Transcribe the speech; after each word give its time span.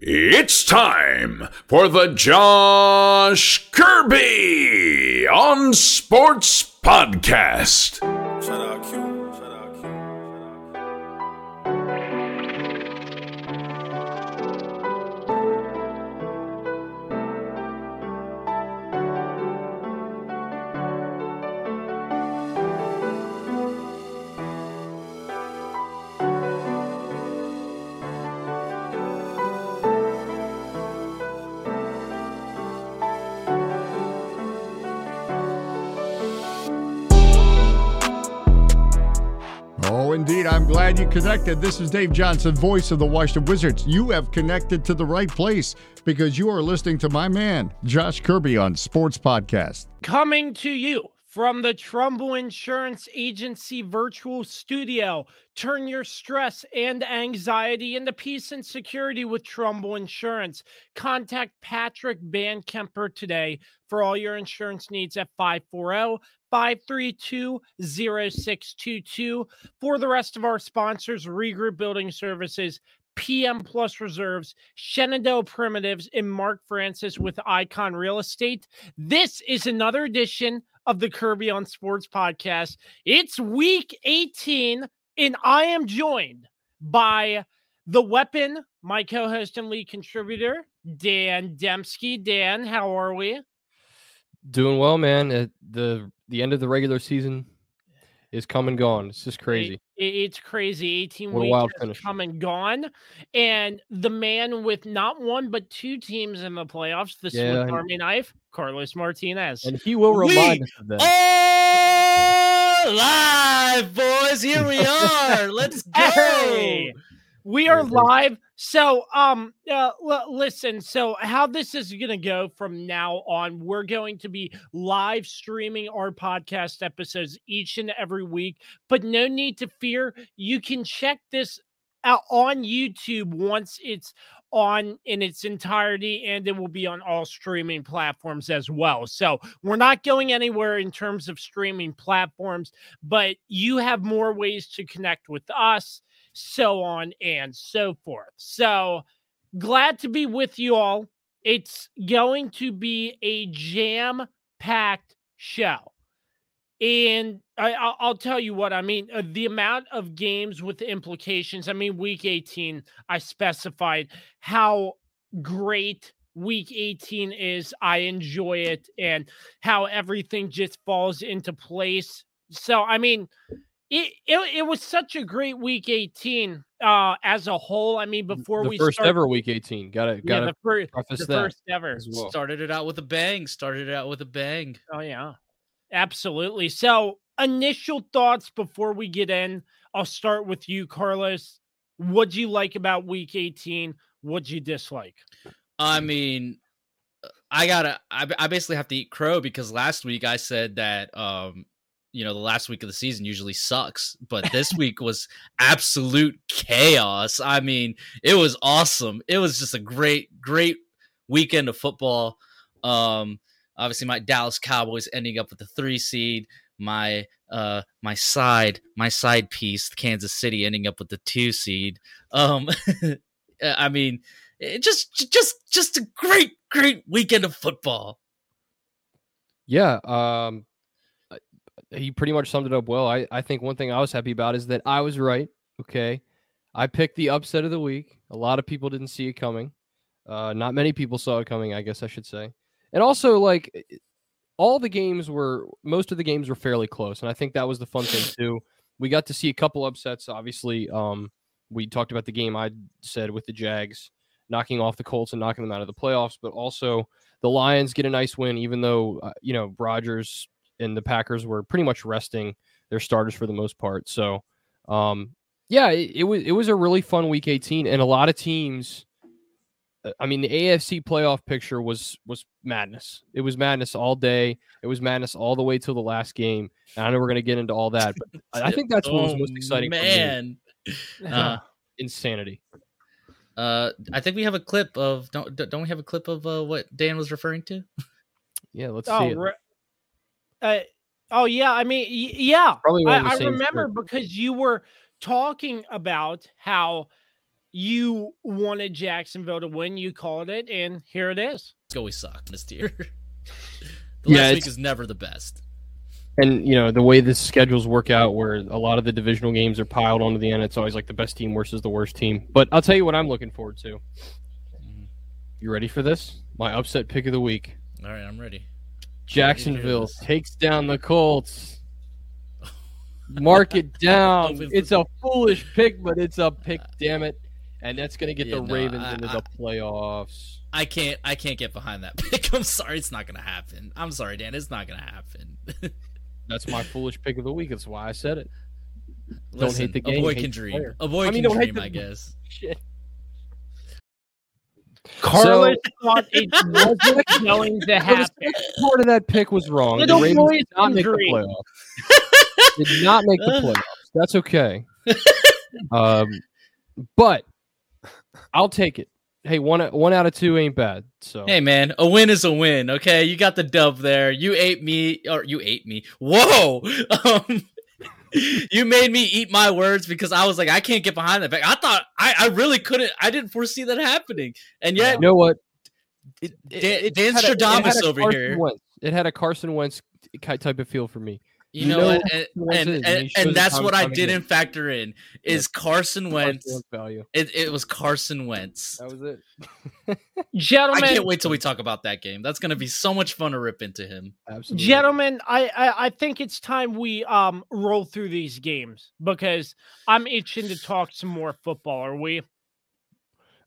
It's 0.00 0.64
time 0.64 1.48
for 1.66 1.88
the 1.88 2.06
Josh 2.14 3.68
Kirby 3.72 5.26
on 5.26 5.74
Sports 5.74 6.78
Podcast. 6.84 7.98
Connected. 41.10 41.60
This 41.60 41.80
is 41.80 41.90
Dave 41.90 42.12
Johnson, 42.12 42.54
voice 42.54 42.90
of 42.90 42.98
the 42.98 43.06
Washington 43.06 43.44
Wizards. 43.46 43.86
You 43.86 44.10
have 44.10 44.30
connected 44.30 44.84
to 44.84 44.94
the 44.94 45.04
right 45.04 45.28
place 45.28 45.74
because 46.04 46.38
you 46.38 46.48
are 46.50 46.62
listening 46.62 46.98
to 46.98 47.08
my 47.08 47.28
man, 47.28 47.72
Josh 47.84 48.20
Kirby, 48.20 48.56
on 48.56 48.76
Sports 48.76 49.18
Podcast. 49.18 49.86
Coming 50.02 50.54
to 50.54 50.70
you 50.70 51.08
from 51.28 51.62
the 51.62 51.74
Trumbull 51.74 52.34
Insurance 52.34 53.08
Agency 53.14 53.82
virtual 53.82 54.44
studio. 54.44 55.26
Turn 55.54 55.86
your 55.86 56.04
stress 56.04 56.64
and 56.74 57.04
anxiety 57.04 57.96
into 57.96 58.12
peace 58.12 58.52
and 58.52 58.64
security 58.64 59.24
with 59.24 59.44
Trumbull 59.44 59.96
Insurance. 59.96 60.62
Contact 60.94 61.52
Patrick 61.60 62.18
Van 62.22 62.62
Kemper 62.62 63.08
today 63.08 63.60
for 63.88 64.02
all 64.02 64.16
your 64.16 64.36
insurance 64.36 64.90
needs 64.90 65.16
at 65.16 65.28
540 65.36 66.22
532 66.50 67.60
0622. 67.80 69.48
For 69.80 69.98
the 69.98 70.08
rest 70.08 70.36
of 70.36 70.44
our 70.44 70.58
sponsors, 70.58 71.26
Regroup 71.26 71.76
Building 71.76 72.10
Services, 72.10 72.80
PM 73.16 73.60
Plus 73.60 74.00
Reserves, 74.00 74.54
Shenandoah 74.76 75.44
Primitives, 75.44 76.08
and 76.14 76.30
Mark 76.30 76.60
Francis 76.68 77.18
with 77.18 77.38
Icon 77.44 77.94
Real 77.94 78.20
Estate. 78.20 78.68
This 78.96 79.42
is 79.48 79.66
another 79.66 80.04
edition 80.04 80.62
of 80.86 81.00
the 81.00 81.10
Kirby 81.10 81.50
on 81.50 81.66
Sports 81.66 82.06
podcast. 82.06 82.76
It's 83.04 83.38
week 83.40 83.98
18, 84.04 84.86
and 85.18 85.36
I 85.42 85.64
am 85.64 85.86
joined 85.86 86.46
by 86.80 87.44
the 87.88 88.02
weapon, 88.02 88.58
my 88.82 89.02
co 89.02 89.28
host 89.28 89.58
and 89.58 89.68
lead 89.68 89.88
contributor, 89.88 90.64
Dan 90.96 91.56
Demski. 91.56 92.22
Dan, 92.22 92.64
how 92.64 92.96
are 92.96 93.14
we? 93.14 93.40
Doing 94.50 94.78
well, 94.78 94.98
man. 94.98 95.30
At 95.30 95.50
the 95.70 96.10
the 96.28 96.42
end 96.42 96.52
of 96.52 96.60
the 96.60 96.68
regular 96.68 96.98
season 96.98 97.46
is 98.30 98.44
come 98.46 98.68
and 98.68 98.76
gone. 98.76 99.08
It's 99.08 99.24
just 99.24 99.40
crazy. 99.40 99.74
It- 99.96 100.04
it's 100.14 100.38
crazy. 100.38 101.02
18 101.02 101.32
What 101.32 101.40
weeks 101.42 101.74
has 101.80 101.98
come 102.00 102.20
and 102.20 102.38
gone. 102.40 102.86
And 103.34 103.80
the 103.90 104.10
man 104.10 104.62
with 104.62 104.84
not 104.86 105.20
one 105.20 105.50
but 105.50 105.68
two 105.70 105.96
teams 105.98 106.42
in 106.42 106.54
the 106.54 106.66
playoffs, 106.66 107.18
the 107.20 107.30
Yeah, 107.30 107.62
Swiss 107.64 107.72
Army 107.72 107.96
knife, 107.96 108.32
Carlos 108.52 108.94
Martinez. 108.94 109.64
And 109.64 109.76
he 109.82 109.96
will 109.96 110.14
We 110.14 110.28
remind 110.28 110.62
us 110.62 110.70
of 110.78 110.88
that. 110.88 111.00
Live, 112.86 113.94
boys. 113.94 114.40
Here 114.42 114.66
we 114.66 114.78
are. 114.86 115.48
Let's 115.50 115.82
go. 115.82 116.00
Hey, 116.00 116.92
we 117.48 117.66
are 117.66 117.82
live. 117.82 118.36
So, 118.56 119.04
um, 119.14 119.54
uh, 119.70 119.92
l- 120.04 120.36
listen. 120.36 120.82
So, 120.82 121.16
how 121.18 121.46
this 121.46 121.74
is 121.74 121.90
going 121.90 122.10
to 122.10 122.18
go 122.18 122.50
from 122.58 122.86
now 122.86 123.22
on? 123.26 123.58
We're 123.58 123.84
going 123.84 124.18
to 124.18 124.28
be 124.28 124.52
live 124.74 125.26
streaming 125.26 125.88
our 125.88 126.10
podcast 126.10 126.82
episodes 126.82 127.38
each 127.46 127.78
and 127.78 127.90
every 127.98 128.22
week, 128.22 128.58
but 128.90 129.02
no 129.02 129.28
need 129.28 129.56
to 129.58 129.68
fear. 129.80 130.14
You 130.36 130.60
can 130.60 130.84
check 130.84 131.20
this 131.32 131.58
out 132.04 132.20
on 132.30 132.64
YouTube 132.64 133.32
once 133.32 133.78
it's 133.82 134.12
on 134.50 134.98
in 135.06 135.22
its 135.22 135.44
entirety, 135.44 136.26
and 136.26 136.46
it 136.46 136.54
will 136.54 136.68
be 136.68 136.86
on 136.86 137.00
all 137.00 137.24
streaming 137.24 137.82
platforms 137.82 138.50
as 138.50 138.68
well. 138.68 139.06
So, 139.06 139.40
we're 139.62 139.76
not 139.76 140.02
going 140.02 140.34
anywhere 140.34 140.76
in 140.76 140.90
terms 140.90 141.30
of 141.30 141.40
streaming 141.40 141.94
platforms, 141.94 142.72
but 143.02 143.36
you 143.48 143.78
have 143.78 144.04
more 144.04 144.34
ways 144.34 144.68
to 144.72 144.84
connect 144.84 145.30
with 145.30 145.44
us 145.48 146.02
so 146.32 146.82
on 146.82 147.12
and 147.20 147.54
so 147.54 147.96
forth. 148.04 148.28
So 148.36 149.02
glad 149.58 149.98
to 150.00 150.08
be 150.08 150.26
with 150.26 150.58
you 150.58 150.74
all. 150.74 151.06
It's 151.42 151.88
going 152.06 152.50
to 152.50 152.72
be 152.72 153.16
a 153.22 153.46
jam 153.46 154.26
packed 154.58 155.16
show. 155.36 155.78
And 156.80 157.40
I, 157.56 157.72
I'll, 157.72 157.96
I'll 157.98 158.16
tell 158.16 158.38
you 158.38 158.54
what, 158.54 158.72
I 158.72 158.82
mean, 158.82 159.08
uh, 159.12 159.22
the 159.32 159.46
amount 159.46 159.86
of 159.90 160.14
games 160.14 160.62
with 160.62 160.80
implications. 160.80 161.68
I 161.68 161.72
mean, 161.72 161.96
week 161.96 162.24
18, 162.24 162.82
I 163.08 163.18
specified 163.18 164.08
how 164.40 164.94
great 165.42 166.12
week 166.34 166.72
18 166.72 167.32
is. 167.32 167.74
I 167.82 167.98
enjoy 167.98 168.58
it 168.58 168.88
and 168.96 169.28
how 169.60 169.86
everything 169.86 170.50
just 170.50 170.78
falls 170.86 171.22
into 171.22 171.52
place. 171.52 172.24
So, 172.50 172.82
I 172.82 172.98
mean, 172.98 173.28
it, 173.90 174.12
it, 174.26 174.56
it 174.56 174.62
was 174.62 174.82
such 174.82 175.16
a 175.16 175.24
great 175.24 175.58
week 175.58 175.88
18 175.88 176.62
uh 176.82 177.14
as 177.24 177.48
a 177.48 177.58
whole 177.58 177.98
i 177.98 178.06
mean 178.06 178.26
before 178.26 178.62
the 178.62 178.70
we 178.70 178.78
first 178.78 178.96
start, 178.96 179.08
ever 179.08 179.26
week 179.26 179.48
18. 179.48 179.90
Gotta 179.90 180.16
yeah, 180.16 180.20
gotta 180.24 180.46
the, 180.46 180.54
fir- 180.62 180.86
preface 180.86 181.20
the 181.20 181.26
that 181.26 181.38
first 181.38 181.62
ever 181.68 181.98
well. 182.10 182.30
Started 182.30 182.60
it 182.60 182.70
out 182.70 182.86
with 182.86 182.98
a 182.98 183.02
bang. 183.02 183.46
Started 183.46 183.88
it 183.88 183.94
out 183.94 184.08
with 184.08 184.20
a 184.20 184.26
bang. 184.26 184.76
oh 184.92 185.00
yeah 185.00 185.32
absolutely 185.92 186.68
so 186.68 187.18
initial 187.40 188.04
thoughts 188.12 188.50
before 188.50 188.92
we 188.92 189.08
get 189.08 189.30
in 189.30 189.62
i'll 189.94 190.04
start 190.04 190.46
with 190.46 190.68
you 190.68 190.86
carlos 190.86 191.60
what'd 191.96 192.34
you 192.34 192.48
like 192.48 192.74
about 192.74 193.06
week 193.06 193.34
18 193.34 193.94
what'd 194.20 194.50
you 194.50 194.60
dislike 194.60 195.16
I 195.78 196.00
mean, 196.00 196.58
uh, 197.22 197.28
I 197.50 197.66
gotta. 197.66 198.00
I, 198.10 198.26
I 198.38 198.46
basically 198.48 198.76
have 198.76 198.88
to 198.88 198.96
eat 198.96 199.10
crow 199.10 199.40
because 199.40 199.70
last 199.72 200.04
week 200.04 200.24
I 200.24 200.36
said 200.36 200.76
that, 200.76 201.16
um, 201.16 201.66
you 202.18 202.24
know, 202.24 202.34
the 202.34 202.40
last 202.40 202.68
week 202.68 202.82
of 202.82 202.88
the 202.88 202.92
season 202.92 203.24
usually 203.24 203.52
sucks, 203.52 204.16
but 204.28 204.50
this 204.50 204.74
week 204.74 205.00
was 205.00 205.28
absolute 205.60 206.36
chaos. 206.48 207.38
I 207.38 207.60
mean, 207.60 207.94
it 208.24 208.34
was 208.34 208.56
awesome. 208.60 209.22
It 209.28 209.38
was 209.38 209.60
just 209.60 209.74
a 209.74 209.78
great, 209.78 210.28
great 210.40 210.78
weekend 211.28 211.68
of 211.68 211.76
football. 211.76 212.38
Um, 212.82 213.38
obviously, 213.76 214.08
my 214.08 214.18
Dallas 214.18 214.58
Cowboys 214.58 215.08
ending 215.12 215.38
up 215.38 215.48
with 215.50 215.60
the 215.60 215.66
three 215.66 215.96
seed. 215.98 216.48
My 216.76 217.26
uh 217.50 217.82
my 218.02 218.14
side 218.14 218.80
my 218.96 219.08
side 219.08 219.48
piece 219.50 219.88
Kansas 219.88 220.32
City 220.32 220.66
ending 220.66 220.86
up 220.86 220.98
with 220.98 221.08
the 221.08 221.18
two 221.24 221.50
seed 221.50 221.98
um 222.30 222.68
I 223.62 223.88
mean 223.88 224.20
just 224.80 225.30
just 225.32 225.54
just 225.72 225.96
a 225.96 226.06
great 226.14 226.52
great 226.70 227.04
weekend 227.08 227.44
of 227.46 227.56
football 227.56 228.20
Yeah, 229.66 230.00
um 230.04 230.64
he 231.90 232.10
pretty 232.10 232.32
much 232.32 232.50
summed 232.50 232.66
it 232.66 232.72
up 232.72 232.88
well. 232.88 233.06
I, 233.06 233.26
I 233.30 233.42
think 233.42 233.62
one 233.62 233.76
thing 233.76 233.90
I 233.90 234.00
was 234.00 234.12
happy 234.12 234.30
about 234.30 234.54
is 234.54 234.66
that 234.68 234.82
I 234.84 235.00
was 235.00 235.18
right. 235.18 235.48
Okay. 235.80 236.22
I 236.74 236.86
picked 236.86 237.16
the 237.16 237.30
upset 237.30 237.64
of 237.64 237.70
the 237.70 237.80
week. 237.80 238.18
A 238.30 238.36
lot 238.36 238.58
of 238.58 238.66
people 238.66 238.90
didn't 238.90 239.08
see 239.08 239.28
it 239.28 239.34
coming. 239.34 239.72
Uh, 240.28 240.52
not 240.52 240.74
many 240.74 240.92
people 240.92 241.18
saw 241.18 241.38
it 241.38 241.46
coming, 241.46 241.72
I 241.72 241.82
guess 241.82 242.02
I 242.02 242.06
should 242.06 242.26
say. 242.26 242.52
And 242.92 243.02
also, 243.02 243.38
like, 243.38 243.86
all 244.58 244.78
the 244.78 244.88
games 244.88 245.30
were, 245.30 245.66
most 245.82 246.12
of 246.12 246.18
the 246.18 246.24
games 246.24 246.48
were 246.48 246.54
fairly 246.54 246.86
close. 246.86 247.22
And 247.22 247.30
I 247.30 247.32
think 247.32 247.54
that 247.54 247.66
was 247.66 247.78
the 247.78 247.86
fun 247.86 248.04
thing, 248.04 248.22
too. 248.38 248.60
We 248.98 249.08
got 249.08 249.26
to 249.26 249.34
see 249.34 249.48
a 249.48 249.54
couple 249.54 249.84
upsets. 249.84 250.28
Obviously, 250.28 250.90
um, 250.90 251.30
we 251.70 251.86
talked 251.86 252.12
about 252.12 252.26
the 252.26 252.32
game 252.32 252.56
I 252.56 252.70
said 253.00 253.30
with 253.30 253.46
the 253.46 253.52
Jags 253.52 254.10
knocking 254.50 254.80
off 254.80 254.96
the 254.96 255.04
Colts 255.04 255.32
and 255.32 255.40
knocking 255.40 255.64
them 255.64 255.72
out 255.72 255.80
of 255.80 255.86
the 255.86 255.94
playoffs, 255.94 256.38
but 256.40 256.52
also 256.52 257.08
the 257.42 257.50
Lions 257.50 257.92
get 257.92 258.06
a 258.06 258.10
nice 258.10 258.36
win, 258.36 258.58
even 258.58 258.80
though, 258.80 259.18
uh, 259.20 259.32
you 259.42 259.52
know, 259.52 259.74
Rodgers 259.78 260.48
and 260.80 260.96
the 260.96 261.02
Packers 261.02 261.46
were 261.46 261.62
pretty 261.62 261.84
much 261.84 262.04
resting 262.04 262.54
their 262.90 263.00
starters 263.00 263.34
for 263.34 263.46
the 263.46 263.52
most 263.52 263.78
part. 263.78 264.08
So, 264.08 264.42
um, 264.88 265.34
yeah, 265.68 265.90
it, 265.90 266.12
it 266.16 266.24
was 266.24 266.42
it 266.42 266.52
was 266.52 266.68
a 266.68 266.74
really 266.74 267.00
fun 267.02 267.28
week 267.28 267.48
18, 267.48 267.86
and 267.86 268.00
a 268.00 268.04
lot 268.04 268.28
of 268.28 268.34
teams. 268.36 269.04
uh, 270.04 270.12
I 270.18 270.26
mean, 270.26 270.40
the 270.40 270.48
AFC 270.48 271.02
playoff 271.02 271.44
picture 271.44 271.82
was 271.82 272.16
was 272.26 272.44
madness. 272.64 273.22
It 273.34 273.40
was 273.42 273.56
madness 273.58 273.94
all 273.94 274.16
day. 274.16 274.58
It 274.82 274.86
was 274.86 275.00
madness 275.02 275.34
all 275.34 275.56
the 275.56 275.62
way 275.62 275.78
till 275.78 275.94
the 275.94 276.00
last 276.00 276.34
game. 276.34 276.70
And 276.96 277.04
I 277.06 277.10
know 277.10 277.18
we're 277.18 277.26
going 277.26 277.34
to 277.36 277.42
get 277.42 277.58
into 277.58 277.74
all 277.74 277.90
that, 277.90 278.14
but 278.16 278.40
I 278.54 278.68
I 278.68 278.70
think 278.72 278.90
that's 278.90 279.08
what 279.08 279.22
was 279.22 279.34
most 279.36 279.52
Oh, 279.52 279.56
exciting. 279.56 279.90
for 279.90 279.96
me. 279.96 280.00
man 280.00 280.56
uh, 281.30 281.58
insanity. 281.98 282.62
uh 283.58 283.90
I 284.12 284.20
think 284.20 284.36
we 284.36 284.44
have 284.44 284.54
a 284.54 284.60
clip 284.60 284.96
of 284.96 285.30
don't 285.32 285.54
don't 285.54 285.82
we 285.82 285.88
have 285.88 285.98
a 285.98 286.02
clip 286.04 286.28
of 286.28 286.46
uh, 286.46 286.64
what 286.64 286.86
Dan 286.96 287.16
was 287.18 287.30
referring 287.30 287.62
to 287.64 287.82
Yeah, 288.72 288.88
let's 288.88 289.08
see 289.08 289.12
oh 289.14 289.30
it. 289.30 289.36
re- 289.36 289.52
uh, 290.62 290.78
oh 291.30 291.44
yeah 291.44 291.72
i 291.72 291.84
mean 291.84 292.06
y- 292.10 292.34
yeah 292.36 292.76
Probably 292.82 293.06
I, 293.06 293.18
I 293.32 293.34
remember 293.36 293.86
shirt. 293.88 293.94
because 293.94 294.36
you 294.36 294.52
were 294.52 294.82
talking 295.20 295.84
about 295.90 296.46
how 296.56 297.08
you 297.72 298.32
wanted 298.42 298.94
Jacksonville 298.94 299.60
to 299.60 299.68
win. 299.68 299.98
You 299.98 300.12
called 300.12 300.48
it, 300.48 300.70
and 300.70 301.02
here 301.06 301.30
it 301.30 301.38
is. 301.38 301.74
Let's 301.84 301.94
go. 301.94 302.08
Suck 302.08 302.46
this 302.46 302.70
year. 302.72 302.88
the 302.96 304.30
Yeah, 304.30 304.38
last 304.38 304.48
week 304.50 304.58
it's- 304.58 304.66
is 304.68 304.78
never 304.78 305.06
the 305.06 305.14
best. 305.14 305.62
And 306.40 306.66
you 306.66 306.74
know 306.76 306.90
the 306.92 307.02
way 307.02 307.20
the 307.20 307.34
schedules 307.34 307.86
work 307.86 308.08
out, 308.10 308.34
where 308.34 308.54
a 308.56 308.78
lot 308.78 308.96
of 308.98 309.04
the 309.04 309.12
divisional 309.12 309.52
games 309.52 309.78
are 309.78 309.84
piled 309.84 310.22
onto 310.22 310.38
the 310.38 310.50
end, 310.50 310.62
it's 310.62 310.76
always 310.78 310.94
like 310.94 311.06
the 311.06 311.12
best 311.12 311.36
team 311.36 311.52
versus 311.52 311.82
the 311.82 311.88
worst 311.90 312.16
team. 312.16 312.46
But 312.50 312.68
I'll 312.72 312.80
tell 312.80 312.96
you 312.96 313.04
what 313.04 313.14
I'm 313.14 313.28
looking 313.28 313.50
forward 313.50 313.76
to. 313.78 314.00
You 315.60 315.70
ready 315.72 315.88
for 315.88 316.02
this? 316.02 316.40
My 316.56 316.72
upset 316.72 317.08
pick 317.08 317.26
of 317.26 317.32
the 317.32 317.40
week: 317.40 317.76
All 318.04 318.10
right, 318.10 318.22
I'm 318.22 318.38
ready. 318.40 318.62
Jacksonville 319.28 320.08
takes 320.22 320.54
down 320.54 320.86
the 320.86 320.98
Colts. 320.98 321.80
Mark 323.28 323.74
it 323.74 323.92
down. 324.00 324.56
It's 324.72 324.90
a 324.92 325.04
foolish 325.20 325.64
pick, 325.74 326.02
but 326.02 326.18
it's 326.18 326.38
a 326.38 326.50
pick. 326.50 326.80
Damn 326.98 327.22
it! 327.22 327.38
And 327.82 327.98
that's 327.98 328.16
going 328.16 328.28
to 328.28 328.34
get 328.34 328.46
Yeah, 328.46 328.56
the 328.56 328.62
no, 328.62 328.74
Ravens 328.74 329.04
I- 329.04 329.12
into 329.14 329.28
the 329.28 329.42
playoffs. 329.58 330.56
I 330.72 330.84
can't. 330.84 331.18
I 331.24 331.34
can't 331.34 331.58
get 331.58 331.72
behind 331.72 332.04
that 332.04 332.16
pick. 332.18 332.52
I'm 332.54 332.62
sorry, 332.62 332.98
it's 332.98 333.10
not 333.12 333.26
gonna 333.26 333.40
happen. 333.42 333.92
I'm 333.96 334.10
sorry, 334.10 334.36
Dan. 334.36 334.54
It's 334.54 334.70
not 334.70 334.86
gonna 334.88 335.00
happen. 335.00 335.56
That's 336.48 336.66
my 336.68 336.82
foolish 336.82 337.20
pick 337.22 337.38
of 337.38 337.44
the 337.44 337.52
week. 337.52 337.70
That's 337.70 337.86
why 337.86 338.08
I 338.08 338.12
said 338.12 338.38
it. 338.38 338.50
Don't 339.56 339.76
hate 339.76 339.92
the 339.92 340.00
game, 340.00 340.18
A 340.18 340.22
boy 340.22 340.34
hate 340.34 340.42
can 340.42 340.50
dream. 340.50 340.72
player. 340.72 340.96
A 341.00 341.08
boy 341.08 341.26
I 341.26 341.30
mean, 341.30 341.42
can 341.44 341.52
dream. 341.52 341.74
the- 341.74 341.82
I 341.82 341.88
guess. 341.88 342.34
Shit. 342.48 342.78
Carlos 345.20 345.76
thought 346.02 346.26
it 346.32 346.48
wasn't 346.66 347.44
going 347.44 347.80
to 347.80 347.86
the 347.86 347.98
happen. 348.00 348.26
second 348.26 348.54
part 348.80 349.00
of 349.00 349.06
that 349.06 349.26
pick 349.26 349.50
was 349.52 349.68
wrong. 349.70 349.98
Little 349.98 350.18
the 350.20 350.24
Ravens 350.24 350.50
did 350.52 350.66
not 350.76 350.86
can 350.86 350.94
make 350.94 351.04
the 351.04 351.10
playoffs. 351.10 352.84
did 352.88 353.04
not 353.04 353.24
make 353.26 353.40
the 353.40 353.46
playoffs. 353.62 353.82
That's 354.14 354.34
okay. 354.36 354.84
um, 355.92 356.28
but 357.16 357.44
I'll 358.54 358.68
take 358.68 358.98
it. 358.98 359.08
Hey, 359.44 359.58
one 359.58 359.80
one 359.92 360.12
out 360.12 360.26
of 360.26 360.34
two 360.34 360.58
ain't 360.58 360.74
bad. 360.74 361.04
So 361.20 361.44
Hey 361.46 361.60
man, 361.60 361.94
a 361.98 362.06
win 362.06 362.28
is 362.28 362.44
a 362.44 362.52
win. 362.52 362.90
Okay, 362.90 363.24
you 363.24 363.36
got 363.36 363.56
the 363.56 363.62
dub 363.62 363.98
there. 363.98 364.30
You 364.30 364.54
ate 364.54 364.82
me, 364.82 365.22
or 365.30 365.44
you 365.44 365.60
ate 365.62 365.86
me. 365.86 366.04
Whoa. 366.18 366.82
Um, 367.24 367.66
you 368.32 368.84
made 368.84 369.10
me 369.12 369.24
eat 369.24 369.50
my 369.50 369.70
words 369.70 370.06
because 370.06 370.32
I 370.32 370.46
was 370.46 370.58
like, 370.58 370.68
I 370.68 370.80
can't 370.80 371.02
get 371.04 371.14
behind 371.14 371.42
that. 371.42 371.50
Back. 371.50 371.62
I 371.64 371.74
thought 371.76 372.04
I, 372.18 372.34
I 372.38 372.46
really 372.48 372.78
couldn't. 372.78 373.10
I 373.20 373.30
didn't 373.30 373.50
foresee 373.50 373.84
that 373.84 373.98
happening, 373.98 374.54
and 374.82 374.96
yet 374.96 375.14
you 375.14 375.20
know 375.20 375.34
what? 375.34 375.56
It, 376.40 376.52
Dan- 376.68 377.12
Dan 377.14 377.34
had 377.34 377.44
a- 377.44 377.52
it 377.52 377.60
had 377.60 377.84
Stradamus 377.84 378.02
a 378.02 378.06
over 378.06 378.20
Carson 378.22 378.40
here. 378.40 378.58
Wentz. 378.58 378.82
It 379.00 379.12
had 379.12 379.26
a 379.26 379.32
Carson 379.32 379.74
Wentz 379.74 380.02
type 380.42 380.78
of 380.78 380.88
feel 380.88 381.08
for 381.08 381.20
me. 381.20 381.40
You 381.72 381.82
You 381.82 381.88
know, 381.88 381.98
know 382.00 382.10
and, 382.10 382.22
and, 382.32 382.46
and, 382.56 382.88
and 382.88 383.06
and, 383.06 383.22
he 383.24 383.28
shows 383.28 383.42
and 383.44 383.50
it 383.50 383.54
that's 383.54 383.80
what 383.80 383.94
I 383.94 384.06
didn't 384.06 384.42
factor 384.42 384.88
in 384.90 385.14
is 385.42 385.68
Carson 385.68 386.24
Carson 386.24 386.32
Wentz. 386.32 386.66
Wentz 386.66 386.82
value. 386.90 387.24
It, 387.34 387.54
it 387.54 387.70
was 387.70 387.84
Carson 387.84 388.46
Wentz. 388.46 388.96
That 388.98 389.10
was 389.10 389.20
it. 389.22 389.40
gentlemen. 390.08 390.18
I 390.38 390.54
Gentlemen, 390.56 391.08
can't 391.10 391.26
wait 391.26 391.40
till 391.42 391.50
we 391.50 391.58
talk 391.58 391.78
about 391.78 392.04
that 392.04 392.22
game. 392.22 392.40
That's 392.42 392.58
going 392.58 392.70
to 392.70 392.76
be 392.76 392.86
so 392.86 393.12
much 393.12 393.34
fun 393.34 393.52
to 393.52 393.58
rip 393.60 393.82
into 393.82 394.06
him. 394.06 394.34
Absolutely. 394.48 394.86
gentlemen, 394.86 395.40
I, 395.46 395.68
I 395.76 396.06
I 396.06 396.10
think 396.10 396.40
it's 396.40 396.58
time 396.60 396.94
we 396.94 397.24
um 397.24 397.64
roll 397.70 398.04
through 398.06 398.30
these 398.30 398.58
games 398.58 399.12
because 399.22 399.74
I'm 400.06 400.26
itching 400.26 400.68
to 400.68 400.80
talk 400.82 401.10
some 401.12 401.28
more 401.30 401.54
football. 401.64 402.00
Are 402.00 402.16
we? 402.16 402.42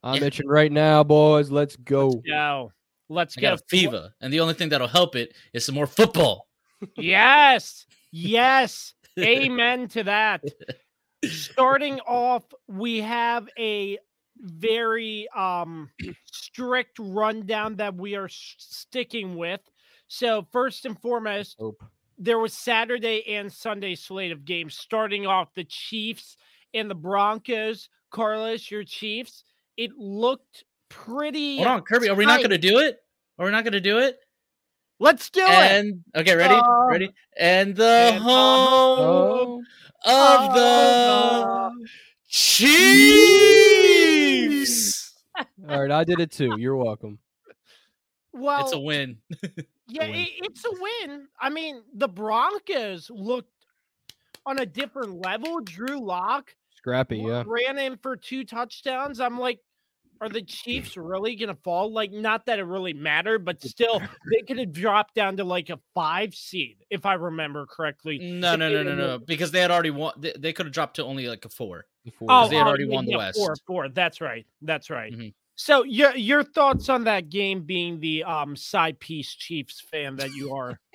I'm 0.03 0.15
Yeah. 0.19 0.25
itching 0.27 0.47
right 0.47 0.71
now, 0.71 1.03
boys. 1.03 1.51
Let's 1.51 1.75
go. 1.75 2.13
Go. 2.27 2.71
Let's 3.09 3.37
I 3.37 3.41
go. 3.41 3.49
got 3.51 3.59
a 3.59 3.63
fever, 3.69 4.13
and 4.21 4.33
the 4.33 4.39
only 4.39 4.55
thing 4.55 4.69
that'll 4.69 4.87
help 4.87 5.15
it 5.15 5.33
is 5.53 5.65
some 5.65 5.75
more 5.75 5.85
football. 5.87 6.47
Yes. 6.95 7.85
Yes. 8.11 8.93
Amen 9.19 9.87
to 9.89 10.03
that. 10.03 10.43
Starting 11.25 11.99
off, 12.01 12.43
we 12.67 12.99
have 13.01 13.47
a 13.57 13.97
very 14.37 15.27
um 15.35 15.89
strict 16.25 16.97
rundown 16.99 17.75
that 17.75 17.95
we 17.95 18.15
are 18.15 18.29
sticking 18.29 19.35
with. 19.35 19.61
So 20.07 20.47
first 20.51 20.85
and 20.85 20.99
foremost, 20.99 21.61
there 22.17 22.39
was 22.39 22.53
Saturday 22.53 23.23
and 23.35 23.51
Sunday 23.51 23.95
slate 23.95 24.31
of 24.31 24.45
games. 24.45 24.75
Starting 24.75 25.25
off, 25.25 25.53
the 25.53 25.63
Chiefs 25.63 26.37
and 26.73 26.89
the 26.89 26.95
Broncos. 26.95 27.89
Carlos, 28.11 28.69
your 28.69 28.83
Chiefs. 28.83 29.43
It 29.77 29.91
looked 29.97 30.65
pretty. 30.89 31.57
Hold 31.57 31.67
on, 31.67 31.81
Kirby. 31.81 32.09
Are 32.09 32.15
we 32.15 32.25
not 32.25 32.39
going 32.39 32.49
to 32.49 32.57
do 32.57 32.79
it? 32.79 32.99
Are 33.39 33.45
we 33.45 33.51
not 33.51 33.63
going 33.63 33.73
to 33.73 33.81
do 33.81 33.99
it? 33.99 34.19
Let's 35.01 35.31
do 35.31 35.41
it. 35.41 35.49
And 35.49 36.03
okay, 36.15 36.35
ready, 36.35 36.53
Uh, 36.53 36.85
ready, 36.87 37.09
and 37.35 37.75
the 37.75 37.83
and 37.83 38.17
the 38.17 38.21
home 38.21 39.65
of 40.05 40.53
the 40.53 40.59
the 40.59 41.71
Chiefs. 43.81 45.13
all 45.69 45.81
right, 45.81 45.89
I 45.91 46.03
did 46.03 46.19
it 46.19 46.31
too. 46.31 46.55
You're 46.59 46.75
welcome. 46.75 47.17
Well, 48.31 48.63
It's 48.63 48.73
a 48.73 48.79
win. 48.79 49.17
Yeah, 49.87 50.05
win. 50.05 50.15
it, 50.21 50.29
it's 50.43 50.63
a 50.63 50.71
win. 50.71 51.27
I 51.37 51.49
mean, 51.49 51.81
the 51.95 52.07
Broncos 52.07 53.09
looked 53.09 53.51
on 54.45 54.59
a 54.59 54.65
different 54.65 55.15
level. 55.25 55.59
Drew 55.61 55.99
Lock 55.99 56.55
Scrappy, 56.77 57.17
yeah. 57.17 57.43
ran 57.45 57.77
in 57.77 57.97
for 57.97 58.15
two 58.15 58.45
touchdowns. 58.45 59.19
I'm 59.19 59.37
like, 59.37 59.59
are 60.21 60.29
the 60.29 60.43
Chiefs 60.43 60.95
really 60.95 61.35
gonna 61.35 61.55
fall? 61.55 61.91
Like, 61.91 62.11
not 62.11 62.45
that 62.45 62.59
it 62.59 62.63
really 62.63 62.93
mattered, 62.93 63.43
but 63.43 63.61
still, 63.61 63.99
they 64.31 64.43
could 64.47 64.59
have 64.59 64.71
dropped 64.71 65.15
down 65.15 65.37
to 65.37 65.43
like 65.43 65.69
a 65.69 65.79
five 65.95 66.35
seed 66.35 66.77
if 66.89 67.05
I 67.05 67.15
remember 67.15 67.65
correctly. 67.65 68.19
No, 68.19 68.55
no, 68.55 68.69
no, 68.69 68.83
no, 68.83 68.95
no, 68.95 69.19
because 69.19 69.51
they 69.51 69.59
had 69.59 69.71
already 69.71 69.89
won. 69.89 70.13
They, 70.17 70.33
they 70.37 70.53
could 70.53 70.67
have 70.67 70.73
dropped 70.73 70.97
to 70.97 71.03
only 71.03 71.27
like 71.27 71.43
a 71.43 71.49
four. 71.49 71.85
Before. 72.05 72.27
Oh, 72.29 72.47
they 72.47 72.55
had 72.55 72.65
oh, 72.65 72.69
already 72.69 72.85
yeah, 72.85 72.95
won 72.95 73.05
the 73.05 73.11
yeah, 73.11 73.31
Four, 73.33 73.55
four. 73.67 73.89
That's 73.89 74.21
right. 74.21 74.45
That's 74.61 74.89
right. 74.89 75.13
Mhm. 75.13 75.33
So 75.55 75.83
your 75.83 76.15
your 76.15 76.43
thoughts 76.43 76.87
on 76.89 77.03
that 77.03 77.29
game 77.29 77.63
being 77.63 77.99
the 77.99 78.23
um 78.23 78.55
side 78.55 78.99
piece 78.99 79.33
Chiefs 79.33 79.81
fan 79.81 80.15
that 80.17 80.33
you 80.33 80.53
are? 80.53 80.79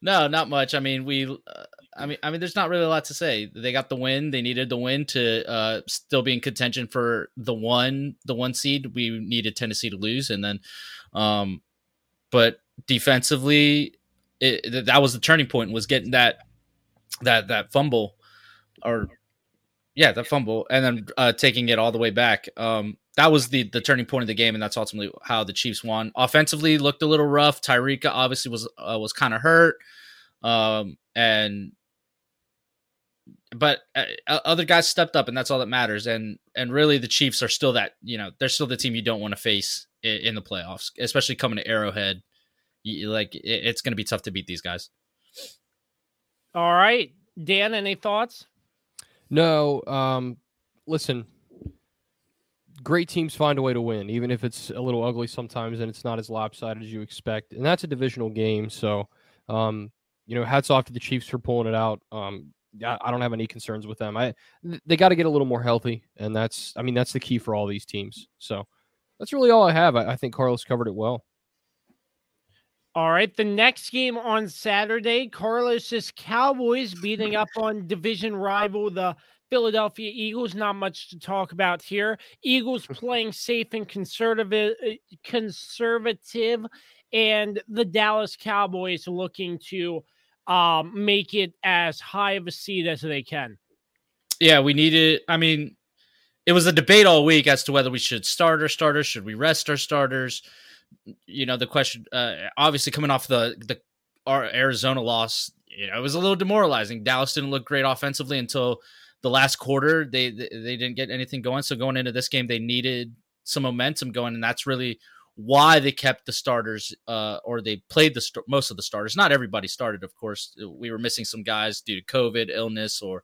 No, 0.00 0.28
not 0.28 0.48
much. 0.48 0.74
I 0.74 0.80
mean, 0.80 1.04
we. 1.04 1.26
Uh, 1.26 1.64
I 1.98 2.06
mean, 2.06 2.18
I 2.22 2.30
mean, 2.30 2.40
there's 2.40 2.56
not 2.56 2.70
really 2.70 2.84
a 2.84 2.88
lot 2.88 3.04
to 3.06 3.14
say. 3.14 3.50
They 3.54 3.72
got 3.72 3.88
the 3.88 3.96
win. 3.96 4.30
They 4.30 4.42
needed 4.42 4.68
the 4.68 4.76
win 4.76 5.04
to 5.06 5.48
uh, 5.48 5.80
still 5.86 6.22
be 6.22 6.32
in 6.32 6.40
contention 6.40 6.86
for 6.86 7.30
the 7.36 7.54
one, 7.54 8.14
the 8.24 8.34
one 8.34 8.54
seed. 8.54 8.94
We 8.94 9.18
needed 9.18 9.56
Tennessee 9.56 9.90
to 9.90 9.96
lose, 9.96 10.30
and 10.30 10.44
then, 10.44 10.60
um, 11.12 11.60
but 12.30 12.60
defensively, 12.86 13.94
it, 14.40 14.86
that 14.86 15.02
was 15.02 15.12
the 15.12 15.20
turning 15.20 15.46
point. 15.46 15.72
Was 15.72 15.86
getting 15.86 16.12
that, 16.12 16.38
that 17.22 17.48
that 17.48 17.72
fumble, 17.72 18.14
or 18.84 19.08
yeah, 19.94 20.12
that 20.12 20.26
fumble, 20.26 20.66
and 20.70 20.84
then 20.84 21.06
uh, 21.16 21.32
taking 21.32 21.68
it 21.68 21.78
all 21.78 21.90
the 21.90 21.98
way 21.98 22.10
back. 22.10 22.48
Um, 22.56 22.96
that 23.16 23.32
was 23.32 23.48
the 23.48 23.64
the 23.64 23.80
turning 23.80 24.06
point 24.06 24.22
of 24.22 24.28
the 24.28 24.34
game, 24.34 24.54
and 24.54 24.62
that's 24.62 24.76
ultimately 24.76 25.12
how 25.24 25.42
the 25.42 25.52
Chiefs 25.52 25.82
won. 25.82 26.12
Offensively, 26.14 26.78
looked 26.78 27.02
a 27.02 27.06
little 27.06 27.26
rough. 27.26 27.60
Tyreek 27.60 28.06
obviously 28.08 28.52
was 28.52 28.68
uh, 28.78 28.96
was 29.00 29.12
kind 29.12 29.34
of 29.34 29.40
hurt, 29.40 29.76
um, 30.44 30.96
and 31.16 31.72
but 33.56 33.80
uh, 33.94 34.04
uh, 34.26 34.40
other 34.44 34.64
guys 34.64 34.88
stepped 34.88 35.16
up, 35.16 35.28
and 35.28 35.36
that's 35.36 35.50
all 35.50 35.58
that 35.58 35.66
matters. 35.66 36.06
And 36.06 36.38
and 36.54 36.72
really, 36.72 36.98
the 36.98 37.08
Chiefs 37.08 37.42
are 37.42 37.48
still 37.48 37.72
that 37.74 37.92
you 38.02 38.18
know 38.18 38.30
they're 38.38 38.48
still 38.48 38.66
the 38.66 38.76
team 38.76 38.94
you 38.94 39.02
don't 39.02 39.20
want 39.20 39.32
to 39.32 39.40
face 39.40 39.86
in, 40.02 40.18
in 40.18 40.34
the 40.34 40.42
playoffs, 40.42 40.90
especially 40.98 41.36
coming 41.36 41.56
to 41.56 41.66
Arrowhead. 41.66 42.22
You, 42.82 43.10
like 43.10 43.34
it, 43.34 43.42
it's 43.44 43.80
going 43.80 43.92
to 43.92 43.96
be 43.96 44.04
tough 44.04 44.22
to 44.22 44.30
beat 44.30 44.46
these 44.46 44.60
guys. 44.60 44.90
All 46.54 46.72
right, 46.72 47.12
Dan, 47.42 47.74
any 47.74 47.94
thoughts? 47.94 48.46
No, 49.30 49.82
um, 49.86 50.36
listen. 50.86 51.26
Great 52.82 53.08
teams 53.08 53.34
find 53.34 53.58
a 53.58 53.62
way 53.62 53.72
to 53.72 53.80
win, 53.80 54.08
even 54.08 54.30
if 54.30 54.44
it's 54.44 54.70
a 54.70 54.80
little 54.80 55.04
ugly 55.04 55.26
sometimes 55.26 55.80
and 55.80 55.90
it's 55.90 56.04
not 56.04 56.20
as 56.20 56.30
lopsided 56.30 56.80
as 56.80 56.92
you 56.92 57.00
expect. 57.00 57.52
And 57.52 57.64
that's 57.64 57.82
a 57.82 57.88
divisional 57.88 58.30
game, 58.30 58.70
so 58.70 59.08
um, 59.48 59.90
you 60.26 60.36
know, 60.36 60.44
hats 60.44 60.70
off 60.70 60.84
to 60.84 60.92
the 60.92 61.00
Chiefs 61.00 61.26
for 61.26 61.38
pulling 61.38 61.66
it 61.66 61.74
out. 61.74 62.00
Um, 62.12 62.52
I, 62.84 62.98
I 63.00 63.10
don't 63.10 63.20
have 63.20 63.32
any 63.32 63.46
concerns 63.46 63.86
with 63.86 63.98
them. 63.98 64.16
I 64.16 64.34
they 64.86 64.96
got 64.96 65.10
to 65.10 65.16
get 65.16 65.26
a 65.26 65.30
little 65.30 65.46
more 65.46 65.62
healthy, 65.62 66.04
and 66.16 66.34
that's 66.34 66.72
I 66.76 66.82
mean 66.82 66.94
that's 66.94 67.12
the 67.12 67.20
key 67.20 67.38
for 67.38 67.54
all 67.54 67.66
these 67.66 67.84
teams. 67.86 68.28
So 68.38 68.66
that's 69.18 69.32
really 69.32 69.50
all 69.50 69.68
I 69.68 69.72
have. 69.72 69.96
I, 69.96 70.12
I 70.12 70.16
think 70.16 70.34
Carlos 70.34 70.64
covered 70.64 70.88
it 70.88 70.94
well. 70.94 71.24
All 72.94 73.12
right, 73.12 73.34
the 73.36 73.44
next 73.44 73.90
game 73.90 74.18
on 74.18 74.48
Saturday, 74.48 75.28
Carlos's 75.28 76.12
Cowboys 76.16 76.94
beating 76.94 77.36
up 77.36 77.48
on 77.56 77.86
division 77.86 78.34
rival 78.34 78.90
the 78.90 79.14
Philadelphia 79.50 80.10
Eagles. 80.12 80.54
Not 80.54 80.74
much 80.74 81.10
to 81.10 81.18
talk 81.18 81.52
about 81.52 81.82
here. 81.82 82.18
Eagles 82.42 82.86
playing 82.92 83.32
safe 83.32 83.68
and 83.72 83.88
conservative, 83.88 84.74
uh, 84.84 84.90
conservative, 85.22 86.66
and 87.12 87.62
the 87.68 87.84
Dallas 87.84 88.36
Cowboys 88.36 89.06
looking 89.06 89.58
to 89.68 90.02
um, 90.48 91.04
make 91.04 91.34
it 91.34 91.52
as 91.62 92.00
high 92.00 92.32
of 92.32 92.46
a 92.46 92.50
seed 92.50 92.86
as 92.86 93.02
they 93.02 93.22
can. 93.22 93.58
Yeah, 94.40 94.60
we 94.60 94.74
needed. 94.74 95.20
I 95.28 95.36
mean, 95.36 95.76
it 96.46 96.52
was 96.52 96.66
a 96.66 96.72
debate 96.72 97.06
all 97.06 97.24
week 97.24 97.46
as 97.46 97.64
to 97.64 97.72
whether 97.72 97.90
we 97.90 97.98
should 97.98 98.24
start 98.24 98.62
our 98.62 98.68
starters, 98.68 99.06
should 99.06 99.24
we 99.24 99.34
rest 99.34 99.68
our 99.68 99.76
starters. 99.76 100.42
You 101.26 101.44
know, 101.44 101.56
the 101.56 101.66
question, 101.66 102.06
uh, 102.12 102.34
obviously, 102.56 102.92
coming 102.92 103.10
off 103.10 103.26
the 103.26 103.56
the 103.66 103.78
our 104.26 104.44
Arizona 104.44 105.02
loss, 105.02 105.50
you 105.66 105.86
know, 105.86 105.98
it 105.98 106.00
was 106.00 106.14
a 106.14 106.18
little 106.18 106.36
demoralizing. 106.36 107.04
Dallas 107.04 107.34
didn't 107.34 107.50
look 107.50 107.64
great 107.64 107.82
offensively 107.82 108.38
until 108.38 108.80
the 109.22 109.30
last 109.30 109.56
quarter 109.56 110.04
they, 110.04 110.30
they 110.30 110.76
didn't 110.76 110.94
get 110.94 111.10
anything 111.10 111.42
going. 111.42 111.62
So 111.62 111.76
going 111.76 111.96
into 111.96 112.12
this 112.12 112.28
game, 112.28 112.46
they 112.46 112.58
needed 112.58 113.14
some 113.44 113.62
momentum 113.62 114.12
going, 114.12 114.34
and 114.34 114.44
that's 114.44 114.66
really 114.66 114.98
why 115.38 115.78
they 115.78 115.92
kept 115.92 116.26
the 116.26 116.32
starters 116.32 116.92
uh, 117.06 117.38
or 117.44 117.60
they 117.60 117.76
played 117.88 118.12
the 118.12 118.20
st- 118.20 118.48
most 118.48 118.72
of 118.72 118.76
the 118.76 118.82
starters. 118.82 119.14
Not 119.14 119.30
everybody 119.30 119.68
started, 119.68 120.02
of 120.02 120.12
course. 120.16 120.52
We 120.68 120.90
were 120.90 120.98
missing 120.98 121.24
some 121.24 121.44
guys 121.44 121.80
due 121.80 121.94
to 121.94 122.04
COVID, 122.04 122.50
illness, 122.52 123.00
or 123.00 123.22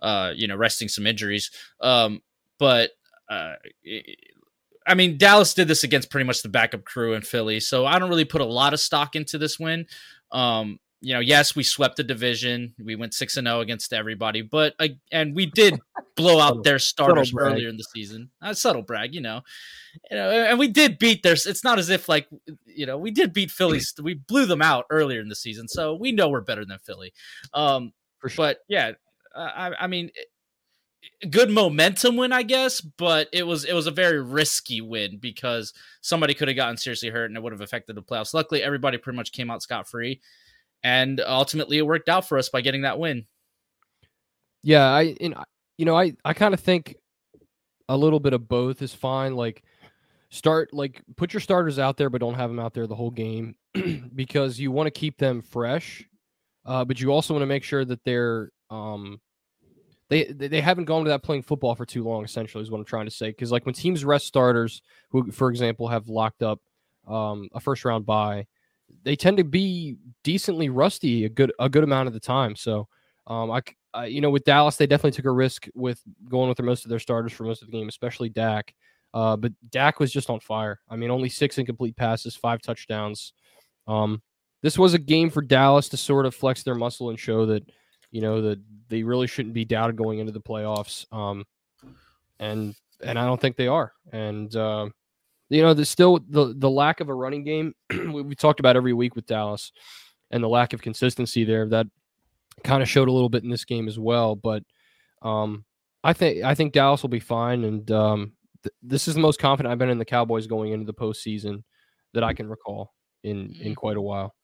uh, 0.00 0.32
you 0.34 0.48
know, 0.48 0.56
resting 0.56 0.88
some 0.88 1.06
injuries. 1.06 1.52
Um, 1.80 2.22
but 2.58 2.90
uh, 3.28 3.54
I 4.84 4.94
mean, 4.94 5.18
Dallas 5.18 5.54
did 5.54 5.68
this 5.68 5.84
against 5.84 6.10
pretty 6.10 6.26
much 6.26 6.42
the 6.42 6.48
backup 6.48 6.84
crew 6.84 7.14
in 7.14 7.22
Philly, 7.22 7.60
so 7.60 7.86
I 7.86 8.00
don't 8.00 8.10
really 8.10 8.24
put 8.24 8.40
a 8.40 8.44
lot 8.44 8.74
of 8.74 8.80
stock 8.80 9.14
into 9.14 9.38
this 9.38 9.56
win. 9.56 9.86
Um, 10.32 10.80
you 11.00 11.14
know, 11.14 11.20
yes, 11.20 11.56
we 11.56 11.62
swept 11.62 11.96
the 11.96 12.02
division. 12.02 12.74
We 12.82 12.94
went 12.94 13.14
six 13.14 13.36
and 13.36 13.46
zero 13.46 13.58
oh 13.58 13.60
against 13.60 13.92
everybody, 13.92 14.42
but 14.42 14.74
uh, 14.78 14.88
and 15.10 15.34
we 15.34 15.46
did 15.46 15.80
blow 16.16 16.38
out 16.40 16.62
their 16.62 16.78
starters 16.78 17.32
earlier 17.36 17.68
in 17.68 17.76
the 17.76 17.84
season. 17.84 18.30
A 18.42 18.54
subtle 18.54 18.82
brag, 18.82 19.14
you 19.14 19.20
know, 19.20 19.40
you 20.10 20.16
know, 20.16 20.30
and 20.30 20.58
we 20.58 20.68
did 20.68 20.98
beat 20.98 21.22
their. 21.22 21.32
It's 21.32 21.64
not 21.64 21.78
as 21.78 21.88
if 21.88 22.08
like 22.08 22.28
you 22.66 22.84
know 22.86 22.98
we 22.98 23.10
did 23.10 23.32
beat 23.32 23.50
Philly. 23.50 23.80
we 24.02 24.14
blew 24.14 24.44
them 24.44 24.60
out 24.60 24.86
earlier 24.90 25.20
in 25.20 25.28
the 25.28 25.34
season, 25.34 25.68
so 25.68 25.94
we 25.94 26.12
know 26.12 26.28
we're 26.28 26.42
better 26.42 26.64
than 26.64 26.78
Philly. 26.78 27.12
Um, 27.54 27.92
sure. 28.20 28.32
But 28.36 28.58
yeah, 28.68 28.92
I, 29.34 29.72
I 29.80 29.86
mean, 29.86 30.10
good 31.30 31.50
momentum 31.50 32.16
win, 32.16 32.32
I 32.32 32.42
guess, 32.42 32.80
but 32.80 33.28
it 33.32 33.46
was 33.46 33.64
it 33.64 33.72
was 33.72 33.86
a 33.86 33.92
very 33.92 34.22
risky 34.22 34.80
win 34.80 35.18
because 35.18 35.72
somebody 36.00 36.34
could 36.34 36.48
have 36.48 36.56
gotten 36.56 36.76
seriously 36.76 37.10
hurt 37.10 37.26
and 37.26 37.36
it 37.36 37.42
would 37.42 37.52
have 37.52 37.60
affected 37.60 37.96
the 37.96 38.02
playoffs. 38.02 38.34
Luckily, 38.34 38.62
everybody 38.62 38.98
pretty 38.98 39.16
much 39.16 39.32
came 39.32 39.50
out 39.50 39.62
scot 39.62 39.88
free, 39.88 40.20
and 40.82 41.20
ultimately 41.20 41.78
it 41.78 41.86
worked 41.86 42.08
out 42.08 42.28
for 42.28 42.38
us 42.38 42.48
by 42.48 42.60
getting 42.60 42.82
that 42.82 42.98
win. 42.98 43.26
Yeah, 44.62 44.86
I 44.86 45.16
and 45.20 45.34
you 45.78 45.84
know 45.84 45.96
I 45.96 46.12
I 46.24 46.34
kind 46.34 46.54
of 46.54 46.60
think 46.60 46.96
a 47.88 47.96
little 47.96 48.20
bit 48.20 48.32
of 48.32 48.48
both 48.48 48.82
is 48.82 48.94
fine. 48.94 49.34
Like 49.34 49.62
start 50.30 50.72
like 50.72 51.02
put 51.16 51.32
your 51.32 51.40
starters 51.40 51.78
out 51.78 51.96
there, 51.96 52.10
but 52.10 52.20
don't 52.20 52.34
have 52.34 52.50
them 52.50 52.60
out 52.60 52.74
there 52.74 52.86
the 52.86 52.94
whole 52.94 53.10
game 53.10 53.54
because 54.14 54.58
you 54.58 54.70
want 54.70 54.86
to 54.86 54.90
keep 54.90 55.18
them 55.18 55.42
fresh, 55.42 56.04
uh, 56.66 56.84
but 56.84 57.00
you 57.00 57.10
also 57.10 57.34
want 57.34 57.42
to 57.42 57.46
make 57.46 57.64
sure 57.64 57.84
that 57.84 58.04
they're 58.04 58.50
um 58.70 59.20
they 60.08 60.24
they 60.24 60.60
haven't 60.60 60.84
gone 60.86 61.04
to 61.04 61.10
that 61.10 61.22
playing 61.22 61.42
football 61.42 61.74
for 61.74 61.86
too 61.86 62.04
long. 62.04 62.24
Essentially, 62.24 62.62
is 62.62 62.70
what 62.70 62.78
I'm 62.78 62.84
trying 62.84 63.06
to 63.06 63.12
say. 63.12 63.30
Because 63.30 63.52
like 63.52 63.64
when 63.64 63.74
teams 63.74 64.04
rest 64.04 64.26
starters, 64.26 64.82
who 65.10 65.30
for 65.30 65.50
example 65.50 65.88
have 65.88 66.08
locked 66.08 66.42
up 66.42 66.60
um, 67.06 67.48
a 67.54 67.60
first 67.60 67.84
round 67.84 68.04
bye, 68.04 68.46
they 69.02 69.16
tend 69.16 69.36
to 69.38 69.44
be 69.44 69.96
decently 70.22 70.68
rusty 70.68 71.24
a 71.24 71.28
good 71.28 71.52
a 71.58 71.68
good 71.68 71.84
amount 71.84 72.08
of 72.08 72.14
the 72.14 72.20
time. 72.20 72.56
So 72.56 72.88
um, 73.26 73.50
I, 73.50 73.62
I, 73.94 74.06
you 74.06 74.20
know 74.20 74.30
with 74.30 74.44
Dallas 74.44 74.76
they 74.76 74.86
definitely 74.86 75.12
took 75.12 75.24
a 75.24 75.30
risk 75.30 75.66
with 75.74 76.00
going 76.28 76.48
with 76.48 76.60
most 76.62 76.84
of 76.84 76.90
their 76.90 76.98
starters 76.98 77.32
for 77.32 77.44
most 77.44 77.62
of 77.62 77.66
the 77.66 77.72
game, 77.72 77.88
especially 77.88 78.28
Dak. 78.28 78.74
Uh, 79.12 79.36
but 79.36 79.52
Dak 79.70 79.98
was 79.98 80.12
just 80.12 80.30
on 80.30 80.38
fire. 80.38 80.80
I 80.88 80.96
mean, 80.96 81.10
only 81.10 81.28
six 81.28 81.58
incomplete 81.58 81.96
passes, 81.96 82.36
five 82.36 82.62
touchdowns. 82.62 83.32
Um, 83.88 84.22
this 84.62 84.78
was 84.78 84.94
a 84.94 84.98
game 84.98 85.30
for 85.30 85.42
Dallas 85.42 85.88
to 85.88 85.96
sort 85.96 86.26
of 86.26 86.34
flex 86.34 86.62
their 86.62 86.74
muscle 86.74 87.10
and 87.10 87.18
show 87.18 87.46
that 87.46 87.64
you 88.10 88.20
know 88.20 88.42
that 88.42 88.60
they 88.88 89.02
really 89.02 89.26
shouldn't 89.26 89.54
be 89.54 89.64
doubted 89.64 89.96
going 89.96 90.18
into 90.18 90.32
the 90.32 90.40
playoffs. 90.40 91.06
Um, 91.12 91.44
and 92.38 92.74
and 93.02 93.18
I 93.18 93.24
don't 93.24 93.40
think 93.40 93.56
they 93.56 93.68
are. 93.68 93.92
And 94.12 94.54
uh, 94.54 94.88
you 95.50 95.62
know, 95.62 95.74
there's 95.74 95.90
still 95.90 96.20
the 96.28 96.54
the 96.56 96.70
lack 96.70 97.00
of 97.00 97.08
a 97.08 97.14
running 97.14 97.44
game 97.44 97.74
we, 97.90 98.22
we 98.22 98.34
talked 98.34 98.60
about 98.60 98.76
every 98.76 98.92
week 98.92 99.14
with 99.14 99.26
Dallas, 99.26 99.72
and 100.30 100.42
the 100.42 100.48
lack 100.48 100.72
of 100.72 100.82
consistency 100.82 101.44
there 101.44 101.68
that 101.68 101.86
kind 102.64 102.82
of 102.82 102.88
showed 102.88 103.08
a 103.08 103.12
little 103.12 103.28
bit 103.28 103.44
in 103.44 103.50
this 103.50 103.64
game 103.64 103.88
as 103.88 103.98
well. 103.98 104.36
But 104.36 104.62
um, 105.22 105.64
I 106.02 106.12
think 106.12 106.44
I 106.44 106.54
think 106.54 106.72
Dallas 106.72 107.02
will 107.02 107.10
be 107.10 107.20
fine, 107.20 107.64
and 107.64 107.90
um, 107.90 108.32
th- 108.62 108.74
this 108.82 109.08
is 109.08 109.14
the 109.14 109.20
most 109.20 109.40
confident 109.40 109.72
I've 109.72 109.78
been 109.78 109.90
in 109.90 109.98
the 109.98 110.04
Cowboys 110.04 110.46
going 110.46 110.72
into 110.72 110.86
the 110.86 110.94
postseason 110.94 111.64
that 112.14 112.24
I 112.24 112.32
can 112.32 112.48
recall 112.48 112.94
in 113.22 113.54
in 113.60 113.72
mm. 113.72 113.76
quite 113.76 113.96
a 113.96 114.02
while 114.02 114.34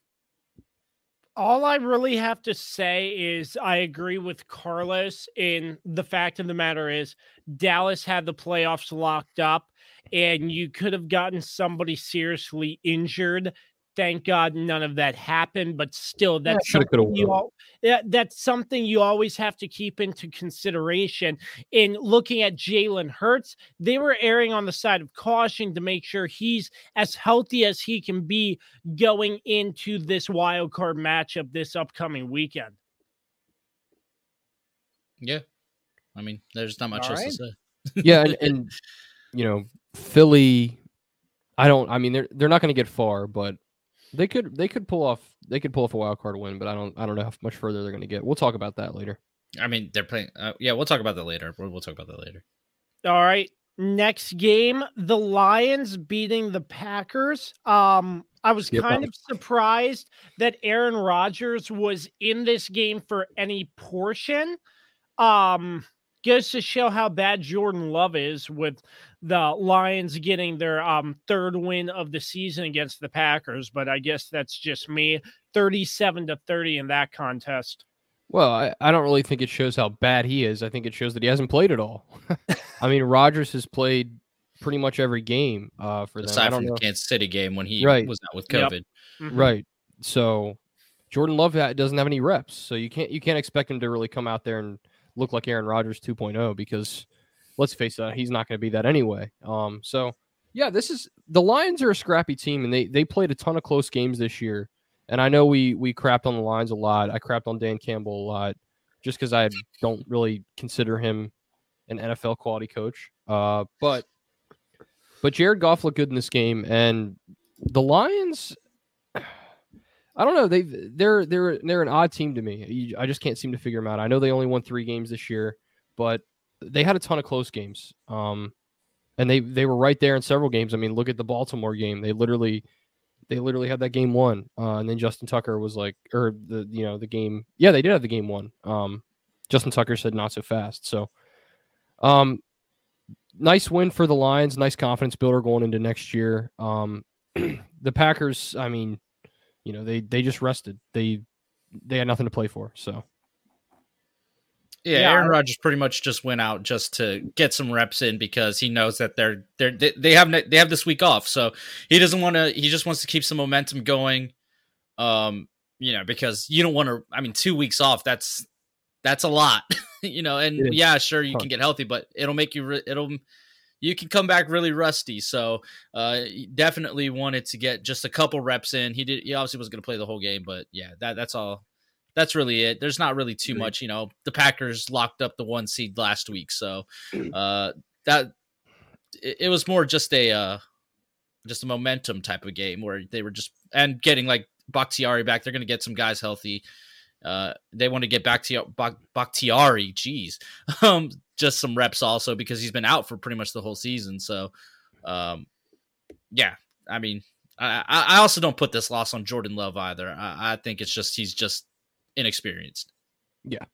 all 1.37 1.67
I 1.67 1.77
really 1.77 2.17
have 2.17 2.41
to 2.43 2.55
say 2.55 3.11
is 3.11 3.59
I 3.63 3.77
agree 3.79 4.19
with 4.19 4.49
Carlos 4.49 5.29
in 5.37 5.77
the 5.85 6.03
fact 6.03 6.41
of 6.41 6.47
the 6.47 6.55
matter 6.55 6.89
is 6.89 7.15
Dallas 7.57 8.05
had 8.05 8.25
the 8.25 8.35
playoffs 8.35 8.91
locked 8.91 9.39
up 9.39 9.67
and 10.13 10.51
you 10.51 10.71
could 10.71 10.93
have 10.93 11.09
gotten 11.09 11.41
somebody 11.41 11.97
seriously 11.97 12.81
injured 12.85 13.53
thank 13.97 14.25
God 14.25 14.55
none 14.55 14.83
of 14.83 14.95
that 14.97 15.17
happened. 15.17 15.77
But 15.77 15.95
still, 15.95 16.39
that's 16.39 16.73
yeah, 16.73 16.81
something 16.81 17.17
you 17.17 17.33
all, 17.33 17.53
yeah, 17.83 18.03
that's 18.05 18.41
something 18.41 18.85
you 18.85 19.01
always 19.01 19.37
have 19.39 19.57
to 19.57 19.67
keep 19.67 20.01
into 20.01 20.29
consideration 20.29 21.39
in 21.73 21.95
looking 21.95 22.43
at 22.43 22.57
Jalen 22.57 23.11
Hurts. 23.11 23.57
They 23.81 23.99
were 23.99 24.17
erring 24.21 24.53
on 24.53 24.67
the 24.67 24.73
side 24.73 25.01
of 25.01 25.13
caution 25.15 25.75
to 25.75 25.81
make 25.81 26.05
sure 26.05 26.27
he's 26.27 26.71
as 26.95 27.15
healthy 27.15 27.65
as 27.65 27.81
he 27.81 28.01
can 28.01 28.21
be 28.27 28.61
going 28.97 29.41
into 29.47 29.99
this 29.99 30.29
wild 30.29 30.73
card 30.73 30.97
matchup 30.97 31.51
this 31.53 31.75
upcoming 31.75 32.31
weekend. 32.31 32.75
Yeah, 35.19 35.41
I 36.15 36.21
mean, 36.21 36.43
there's 36.55 36.79
not 36.79 36.91
much 36.91 37.07
all 37.07 37.13
else 37.13 37.21
right. 37.21 37.31
to 37.31 37.37
say. 37.37 38.03
yeah, 38.05 38.21
and, 38.23 38.37
and 38.43 38.71
you 39.33 39.45
know, 39.45 39.65
Philly. 39.97 40.79
I 41.59 41.69
don't. 41.69 41.91
I 41.91 41.99
mean, 41.99 42.13
they're 42.13 42.29
they're 42.31 42.49
not 42.49 42.61
going 42.61 42.75
to 42.75 42.79
get 42.79 42.89
far, 42.89 43.27
but 43.27 43.57
they 44.13 44.27
could 44.27 44.57
they 44.57 44.69
could 44.69 44.87
pull 44.87 45.03
off 45.03 45.21
they 45.49 45.61
could 45.61 45.73
pull 45.73 45.85
off 45.85 45.95
a 45.95 45.97
wild 45.97 46.19
card 46.19 46.37
win, 46.37 46.59
but 46.59 46.69
I 46.69 46.75
don't 46.75 46.95
I 46.97 47.07
don't 47.07 47.17
know 47.17 47.25
how 47.25 47.33
much 47.43 47.57
further 47.57 47.83
they're 47.83 47.93
going 47.93 48.03
to 48.03 48.07
get. 48.07 48.25
We'll 48.25 48.35
talk 48.35 48.55
about 48.55 48.77
that 48.77 48.95
later. 48.95 49.19
I 49.61 49.67
mean, 49.67 49.91
they're 49.93 50.05
playing. 50.05 50.29
Uh, 50.39 50.53
yeah, 50.61 50.73
we'll 50.73 50.87
talk 50.87 51.01
about 51.01 51.17
that 51.17 51.25
later. 51.25 51.55
We'll, 51.59 51.71
we'll 51.71 51.81
talk 51.81 51.95
about 51.95 52.09
that 52.09 52.25
later. 52.25 52.45
All 53.05 53.23
right. 53.23 53.51
Next 53.79 54.37
game, 54.39 54.85
the 54.97 55.19
Lions 55.19 55.97
beating 55.99 56.51
the 56.51 56.63
Packers. 56.63 57.53
Um, 57.67 58.25
I 58.43 58.53
was 58.53 58.73
yep. 58.73 58.83
kind 58.83 59.05
of 59.05 59.15
surprised 59.15 60.09
that 60.39 60.57
Aaron 60.63 60.97
Rodgers 60.97 61.71
was 61.71 62.09
in 62.19 62.45
this 62.45 62.69
game 62.71 63.03
for 63.07 63.27
any 63.37 63.71
portion. 63.77 64.57
Um, 65.19 65.85
goes 66.27 66.51
to 66.51 66.61
show 66.61 66.91
how 66.91 67.09
bad 67.09 67.41
Jordan 67.41 67.91
Love 67.91 68.17
is 68.17 68.51
with 68.51 68.83
the 69.23 69.39
Lions 69.39 70.19
getting 70.19 70.59
their 70.59 70.83
um, 70.83 71.17
third 71.27 71.57
win 71.57 71.89
of 71.89 72.13
the 72.13 72.21
season 72.21 72.65
against 72.65 73.01
the 73.01 73.09
Packers. 73.09 73.71
But 73.71 73.89
I 73.89 73.99
guess 73.99 74.29
that's 74.29 74.59
just 74.59 74.89
me 74.89 75.21
37 75.55 76.27
to 76.27 76.39
30 76.47 76.79
in 76.79 76.87
that 76.89 77.13
contest. 77.13 77.85
Well, 78.29 78.53
I, 78.53 78.75
I 78.81 78.91
don't 78.91 79.05
really 79.05 79.23
think 79.23 79.41
it 79.41 79.49
shows 79.49 79.77
how 79.77 79.89
bad 79.89 80.25
he 80.25 80.45
is. 80.45 80.63
I 80.63 80.69
think 80.69 80.85
it 80.85 80.95
shows 80.95 81.15
that 81.15 81.23
he 81.23 81.29
hasn't 81.29 81.49
played 81.49 81.71
at 81.71 81.79
all. 81.79 82.07
I 82.83 82.89
mean, 82.89 83.03
Rodgers 83.05 83.53
has 83.53 83.67
played 83.67 84.11
pretty 84.61 84.79
much 84.79 84.99
every 84.99 85.23
game 85.23 85.71
uh, 85.79 86.07
for 86.07 86.21
them. 86.21 86.31
Aside 86.31 86.53
from 86.53 86.67
know. 86.67 86.75
the 86.75 86.81
Kansas 86.81 87.07
City 87.07 87.29
game 87.29 87.55
when 87.55 87.67
he 87.67 87.85
right. 87.87 88.07
was 88.07 88.19
out 88.29 88.35
with 88.35 88.49
COVID. 88.49 88.73
Yep. 88.73 88.83
Mm-hmm. 89.21 89.37
Right. 89.37 89.67
So 90.01 90.59
Jordan 91.11 91.37
Love 91.37 91.55
doesn't 91.55 91.97
have 91.97 92.07
any 92.07 92.21
reps, 92.21 92.55
so 92.55 92.75
you 92.75 92.91
can't 92.91 93.11
you 93.11 93.21
can't 93.21 93.39
expect 93.39 93.71
him 93.71 93.81
to 93.81 93.89
really 93.89 94.09
come 94.09 94.27
out 94.27 94.45
there 94.45 94.59
and 94.59 94.79
look 95.17 95.33
like 95.33 95.49
Aaron 95.49 95.67
Rodgers 95.67 96.01
2.0 96.01 96.57
because 96.57 97.07
let's 97.59 97.75
face 97.75 97.99
it, 97.99 98.15
he's 98.15 98.31
not 98.31 98.49
going 98.49 98.57
to 98.57 98.61
be 98.61 98.71
that 98.71 98.87
anyway. 98.87 99.31
Um, 99.45 99.81
so 99.83 100.13
yeah, 100.53 100.71
this 100.71 100.91
is 100.91 101.09
the 101.29 101.43
Lions 101.43 101.83
are 101.83 101.91
a 101.91 101.97
scrappy 101.97 102.37
team 102.37 102.65
and 102.65 102.73
they 102.73 102.87
they 102.87 103.05
played 103.05 103.31
a 103.31 103.35
ton 103.35 103.57
of 103.57 103.63
close 103.63 103.91
games 103.91 104.19
this 104.19 104.41
year. 104.41 104.69
And 105.09 105.21
I 105.21 105.29
know 105.29 105.47
we 105.47 105.75
we 105.75 105.95
crapped 105.95 106.27
on 106.27 106.35
the 106.35 106.41
Lions 106.41 106.71
a 106.71 106.77
lot. 106.77 107.11
I 107.11 107.19
crapped 107.19 107.47
on 107.47 107.59
Dan 107.59 107.79
Campbell 107.79 108.27
a 108.27 108.27
lot 108.27 108.57
just 109.03 109.19
because 109.19 109.33
I 109.33 109.49
don't 109.81 110.05
really 110.09 110.45
consider 110.57 110.99
him 110.99 111.31
an 111.89 111.99
NFL 111.99 112.39
quality 112.39 112.67
coach. 112.67 113.11
Uh, 113.29 113.65
but 113.81 114.05
but 115.23 115.33
Jared 115.33 115.61
Goff 115.61 115.85
looked 115.85 115.97
good 115.97 116.09
in 116.09 116.15
this 116.15 116.31
game, 116.31 116.65
and 116.69 117.17
the 117.59 117.83
Lions 117.83 118.57
I 120.17 120.25
don't 120.25 120.35
know. 120.35 120.49
They 120.49 120.63
they're 120.63 121.27
they're 121.27 121.59
they're 121.63 121.83
an 121.83 121.89
odd 121.89 122.11
team 122.11 122.35
to 122.37 122.43
me. 122.43 122.95
I 122.97 123.07
just 123.07 123.21
can't 123.21 123.37
seem 123.37 123.53
to 123.53 123.59
figure 123.59 123.81
them 123.81 123.87
out. 123.87 124.01
I 124.01 124.09
know 124.09 124.19
they 124.19 124.31
only 124.33 124.47
won 124.47 124.63
three 124.63 124.85
games 124.85 125.11
this 125.11 125.29
year, 125.29 125.57
but 125.97 126.23
they 126.65 126.85
had 126.85 126.97
a 126.97 127.01
ton 127.01 127.19
of 127.19 127.25
close 127.25 127.51
games. 127.51 127.93
Um, 128.09 128.53
and 129.19 129.29
they 129.29 129.41
they 129.41 129.67
were 129.67 129.77
right 129.77 129.99
there 130.01 130.17
in 130.17 130.23
several 130.23 130.49
games. 130.49 130.73
I 130.73 130.79
mean, 130.79 130.95
look 130.95 131.11
at 131.11 131.19
the 131.19 131.25
Baltimore 131.25 131.75
game. 131.75 132.01
They 132.01 132.13
literally 132.13 132.65
they 133.29 133.39
literally 133.41 133.69
had 133.69 133.81
that 133.81 133.91
game 133.91 134.15
won. 134.15 134.49
Uh, 134.59 134.77
and 134.77 134.89
then 134.89 134.99
Justin 134.99 135.27
Tucker 135.27 135.59
was 135.59 135.77
like, 135.77 135.97
or 136.15 136.35
the 136.47 136.67
you 136.71 136.85
know 136.85 136.97
the 136.97 137.07
game. 137.07 137.45
Yeah, 137.59 137.73
they 137.73 137.83
did 137.83 137.93
have 137.93 138.03
the 138.03 138.09
game 138.09 138.29
won. 138.29 138.53
Um, 138.65 139.03
Justin 139.51 139.71
Tucker 139.71 139.97
said 139.97 140.15
not 140.15 140.33
so 140.33 140.41
fast. 140.41 140.87
So, 140.87 141.11
um, 142.03 142.39
nice 143.39 143.71
win 143.71 143.91
for 143.91 144.07
the 144.07 144.15
Lions. 144.15 144.57
Nice 144.57 144.77
confidence 144.77 145.17
builder 145.17 145.43
going 145.43 145.63
into 145.63 145.79
next 145.79 146.15
year. 146.15 146.51
Um, 146.59 147.05
the 147.35 147.93
Packers. 147.93 148.57
I 148.59 148.71
mean 148.71 148.99
you 149.67 149.73
know 149.73 149.83
they 149.83 149.99
they 149.99 150.23
just 150.23 150.41
rested. 150.41 150.79
They 150.95 151.23
they 151.85 151.99
had 151.99 152.07
nothing 152.07 152.25
to 152.25 152.31
play 152.31 152.47
for. 152.47 152.71
So 152.77 153.03
yeah, 154.85 155.01
yeah 155.01 155.13
Aaron 155.13 155.27
Rodgers 155.27 155.57
pretty 155.57 155.77
much 155.77 156.05
just 156.05 156.23
went 156.23 156.41
out 156.41 156.63
just 156.63 156.95
to 156.95 157.33
get 157.35 157.53
some 157.53 157.73
reps 157.73 158.01
in 158.01 158.17
because 158.17 158.61
he 158.61 158.69
knows 158.69 158.99
that 158.99 159.17
they're 159.17 159.45
they're 159.59 159.73
they 159.73 160.13
have 160.15 160.31
they 160.31 160.57
have 160.57 160.71
this 160.71 160.87
week 160.87 161.03
off, 161.03 161.27
so 161.27 161.51
he 161.89 161.99
doesn't 161.99 162.21
want 162.21 162.37
to. 162.37 162.51
He 162.51 162.69
just 162.69 162.87
wants 162.87 163.01
to 163.01 163.09
keep 163.09 163.25
some 163.25 163.39
momentum 163.39 163.83
going. 163.83 164.33
Um, 164.99 165.49
you 165.81 165.93
know, 165.93 166.05
because 166.05 166.47
you 166.49 166.63
don't 166.63 166.73
want 166.73 166.89
to. 166.89 167.03
I 167.13 167.21
mean, 167.21 167.33
two 167.33 167.57
weeks 167.57 167.81
off. 167.81 168.05
That's 168.05 168.47
that's 169.03 169.25
a 169.25 169.29
lot, 169.29 169.65
you 170.03 170.23
know. 170.23 170.39
And 170.39 170.73
yeah, 170.73 170.97
sure, 170.99 171.25
you 171.25 171.37
can 171.37 171.49
get 171.49 171.59
healthy, 171.59 171.83
but 171.83 172.07
it'll 172.15 172.35
make 172.37 172.55
you. 172.55 172.65
Re- 172.65 172.83
it'll 172.87 173.11
you 173.87 173.95
can 173.95 174.09
come 174.09 174.27
back 174.27 174.49
really 174.49 174.73
rusty. 174.73 175.21
So 175.21 175.63
uh, 175.95 176.23
definitely 176.55 177.09
wanted 177.09 177.47
to 177.47 177.59
get 177.59 177.85
just 177.85 178.05
a 178.05 178.09
couple 178.09 178.41
reps 178.41 178.75
in. 178.75 178.95
He 178.95 179.05
did. 179.05 179.23
He 179.23 179.33
obviously 179.33 179.59
was 179.59 179.69
going 179.69 179.81
to 179.81 179.85
play 179.85 179.97
the 179.97 180.07
whole 180.07 180.19
game, 180.19 180.43
but 180.45 180.67
yeah, 180.73 180.91
that 181.01 181.15
that's 181.15 181.37
all. 181.37 181.65
That's 182.15 182.35
really 182.35 182.63
it. 182.63 182.81
There's 182.81 182.99
not 182.99 183.15
really 183.15 183.35
too 183.35 183.55
much. 183.55 183.81
You 183.81 183.89
know, 183.89 184.09
the 184.25 184.33
Packers 184.33 184.91
locked 184.91 185.23
up 185.23 185.37
the 185.37 185.45
one 185.45 185.67
seed 185.69 185.97
last 185.99 186.29
week, 186.29 186.51
so 186.51 186.85
uh, 187.33 187.73
that 188.07 188.33
it, 189.23 189.37
it 189.41 189.49
was 189.49 189.69
more 189.69 189.85
just 189.85 190.13
a 190.13 190.33
uh, 190.33 190.59
just 191.47 191.63
a 191.63 191.67
momentum 191.67 192.23
type 192.23 192.45
of 192.45 192.55
game 192.55 192.81
where 192.81 193.03
they 193.11 193.23
were 193.23 193.31
just 193.31 193.53
and 193.73 194.03
getting 194.03 194.27
like 194.27 194.49
Bakhtiari 194.69 195.23
back. 195.23 195.45
They're 195.45 195.53
going 195.53 195.61
to 195.61 195.67
get 195.67 195.85
some 195.85 195.95
guys 195.95 196.21
healthy. 196.21 196.65
Uh, 197.25 197.55
they 197.73 197.89
want 197.89 198.03
to 198.03 198.09
get 198.09 198.25
back 198.25 198.43
to 198.45 198.65
Bak- 198.77 198.99
Bakhtiari, 199.15 199.93
Jeez, 199.93 200.39
um, 200.83 201.11
just 201.37 201.61
some 201.61 201.77
reps 201.77 202.03
also 202.03 202.35
because 202.35 202.61
he's 202.61 202.73
been 202.73 202.85
out 202.85 203.09
for 203.09 203.17
pretty 203.17 203.37
much 203.37 203.53
the 203.53 203.61
whole 203.61 203.75
season. 203.75 204.19
So, 204.19 204.53
um, 205.05 205.47
yeah, 206.31 206.55
I 206.89 206.99
mean, 206.99 207.23
I, 207.59 207.85
I 207.87 208.17
I 208.17 208.19
also 208.19 208.41
don't 208.41 208.57
put 208.57 208.73
this 208.73 208.91
loss 208.91 209.15
on 209.15 209.25
Jordan 209.25 209.55
Love 209.55 209.77
either. 209.77 210.09
I, 210.09 210.53
I 210.53 210.57
think 210.57 210.81
it's 210.81 210.93
just 210.93 211.17
he's 211.17 211.35
just 211.35 211.67
inexperienced. 212.17 212.93
Yeah, 213.45 213.65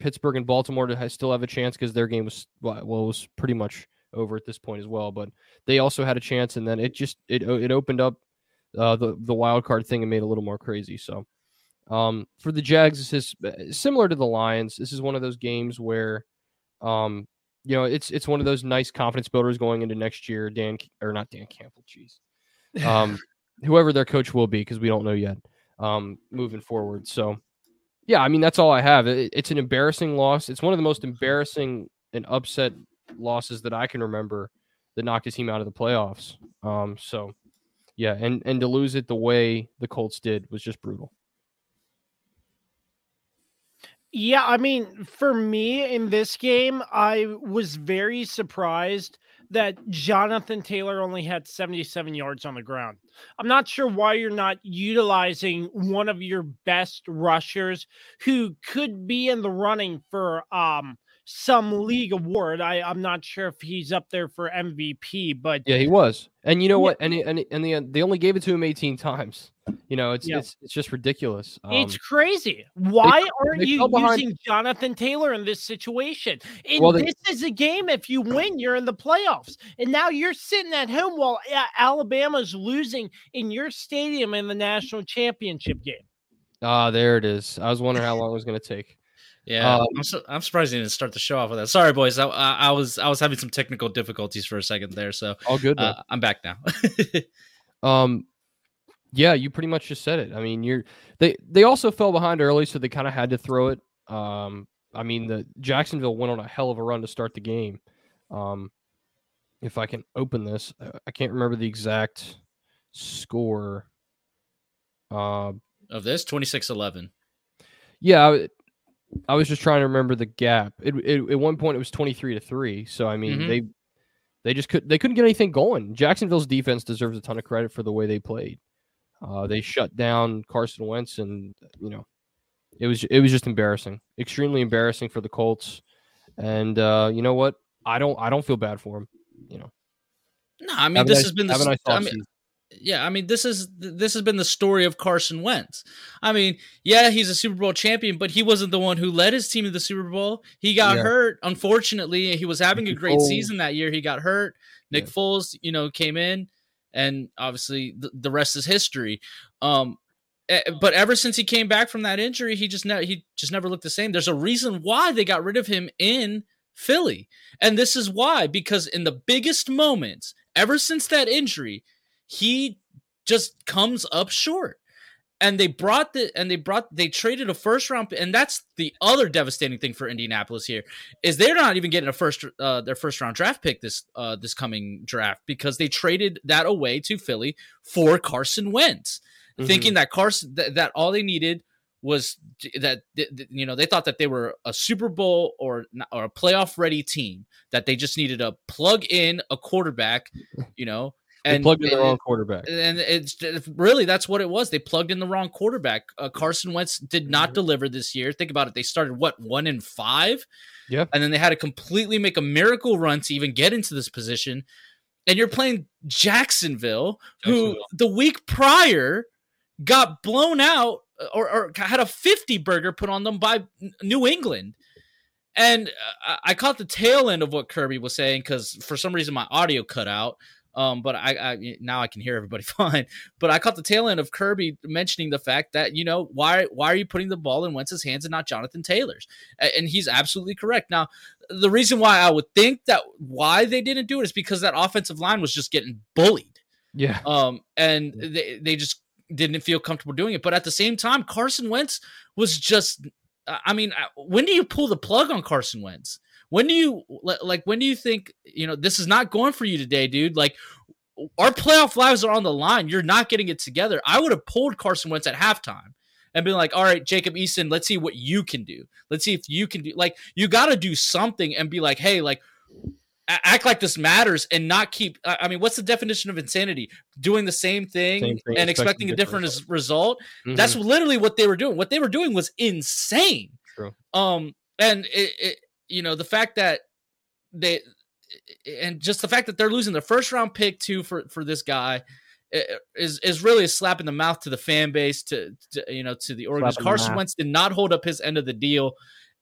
Pittsburgh 0.00 0.36
and 0.36 0.46
Baltimore 0.46 0.86
to 0.86 1.10
still 1.10 1.32
have 1.32 1.42
a 1.42 1.46
chance 1.46 1.76
because 1.76 1.92
their 1.92 2.06
game 2.06 2.24
was 2.24 2.46
well, 2.60 2.84
was 2.84 3.28
pretty 3.36 3.54
much 3.54 3.86
over 4.12 4.36
at 4.36 4.46
this 4.46 4.58
point 4.58 4.80
as 4.80 4.86
well. 4.86 5.12
But 5.12 5.28
they 5.66 5.78
also 5.78 6.04
had 6.04 6.16
a 6.16 6.20
chance, 6.20 6.56
and 6.56 6.66
then 6.66 6.80
it 6.80 6.94
just 6.94 7.18
it 7.28 7.42
it 7.42 7.70
opened 7.70 8.00
up 8.00 8.14
uh, 8.76 8.96
the 8.96 9.16
the 9.20 9.34
wild 9.34 9.64
card 9.64 9.86
thing 9.86 10.02
and 10.02 10.10
made 10.10 10.18
it 10.18 10.22
a 10.22 10.26
little 10.26 10.44
more 10.44 10.58
crazy. 10.58 10.96
So 10.96 11.26
um, 11.90 12.26
for 12.38 12.52
the 12.52 12.62
Jags, 12.62 12.98
this 12.98 13.12
is 13.12 13.34
uh, 13.44 13.72
similar 13.72 14.08
to 14.08 14.16
the 14.16 14.26
Lions. 14.26 14.76
This 14.76 14.92
is 14.92 15.02
one 15.02 15.14
of 15.14 15.22
those 15.22 15.36
games 15.36 15.78
where 15.78 16.24
um, 16.80 17.26
you 17.64 17.76
know 17.76 17.84
it's 17.84 18.10
it's 18.10 18.28
one 18.28 18.40
of 18.40 18.46
those 18.46 18.64
nice 18.64 18.90
confidence 18.90 19.28
builders 19.28 19.58
going 19.58 19.82
into 19.82 19.94
next 19.94 20.28
year. 20.28 20.50
Dan 20.50 20.78
or 21.02 21.12
not 21.12 21.30
Dan 21.30 21.46
Campbell, 21.46 21.84
jeez, 21.86 22.84
um, 22.86 23.18
whoever 23.64 23.92
their 23.92 24.04
coach 24.04 24.32
will 24.32 24.46
be 24.46 24.60
because 24.60 24.78
we 24.78 24.88
don't 24.88 25.04
know 25.04 25.12
yet 25.12 25.38
um, 25.78 26.18
moving 26.30 26.60
forward. 26.60 27.06
So 27.06 27.38
yeah, 28.06 28.20
I 28.20 28.28
mean 28.28 28.40
that's 28.40 28.58
all 28.58 28.70
I 28.70 28.80
have. 28.80 29.06
It, 29.06 29.30
it's 29.32 29.50
an 29.50 29.58
embarrassing 29.58 30.16
loss. 30.16 30.48
It's 30.48 30.62
one 30.62 30.72
of 30.72 30.78
the 30.78 30.82
most 30.84 31.04
embarrassing 31.04 31.88
and 32.12 32.24
upset 32.28 32.72
losses 33.18 33.62
that 33.62 33.74
I 33.74 33.86
can 33.86 34.02
remember 34.02 34.50
that 34.96 35.04
knocked 35.04 35.26
a 35.26 35.30
team 35.30 35.50
out 35.50 35.60
of 35.60 35.66
the 35.66 35.72
playoffs. 35.72 36.36
Um, 36.62 36.96
so 36.98 37.32
yeah, 37.96 38.16
and 38.18 38.42
and 38.46 38.60
to 38.60 38.66
lose 38.66 38.94
it 38.94 39.06
the 39.06 39.14
way 39.14 39.68
the 39.80 39.88
Colts 39.88 40.20
did 40.20 40.50
was 40.50 40.62
just 40.62 40.80
brutal. 40.80 41.12
Yeah, 44.16 44.44
I 44.46 44.58
mean, 44.58 45.06
for 45.06 45.34
me 45.34 45.92
in 45.92 46.08
this 46.08 46.36
game, 46.36 46.84
I 46.92 47.26
was 47.42 47.74
very 47.74 48.24
surprised 48.24 49.18
that 49.50 49.76
Jonathan 49.90 50.62
Taylor 50.62 51.02
only 51.02 51.24
had 51.24 51.48
77 51.48 52.14
yards 52.14 52.44
on 52.44 52.54
the 52.54 52.62
ground. 52.62 52.98
I'm 53.40 53.48
not 53.48 53.66
sure 53.66 53.88
why 53.88 54.14
you're 54.14 54.30
not 54.30 54.58
utilizing 54.62 55.64
one 55.72 56.08
of 56.08 56.22
your 56.22 56.44
best 56.44 57.02
rushers 57.08 57.88
who 58.20 58.54
could 58.64 59.08
be 59.08 59.30
in 59.30 59.42
the 59.42 59.50
running 59.50 60.00
for 60.12 60.44
um 60.54 60.96
some 61.24 61.72
league 61.84 62.12
award. 62.12 62.60
I, 62.60 62.82
I'm 62.82 63.02
not 63.02 63.24
sure 63.24 63.48
if 63.48 63.60
he's 63.60 63.90
up 63.92 64.10
there 64.10 64.28
for 64.28 64.48
MVP, 64.48 65.42
but 65.42 65.62
Yeah, 65.66 65.78
he 65.78 65.88
was. 65.88 66.28
And 66.44 66.62
you 66.62 66.68
know 66.68 66.78
what? 66.78 66.98
And 67.00 67.12
and 67.14 67.44
and 67.50 67.64
the, 67.64 67.80
they 67.80 68.02
only 68.02 68.18
gave 68.18 68.36
it 68.36 68.44
to 68.44 68.54
him 68.54 68.62
18 68.62 68.96
times. 68.96 69.50
You 69.88 69.96
know, 69.96 70.12
it's 70.12 70.28
Yeah. 70.28 70.38
it's 70.38 70.56
it's 70.60 70.72
just 70.74 70.92
ridiculous. 70.92 71.58
Um, 71.64 71.72
It's 71.72 71.96
crazy. 71.96 72.66
Why 72.74 73.26
aren't 73.46 73.60
they 73.60 73.66
you 73.66 73.78
fell 73.78 73.88
behind- 73.88 74.20
using 74.20 74.36
Jonathan 74.44 74.94
Taylor 74.94 75.32
in 75.32 75.44
this 75.46 75.62
situation? 75.62 76.38
And 76.68 76.82
Well, 76.82 76.92
they- 76.92 77.02
this 77.02 77.14
is 77.30 77.42
a 77.42 77.50
game. 77.50 77.88
If 77.88 78.10
you 78.10 78.20
win, 78.20 78.58
you're 78.58 78.76
in 78.76 78.84
the 78.84 78.92
playoffs. 78.92 79.56
And 79.78 79.90
now 79.90 80.10
you're 80.10 80.34
sitting 80.34 80.72
at 80.74 80.90
home 80.90 81.16
while 81.18 81.38
A- 81.50 81.80
Alabama's 81.82 82.54
losing 82.54 83.10
in 83.32 83.50
your 83.50 83.70
stadium 83.70 84.34
in 84.34 84.48
the 84.48 84.54
national 84.54 85.02
championship 85.04 85.82
game. 85.82 86.04
ah, 86.62 86.90
there 86.90 87.16
it 87.16 87.24
is. 87.24 87.58
I 87.58 87.70
was 87.70 87.80
wondering 87.80 88.06
how 88.06 88.16
long 88.16 88.30
it 88.30 88.34
was 88.34 88.44
going 88.44 88.58
to 88.60 88.66
take. 88.66 88.98
Yeah, 89.46 89.76
Um, 89.76 89.86
I'm, 89.96 90.02
su- 90.04 90.22
I'm 90.28 90.40
surprised 90.40 90.72
you 90.72 90.78
didn't 90.80 90.92
start 90.92 91.12
the 91.12 91.18
show 91.18 91.38
off 91.38 91.50
with 91.50 91.58
that. 91.58 91.66
Sorry, 91.68 91.92
boys. 91.92 92.18
I, 92.18 92.26
I, 92.26 92.52
I 92.68 92.70
was 92.70 92.98
I 92.98 93.08
was 93.08 93.20
having 93.20 93.36
some 93.38 93.50
technical 93.50 93.90
difficulties 93.90 94.46
for 94.46 94.56
a 94.56 94.62
second 94.62 94.92
there, 94.92 95.12
so 95.12 95.36
All 95.46 95.58
good. 95.58 95.78
uh, 95.78 96.02
I'm 96.10 96.20
back 96.20 96.38
now. 96.44 96.56
Um, 97.82 98.26
yeah, 99.14 99.34
you 99.34 99.48
pretty 99.50 99.68
much 99.68 99.86
just 99.86 100.02
said 100.02 100.18
it. 100.18 100.32
I 100.34 100.40
mean, 100.42 100.62
you're 100.62 100.84
they 101.18 101.36
they 101.48 101.62
also 101.64 101.90
fell 101.90 102.12
behind 102.12 102.40
early, 102.40 102.66
so 102.66 102.78
they 102.78 102.88
kind 102.88 103.06
of 103.08 103.14
had 103.14 103.30
to 103.30 103.38
throw 103.38 103.68
it. 103.68 103.80
Um, 104.08 104.66
I 104.94 105.02
mean, 105.02 105.26
the 105.26 105.46
Jacksonville 105.60 106.16
went 106.16 106.30
on 106.32 106.40
a 106.40 106.46
hell 106.48 106.70
of 106.70 106.78
a 106.78 106.82
run 106.82 107.00
to 107.02 107.06
start 107.08 107.34
the 107.34 107.40
game. 107.40 107.80
Um, 108.30 108.70
if 109.62 109.78
I 109.78 109.86
can 109.86 110.04
open 110.14 110.44
this, 110.44 110.72
I- 110.80 110.98
I 111.06 111.10
can't 111.10 111.32
remember 111.32 111.56
the 111.56 111.66
exact 111.66 112.36
score. 112.92 113.86
Uh, 115.10 115.52
of 115.90 116.02
this 116.02 116.24
26-11. 116.24 117.10
yeah, 118.00 118.26
I, 118.28 118.48
I 119.28 119.34
was 119.34 119.48
just 119.48 119.62
trying 119.62 119.80
to 119.80 119.86
remember 119.86 120.14
the 120.14 120.26
gap. 120.26 120.72
It, 120.82 120.94
it 120.96 121.30
at 121.30 121.38
one 121.38 121.56
point 121.56 121.76
it 121.76 121.78
was 121.78 121.90
twenty 121.90 122.14
three 122.14 122.34
to 122.34 122.40
three. 122.40 122.84
So 122.86 123.06
I 123.06 123.16
mean, 123.16 123.40
Mhm. 123.40 123.48
they 123.48 123.62
they 124.44 124.54
just 124.54 124.68
could 124.68 124.88
they 124.88 124.98
couldn't 124.98 125.14
get 125.14 125.24
anything 125.24 125.52
going. 125.52 125.94
Jacksonville's 125.94 126.46
defense 126.46 126.82
deserves 126.84 127.16
a 127.16 127.20
ton 127.20 127.38
of 127.38 127.44
credit 127.44 127.70
for 127.70 127.82
the 127.84 127.92
way 127.92 128.06
they 128.06 128.18
played. 128.18 128.58
Uh, 129.22 129.46
they 129.46 129.60
shut 129.60 129.94
down 129.96 130.42
Carson 130.48 130.86
Wentz, 130.86 131.18
and 131.18 131.54
you 131.80 131.90
know, 131.90 132.06
it 132.80 132.86
was 132.86 133.04
it 133.04 133.20
was 133.20 133.30
just 133.30 133.46
embarrassing, 133.46 134.00
extremely 134.18 134.60
embarrassing 134.60 135.08
for 135.08 135.20
the 135.20 135.28
Colts. 135.28 135.82
And 136.36 136.78
uh, 136.78 137.10
you 137.12 137.22
know 137.22 137.34
what? 137.34 137.54
I 137.86 137.98
don't 137.98 138.18
I 138.18 138.30
don't 138.30 138.44
feel 138.44 138.56
bad 138.56 138.80
for 138.80 138.98
him. 138.98 139.08
You 139.48 139.58
know, 139.58 139.70
No, 140.60 140.74
I 140.76 140.88
mean 140.88 140.96
Have 140.96 141.06
this 141.06 141.22
has 141.22 141.32
been 141.32 141.46
the 141.46 141.52
have 141.54 141.66
a 141.66 141.70
s- 141.70 141.78
I 141.86 142.00
mean, 142.00 142.22
yeah, 142.80 143.04
I 143.06 143.08
mean, 143.10 143.26
this 143.28 143.44
is 143.44 143.68
this 143.78 144.14
has 144.14 144.22
been 144.22 144.36
the 144.36 144.44
story 144.44 144.84
of 144.84 144.96
Carson 144.98 145.42
Wentz. 145.42 145.84
I 146.22 146.32
mean, 146.32 146.58
yeah, 146.82 147.10
he's 147.10 147.28
a 147.30 147.34
Super 147.34 147.54
Bowl 147.54 147.72
champion, 147.72 148.18
but 148.18 148.32
he 148.32 148.42
wasn't 148.42 148.72
the 148.72 148.80
one 148.80 148.96
who 148.96 149.12
led 149.12 149.32
his 149.32 149.48
team 149.48 149.64
to 149.64 149.70
the 149.70 149.78
Super 149.80 150.02
Bowl. 150.10 150.42
He 150.58 150.74
got 150.74 150.96
Yeah. 150.96 151.02
hurt. 151.04 151.38
Unfortunately, 151.44 152.36
he 152.36 152.44
was 152.46 152.58
having 152.58 152.88
a 152.88 152.94
great 152.94 153.18
Foles. 153.18 153.28
season 153.28 153.58
that 153.58 153.74
year. 153.76 153.90
He 153.92 154.00
got 154.00 154.20
hurt. 154.20 154.56
Nick 154.90 155.04
Yeah. 155.04 155.10
Foles, 155.10 155.56
you 155.62 155.70
know, 155.72 155.88
came 155.90 156.16
in, 156.16 156.48
and 156.94 157.28
obviously 157.36 157.94
the, 157.98 158.10
the 158.14 158.30
rest 158.30 158.56
is 158.56 158.64
history. 158.64 159.20
Um, 159.60 159.98
eh, 160.48 160.62
but 160.80 160.94
ever 160.94 161.16
since 161.16 161.36
he 161.36 161.44
came 161.44 161.68
back 161.68 161.90
from 161.90 162.02
that 162.02 162.20
injury, 162.20 162.56
he 162.56 162.68
just 162.68 162.86
never 162.86 163.02
he 163.02 163.26
just 163.36 163.52
never 163.52 163.68
looked 163.68 163.82
the 163.82 163.90
same. 163.90 164.12
There's 164.12 164.28
a 164.28 164.34
reason 164.34 164.80
why 164.82 165.12
they 165.12 165.24
got 165.24 165.44
rid 165.44 165.56
of 165.56 165.66
him 165.66 165.90
in 165.98 166.44
Philly, 166.72 167.28
and 167.60 167.76
this 167.76 167.96
is 167.96 168.08
why 168.08 168.46
because 168.46 168.86
in 168.86 169.04
the 169.04 169.20
biggest 169.26 169.68
moments, 169.68 170.34
ever 170.56 170.78
since 170.78 171.06
that 171.08 171.28
injury, 171.28 171.84
he 172.26 172.78
just 173.26 173.66
comes 173.66 174.06
up 174.12 174.30
short. 174.30 174.78
And 175.40 175.60
they 175.60 175.66
brought 175.66 176.12
the 176.12 176.30
and 176.36 176.50
they 176.50 176.56
brought 176.56 176.94
they 176.94 177.08
traded 177.08 177.50
a 177.50 177.54
first 177.54 177.90
round 177.90 178.12
and 178.12 178.32
that's 178.32 178.62
the 178.76 178.94
other 179.00 179.28
devastating 179.28 179.78
thing 179.78 179.92
for 179.92 180.08
Indianapolis 180.08 180.64
here 180.64 180.84
is 181.22 181.36
they're 181.36 181.54
not 181.54 181.76
even 181.76 181.90
getting 181.90 182.08
a 182.08 182.12
first 182.12 182.44
uh 182.58 182.80
their 182.80 182.94
first 182.94 183.20
round 183.20 183.34
draft 183.36 183.62
pick 183.62 183.80
this 183.80 184.04
uh 184.14 184.36
this 184.36 184.54
coming 184.54 185.02
draft 185.04 185.42
because 185.44 185.76
they 185.76 185.88
traded 185.88 186.40
that 186.44 186.66
away 186.66 187.00
to 187.00 187.18
Philly 187.18 187.56
for 187.82 188.18
Carson 188.18 188.70
Wentz 188.72 189.20
Mm-hmm. 189.58 189.68
thinking 189.68 189.94
that 189.94 190.10
Carson 190.10 190.52
that, 190.56 190.74
that 190.74 190.90
all 190.96 191.12
they 191.12 191.22
needed 191.22 191.62
was 192.02 192.38
that 192.80 193.02
th- 193.14 193.28
th- 193.36 193.48
you 193.52 193.64
know 193.64 193.76
they 193.76 193.86
thought 193.86 194.04
that 194.06 194.18
they 194.18 194.26
were 194.26 194.56
a 194.64 194.72
Super 194.72 195.08
Bowl 195.08 195.54
or 195.60 195.84
or 196.10 196.24
a 196.24 196.28
playoff 196.28 196.76
ready 196.76 197.04
team 197.04 197.46
that 197.70 197.86
they 197.86 197.94
just 197.94 198.16
needed 198.16 198.40
to 198.40 198.56
plug 198.66 199.04
in 199.08 199.40
a 199.50 199.56
quarterback, 199.56 200.26
you 200.74 200.86
know, 200.86 201.14
They 201.44 201.56
and 201.56 201.62
plugged 201.62 201.84
in 201.84 201.90
the 201.90 201.98
wrong 201.98 202.16
quarterback. 202.16 202.64
and 202.68 202.98
it's 202.98 203.36
really 203.76 204.04
that's 204.06 204.26
what 204.28 204.40
it 204.40 204.48
was. 204.48 204.70
They 204.70 204.78
plugged 204.78 205.10
in 205.10 205.18
the 205.18 205.26
wrong 205.26 205.50
quarterback. 205.50 206.04
Uh, 206.16 206.30
Carson 206.30 206.72
Wentz 206.72 206.98
did 206.98 207.28
not 207.28 207.50
Mhm. 207.50 207.54
deliver 207.54 207.88
this 207.88 208.14
year. 208.14 208.32
Think 208.32 208.50
about 208.50 208.66
it. 208.66 208.74
They 208.74 208.82
started 208.82 209.14
what 209.14 209.38
one 209.38 209.66
in 209.66 209.80
five, 209.82 210.46
Yeah. 210.88 211.04
and 211.12 211.22
then 211.22 211.30
they 211.30 211.38
had 211.38 211.50
to 211.50 211.56
completely 211.56 212.18
make 212.18 212.38
a 212.38 212.40
miracle 212.42 212.98
run 212.98 213.20
to 213.22 213.34
even 213.34 213.52
get 213.52 213.74
into 213.74 213.92
this 213.94 214.08
position. 214.08 214.64
And 215.26 215.36
you're 215.38 215.48
playing 215.48 215.86
Jacksonville, 216.06 217.20
who 217.44 217.76
the 217.92 218.06
week 218.06 218.46
prior 218.46 219.26
got 219.84 220.22
blown 220.22 220.60
out 220.60 221.00
uh, 221.20 221.26
or, 221.34 221.50
or 221.50 221.72
had 221.76 222.00
a 222.00 222.06
50 222.06 222.58
burger 222.58 222.92
put 222.92 223.08
on 223.10 223.22
them 223.24 223.38
by 223.38 223.64
New 224.02 224.26
England. 224.26 224.74
And 225.56 225.88
uh, 226.26 226.36
I 226.42 226.54
caught 226.54 226.78
the 226.78 226.84
tail 226.84 227.30
end 227.30 227.42
of 227.42 227.52
what 227.52 227.68
Kirby 227.68 227.98
was 227.98 228.14
saying 228.16 228.40
because 228.40 228.72
for 228.82 228.96
some 228.96 229.14
reason 229.14 229.34
my 229.34 229.46
audio 229.50 229.82
cut 229.84 230.08
out. 230.08 230.36
Um, 230.76 231.02
but 231.02 231.14
I, 231.14 231.36
I 231.52 231.76
now 231.80 232.00
I 232.00 232.06
can 232.08 232.20
hear 232.20 232.36
everybody 232.36 232.62
fine. 232.64 233.06
But 233.38 233.50
I 233.50 233.58
caught 233.58 233.76
the 233.76 233.82
tail 233.82 234.08
end 234.08 234.20
of 234.20 234.30
Kirby 234.32 234.76
mentioning 234.84 235.30
the 235.30 235.38
fact 235.38 235.72
that 235.72 235.94
you 235.94 236.04
know 236.04 236.28
why 236.32 236.66
why 236.70 236.88
are 236.88 236.96
you 236.96 237.06
putting 237.06 237.28
the 237.28 237.36
ball 237.36 237.64
in 237.64 237.72
Wentz's 237.74 238.02
hands 238.02 238.24
and 238.24 238.32
not 238.32 238.46
Jonathan 238.46 238.82
Taylor's? 238.82 239.26
And 239.58 239.88
he's 239.88 240.08
absolutely 240.08 240.54
correct. 240.54 240.90
Now 240.90 241.08
the 241.48 241.70
reason 241.70 241.98
why 241.98 242.18
I 242.18 242.30
would 242.30 242.46
think 242.54 242.84
that 242.86 243.02
why 243.18 243.64
they 243.66 243.80
didn't 243.82 244.06
do 244.06 244.20
it 244.20 244.24
is 244.24 244.32
because 244.32 244.60
that 244.62 244.74
offensive 244.76 245.18
line 245.18 245.40
was 245.40 245.52
just 245.52 245.70
getting 245.70 246.00
bullied 246.14 246.58
Yeah. 246.94 247.20
um, 247.26 247.60
and 247.76 248.14
they, 248.18 248.58
they 248.62 248.76
just 248.76 249.02
didn't 249.34 249.60
feel 249.62 249.78
comfortable 249.80 250.14
doing 250.14 250.34
it. 250.34 250.42
But 250.42 250.54
at 250.54 250.64
the 250.64 250.70
same 250.70 250.96
time, 250.96 251.22
Carson 251.24 251.68
Wentz 251.68 252.00
was 252.36 252.58
just. 252.58 253.06
I 253.46 253.74
mean, 253.74 253.92
uh, 253.92 254.08
when 254.16 254.46
do 254.46 254.52
you 254.52 254.64
pull 254.64 254.88
the 254.88 254.96
plug 254.96 255.30
on 255.30 255.42
Carson 255.42 255.82
Wentz? 255.82 256.18
When 256.54 256.68
do 256.68 256.74
you 256.74 257.02
like? 257.42 257.62
When 257.64 257.80
do 257.80 257.84
you 257.84 257.96
think 257.96 258.32
you 258.44 258.68
know 258.68 258.76
this 258.76 259.00
is 259.00 259.08
not 259.08 259.32
going 259.32 259.52
for 259.52 259.64
you 259.64 259.76
today, 259.76 260.06
dude? 260.06 260.36
Like, 260.36 260.54
our 261.36 261.50
playoff 261.50 261.96
lives 261.96 262.22
are 262.22 262.30
on 262.30 262.44
the 262.44 262.52
line. 262.52 262.86
You're 262.86 263.02
not 263.02 263.28
getting 263.28 263.48
it 263.48 263.58
together. 263.58 264.00
I 264.06 264.20
would 264.20 264.30
have 264.30 264.46
pulled 264.46 264.78
Carson 264.78 265.10
Wentz 265.10 265.26
at 265.26 265.34
halftime 265.34 265.94
and 266.32 266.44
been 266.44 266.54
like, 266.54 266.72
"All 266.72 266.84
right, 266.84 267.04
Jacob 267.04 267.34
Eason, 267.34 267.72
let's 267.72 267.88
see 267.88 267.98
what 267.98 268.14
you 268.14 268.44
can 268.44 268.62
do. 268.62 268.84
Let's 269.10 269.24
see 269.24 269.34
if 269.34 269.48
you 269.48 269.66
can 269.66 269.82
do. 269.82 269.94
Like, 269.96 270.16
you 270.36 270.46
got 270.46 270.66
to 270.66 270.76
do 270.76 270.94
something 270.94 271.56
and 271.56 271.68
be 271.68 271.80
like, 271.80 271.98
hey, 271.98 272.20
like." 272.20 272.40
Act 273.26 273.64
like 273.64 273.80
this 273.80 273.96
matters 273.96 274.46
and 274.52 274.68
not 274.68 274.92
keep. 274.92 275.18
I 275.24 275.48
mean, 275.48 275.58
what's 275.58 275.76
the 275.76 275.82
definition 275.82 276.28
of 276.30 276.36
insanity? 276.36 276.90
Doing 277.18 277.46
the 277.46 277.52
same 277.52 277.86
thing, 277.86 278.22
Same 278.22 278.38
thing, 278.38 278.58
and 278.58 278.68
expecting 278.70 279.08
expecting 279.08 279.10
a 279.10 279.16
different 279.16 279.46
different 279.46 279.70
result. 279.70 280.22
Mhm. 280.46 280.56
That's 280.56 280.76
literally 280.76 281.16
what 281.16 281.36
they 281.36 281.46
were 281.46 281.56
doing. 281.56 281.76
What 281.76 281.88
they 281.88 281.98
were 281.98 282.10
doing 282.10 282.34
was 282.34 282.52
insane. 282.58 283.48
True. 283.74 283.94
Um, 284.12 284.54
and 284.78 285.06
it, 285.06 285.32
it, 285.38 285.58
you 285.88 286.02
know, 286.02 286.14
the 286.14 286.24
fact 286.24 286.56
that 286.56 286.80
they, 287.52 287.80
and 288.66 289.00
just 289.00 289.22
the 289.22 289.28
fact 289.28 289.46
that 289.46 289.56
they're 289.56 289.70
losing 289.70 289.92
their 289.92 290.02
first 290.02 290.32
round 290.32 290.54
pick 290.54 290.78
too 290.80 291.02
for 291.02 291.24
for 291.28 291.44
this 291.44 291.62
guy 291.62 292.02
is 292.94 293.18
is 293.20 293.42
really 293.42 293.64
a 293.64 293.68
slap 293.68 294.00
in 294.00 294.06
the 294.06 294.12
mouth 294.12 294.40
to 294.40 294.50
the 294.50 294.56
fan 294.56 294.92
base 294.92 295.22
to, 295.24 295.56
to 295.72 295.84
you 295.88 296.02
know 296.02 296.14
to 296.14 296.34
the 296.34 296.46
organization. 296.46 296.82
Carson. 296.82 297.14
Wentz 297.14 297.34
did 297.34 297.46
not 297.46 297.72
hold 297.72 297.92
up 297.92 298.04
his 298.04 298.20
end 298.20 298.38
of 298.38 298.46
the 298.46 298.52
deal. 298.52 298.92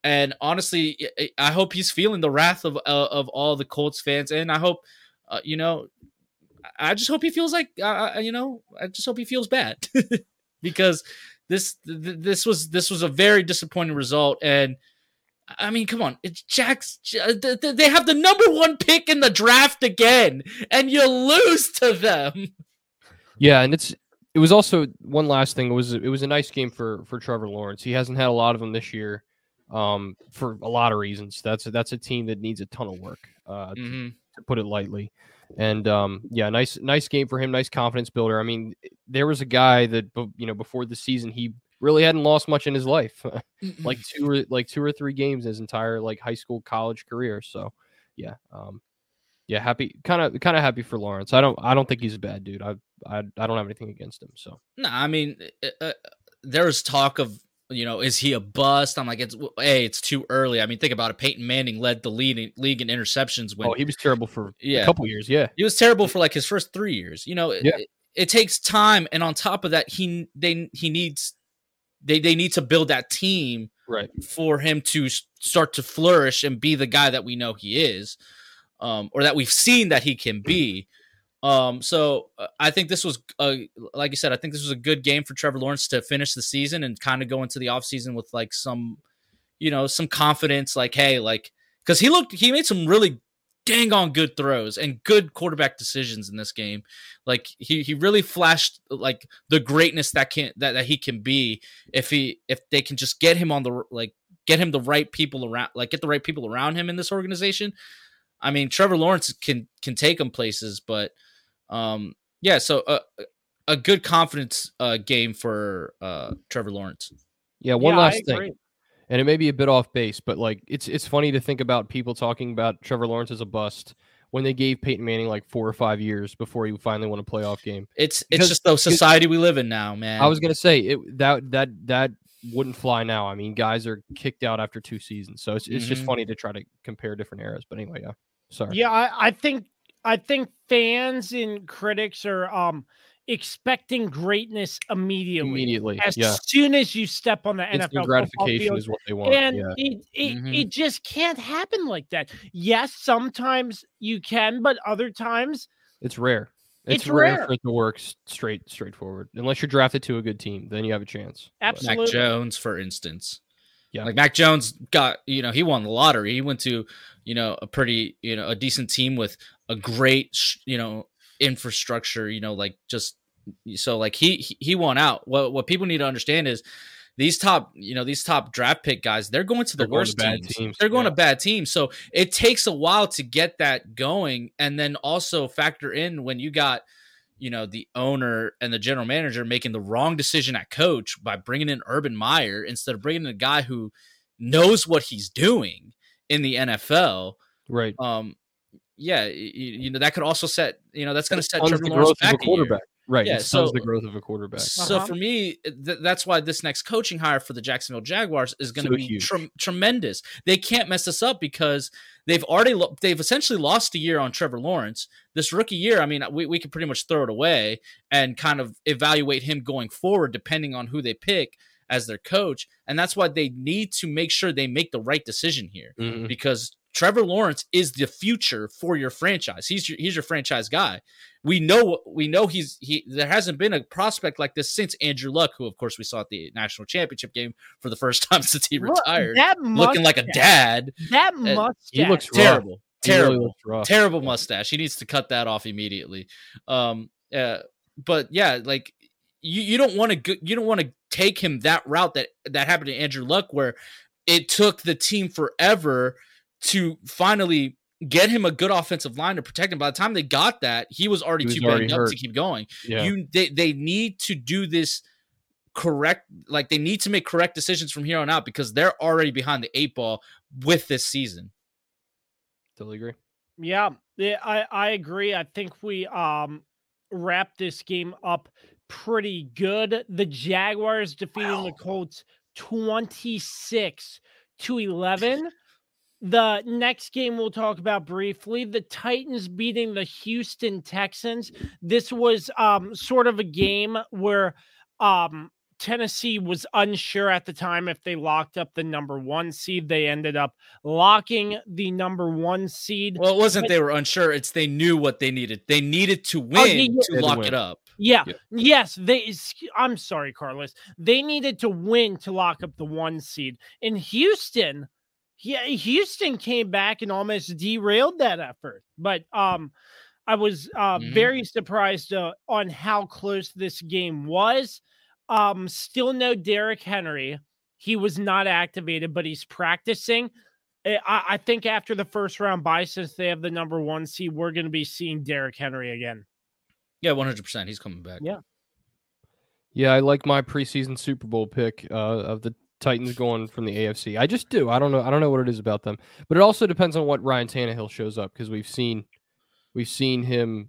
And 0.04 0.34
honestly, 0.40 0.98
I- 1.38 1.52
hope 1.52 1.72
he's 1.72 1.92
feeling 1.92 2.20
the 2.20 2.30
wrath 2.30 2.64
of 2.64 2.76
uh, 2.76 2.80
of 2.86 3.28
all 3.28 3.54
the 3.54 3.64
Colts 3.64 4.00
fans, 4.00 4.32
and 4.32 4.50
I 4.50 4.58
hope, 4.58 4.80
uh, 5.28 5.40
you 5.44 5.56
know, 5.56 5.86
I 6.76 6.94
just 6.94 7.08
hope 7.08 7.22
he 7.22 7.30
feels 7.30 7.52
like, 7.52 7.68
uh, 7.80 8.18
you 8.20 8.32
know, 8.32 8.62
I 8.80 8.88
just 8.88 9.06
hope 9.06 9.16
he 9.16 9.24
feels 9.24 9.46
bad 9.46 9.76
because 10.62 11.04
this 11.48 11.76
this 11.84 12.44
was 12.44 12.70
this 12.70 12.90
was 12.90 13.02
a 13.02 13.08
very 13.08 13.44
disappointing 13.44 13.94
result, 13.94 14.38
and 14.42 14.74
I 15.58 15.70
mean, 15.70 15.86
come 15.86 16.02
on, 16.02 16.18
it's 16.22 16.42
Jack's. 16.42 16.98
Th- 17.02 17.40
They 17.60 17.88
have 17.88 18.06
the 18.06 18.14
number 18.14 18.44
one 18.48 18.76
pick 18.76 19.08
in 19.08 19.20
the 19.20 19.30
draft 19.30 19.82
again, 19.82 20.42
and 20.70 20.90
you 20.90 21.06
lose 21.06 21.72
to 21.72 21.92
them. 21.92 22.54
Yeah, 23.38 23.60
and 23.62 23.74
it's 23.74 23.94
it 24.34 24.38
was 24.38 24.52
also 24.52 24.86
one 25.00 25.26
last 25.26 25.56
thing. 25.56 25.68
It 25.70 25.74
was 25.74 25.94
it 25.94 26.08
was 26.08 26.22
a 26.22 26.26
nice 26.26 26.50
game 26.50 26.70
for 26.70 27.04
for 27.06 27.18
Trevor 27.18 27.48
Lawrence. 27.48 27.82
He 27.82 27.92
hasn't 27.92 28.18
had 28.18 28.28
a 28.28 28.32
lot 28.32 28.54
of 28.54 28.60
them 28.60 28.72
this 28.72 28.94
year, 28.94 29.24
um, 29.70 30.16
for 30.30 30.58
a 30.62 30.68
lot 30.68 30.92
of 30.92 30.98
reasons. 30.98 31.42
That's 31.42 31.66
a, 31.66 31.70
that's 31.70 31.92
a 31.92 31.98
team 31.98 32.26
that 32.26 32.40
needs 32.40 32.60
a 32.60 32.66
ton 32.66 32.86
of 32.88 32.98
work, 33.00 33.18
uh, 33.46 33.74
to, 33.74 33.80
Mm-hmm. 33.80 34.08
to 34.36 34.42
put 34.46 34.58
it 34.58 34.64
lightly. 34.64 35.10
And 35.58 35.86
um, 35.88 36.22
yeah, 36.30 36.48
nice 36.48 36.78
nice 36.80 37.08
game 37.08 37.28
for 37.28 37.38
him. 37.38 37.50
Nice 37.50 37.68
confidence 37.68 38.08
builder. 38.08 38.40
I 38.40 38.42
mean, 38.42 38.74
there 39.08 39.26
was 39.26 39.40
a 39.42 39.44
guy 39.46 39.84
that 39.86 40.06
you 40.36 40.46
know 40.46 40.54
before 40.54 40.86
the 40.86 40.96
season 40.96 41.30
he 41.30 41.52
really 41.82 42.04
hadn't 42.04 42.22
lost 42.22 42.48
much 42.48 42.66
in 42.66 42.72
his 42.74 42.86
life, 42.86 43.26
like 43.84 43.98
two 44.02 44.26
or 44.26 44.44
like 44.48 44.68
two 44.68 44.82
or 44.82 44.92
three 44.92 45.12
games 45.12 45.44
his 45.44 45.60
entire 45.60 46.00
like 46.00 46.20
high 46.20 46.32
school 46.34 46.62
college 46.62 47.04
career. 47.04 47.42
So 47.42 47.72
yeah, 48.16 48.34
um, 48.52 48.80
yeah, 49.48 49.60
happy 49.60 49.96
kind 50.04 50.22
of 50.22 50.40
kind 50.40 50.56
of 50.56 50.62
happy 50.62 50.82
for 50.82 50.98
Lawrence. 50.98 51.34
I 51.34 51.40
don't 51.42 51.58
I 51.60 51.74
don't 51.74 51.86
think 51.86 52.00
he's 52.00 52.14
a 52.14 52.18
bad 52.18 52.44
dude. 52.44 52.62
I 52.62 52.76
I, 53.06 53.18
I 53.36 53.46
don't 53.46 53.56
have 53.58 53.66
anything 53.66 53.90
against 53.90 54.22
him. 54.22 54.30
So 54.36 54.60
No, 54.78 54.88
I 54.90 55.08
mean, 55.08 55.36
uh, 55.80 55.92
there 56.44 56.64
was 56.64 56.82
talk 56.84 57.18
of, 57.18 57.36
you 57.68 57.84
know, 57.84 58.00
is 58.00 58.16
he 58.16 58.32
a 58.32 58.40
bust? 58.40 58.96
I'm 58.98 59.06
like, 59.08 59.18
it's 59.18 59.34
hey, 59.58 59.84
it's 59.84 60.00
too 60.00 60.24
early. 60.30 60.60
I 60.62 60.66
mean, 60.66 60.78
think 60.78 60.92
about 60.92 61.10
it. 61.10 61.18
Peyton 61.18 61.44
Manning 61.46 61.80
led 61.80 62.02
the 62.04 62.10
lead 62.10 62.52
league 62.56 62.80
in 62.80 62.88
interceptions 62.88 63.56
when 63.56 63.68
oh, 63.68 63.72
he 63.72 63.84
was 63.84 63.96
terrible 63.96 64.28
for 64.28 64.54
Yeah. 64.60 64.82
a 64.82 64.84
couple 64.84 65.04
years. 65.06 65.28
Yeah, 65.28 65.48
he 65.56 65.64
was 65.64 65.76
terrible 65.76 66.06
for 66.06 66.20
like 66.20 66.32
his 66.32 66.46
first 66.46 66.72
three 66.72 66.94
years. 66.94 67.26
You 67.26 67.34
know, 67.34 67.50
it, 67.50 67.64
Yeah. 67.64 67.76
it, 67.78 67.88
it 68.14 68.28
takes 68.28 68.58
time, 68.60 69.08
and 69.10 69.22
on 69.22 69.34
top 69.34 69.64
of 69.64 69.72
that, 69.72 69.88
he 69.88 70.28
they 70.36 70.70
he 70.72 70.90
needs 70.90 71.34
they 72.04 72.18
they 72.18 72.34
need 72.34 72.52
to 72.54 72.62
build 72.62 72.88
that 72.88 73.10
team 73.10 73.70
right. 73.88 74.10
for 74.24 74.58
him 74.58 74.80
to 74.80 75.08
start 75.08 75.72
to 75.74 75.82
flourish 75.82 76.44
and 76.44 76.60
be 76.60 76.74
the 76.74 76.86
guy 76.86 77.10
that 77.10 77.24
we 77.24 77.36
know 77.36 77.54
he 77.54 77.82
is, 77.82 78.16
um, 78.80 79.10
or 79.12 79.22
that 79.22 79.36
we've 79.36 79.50
seen 79.50 79.88
that 79.90 80.02
he 80.02 80.14
can 80.14 80.40
be. 80.40 80.86
Um, 81.42 81.82
so 81.82 82.30
uh, 82.38 82.46
I 82.60 82.70
think 82.70 82.88
this 82.88 83.04
was, 83.04 83.20
uh, 83.40 83.56
like 83.94 84.12
you 84.12 84.16
said, 84.16 84.32
I 84.32 84.36
think 84.36 84.52
this 84.52 84.62
was 84.62 84.70
a 84.70 84.76
good 84.76 85.02
game 85.02 85.24
for 85.24 85.34
Trevor 85.34 85.58
Lawrence 85.58 85.88
to 85.88 86.00
finish 86.00 86.34
the 86.34 86.42
season 86.42 86.84
and 86.84 86.98
kind 87.00 87.20
of 87.20 87.28
go 87.28 87.42
into 87.42 87.58
the 87.58 87.66
offseason 87.66 88.14
with 88.14 88.28
like 88.32 88.52
some, 88.52 88.98
you 89.58 89.70
know, 89.70 89.88
some 89.88 90.06
confidence. 90.06 90.76
Like, 90.76 90.94
hey, 90.94 91.18
like, 91.18 91.50
because 91.84 91.98
he 91.98 92.10
looked, 92.10 92.32
he 92.32 92.52
made 92.52 92.64
some 92.64 92.86
really 92.86 93.20
dang 93.64 93.92
on 93.92 94.12
good 94.12 94.36
throws 94.36 94.76
and 94.76 95.02
good 95.04 95.34
quarterback 95.34 95.78
decisions 95.78 96.28
in 96.28 96.36
this 96.36 96.52
game. 96.52 96.82
Like 97.26 97.48
he 97.58 97.82
he 97.82 97.94
really 97.94 98.22
flashed 98.22 98.80
like 98.90 99.28
the 99.48 99.60
greatness 99.60 100.10
that 100.12 100.30
can 100.30 100.52
that, 100.56 100.72
that 100.72 100.86
he 100.86 100.96
can 100.96 101.20
be 101.20 101.62
if 101.92 102.10
he 102.10 102.40
if 102.48 102.68
they 102.70 102.82
can 102.82 102.96
just 102.96 103.20
get 103.20 103.36
him 103.36 103.52
on 103.52 103.62
the 103.62 103.82
like 103.90 104.14
get 104.46 104.58
him 104.58 104.70
the 104.70 104.80
right 104.80 105.10
people 105.10 105.46
around 105.46 105.70
like 105.74 105.90
get 105.90 106.00
the 106.00 106.08
right 106.08 106.22
people 106.22 106.46
around 106.46 106.76
him 106.76 106.90
in 106.90 106.96
this 106.96 107.12
organization. 107.12 107.72
I 108.40 108.50
mean, 108.50 108.68
Trevor 108.68 108.96
Lawrence 108.96 109.32
can 109.32 109.68
can 109.82 109.94
take 109.94 110.20
him 110.20 110.30
places, 110.30 110.80
but 110.80 111.12
um 111.70 112.14
yeah, 112.40 112.58
so 112.58 112.80
uh, 112.80 112.98
a 113.68 113.76
good 113.76 114.02
confidence 114.02 114.72
uh 114.80 114.96
game 114.96 115.32
for 115.32 115.94
uh 116.00 116.34
Trevor 116.50 116.72
Lawrence. 116.72 117.12
Yeah, 117.60 117.74
one 117.74 117.94
Yeah, 117.94 118.00
I 118.00 118.02
last 118.04 118.26
thing. 118.26 118.56
Agree. 119.12 119.20
and 119.20 119.20
it 119.20 119.24
may 119.24 119.36
be 119.36 119.48
a 119.48 119.52
bit 119.52 119.68
off 119.68 119.92
base, 119.92 120.20
but 120.20 120.38
like 120.38 120.62
it's 120.66 120.88
it's 120.88 121.06
funny 121.06 121.32
to 121.32 121.40
think 121.40 121.60
about 121.60 121.88
people 121.88 122.14
talking 122.14 122.52
about 122.52 122.80
Trevor 122.82 123.06
Lawrence 123.06 123.30
as 123.30 123.40
a 123.40 123.46
bust 123.46 123.94
when 124.30 124.44
they 124.44 124.54
gave 124.54 124.80
Peyton 124.80 125.04
Manning 125.04 125.28
like 125.28 125.44
four 125.48 125.68
or 125.68 125.72
five 125.74 126.00
years 126.00 126.34
before 126.34 126.66
he 126.66 126.74
finally 126.78 127.06
won 127.08 127.18
a 127.18 127.22
playoff 127.24 127.62
game. 127.62 127.86
It's 127.96 128.22
Because- 128.22 128.46
it's 128.46 128.48
just 128.48 128.64
the 128.64 128.76
society 128.76 129.26
we 129.26 129.36
live 129.38 129.58
in 129.58 129.68
now, 129.68 129.94
man. 129.94 130.20
I 130.22 130.26
was 130.26 130.40
gonna 130.40 130.54
say 130.54 130.80
it 130.80 131.18
that 131.18 131.50
that 131.50 131.68
that 131.86 132.10
wouldn't 132.52 132.74
fly 132.74 133.04
now. 133.04 133.28
I 133.28 133.34
mean, 133.36 133.54
guys 133.54 133.86
are 133.86 134.02
kicked 134.16 134.42
out 134.42 134.58
after 134.58 134.80
two 134.80 134.98
seasons, 134.98 135.42
so 135.42 135.54
it's 135.54 135.68
it's 135.68 135.86
just 135.86 136.02
Mhm. 136.02 136.06
funny 136.06 136.24
to 136.26 136.34
try 136.34 136.50
to 136.52 136.64
compare 136.82 137.14
different 137.14 137.42
eras. 137.42 137.64
But 137.68 137.78
anyway, 137.78 138.00
yeah, 138.02 138.12
sorry. 138.50 138.76
Yeah, 138.76 138.90
I, 138.90 139.26
I 139.28 139.30
think 139.30 139.66
I 140.04 140.16
think 140.16 140.48
fans 140.68 141.32
and 141.32 141.68
critics 141.68 142.24
are 142.24 142.52
um 142.52 142.84
expecting 143.28 144.06
greatness 144.06 144.78
immediately. 144.90 145.50
Immediately, 145.50 146.00
As 146.04 146.16
yeah. 146.16 146.34
soon 146.42 146.74
as 146.74 146.94
you 146.94 147.06
step 147.06 147.46
on 147.46 147.56
the 147.56 147.64
Instant 147.64 147.82
NFL 147.82 147.86
football 147.92 148.06
gratification 148.06 148.58
field, 148.66 148.78
is 148.78 148.88
what 148.88 148.98
they 149.06 149.12
want. 149.14 149.34
and 149.34 149.56
yeah. 149.56 149.72
it 149.76 150.04
it, 150.12 150.36
Mhm. 150.38 150.58
it 150.60 150.68
just 150.68 151.04
can't 151.04 151.38
happen 151.38 151.86
like 151.86 152.08
that. 152.10 152.30
Yes, 152.52 152.92
sometimes 152.94 153.84
you 154.00 154.20
can, 154.20 154.62
but 154.62 154.76
other 154.86 155.10
times 155.10 155.68
It's 156.00 156.18
rare. 156.18 156.50
It's, 156.84 157.02
It's 157.04 157.06
rare, 157.06 157.36
rare. 157.36 157.46
for 157.46 157.52
it 157.52 157.60
to 157.64 157.70
work 157.70 158.00
straight 158.26 158.68
straightforward. 158.68 159.28
Unless 159.36 159.62
you're 159.62 159.68
drafted 159.68 160.02
to 160.04 160.18
a 160.18 160.22
good 160.22 160.40
team, 160.40 160.66
then 160.68 160.84
you 160.84 160.92
have 160.92 161.02
a 161.02 161.04
chance. 161.06 161.48
Absolutely. 161.60 162.04
Mac 162.06 162.12
Jones, 162.12 162.56
for 162.56 162.76
instance. 162.78 163.40
Yeah. 163.92 164.04
Like 164.04 164.16
Mac 164.16 164.34
Jones 164.34 164.72
got, 164.90 165.18
you 165.26 165.42
know, 165.42 165.52
he 165.52 165.62
won 165.62 165.84
the 165.84 165.90
lottery. 165.90 166.32
He 166.32 166.40
went 166.40 166.58
to, 166.60 166.84
you 167.24 167.34
know, 167.36 167.56
a 167.62 167.66
pretty, 167.68 168.16
you 168.22 168.34
know, 168.34 168.48
a 168.48 168.56
decent 168.56 168.90
team 168.90 169.14
with 169.14 169.36
a 169.68 169.76
great, 169.76 170.36
you 170.66 170.76
know, 170.76 171.06
infrastructure, 171.42 172.30
you 172.30 172.40
know, 172.40 172.54
like 172.54 172.78
just 172.88 173.16
so 173.74 173.98
like 173.98 174.14
he 174.14 174.36
he- 174.60 174.74
won 174.76 174.98
out. 174.98 175.26
What 175.26 175.52
what 175.52 175.66
people 175.66 175.86
need 175.86 175.98
to 175.98 176.06
understand 176.06 176.48
is 176.48 176.62
these 177.18 177.36
top, 177.36 177.72
you 177.74 177.94
know, 177.94 178.04
these 178.04 178.24
top 178.24 178.52
draft 178.52 178.82
pick 178.82 179.02
guys, 179.02 179.28
they're 179.28 179.44
going 179.44 179.66
to 179.66 179.76
the 179.76 179.82
They're 179.82 179.86
going 179.88 180.06
to 180.06 180.12
worst 180.12 180.18
teams. 180.18 180.46
teams, 180.46 180.76
They're 180.78 180.88
going 180.88 181.04
yeah. 181.04 181.10
to 181.10 181.16
bad 181.16 181.40
teams. 181.40 181.70
So 181.70 181.90
it 182.12 182.32
takes 182.32 182.66
a 182.66 182.72
while 182.72 183.06
to 183.08 183.22
get 183.22 183.58
that 183.58 183.94
going 183.94 184.50
and 184.58 184.78
then 184.78 184.96
also 184.96 185.46
factor 185.48 185.92
in 185.92 186.24
when 186.24 186.40
you 186.40 186.50
got 186.50 186.82
you 187.38 187.50
know 187.50 187.66
the 187.66 187.88
owner 187.94 188.52
and 188.60 188.72
the 188.72 188.78
general 188.78 189.04
manager 189.04 189.44
making 189.44 189.72
the 189.72 189.80
wrong 189.80 190.16
decision 190.16 190.54
at 190.56 190.70
coach 190.70 191.22
by 191.22 191.36
bringing 191.36 191.68
in 191.68 191.82
Urban 191.86 192.16
Meyer 192.16 192.62
instead 192.62 192.94
of 192.94 193.02
bringing 193.02 193.22
in 193.22 193.28
a 193.28 193.34
guy 193.34 193.62
who 193.62 193.92
knows 194.38 194.86
what 194.86 195.02
he's 195.04 195.28
doing 195.28 195.92
in 196.28 196.42
the 196.42 196.54
NFL. 196.54 197.34
Right. 197.68 197.94
Um, 197.98 198.36
yeah, 199.02 199.26
you, 199.26 199.72
you 199.84 199.90
know 199.90 199.98
that 199.98 200.14
could 200.14 200.22
also 200.22 200.46
set 200.46 200.80
you 200.92 201.04
know 201.04 201.14
that's 201.14 201.28
going 201.28 201.40
to 201.40 201.48
set 201.48 201.64
Trevor 201.66 201.84
Lawrence 201.86 202.12
back 202.20 202.34
a 202.34 202.36
a 202.36 202.38
quarterback. 202.38 202.82
Right. 203.08 203.26
Yeah, 203.26 203.36
it 203.36 203.40
stunts 203.42 203.70
so- 203.70 203.72
the 203.74 203.80
growth 203.80 204.04
of 204.04 204.14
a 204.14 204.20
quarterback. 204.20 204.60
So 204.60 204.96
Uh-huh. 204.96 205.06
for 205.06 205.14
me, 205.16 205.56
th- 205.64 205.98
that's 206.02 206.24
why 206.24 206.40
this 206.40 206.62
next 206.62 206.82
coaching 206.82 207.18
hire 207.18 207.40
for 207.40 207.52
the 207.52 207.60
Jacksonville 207.60 208.00
Jaguars 208.00 208.54
is 208.60 208.70
going 208.70 208.86
to 208.86 208.92
So 208.92 208.96
be 208.96 209.02
huge. 209.06 209.26
trem- 209.26 209.50
tremendous. 209.58 210.22
They 210.46 210.56
can't 210.56 210.88
mess 210.88 211.04
this 211.04 211.20
up 211.20 211.40
because 211.40 211.90
they've 212.26 212.44
already 212.44 212.74
lo- 212.74 212.94
they've 213.00 213.18
essentially 213.18 213.58
lost 213.58 213.96
a 213.96 213.98
year 213.98 214.20
on 214.20 214.30
Trevor 214.30 214.60
Lawrence. 214.60 215.08
This 215.34 215.52
rookie 215.52 215.76
year, 215.76 216.00
I 216.00 216.06
mean, 216.06 216.22
we 216.30 216.46
we 216.46 216.60
could 216.60 216.70
pretty 216.70 216.86
much 216.86 217.06
throw 217.08 217.24
it 217.24 217.28
away 217.30 217.80
and 218.12 218.36
kind 218.36 218.60
of 218.60 218.76
evaluate 218.86 219.42
him 219.42 219.60
going 219.64 219.88
forward 219.88 220.32
depending 220.32 220.74
on 220.76 220.86
who 220.86 221.02
they 221.02 221.12
pick 221.14 221.58
as 221.90 222.06
their 222.06 222.18
coach. 222.18 222.68
And 222.86 222.96
that's 222.98 223.16
why 223.16 223.26
they 223.28 223.48
need 223.50 223.92
to 223.94 224.06
make 224.06 224.30
sure 224.30 224.52
they 224.52 224.68
make 224.68 224.92
the 224.92 225.00
right 225.00 225.24
decision 225.24 225.68
here 225.68 225.92
Mhm. 226.00 226.28
because 226.28 226.70
Trevor 226.92 227.24
Lawrence 227.24 227.64
is 227.72 227.92
the 227.92 228.06
future 228.06 228.68
for 228.68 228.96
your 228.96 229.10
franchise. 229.10 229.66
He's 229.66 229.88
your 229.88 229.96
he's 229.98 230.14
your 230.14 230.22
franchise 230.22 230.68
guy. 230.68 231.00
We 231.44 231.58
know 231.58 232.00
we 232.06 232.28
know 232.28 232.46
he's 232.46 232.76
he 232.80 233.04
there 233.08 233.26
hasn't 233.26 233.58
been 233.58 233.72
a 233.72 233.82
prospect 233.82 234.38
like 234.38 234.54
this 234.54 234.70
since 234.74 234.94
Andrew 235.00 235.30
Luck, 235.32 235.52
who 235.56 235.66
of 235.66 235.76
course 235.76 235.96
we 235.98 236.04
saw 236.04 236.20
at 236.20 236.28
the 236.28 236.52
national 236.54 236.86
championship 236.86 237.32
game 237.32 237.54
for 237.80 237.88
the 237.90 237.96
first 237.96 238.22
time 238.30 238.42
since 238.42 238.66
he 238.66 238.78
Look, 238.78 238.96
retired. 238.98 239.36
that 239.36 239.60
looking 239.60 240.02
like 240.02 240.18
a 240.18 240.22
dad. 240.32 240.92
That 241.10 241.32
Uh, 241.34 241.38
mustache. 241.38 241.74
he 241.92 242.04
looks 242.06 242.28
rough. 242.34 242.36
Terrible. 242.44 242.80
He 243.04 243.10
really 243.10 243.22
Terrible. 243.24 243.44
looks 243.44 243.60
rough. 243.66 243.86
terrible 243.86 244.20
mustache. 244.22 244.70
He 244.70 244.76
needs 244.76 244.96
to 244.96 245.06
cut 245.06 245.30
that 245.30 245.46
off 245.48 245.66
immediately. 245.66 246.28
Um 246.68 247.10
uh, 247.34 247.58
but 247.96 248.28
yeah, 248.30 248.60
like 248.62 248.92
you, 249.40 249.62
you 249.62 249.78
don't 249.78 249.96
want 249.96 250.10
to 250.10 250.16
go, 250.16 250.34
you 250.42 250.54
don't 250.54 250.66
want 250.66 250.80
to 250.80 250.92
take 251.10 251.38
him 251.38 251.60
that 251.60 251.82
route 251.86 252.14
that 252.14 252.28
that 252.50 252.68
happened 252.68 252.86
to 252.88 252.94
Andrew 252.94 253.24
Luck 253.24 253.48
where 253.52 253.74
it 254.26 254.48
took 254.48 254.82
the 254.82 254.94
team 254.94 255.28
forever 255.28 256.16
to 256.62 256.98
finally 257.06 257.76
get 258.08 258.30
him 258.30 258.44
a 258.44 258.50
good 258.50 258.70
offensive 258.70 259.16
line 259.16 259.36
to 259.36 259.42
protect 259.42 259.72
him. 259.72 259.78
By 259.78 259.90
the 259.90 259.96
time 259.96 260.14
they 260.14 260.22
got 260.22 260.60
that, 260.62 260.86
he 260.90 261.08
was 261.08 261.22
already 261.22 261.44
He 261.44 261.48
was 261.48 261.58
too 261.58 261.66
already 261.66 261.86
banged 261.86 262.00
up 262.00 262.08
to 262.08 262.16
keep 262.16 262.34
going. 262.34 262.66
Yeah. 262.86 263.04
You 263.04 263.26
they 263.32 263.48
they 263.48 263.72
need 263.72 264.18
to 264.20 264.34
do 264.34 264.66
this 264.66 265.02
correct 265.74 266.26
like 266.48 266.68
they 266.68 266.78
need 266.78 267.00
to 267.00 267.10
make 267.10 267.24
correct 267.24 267.54
decisions 267.54 267.92
from 267.92 268.04
here 268.04 268.18
on 268.18 268.28
out 268.28 268.44
because 268.44 268.72
they're 268.74 269.00
already 269.02 269.30
behind 269.30 269.62
the 269.64 269.70
eight 269.78 269.94
ball 269.94 270.22
with 270.64 270.88
this 270.88 271.06
season. 271.06 271.50
Totally 272.76 272.96
agree. 272.96 273.12
Yeah, 273.58 273.90
yeah, 274.16 274.38
I 274.42 274.64
I 274.70 274.88
agree. 274.90 275.34
I 275.34 275.44
think 275.54 275.72
we 275.82 276.06
um 276.06 276.62
wrapped 277.10 277.58
this 277.58 277.82
game 277.82 278.14
up 278.24 278.48
pretty 278.88 279.50
good. 279.54 280.04
The 280.08 280.26
Jaguars 280.26 281.14
defeating 281.14 281.64
the 281.64 281.72
Colts 281.72 282.24
26 282.56 284.20
to 284.58 284.78
11. 284.78 285.50
The 286.22 286.62
next 286.64 287.12
game 287.12 287.36
we'll 287.36 287.50
talk 287.50 287.78
about 287.78 288.06
briefly, 288.06 288.64
the 288.64 288.80
Titans 288.80 289.48
beating 289.48 289.92
the 289.92 290.04
Houston 290.04 290.80
Texans. 290.82 291.50
This 291.82 292.12
was 292.12 292.48
um 292.58 292.94
sort 292.94 293.26
of 293.26 293.38
a 293.40 293.44
game 293.44 293.98
where 294.10 294.54
um 295.00 295.50
Tennessee 295.80 296.38
was 296.38 296.64
unsure 296.74 297.28
at 297.28 297.44
the 297.44 297.52
time 297.52 297.88
if 297.88 298.00
they 298.04 298.14
locked 298.14 298.56
up 298.56 298.72
the 298.72 298.84
number 298.84 299.18
1 299.18 299.50
seed. 299.50 299.88
They 299.88 300.06
ended 300.06 300.36
up 300.36 300.54
locking 300.84 301.58
the 301.66 301.90
number 301.90 302.30
1 302.30 302.68
seed. 302.68 303.16
Well, 303.18 303.34
it 303.34 303.38
wasn't 303.38 303.64
But- 303.64 303.70
they 303.70 303.80
were 303.80 303.90
unsure. 303.90 304.30
It's 304.32 304.52
they 304.52 304.68
knew 304.68 304.96
what 304.96 305.18
they 305.18 305.32
needed. 305.32 305.62
They 305.66 305.80
needed 305.80 306.22
to 306.26 306.38
win 306.38 306.56
Oh, 306.56 306.66
to 306.66 306.72
They 306.72 306.88
to 307.18 307.20
lock 307.26 307.38
win. 307.38 307.48
it 307.48 307.54
up. 307.54 307.80
Yeah. 307.98 308.22
Yeah. 308.28 308.34
Yes. 308.52 308.94
They. 308.94 309.34
I'm 309.76 309.96
sorry, 309.96 310.32
Carlos. 310.32 310.72
They 310.98 311.20
needed 311.20 311.58
to 311.60 311.68
win 311.68 312.16
to 312.18 312.30
lock 312.30 312.62
up 312.62 312.76
the 312.76 312.84
one 312.84 313.20
seed. 313.20 313.58
In 313.80 313.96
Houston, 313.96 314.86
yeah, 315.42 315.64
Houston 315.64 316.38
came 316.38 316.70
back 316.70 317.02
and 317.02 317.12
almost 317.12 317.56
derailed 317.56 318.18
that 318.18 318.40
effort. 318.40 318.82
But 318.96 319.24
um, 319.32 319.72
I 320.26 320.36
was 320.36 320.70
uh, 320.76 320.98
Mhm. 320.98 321.12
very 321.12 321.44
surprised 321.44 322.12
uh, 322.14 322.32
on 322.48 322.68
how 322.68 323.06
close 323.06 323.52
this 323.52 323.82
game 323.82 324.24
was. 324.24 324.80
Um, 325.28 325.68
still 325.68 326.12
no 326.12 326.34
Derrick 326.34 326.82
Henry. 326.82 327.38
He 327.76 327.96
was 327.96 328.18
not 328.18 328.46
activated, 328.46 329.12
but 329.12 329.24
he's 329.24 329.44
practicing. 329.44 330.30
Eh, 330.84 330.98
I, 331.04 331.24
I 331.30 331.36
think 331.36 331.66
after 331.66 331.94
the 331.94 332.04
first 332.04 332.38
round 332.38 332.62
bye, 332.62 332.84
since 332.84 333.14
they 333.14 333.26
have 333.28 333.42
the 333.42 333.50
number 333.50 333.80
one 333.80 334.06
seed, 334.06 334.32
we're 334.32 334.52
going 334.52 334.66
to 334.66 334.70
be 334.70 334.84
seeing 334.84 335.22
Derrick 335.24 335.56
Henry 335.56 335.90
again. 335.90 336.24
Yeah, 337.00 337.12
one 337.12 337.26
hundred 337.26 337.42
percent. 337.42 337.68
He's 337.68 337.80
coming 337.80 338.02
back. 338.02 338.20
Yeah. 338.22 338.38
Yeah, 339.72 339.92
I 339.92 340.00
like 340.00 340.26
my 340.26 340.42
preseason 340.42 340.98
Super 340.98 341.26
Bowl 341.26 341.46
pick 341.46 341.86
uh, 341.90 341.94
of 341.94 342.42
the 342.42 342.54
Titans 342.82 343.14
going 343.14 343.48
from 343.48 343.64
the 343.64 343.74
AFC. 343.74 344.18
I 344.18 344.26
just 344.26 344.50
do. 344.50 344.68
I 344.68 344.78
don't 344.78 344.92
know. 344.92 345.00
I 345.00 345.08
don't 345.10 345.20
know 345.20 345.30
what 345.30 345.40
it 345.40 345.48
is 345.48 345.58
about 345.58 345.82
them, 345.82 345.96
but 346.28 346.36
it 346.36 346.40
also 346.42 346.66
depends 346.66 346.96
on 346.96 347.06
what 347.06 347.22
Ryan 347.22 347.46
Tannehill 347.48 347.90
shows 347.90 348.18
up 348.18 348.32
because 348.34 348.50
we've 348.50 348.68
seen 348.68 349.04
we've 349.74 349.88
seen 349.88 350.22
him 350.22 350.68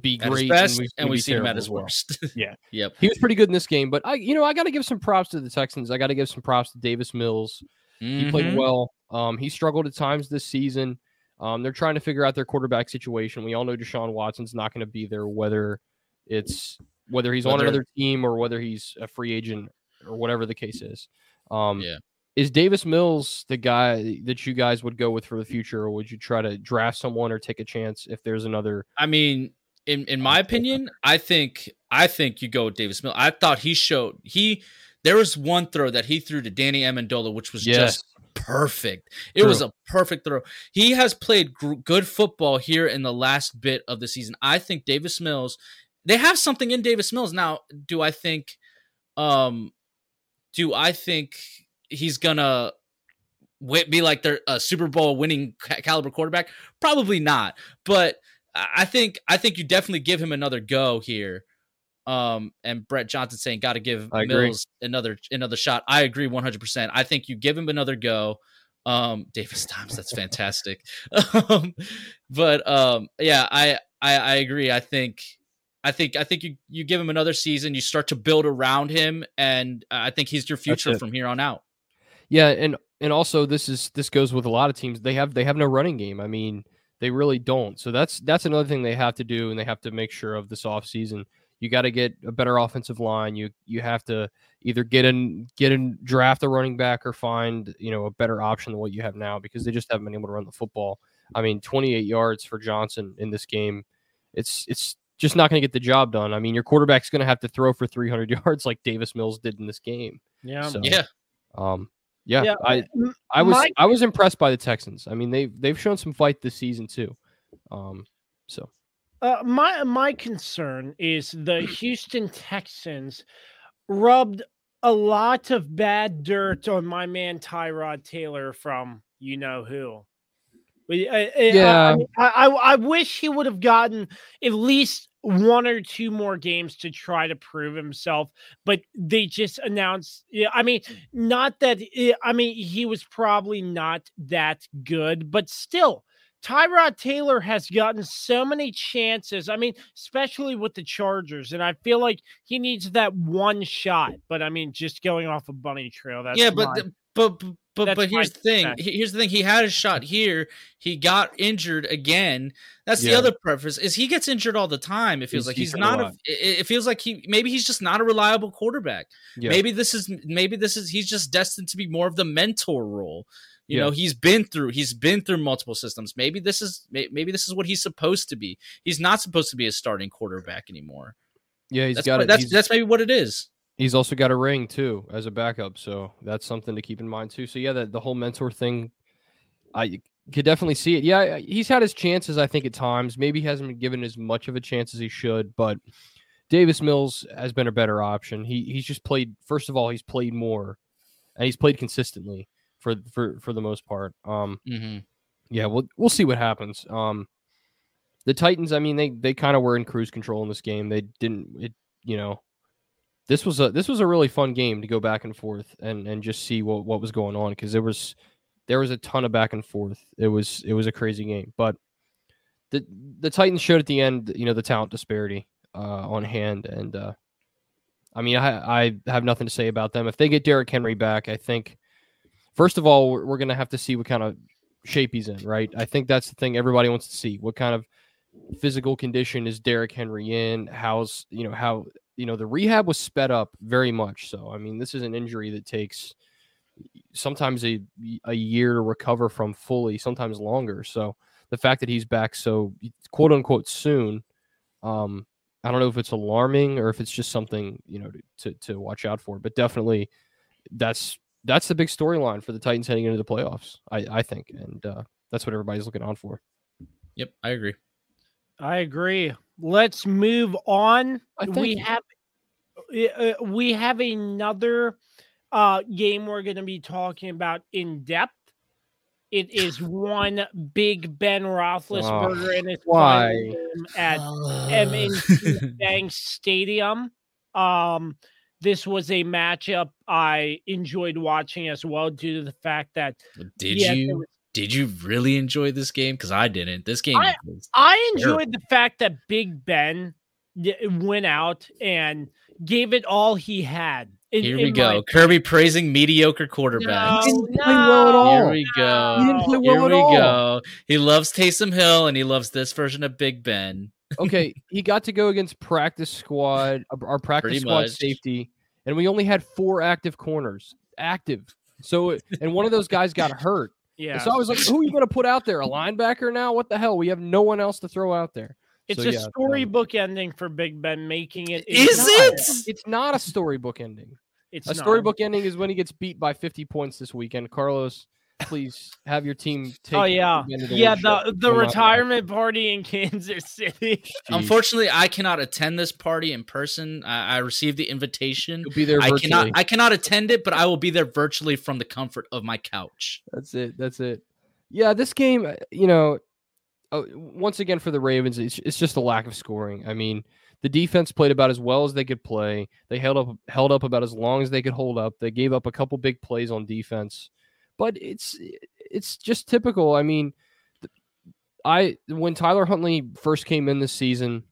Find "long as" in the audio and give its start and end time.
364.14-364.48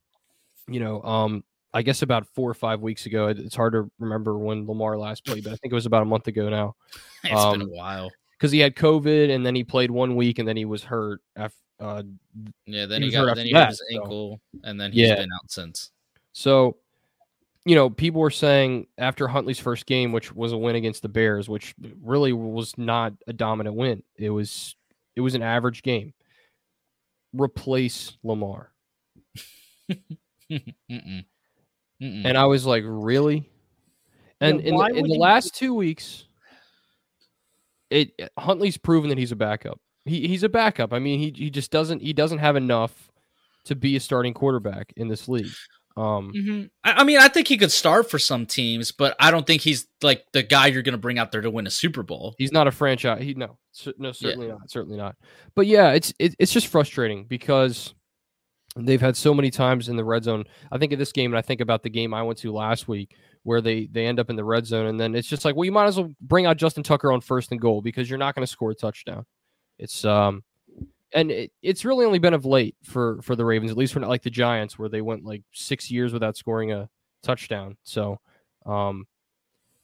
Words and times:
you 0.67 0.81
know, 0.81 1.01
um, 1.03 1.45
I 1.73 1.83
guess 1.83 2.03
about 2.03 2.27
four 2.35 2.51
or 2.51 2.55
five 2.55 2.81
weeks 2.81 3.07
ago. 3.07 3.29
It's 3.29 3.55
hard 3.55 3.75
to 3.75 3.89
remember 4.01 4.37
when 4.37 4.67
Lamar 4.67 4.99
last 4.99 5.25
played, 5.25 5.45
but 5.45 5.53
I 5.53 5.57
think 5.57 5.71
it 5.71 5.77
was 5.77 5.87
about 5.87 6.03
a 6.03 6.07
month 6.07 6.27
ago 6.27 6.49
now 6.49 6.75
It's 7.23 7.31
been 7.53 7.61
a 7.61 7.65
Um, 7.67 7.71
while. 7.71 8.11
because 8.37 8.51
he 8.51 8.59
had 8.59 8.75
COVID 8.75 9.33
and 9.33 9.47
then 9.47 9.55
he 9.55 9.63
played 9.63 9.93
one 9.93 10.17
week 10.17 10.41
and 10.41 10.49
then 10.49 10.57
he 10.57 10.65
was 10.65 10.83
hurt 10.83 11.21
Uh, 11.37 11.49
Yeah, 12.67 12.87
then 12.87 13.03
He 13.03 13.09
he, 13.11 13.13
got 13.13 13.37
then 13.37 13.47
he 13.47 13.53
hurt 13.53 13.69
his 13.69 13.79
so- 13.79 13.97
ankle, 14.01 14.41
and 14.65 14.81
then 14.81 14.91
he's 14.93 15.09
Yeah. 15.09 15.15
been 15.17 15.31
out 15.33 15.51
since. 15.51 15.93
so, 16.33 16.77
you 17.67 17.75
know, 17.75 17.91
people 17.91 18.21
were 18.21 18.31
saying 18.31 18.87
after 18.97 19.29
Huntley's 19.29 19.59
first 19.59 19.87
game, 19.87 20.13
which 20.13 20.33
was 20.35 20.53
a 20.53 20.59
win 20.59 20.77
against 20.77 21.03
the 21.03 21.09
Bears, 21.09 21.49
which 21.49 21.75
really 22.03 22.33
was 22.33 22.77
not 22.79 23.13
a 23.27 23.33
dominant 23.33 23.77
win. 23.77 24.03
It 24.17 24.31
was 24.31 24.77
it 25.17 25.21
was 25.21 25.35
an 25.35 25.43
average 25.43 25.83
game. 25.83 26.15
Replace 27.33 28.17
Lamar. 28.23 28.73
Mm-mm. 29.91 30.15
Mm-mm. 32.03 32.25
And 32.25 32.39
I 32.39 32.47
was 32.47 32.65
like, 32.65 32.83
really? 32.87 33.49
And 34.41 34.61
Yeah, 34.63 34.69
in, 34.69 34.77
the, 34.77 34.85
in 35.01 35.05
the 35.05 35.15
he- 35.15 35.19
last 35.19 35.55
two 35.55 35.75
weeks, 35.75 36.25
it 37.91 38.13
Huntley's 38.39 38.79
proven 38.79 39.11
that 39.11 39.19
he's 39.19 39.33
a 39.33 39.37
backup. 39.37 39.79
He 40.07 40.27
he's 40.27 40.43
a 40.45 40.49
backup. 40.49 40.95
I 40.95 40.99
mean, 40.99 41.19
he 41.19 41.31
he 41.37 41.51
just 41.51 41.71
doesn't 41.71 42.01
he 42.01 42.15
doesn't 42.15 42.39
have 42.39 42.57
enough 42.57 43.11
to 43.67 43.75
be 43.75 43.97
a 43.97 44.01
starting 44.01 44.33
quarterback 44.33 44.95
in 44.97 45.09
this 45.09 45.29
league. 45.29 45.53
Um, 46.01 46.33
Mhm. 46.35 46.71
I, 46.85 46.93
I 46.93 47.05
mean, 47.05 47.19
I 47.19 47.29
think 47.29 47.49
he 47.49 47.57
could 47.59 47.73
start 47.73 48.11
for 48.11 48.19
some 48.19 48.47
teams, 48.47 48.93
but 48.93 49.15
I 49.21 49.31
don't 49.31 49.47
think 49.47 49.61
he's 49.63 49.87
like 50.03 50.25
the 50.33 50.43
guy 50.43 50.69
you're 50.69 50.83
going 50.83 50.93
to 50.93 50.99
bring 50.99 51.19
out 51.19 51.33
there 51.33 51.41
to 51.43 51.51
win 51.51 51.67
a 51.67 51.71
Super 51.71 52.03
Bowl. 52.03 52.35
he's 52.39 52.53
not 52.53 52.67
a 52.67 52.71
franchise. 52.71 53.23
He 53.23 53.35
no, 53.35 53.59
no, 53.99 54.13
certainly 54.13 54.49
not, 54.49 54.71
certainly 54.71 54.97
not. 54.97 55.17
But 55.55 55.67
yeah, 55.67 55.93
it's 55.93 56.13
it, 56.19 56.35
it's 56.39 56.53
just 56.53 56.69
frustrating 56.69 57.25
because 57.25 57.95
they've 58.77 59.01
had 59.01 59.17
so 59.17 59.35
many 59.35 59.51
times 59.51 59.89
in 59.89 59.97
the 59.97 60.05
red 60.05 60.25
zone. 60.25 60.45
I 60.71 60.79
think 60.79 60.93
of 60.93 60.99
this 60.99 61.13
game, 61.13 61.33
and 61.33 61.39
I 61.39 61.43
think 61.43 61.61
about 61.61 61.83
the 61.83 61.91
game 61.91 62.15
I 62.15 62.23
went 62.23 62.39
to 62.39 62.53
last 62.53 62.87
week 62.89 63.15
where 63.43 63.61
they 63.61 63.87
they 63.91 64.07
end 64.07 64.21
up 64.21 64.31
in 64.31 64.37
the 64.37 64.45
red 64.45 64.67
zone, 64.67 64.87
and 64.87 64.99
then 65.01 65.15
it's 65.15 65.29
just 65.29 65.45
like, 65.45 65.57
well, 65.57 65.65
you 65.65 65.73
might 65.73 65.87
as 65.87 65.97
well 65.99 66.15
bring 66.21 66.47
out 66.47 66.57
Justin 66.57 66.83
Tucker 66.83 67.11
on 67.13 67.21
first 67.21 67.51
and 67.51 67.61
goal 67.61 67.83
because 67.83 68.09
you're 68.09 68.19
not 68.19 68.35
going 68.35 68.47
to 68.47 68.51
score 68.51 68.71
a 68.71 68.75
touchdown. 68.75 69.25
It's 69.79 70.05
um, 70.05 70.45
and 71.13 71.31
it, 71.31 71.53
it's 71.63 71.85
really 71.85 72.05
only 72.07 72.19
been 72.19 72.35
of 72.35 72.45
late 72.45 72.77
for 72.85 73.21
for 73.23 73.37
the 73.37 73.45
Ravens, 73.45 73.71
at 73.71 73.77
least 73.77 73.93
for 73.93 74.01
not 74.01 74.09
like 74.11 74.23
the 74.23 74.31
Giants, 74.31 74.79
where 74.79 74.89
they 74.89 75.01
went 75.03 75.25
like 75.25 75.43
six 75.53 75.91
years 75.91 76.13
without 76.13 76.37
scoring 76.37 76.73
a 76.73 76.89
touchdown. 77.23 77.77
So, 77.83 78.19
um, 78.67 79.07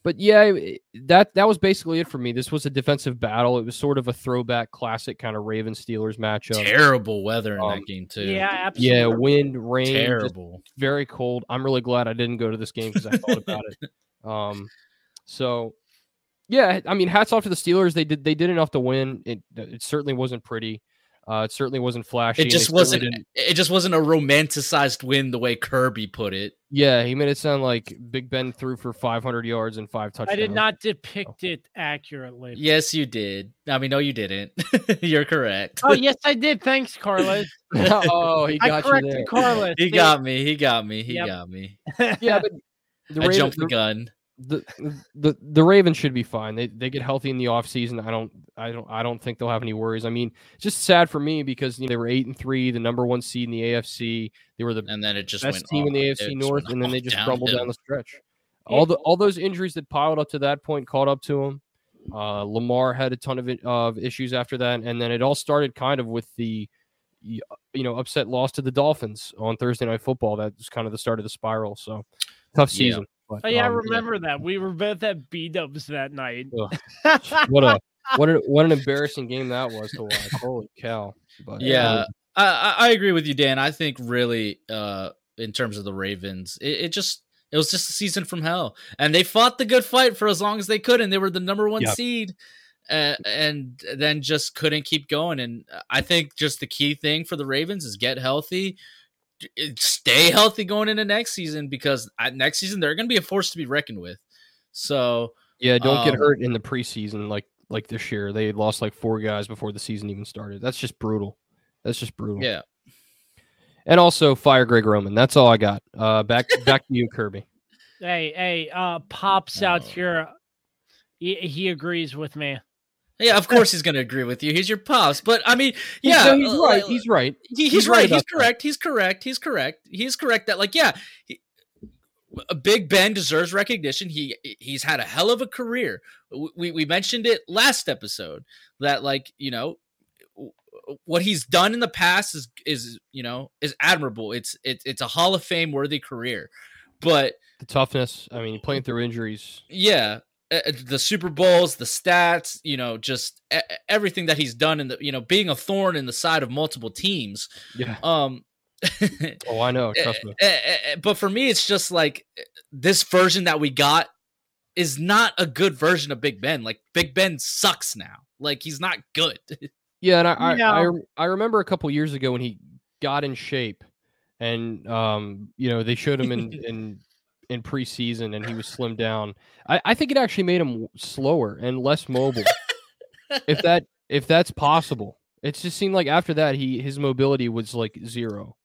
but 0.02 0.20
yeah, 0.20 0.42
it- 0.44 0.82
that 1.06 1.34
that 1.34 1.48
was 1.48 1.58
basically 1.58 1.98
it 2.00 2.08
for 2.08 2.18
me. 2.18 2.32
This 2.32 2.52
was 2.52 2.64
a 2.66 2.70
defensive 2.70 3.18
battle. 3.18 3.58
It 3.58 3.64
was 3.64 3.74
sort 3.76 3.98
of 3.98 4.06
a 4.08 4.12
throwback, 4.12 4.70
classic 4.70 5.18
kind 5.18 5.36
of 5.36 5.44
Ravens 5.44 5.84
Steelers 5.84 6.16
matchup. 6.18 6.64
Terrible 6.64 7.24
weather 7.24 7.54
in 7.56 7.60
Um, 7.60 7.70
that 7.80 7.86
game 7.86 8.06
too. 8.06 8.22
Yeah, 8.22 8.48
absolutely. 8.50 8.96
Yeah, 8.98 9.06
wind, 9.06 9.70
rain, 9.70 9.86
terrible. 9.94 10.62
very 10.78 11.06
cold. 11.06 11.44
I'm 11.48 11.64
really 11.64 11.80
glad 11.80 12.06
I 12.08 12.12
didn't 12.12 12.36
go 12.38 12.50
to 12.50 12.56
this 12.56 12.70
game 12.72 12.92
because 12.92 13.06
I 13.06 13.16
thought 13.16 13.38
about 13.38 13.62
it. 13.80 13.90
Um, 14.24 14.66
so 15.24 15.74
yeah, 16.48 16.80
I 16.86 16.94
mean, 16.94 17.06
hats 17.06 17.32
off 17.32 17.44
to 17.44 17.48
the 17.48 17.54
Steelers. 17.54 17.92
They 17.92 18.04
did 18.04 18.24
they 18.24 18.34
did 18.34 18.50
enough 18.50 18.70
to 18.72 18.80
win. 18.80 19.22
It 19.24 19.40
it 19.56 19.82
certainly 19.82 20.14
wasn't 20.14 20.42
pretty. 20.42 20.82
Uh, 21.28 21.42
it 21.42 21.50
certainly 21.50 21.80
wasn't 21.80 22.06
flashy. 22.06 22.42
It 22.42 22.50
just 22.50 22.70
wasn't. 22.70 23.02
didn't- 23.02 23.26
It 23.34 23.54
just 23.54 23.68
wasn't 23.70 23.94
a 23.96 23.98
romanticized 23.98 25.02
win 25.02 25.32
the 25.32 25.38
way 25.40 25.56
Kirby 25.56 26.06
put 26.06 26.32
it. 26.32 26.52
Yeah, 26.70 27.02
he 27.04 27.14
made 27.16 27.28
it 27.28 27.36
sound 27.38 27.62
like 27.64 27.96
Big 28.10 28.30
Ben 28.30 28.52
threw 28.52 28.76
for 28.76 28.92
500 28.92 29.44
yards 29.44 29.76
and 29.76 29.90
five 29.90 30.12
touchdowns. 30.12 30.32
I 30.32 30.36
did 30.36 30.52
not 30.52 30.78
depict 30.78 31.42
it 31.42 31.62
accurately. 31.74 32.54
Yes, 32.56 32.94
you 32.94 33.06
did. 33.06 33.52
I 33.68 33.78
mean, 33.78 33.90
no, 33.90 33.98
you 33.98 34.12
didn't. 34.12 34.52
You're 35.02 35.24
correct. 35.24 35.80
Oh 35.82 35.92
yes, 35.94 36.16
I 36.24 36.34
did. 36.34 36.62
Thanks, 36.62 36.96
Carlos. 36.96 37.46
oh, 37.74 38.46
he 38.46 38.58
I 38.60 38.68
got 38.68 38.84
you 38.84 38.90
corrected 38.90 39.12
there. 39.12 39.24
Carlos. 39.24 39.74
he 39.78 39.84
See? 39.86 39.90
got 39.90 40.22
me. 40.22 40.44
He 40.44 40.54
got 40.56 40.86
me. 40.86 41.02
He 41.02 41.14
Yep. 41.14 41.26
got 41.26 41.48
me. 41.48 41.78
Yeah, 42.20 42.38
but 42.40 42.52
the 43.10 43.22
I 43.22 43.32
jumped 43.32 43.56
the 43.56 43.64
the, 43.64 43.68
gun. 43.68 44.10
The 44.38 44.62
the 45.14 45.36
the 45.40 45.64
Ravens 45.64 45.96
should 45.96 46.12
be 46.12 46.22
fine. 46.22 46.54
They 46.54 46.66
they 46.66 46.90
get 46.90 47.02
healthy 47.02 47.30
in 47.30 47.38
the 47.38 47.46
offseason. 47.46 48.04
I 48.06 48.10
don't 48.10 48.30
I 48.56 48.70
don't 48.70 48.86
I 48.90 49.02
don't 49.02 49.20
think 49.20 49.38
they'll 49.38 49.48
have 49.48 49.62
any 49.62 49.72
worries. 49.72 50.04
I 50.04 50.10
mean, 50.10 50.30
it's 50.54 50.62
just 50.62 50.82
sad 50.84 51.08
for 51.08 51.18
me 51.18 51.42
because 51.42 51.78
you 51.78 51.86
know, 51.86 51.92
they 51.92 51.96
were 51.96 52.08
eight 52.08 52.26
and 52.26 52.36
three, 52.36 52.70
the 52.70 52.78
number 52.78 53.06
one 53.06 53.22
seed 53.22 53.48
in 53.48 53.52
the 53.52 53.62
AFC. 53.62 54.30
They 54.58 54.64
were 54.64 54.74
the 54.74 54.84
And 54.88 55.02
then 55.02 55.16
it 55.16 55.24
just 55.26 55.42
best 55.42 55.54
went 55.54 55.66
team 55.68 55.86
in 55.86 55.92
the 55.94 56.00
AFC 56.00 56.32
it 56.32 56.36
North, 56.36 56.64
and 56.68 56.82
then 56.82 56.90
they 56.90 57.00
just 57.00 57.16
crumbled 57.24 57.52
down 57.52 57.66
the 57.66 57.74
stretch. 57.74 58.16
All 58.66 58.84
the 58.84 58.96
all 58.96 59.16
those 59.16 59.38
injuries 59.38 59.74
that 59.74 59.88
piled 59.88 60.18
up 60.18 60.28
to 60.30 60.38
that 60.40 60.62
point 60.62 60.86
caught 60.86 61.08
up 61.08 61.22
to 61.22 61.42
them. 61.42 61.62
Uh, 62.12 62.42
Lamar 62.42 62.92
had 62.92 63.12
a 63.12 63.16
ton 63.16 63.38
of 63.38 63.48
it, 63.48 63.60
of 63.64 63.98
issues 63.98 64.32
after 64.32 64.58
that, 64.58 64.80
and 64.80 65.00
then 65.00 65.10
it 65.10 65.22
all 65.22 65.34
started 65.34 65.74
kind 65.74 65.98
of 65.98 66.06
with 66.06 66.28
the 66.36 66.68
you 67.22 67.40
know 67.74 67.96
upset 67.96 68.28
loss 68.28 68.52
to 68.52 68.62
the 68.62 68.70
Dolphins 68.70 69.32
on 69.38 69.56
Thursday 69.56 69.86
Night 69.86 70.02
Football. 70.02 70.36
That 70.36 70.52
was 70.58 70.68
kind 70.68 70.86
of 70.86 70.92
the 70.92 70.98
start 70.98 71.18
of 71.18 71.22
the 71.22 71.30
spiral. 71.30 71.74
So 71.74 72.04
tough 72.54 72.70
Yeah. 72.78 73.00
Season. 73.28 73.40
But, 73.42 73.48
Oh 73.48 73.48
yeah, 73.48 73.64
I 73.64 73.68
um, 73.68 73.76
remember 73.76 74.18
that. 74.20 74.40
We 74.40 74.58
were 74.58 74.70
both 74.70 75.02
at 75.02 75.30
B 75.30 75.48
Dubs 75.48 75.86
that 75.86 76.12
night. 76.12 76.46
what 77.48 77.64
a 77.64 77.80
what 78.16 78.28
a, 78.28 78.34
what 78.46 78.64
an 78.64 78.72
embarrassing 78.72 79.26
game 79.26 79.48
that 79.48 79.70
was 79.70 79.90
to 79.92 80.02
watch. 80.02 80.30
Holy 80.34 80.70
cow! 80.78 81.14
But 81.44 81.60
Yeah, 81.60 82.04
I, 82.34 82.44
I 82.44 82.74
I 82.78 82.90
agree 82.90 83.12
with 83.12 83.26
you, 83.26 83.34
Dan. 83.34 83.58
I 83.58 83.70
think 83.70 83.96
really, 84.00 84.60
uh, 84.68 85.10
in 85.38 85.52
terms 85.52 85.78
of 85.78 85.84
the 85.84 85.94
Ravens, 85.94 86.58
it, 86.60 86.68
it 86.68 86.88
just 86.92 87.22
it 87.50 87.56
was 87.56 87.70
just 87.70 87.88
a 87.88 87.92
season 87.92 88.24
from 88.24 88.42
hell, 88.42 88.76
and 88.98 89.14
they 89.14 89.22
fought 89.22 89.58
the 89.58 89.64
good 89.64 89.84
fight 89.84 90.16
for 90.16 90.28
as 90.28 90.40
long 90.40 90.58
as 90.58 90.66
they 90.66 90.78
could, 90.78 91.00
and 91.00 91.12
they 91.12 91.18
were 91.18 91.30
the 91.30 91.40
number 91.40 91.68
one 91.68 91.82
Yep. 91.82 91.94
seed, 91.94 92.34
uh, 92.90 93.14
and 93.24 93.80
then 93.96 94.22
just 94.22 94.54
couldn't 94.54 94.84
keep 94.84 95.08
going. 95.08 95.40
And 95.40 95.64
I 95.90 96.00
think 96.00 96.36
just 96.36 96.60
the 96.60 96.66
key 96.66 96.94
thing 96.94 97.24
for 97.24 97.36
the 97.36 97.46
Ravens 97.46 97.84
is 97.84 97.96
get 97.96 98.18
healthy, 98.18 98.72
d- 98.72 98.78
stay 99.78 100.30
healthy 100.30 100.64
going 100.64 100.88
into 100.88 101.04
next 101.04 101.32
season 101.32 101.68
because 101.68 102.10
next 102.32 102.58
season 102.58 102.80
they're 102.80 102.94
going 102.94 103.06
to 103.06 103.12
be 103.12 103.18
a 103.18 103.22
force 103.22 103.50
to 103.50 103.56
be 103.58 103.66
reckoned 103.66 104.00
with. 104.00 104.18
So 104.72 105.32
yeah, 105.60 105.78
don't 105.78 106.04
get 106.04 106.14
um, 106.14 106.20
hurt 106.20 106.40
in 106.40 106.52
the 106.52 106.60
preseason 106.60 107.28
like 107.28 107.46
like 107.68 107.86
this 107.86 108.10
year. 108.12 108.32
They 108.32 108.52
lost 108.52 108.80
like 108.82 108.94
four 108.94 109.20
guys 109.20 109.46
before 109.48 109.72
the 109.72 109.78
season 109.78 110.10
even 110.10 110.24
started. 110.24 110.60
That's 110.62 110.78
just 110.78 110.98
brutal. 110.98 111.36
That's 111.84 111.98
just 111.98 112.16
brutal. 112.16 112.42
yeah, 112.42 112.62
And 113.86 114.00
also 114.00 114.34
fire 114.34 114.64
Greg 114.64 114.86
Roman. 114.86 115.14
That's 115.14 115.36
all 115.36 115.46
I 115.48 115.56
got. 115.56 115.82
Uh, 115.96 116.22
back 116.22 116.46
back 116.66 116.86
to 116.86 116.94
you, 116.94 117.08
Kirby. 117.08 117.46
Hey, 118.00 118.32
hey, 118.36 118.70
uh, 118.74 118.98
pops 119.08 119.62
out 119.62 119.82
Oh. 119.82 119.88
here. 119.88 120.28
He, 121.18 121.34
he 121.36 121.68
agrees 121.68 122.14
with 122.14 122.36
me. 122.36 122.58
Yeah. 123.18 123.36
Of 123.36 123.48
course 123.48 123.72
he's 123.72 123.82
going 123.82 123.94
to 123.94 124.00
agree 124.00 124.24
with 124.24 124.42
you. 124.42 124.52
He's 124.52 124.68
your 124.68 124.78
pops, 124.78 125.20
but 125.20 125.42
I 125.46 125.54
mean, 125.54 125.74
yeah, 126.02 126.24
No, 126.24 126.36
he's 126.36 126.52
uh, 126.52 126.62
right. 126.62 126.84
He's 126.84 127.08
right. 127.08 127.36
He, 127.42 127.64
he's, 127.64 127.72
He's 127.72 127.88
right 127.88 127.96
right. 127.96 128.02
He's 128.02 128.10
about 128.10 128.18
that. 128.18 128.36
correct. 128.36 128.62
He's 128.62 128.76
correct. 128.76 129.24
He's 129.24 129.38
correct. 129.38 129.88
He's 129.90 130.16
correct 130.16 130.46
that 130.46 130.58
like 130.58 130.74
yeah, 130.74 130.92
he, 131.26 131.40
a 132.48 132.54
Big 132.54 132.88
Ben 132.88 133.14
deserves 133.14 133.52
recognition. 133.52 134.08
He 134.08 134.36
he's 134.60 134.82
had 134.82 135.00
a 135.00 135.04
hell 135.04 135.30
of 135.30 135.40
a 135.40 135.46
career. 135.46 136.02
We 136.56 136.70
we 136.70 136.84
mentioned 136.84 137.26
it 137.26 137.42
last 137.48 137.88
episode 137.88 138.44
that 138.80 139.02
like 139.02 139.32
you 139.38 139.50
know 139.50 139.78
what 141.04 141.22
he's 141.22 141.44
done 141.44 141.74
in 141.74 141.80
the 141.80 141.88
past 141.88 142.34
is 142.34 142.48
is 142.64 142.98
you 143.12 143.22
know 143.22 143.50
is 143.60 143.74
admirable. 143.80 144.32
It's 144.32 144.56
it's 144.64 144.84
it's 144.84 145.00
a 145.00 145.06
Hall 145.08 145.34
of 145.34 145.42
Fame 145.42 145.72
worthy 145.72 145.98
career, 145.98 146.50
but 147.00 147.34
The 147.60 147.66
toughness. 147.66 148.28
I 148.30 148.42
mean, 148.42 148.60
playing 148.60 148.82
through 148.82 149.02
injuries. 149.02 149.62
yeah 149.70 150.20
the 150.50 150.98
super 150.98 151.28
bowls 151.28 151.76
the 151.76 151.84
stats 151.84 152.60
you 152.62 152.76
know 152.76 152.96
just 152.96 153.42
e- 153.52 153.58
everything 153.88 154.26
that 154.26 154.38
he's 154.38 154.54
done 154.54 154.78
in 154.80 154.88
the 154.88 154.96
you 155.00 155.10
know 155.10 155.20
being 155.20 155.48
a 155.48 155.56
thorn 155.56 155.96
in 155.96 156.06
the 156.06 156.12
side 156.12 156.42
of 156.42 156.50
multiple 156.50 156.90
teams 156.90 157.48
Yeah. 157.74 157.96
um 158.02 158.44
Oh, 159.48 159.60
I 159.60 159.70
know. 159.72 159.92
Trust 160.02 160.24
me. 160.24 160.34
eh, 160.40 160.46
eh, 160.64 160.76
eh, 160.92 160.96
but 161.02 161.16
for 161.16 161.28
me 161.28 161.48
it's 161.48 161.66
just 161.66 161.90
like 161.90 162.24
eh, 162.38 162.42
this 162.72 163.02
version 163.02 163.44
that 163.44 163.58
we 163.58 163.70
got 163.70 164.06
is 164.76 164.98
not 164.98 165.32
a 165.38 165.46
good 165.46 165.74
version 165.74 166.12
of 166.12 166.20
big 166.20 166.40
ben 166.40 166.62
like 166.62 166.80
big 166.94 167.12
ben 167.14 167.38
sucks 167.38 167.96
now 167.96 168.18
like 168.38 168.62
he's 168.62 168.78
not 168.80 168.98
good 169.14 169.38
Yeah, 170.02 170.18
and 170.18 170.28
I 170.28 170.32
I, 170.34 170.50
I, 170.52 170.54
No. 170.56 170.84
rem- 170.84 171.02
I 171.16 171.24
remember 171.24 171.58
a 171.60 171.64
couple 171.64 171.90
years 171.90 172.12
ago 172.12 172.30
when 172.32 172.42
he 172.42 172.58
got 173.00 173.24
in 173.24 173.34
shape, 173.34 173.82
and 174.38 174.86
um, 174.86 175.48
you 175.56 175.70
know, 175.70 175.82
they 175.82 175.94
showed 175.94 176.20
him 176.20 176.30
in 176.32 176.52
in 176.52 177.00
in 177.48 177.62
preseason, 177.62 178.34
and 178.34 178.44
he 178.46 178.54
was 178.54 178.66
slimmed 178.66 178.96
down. 178.96 179.34
I, 179.68 179.80
I 179.84 179.94
think 179.94 180.10
it 180.10 180.16
actually 180.16 180.44
made 180.44 180.60
him 180.60 180.88
slower 180.96 181.58
and 181.60 181.78
less 181.78 182.08
mobile, 182.08 182.44
if 183.46 183.62
that 183.62 183.84
if 184.08 184.26
that's 184.26 184.50
possible. 184.50 185.18
It 185.42 185.54
just 185.54 185.76
seemed 185.76 185.94
like 185.94 186.06
after 186.06 186.34
that, 186.34 186.54
he 186.54 186.80
his 186.80 186.98
mobility 186.98 187.48
was 187.48 187.74
like 187.74 187.98
zero. 188.04 188.56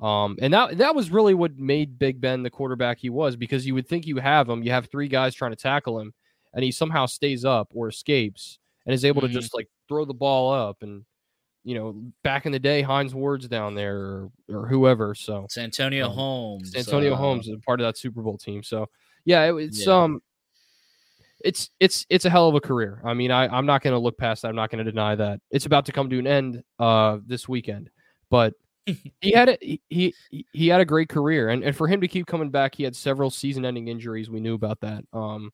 Um, 0.00 0.36
and 0.42 0.52
that 0.52 0.78
that 0.78 0.94
was 0.94 1.10
really 1.10 1.32
what 1.34 1.56
made 1.56 1.98
Big 1.98 2.20
Ben 2.20 2.42
the 2.42 2.50
quarterback 2.50 2.98
he 2.98 3.08
was, 3.10 3.36
because 3.36 3.66
you 3.66 3.74
would 3.74 3.88
think 3.88 4.06
you 4.06 4.18
have 4.18 4.48
him, 4.48 4.62
you 4.62 4.70
have 4.70 4.86
three 4.90 5.08
guys 5.08 5.34
trying 5.34 5.52
to 5.52 5.56
tackle 5.56 5.98
him, 6.00 6.12
and 6.52 6.62
he 6.62 6.70
somehow 6.70 7.06
stays 7.06 7.44
up 7.44 7.68
or 7.74 7.88
escapes 7.88 8.58
and 8.84 8.94
is 8.94 9.04
able 9.04 9.22
Mhm. 9.22 9.28
to 9.28 9.32
just 9.32 9.54
like 9.54 9.68
throw 9.88 10.04
the 10.04 10.12
ball 10.14 10.52
up 10.52 10.82
and 10.82 11.04
you 11.66 11.74
know 11.74 12.00
back 12.22 12.46
in 12.46 12.52
the 12.52 12.60
day 12.60 12.80
Hines 12.80 13.12
Ward's 13.12 13.48
down 13.48 13.74
there 13.74 13.98
or, 13.98 14.30
or 14.48 14.68
whoever 14.68 15.14
so 15.16 15.44
it's 15.44 15.58
antonio 15.58 16.06
Um, 16.06 16.12
holmes 16.14 16.76
Antonio 16.76 17.12
uh, 17.12 17.16
Holmes 17.16 17.48
is 17.48 17.54
a 17.54 17.58
part 17.58 17.80
of 17.80 17.86
that 17.86 17.98
Super 17.98 18.22
Bowl 18.22 18.38
team 18.38 18.62
so 18.62 18.86
yeah 19.24 19.42
it, 19.44 19.54
it's 19.56 19.86
Yeah. 19.86 19.94
um 20.04 20.22
it's 21.44 21.68
it's 21.80 22.06
it's 22.08 22.24
a 22.24 22.30
hell 22.30 22.48
of 22.48 22.54
a 22.54 22.60
career. 22.60 23.02
I 23.04 23.14
mean 23.14 23.30
I 23.30 23.46
I'm 23.48 23.66
not 23.66 23.82
going 23.82 23.92
to 23.92 23.98
look 23.98 24.16
past 24.16 24.42
that. 24.42 24.48
I'm 24.48 24.56
not 24.56 24.70
going 24.70 24.82
to 24.82 24.90
deny 24.90 25.14
that. 25.16 25.40
It's 25.50 25.66
about 25.66 25.84
to 25.86 25.92
come 25.92 26.08
to 26.08 26.18
an 26.18 26.26
end 26.26 26.62
uh 26.78 27.18
this 27.26 27.48
weekend 27.48 27.90
but 28.30 28.54
he 29.20 29.32
had 29.32 29.48
a 29.48 29.80
he, 29.88 30.14
he 30.30 30.68
had 30.68 30.80
a 30.80 30.84
great 30.84 31.08
career 31.08 31.48
and, 31.48 31.64
and 31.64 31.76
for 31.76 31.88
him 31.88 32.00
to 32.00 32.08
keep 32.08 32.26
coming 32.26 32.50
back 32.50 32.76
he 32.76 32.84
had 32.84 32.94
several 32.94 33.28
season 33.30 33.64
ending 33.64 33.88
injuries. 33.88 34.30
We 34.30 34.40
knew 34.40 34.54
about 34.54 34.80
that 34.80 35.04
um 35.12 35.50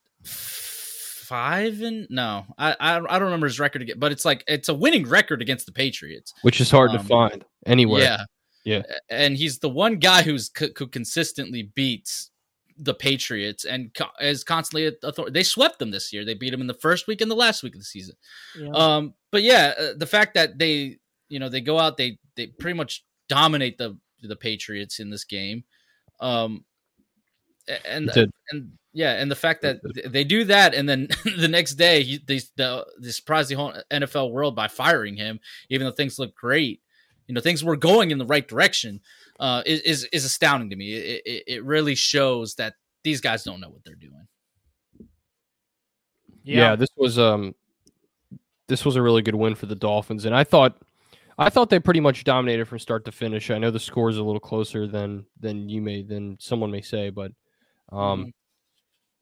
five 1.28 1.80
and 1.82 2.06
no, 2.10 2.46
I, 2.56 2.72
I 2.80 2.96
I 2.96 3.18
don't 3.18 3.22
remember 3.30 3.46
his 3.46 3.60
record 3.60 3.82
again, 3.82 3.98
but 3.98 4.12
it's 4.12 4.24
like 4.24 4.42
it's 4.46 4.68
a 4.68 4.74
winning 4.74 5.06
record 5.06 5.42
against 5.42 5.66
the 5.66 5.72
Patriots. 5.72 6.32
which 6.42 6.60
is 6.60 6.70
hard 6.70 6.90
to 6.92 6.98
Um, 6.98 7.06
find 7.06 7.44
anywhere. 7.66 8.02
Yeah, 8.02 8.24
Yeah. 8.64 8.82
and 9.10 9.36
he's 9.36 9.58
the 9.58 9.68
one 9.68 9.96
guy 9.96 10.22
who's 10.22 10.48
co- 10.48 10.68
who 10.76 10.86
consistently 10.86 11.64
beats 11.74 12.30
the 12.80 12.94
Patriots 12.94 13.64
and 13.64 13.92
co- 13.92 14.10
is 14.20 14.44
constantly 14.44 14.86
at 14.86 14.94
authority. 15.02 15.32
They 15.32 15.42
swept 15.42 15.78
them 15.80 15.90
this 15.90 16.12
year. 16.12 16.24
They 16.24 16.34
beat 16.34 16.50
them 16.50 16.60
in 16.60 16.68
the 16.68 16.74
first 16.74 17.06
week 17.08 17.20
and 17.20 17.30
the 17.30 17.34
last 17.34 17.62
week 17.64 17.74
of 17.74 17.80
the 17.80 17.84
season. 17.84 18.14
Yeah. 18.58 18.70
Um, 18.70 19.14
but 19.32 19.42
yeah, 19.42 19.74
uh, 19.78 19.92
the 19.96 20.06
fact 20.06 20.34
that 20.34 20.58
they, 20.58 20.98
you 21.28 21.38
know, 21.40 21.48
they 21.48 21.60
go 21.60 21.78
out, 21.78 21.96
they 21.96 22.18
they 22.36 22.46
pretty 22.46 22.76
much 22.76 23.04
dominate 23.28 23.78
the 23.78 23.98
the 24.22 24.36
Patriots 24.36 25.00
in 25.00 25.10
this 25.10 25.24
game. 25.24 25.64
Um, 26.20 26.64
a- 26.64 26.67
and 27.86 28.08
It 28.08 28.14
did. 28.14 28.32
and 28.50 28.72
yeah, 28.92 29.12
and 29.12 29.30
the 29.30 29.36
fact 29.36 29.62
that 29.62 29.80
they 30.06 30.24
do 30.24 30.44
that, 30.44 30.74
and 30.74 30.88
then 30.88 31.08
the 31.38 31.48
next 31.48 31.74
day 31.74 32.02
he, 32.02 32.18
they, 32.26 32.40
the, 32.56 32.86
they 33.00 33.10
surprise 33.10 33.48
the 33.48 33.54
whole 33.54 33.72
NFL 33.90 34.32
world 34.32 34.56
by 34.56 34.68
firing 34.68 35.16
him, 35.16 35.40
even 35.70 35.86
though 35.86 35.92
things 35.92 36.18
look 36.18 36.34
great. 36.34 36.80
You 37.26 37.34
know, 37.34 37.40
things 37.40 37.62
were 37.62 37.76
going 37.76 38.10
in 38.10 38.18
the 38.18 38.26
right 38.26 38.46
direction. 38.46 39.00
Uh, 39.38 39.62
is 39.66 39.80
is, 39.82 40.04
is 40.12 40.24
astounding 40.24 40.70
to 40.70 40.76
me. 40.76 40.94
It, 40.94 41.22
it 41.24 41.44
it 41.46 41.64
really 41.64 41.94
shows 41.94 42.54
that 42.54 42.74
these 43.04 43.20
guys 43.20 43.44
don't 43.44 43.60
know 43.60 43.68
what 43.68 43.84
they're 43.84 43.94
doing. 43.94 44.26
yeah. 46.42 46.74
this 46.76 46.88
was 46.96 47.18
um 47.18 47.54
this 48.66 48.84
was 48.84 48.96
a 48.96 49.02
really 49.02 49.22
good 49.22 49.34
win 49.34 49.54
for 49.54 49.66
the 49.66 49.74
Dolphins, 49.74 50.24
and 50.24 50.34
I 50.34 50.44
thought 50.44 50.76
I 51.38 51.50
thought 51.50 51.70
they 51.70 51.78
pretty 51.78 52.00
much 52.00 52.24
dominated 52.24 52.66
from 52.66 52.78
start 52.78 53.04
to 53.04 53.12
finish. 53.12 53.50
I 53.50 53.58
know 53.58 53.70
the 53.70 53.78
score 53.78 54.10
is 54.10 54.18
a 54.18 54.22
little 54.24 54.40
closer 54.40 54.86
than 54.86 55.24
than 55.38 55.68
you 55.68 55.80
may 55.80 56.02
than 56.02 56.36
someone 56.40 56.70
may 56.70 56.82
say, 56.82 57.10
but 57.10 57.32
um 57.90 58.32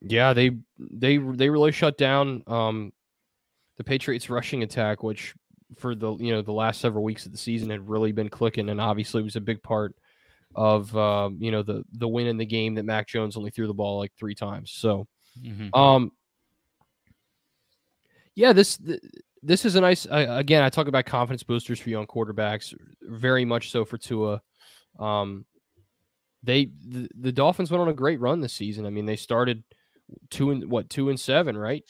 yeah, 0.02 0.32
they 0.32 0.50
they 0.78 1.16
they 1.16 1.48
really 1.48 1.72
shut 1.72 1.96
down 1.96 2.42
um 2.46 2.92
the 3.78 3.84
Patriots 3.84 4.30
rushing 4.30 4.62
attack, 4.62 5.02
which 5.02 5.34
for 5.76 5.94
the 5.94 6.14
you 6.16 6.32
know 6.32 6.42
the 6.42 6.52
last 6.52 6.80
several 6.80 7.04
weeks 7.04 7.26
of 7.26 7.32
the 7.32 7.38
season 7.38 7.70
had 7.70 7.88
really 7.88 8.12
been 8.12 8.28
clicking, 8.28 8.68
and 8.68 8.80
obviously 8.80 9.22
was 9.22 9.36
a 9.36 9.40
big 9.40 9.62
part 9.62 9.94
of 10.54 10.96
um, 10.96 11.38
you 11.40 11.50
know 11.50 11.62
the 11.62 11.84
the 11.92 12.08
win 12.08 12.26
in 12.26 12.36
the 12.36 12.46
game 12.46 12.74
that 12.74 12.84
Mac 12.84 13.08
Jones 13.08 13.36
only 13.36 13.50
threw 13.50 13.66
the 13.66 13.74
ball 13.74 13.98
like 13.98 14.12
three 14.18 14.34
times. 14.34 14.70
So 14.72 15.06
Mhm. 15.44 15.76
um, 15.76 16.12
yeah, 18.34 18.52
this 18.52 18.76
th- 18.78 19.00
this 19.42 19.64
is 19.64 19.74
a 19.76 19.80
nice. 19.80 20.06
Uh, 20.06 20.26
again, 20.30 20.62
I 20.62 20.70
talk 20.70 20.88
about 20.88 21.04
confidence 21.06 21.42
boosters 21.42 21.80
for 21.80 21.90
young 21.90 22.06
quarterbacks, 22.06 22.74
very 23.02 23.44
much 23.44 23.70
so 23.70 23.84
for 23.84 23.98
Tua. 23.98 24.42
Um, 24.98 25.44
they 26.42 26.70
the, 26.86 27.08
the 27.18 27.32
Dolphins 27.32 27.70
went 27.70 27.80
on 27.82 27.88
a 27.88 27.94
great 27.94 28.20
run 28.20 28.40
this 28.40 28.52
season. 28.52 28.86
I 28.86 28.90
mean, 28.90 29.06
they 29.06 29.16
started 29.16 29.62
two 30.30 30.50
and 30.50 30.70
what 30.70 30.88
two 30.90 31.08
and 31.08 31.18
seven, 31.18 31.56
right? 31.56 31.84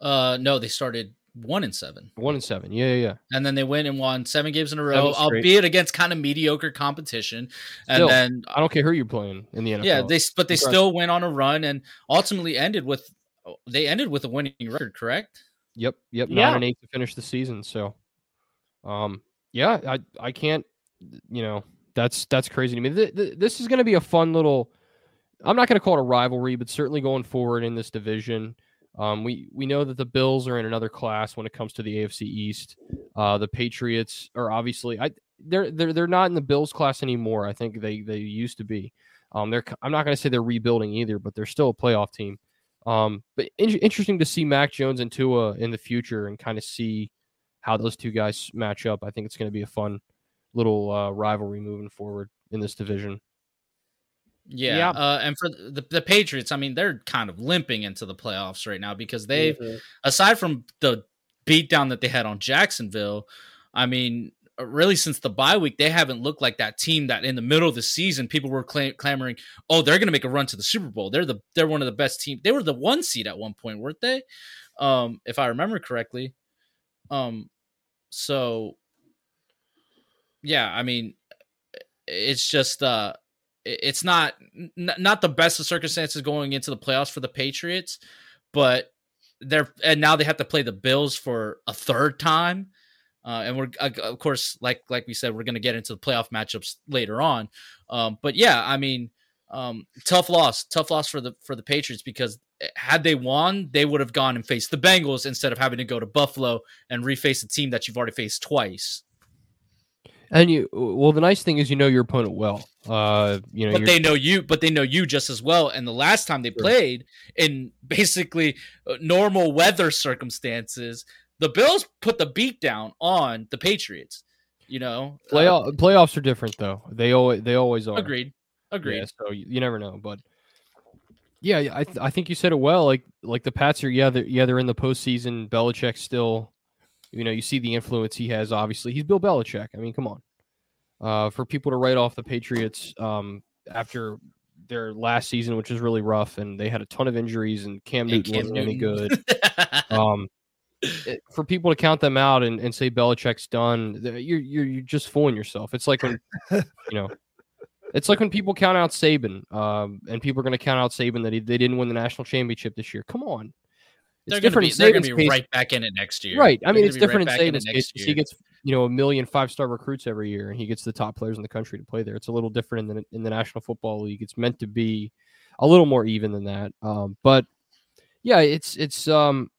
Uh, 0.00 0.36
no, 0.40 0.58
they 0.58 0.68
started 0.68 1.14
one 1.34 1.64
and 1.64 1.74
seven, 1.74 2.12
One 2.14 2.34
and 2.34 2.44
seven. 2.44 2.72
Yeah, 2.72 2.86
yeah, 2.86 2.94
yeah. 3.02 3.14
and 3.32 3.44
then 3.44 3.54
they 3.56 3.64
went 3.64 3.88
and 3.88 3.98
won 3.98 4.24
seven 4.24 4.52
games 4.52 4.72
in 4.72 4.78
a 4.78 4.84
row, 4.84 5.12
albeit 5.14 5.64
against 5.64 5.92
kind 5.92 6.12
of 6.12 6.18
mediocre 6.18 6.70
competition. 6.70 7.48
And 7.88 7.96
Still, 7.96 8.08
then 8.08 8.44
I 8.48 8.60
don't 8.60 8.70
care 8.70 8.84
who 8.84 8.92
you're 8.92 9.04
playing 9.04 9.46
in 9.52 9.64
the 9.64 9.72
NFL. 9.72 9.84
yeah, 9.84 10.02
they 10.02 10.20
but 10.36 10.46
they 10.46 10.54
Impressive. 10.54 10.68
still 10.68 10.92
went 10.92 11.10
on 11.10 11.24
a 11.24 11.30
run 11.30 11.64
and 11.64 11.82
ultimately 12.08 12.56
ended 12.56 12.84
with 12.84 13.12
they 13.68 13.88
ended 13.88 14.08
with 14.08 14.24
a 14.24 14.28
winning 14.28 14.54
record, 14.62 14.94
correct? 14.94 15.42
Yep, 15.74 15.96
yep, 16.12 16.28
nine 16.28 16.54
and 16.54 16.64
eight 16.64 16.78
to 16.82 16.86
finish 16.88 17.16
the 17.16 17.22
season. 17.22 17.64
So, 17.64 17.96
um, 18.84 19.20
yeah, 19.52 19.80
I 19.86 19.98
I 20.20 20.30
can't, 20.30 20.64
you 21.30 21.42
know, 21.42 21.64
that's 21.94 22.26
that's 22.26 22.48
crazy 22.48 22.74
to 22.74 22.80
me. 22.80 22.90
Th- 22.90 23.14
th- 23.14 23.38
this 23.38 23.60
is 23.60 23.68
going 23.68 23.78
to 23.78 23.84
be 23.84 23.94
a 23.94 24.00
fun 24.00 24.32
little. 24.32 24.70
I'm 25.44 25.56
not 25.56 25.68
going 25.68 25.78
to 25.78 25.84
call 25.84 25.96
it 25.96 26.00
a 26.00 26.04
rivalry, 26.04 26.56
but 26.56 26.68
certainly 26.68 27.00
going 27.00 27.22
forward 27.22 27.64
in 27.64 27.74
this 27.74 27.90
division, 27.90 28.54
um, 28.98 29.24
we 29.24 29.48
we 29.52 29.66
know 29.66 29.84
that 29.84 29.96
the 29.96 30.06
Bills 30.06 30.48
are 30.48 30.58
in 30.58 30.66
another 30.66 30.88
class 30.88 31.36
when 31.36 31.46
it 31.46 31.52
comes 31.52 31.72
to 31.74 31.82
the 31.82 31.96
AFC 31.96 32.22
East. 32.22 32.76
Uh, 33.16 33.38
the 33.38 33.48
Patriots 33.48 34.30
are 34.34 34.50
obviously 34.50 34.98
I 34.98 35.10
they're 35.38 35.70
they're 35.70 35.92
they're 35.92 36.06
not 36.06 36.26
in 36.26 36.34
the 36.34 36.40
Bills 36.40 36.72
class 36.72 37.02
anymore. 37.02 37.46
I 37.46 37.52
think 37.52 37.80
they 37.80 38.00
they 38.00 38.18
used 38.18 38.58
to 38.58 38.64
be. 38.64 38.92
Um, 39.32 39.50
they're 39.50 39.64
I'm 39.82 39.92
not 39.92 40.04
going 40.04 40.16
to 40.16 40.20
say 40.20 40.28
they're 40.28 40.42
rebuilding 40.42 40.92
either, 40.94 41.18
but 41.18 41.34
they're 41.34 41.46
still 41.46 41.70
a 41.70 41.74
playoff 41.74 42.12
team. 42.12 42.38
Um, 42.86 43.22
but 43.36 43.48
in- 43.58 43.78
interesting 43.78 44.18
to 44.18 44.24
see 44.24 44.44
Mac 44.44 44.70
Jones 44.70 45.00
and 45.00 45.10
Tua 45.10 45.52
in 45.52 45.70
the 45.70 45.78
future 45.78 46.26
and 46.26 46.38
kind 46.38 46.58
of 46.58 46.64
see 46.64 47.10
how 47.60 47.76
those 47.76 47.96
two 47.96 48.10
guys 48.10 48.50
match 48.52 48.84
up. 48.86 49.02
I 49.02 49.10
think 49.10 49.24
it's 49.24 49.36
going 49.36 49.48
to 49.48 49.52
be 49.52 49.62
a 49.62 49.66
fun 49.66 50.00
little 50.54 50.90
uh, 50.90 51.10
rivalry 51.10 51.60
moving 51.60 51.90
forward 51.90 52.30
in 52.50 52.60
this 52.60 52.74
division. 52.74 53.20
Yeah. 54.46 54.76
Yeah. 54.76 54.90
Uh, 54.90 55.20
and 55.22 55.36
for 55.38 55.48
the, 55.48 55.84
the 55.90 56.02
Patriots, 56.02 56.52
I 56.52 56.56
mean, 56.56 56.74
they're 56.74 57.00
kind 57.06 57.30
of 57.30 57.38
limping 57.40 57.82
into 57.82 58.06
the 58.06 58.14
playoffs 58.14 58.66
right 58.66 58.80
now 58.80 58.94
because 58.94 59.26
they've, 59.26 59.56
aside 60.04 60.38
from 60.38 60.64
the 60.80 61.04
beatdown 61.46 61.88
that 61.90 62.00
they 62.00 62.08
had 62.08 62.26
on 62.26 62.38
Jacksonville, 62.38 63.26
I 63.72 63.86
mean, 63.86 64.32
uh, 64.58 64.66
really 64.66 64.96
since 64.96 65.18
the 65.18 65.30
bye 65.30 65.56
week, 65.56 65.78
they 65.78 65.90
haven't 65.90 66.22
looked 66.22 66.42
like 66.42 66.58
that 66.58 66.78
team 66.78 67.08
that 67.08 67.24
in 67.24 67.34
the 67.36 67.42
middle 67.42 67.68
of 67.68 67.74
the 67.74 67.82
season 67.82 68.28
people 68.28 68.50
were 68.50 68.62
cla- 68.62 68.92
clamoring, 68.92 69.36
"Oh, 69.68 69.82
they're 69.82 69.98
going 69.98 70.08
to 70.08 70.12
make 70.12 70.24
a 70.24 70.28
run 70.28 70.46
to 70.46 70.56
the 70.56 70.62
Super 70.62 70.88
Bowl. 70.88 71.10
They're 71.10 71.24
the 71.24 71.40
they're 71.54 71.66
one 71.66 71.82
of 71.82 71.86
the 71.86 71.92
best 71.92 72.20
teams. 72.20 72.40
They 72.44 72.52
were 72.52 72.62
the 72.62 72.72
one 72.74 73.02
seed 73.02 73.26
at 73.26 73.38
one 73.38 73.54
point, 73.54 73.80
weren't 73.80 74.00
they? 74.00 74.22
Um, 74.78 75.20
if 75.26 75.38
I 75.38 75.46
remember 75.46 75.78
correctly. 75.78 76.34
Um, 77.10 77.50
so 78.10 78.76
yeah, 80.44 80.70
I 80.72 80.82
mean, 80.82 81.14
it's 82.06 82.48
just 82.48 82.82
uh 82.82 83.14
it's 83.64 84.04
not 84.04 84.34
not 84.76 85.22
the 85.22 85.28
best 85.28 85.58
of 85.58 85.66
circumstances 85.66 86.20
going 86.20 86.52
into 86.52 86.70
the 86.70 86.76
playoffs 86.76 87.10
for 87.10 87.20
the 87.20 87.28
Patriots, 87.28 87.98
but 88.52 88.92
they're 89.40 89.72
and 89.82 90.00
now 90.00 90.16
they 90.16 90.24
have 90.24 90.36
to 90.36 90.44
play 90.44 90.62
the 90.62 90.72
Bills 90.72 91.16
for 91.16 91.58
a 91.66 91.72
third 91.72 92.20
time. 92.20 92.68
Uh, 93.24 93.42
and 93.46 93.56
we're 93.56 93.70
uh, 93.80 93.88
of 94.02 94.18
course 94.18 94.58
like 94.60 94.82
like 94.90 95.06
we 95.06 95.14
said 95.14 95.34
we're 95.34 95.44
going 95.44 95.54
to 95.54 95.60
get 95.60 95.74
into 95.74 95.94
the 95.94 95.98
playoff 95.98 96.28
matchups 96.28 96.76
later 96.88 97.22
on. 97.22 97.48
Um, 97.88 98.18
but 98.20 98.36
yeah, 98.36 98.62
I 98.66 98.76
mean, 98.76 99.08
um, 99.50 99.86
tough 100.04 100.28
loss, 100.28 100.64
tough 100.64 100.90
loss 100.90 101.08
for 101.08 101.22
the 101.22 101.32
for 101.42 101.56
the 101.56 101.62
Patriots 101.62 102.02
because 102.02 102.38
eh, 102.60 102.68
had 102.76 103.02
they 103.02 103.14
won, 103.14 103.70
they 103.72 103.86
would 103.86 104.00
have 104.02 104.12
gone 104.12 104.36
and 104.36 104.46
faced 104.46 104.70
the 104.70 104.76
Bengals 104.76 105.24
instead 105.24 105.52
of 105.52 105.58
having 105.58 105.78
to 105.78 105.84
go 105.84 105.98
to 105.98 106.04
Buffalo 106.04 106.60
and 106.90 107.02
reface 107.02 107.42
a 107.42 107.48
team 107.48 107.70
that 107.70 107.88
you've 107.88 107.96
already 107.96 108.12
faced 108.12 108.42
twice. 108.42 109.04
And 110.30 110.50
you, 110.50 110.68
well, 110.72 111.12
the 111.12 111.20
nice 111.20 111.42
thing 111.42 111.58
is 111.58 111.70
you 111.70 111.76
know 111.76 111.86
your 111.86 112.02
opponent 112.02 112.34
well. 112.34 112.68
Uh, 112.88 113.38
you 113.52 113.66
know, 113.66 113.78
but 113.78 113.86
they 113.86 113.98
know 113.98 114.14
you 114.14 114.42
but 114.42 114.60
they 114.60 114.70
know 114.70 114.82
you 114.82 115.06
just 115.06 115.30
as 115.30 115.42
well 115.42 115.68
and 115.68 115.86
the 115.86 115.92
last 115.92 116.26
time 116.26 116.42
they 116.42 116.50
played 116.50 117.06
in 117.36 117.72
basically 117.86 118.56
uh, 118.86 118.96
normal 119.00 119.52
weather 119.52 119.90
circumstances 119.90 121.06
the 121.38 121.48
bills 121.48 121.86
put 122.02 122.18
the 122.18 122.26
beat 122.26 122.60
down 122.60 122.92
on 123.00 123.48
the 123.50 123.56
patriots 123.56 124.24
you 124.68 124.78
know 124.78 125.18
Uh, 125.30 125.34
playoff, 125.34 125.76
playoffs 125.76 126.16
are 126.16 126.20
different 126.20 126.56
though. 126.58 126.82
They 126.92 127.12
always 127.12 127.42
they 127.42 127.54
always 127.54 127.88
are. 127.88 127.98
agreed 127.98 128.32
agreed 128.70 128.98
Yeah, 128.98 129.04
so 129.18 129.32
you, 129.32 129.46
you 129.48 129.60
never 129.60 129.78
know, 129.78 129.98
but 130.02 130.18
yeah, 131.40 131.58
yeah, 131.58 131.76
I 131.76 131.84
th- 131.84 131.98
I 132.00 132.08
think 132.08 132.30
you 132.30 132.34
said 132.34 132.52
it 132.52 132.58
well. 132.58 132.86
Like 132.86 133.04
like 133.22 133.42
the 133.42 133.52
Pats 133.52 133.84
are 133.84 133.90
yeah 133.90 134.08
they're, 134.08 134.24
yeah 134.24 134.46
they're 134.46 134.58
in 134.58 134.66
the 134.66 134.74
postseason. 134.74 135.50
Belichick 135.50 135.98
still, 135.98 136.52
you 137.14 137.24
know, 137.24 137.30
you 137.30 137.42
see 137.42 137.58
the 137.58 137.74
influence 137.74 138.16
he 138.16 138.28
has. 138.28 138.52
Obviously, 138.52 138.92
he's 138.92 139.04
Bill 139.04 139.20
Belichick. 139.20 139.68
I 139.74 139.78
mean, 139.78 139.92
come 139.92 140.06
on. 140.06 140.22
Uh, 141.00 141.30
for 141.30 141.44
people 141.44 141.70
to 141.70 141.76
write 141.76 141.96
off 141.96 142.14
the 142.14 142.22
Patriots 142.22 142.94
um, 142.98 143.42
after 143.70 144.16
their 144.68 144.92
last 144.94 145.28
season, 145.28 145.56
which 145.56 145.70
was 145.70 145.80
really 145.80 146.00
rough, 146.00 146.38
and 146.38 146.58
they 146.58 146.68
had 146.68 146.80
a 146.80 146.86
ton 146.86 147.08
of 147.08 147.16
injuries, 147.16 147.66
and 147.66 147.84
Cam 147.84 148.06
Newton 148.06 148.32
Cam 148.32 148.42
wasn't 148.42 148.58
any 148.58 148.76
good. 148.76 149.22
um, 149.90 150.28
it- 150.82 151.22
for 151.32 151.44
people 151.44 151.70
to 151.70 151.76
count 151.76 152.00
them 152.00 152.16
out 152.16 152.42
and, 152.42 152.60
and 152.60 152.74
say 152.74 152.90
Belichick's 152.90 153.46
done, 153.46 154.00
you're, 154.02 154.38
you're 154.38 154.64
you're 154.64 154.82
just 154.82 155.10
fooling 155.10 155.36
yourself. 155.36 155.74
It's 155.74 155.86
like 155.86 156.02
when 156.02 156.18
you 156.50 156.62
know, 156.92 157.10
it's 157.92 158.08
like 158.08 158.20
when 158.20 158.30
people 158.30 158.54
count 158.54 158.76
out 158.76 158.90
Saban, 158.90 159.50
um, 159.52 160.00
and 160.08 160.20
people 160.22 160.40
are 160.40 160.44
going 160.44 160.52
to 160.52 160.58
count 160.58 160.80
out 160.80 160.92
Saban 160.92 161.22
that 161.24 161.32
he, 161.32 161.40
they 161.40 161.58
didn't 161.58 161.76
win 161.76 161.88
the 161.88 161.94
national 161.94 162.24
championship 162.24 162.74
this 162.76 162.94
year. 162.94 163.04
Come 163.08 163.22
on, 163.22 163.52
it's 164.26 164.32
they're 164.32 164.40
gonna 164.40 164.50
different 164.50 164.68
be, 164.68 164.74
they're 164.74 164.92
gonna 164.92 165.14
be 165.14 165.28
right 165.28 165.50
back 165.50 165.72
in 165.72 165.84
it 165.84 165.92
next 165.94 166.24
year 166.24 166.38
Right. 166.38 166.60
I 166.64 166.72
mean, 166.72 166.84
it's 166.84 166.96
right 166.96 167.00
different 167.00 167.26
back 167.26 167.40
in 167.40 167.48
in 167.48 167.54
it 167.56 167.64
Saban's 167.64 167.92
case. 167.92 168.04
He 168.04 168.14
gets 168.14 168.34
you 168.62 168.72
know 168.72 168.84
a 168.84 168.88
million 168.88 169.26
five 169.26 169.50
star 169.50 169.68
recruits 169.68 170.06
every 170.06 170.30
year, 170.30 170.50
and 170.50 170.58
he 170.58 170.66
gets 170.66 170.82
the 170.82 170.92
top 170.92 171.14
players 171.14 171.36
in 171.36 171.42
the 171.42 171.48
country 171.48 171.78
to 171.78 171.84
play 171.84 172.02
there. 172.02 172.16
It's 172.16 172.28
a 172.28 172.32
little 172.32 172.50
different 172.50 172.90
in 172.90 172.96
the 172.96 173.04
in 173.12 173.22
the 173.22 173.30
National 173.30 173.60
Football 173.60 174.02
League. 174.02 174.22
It's 174.22 174.38
meant 174.38 174.58
to 174.60 174.66
be 174.66 175.12
a 175.58 175.66
little 175.66 175.86
more 175.86 176.04
even 176.04 176.32
than 176.32 176.44
that. 176.44 176.72
Um, 176.82 177.16
but 177.22 177.44
yeah, 178.22 178.40
it's 178.40 178.76
it's 178.76 179.06
um. 179.08 179.50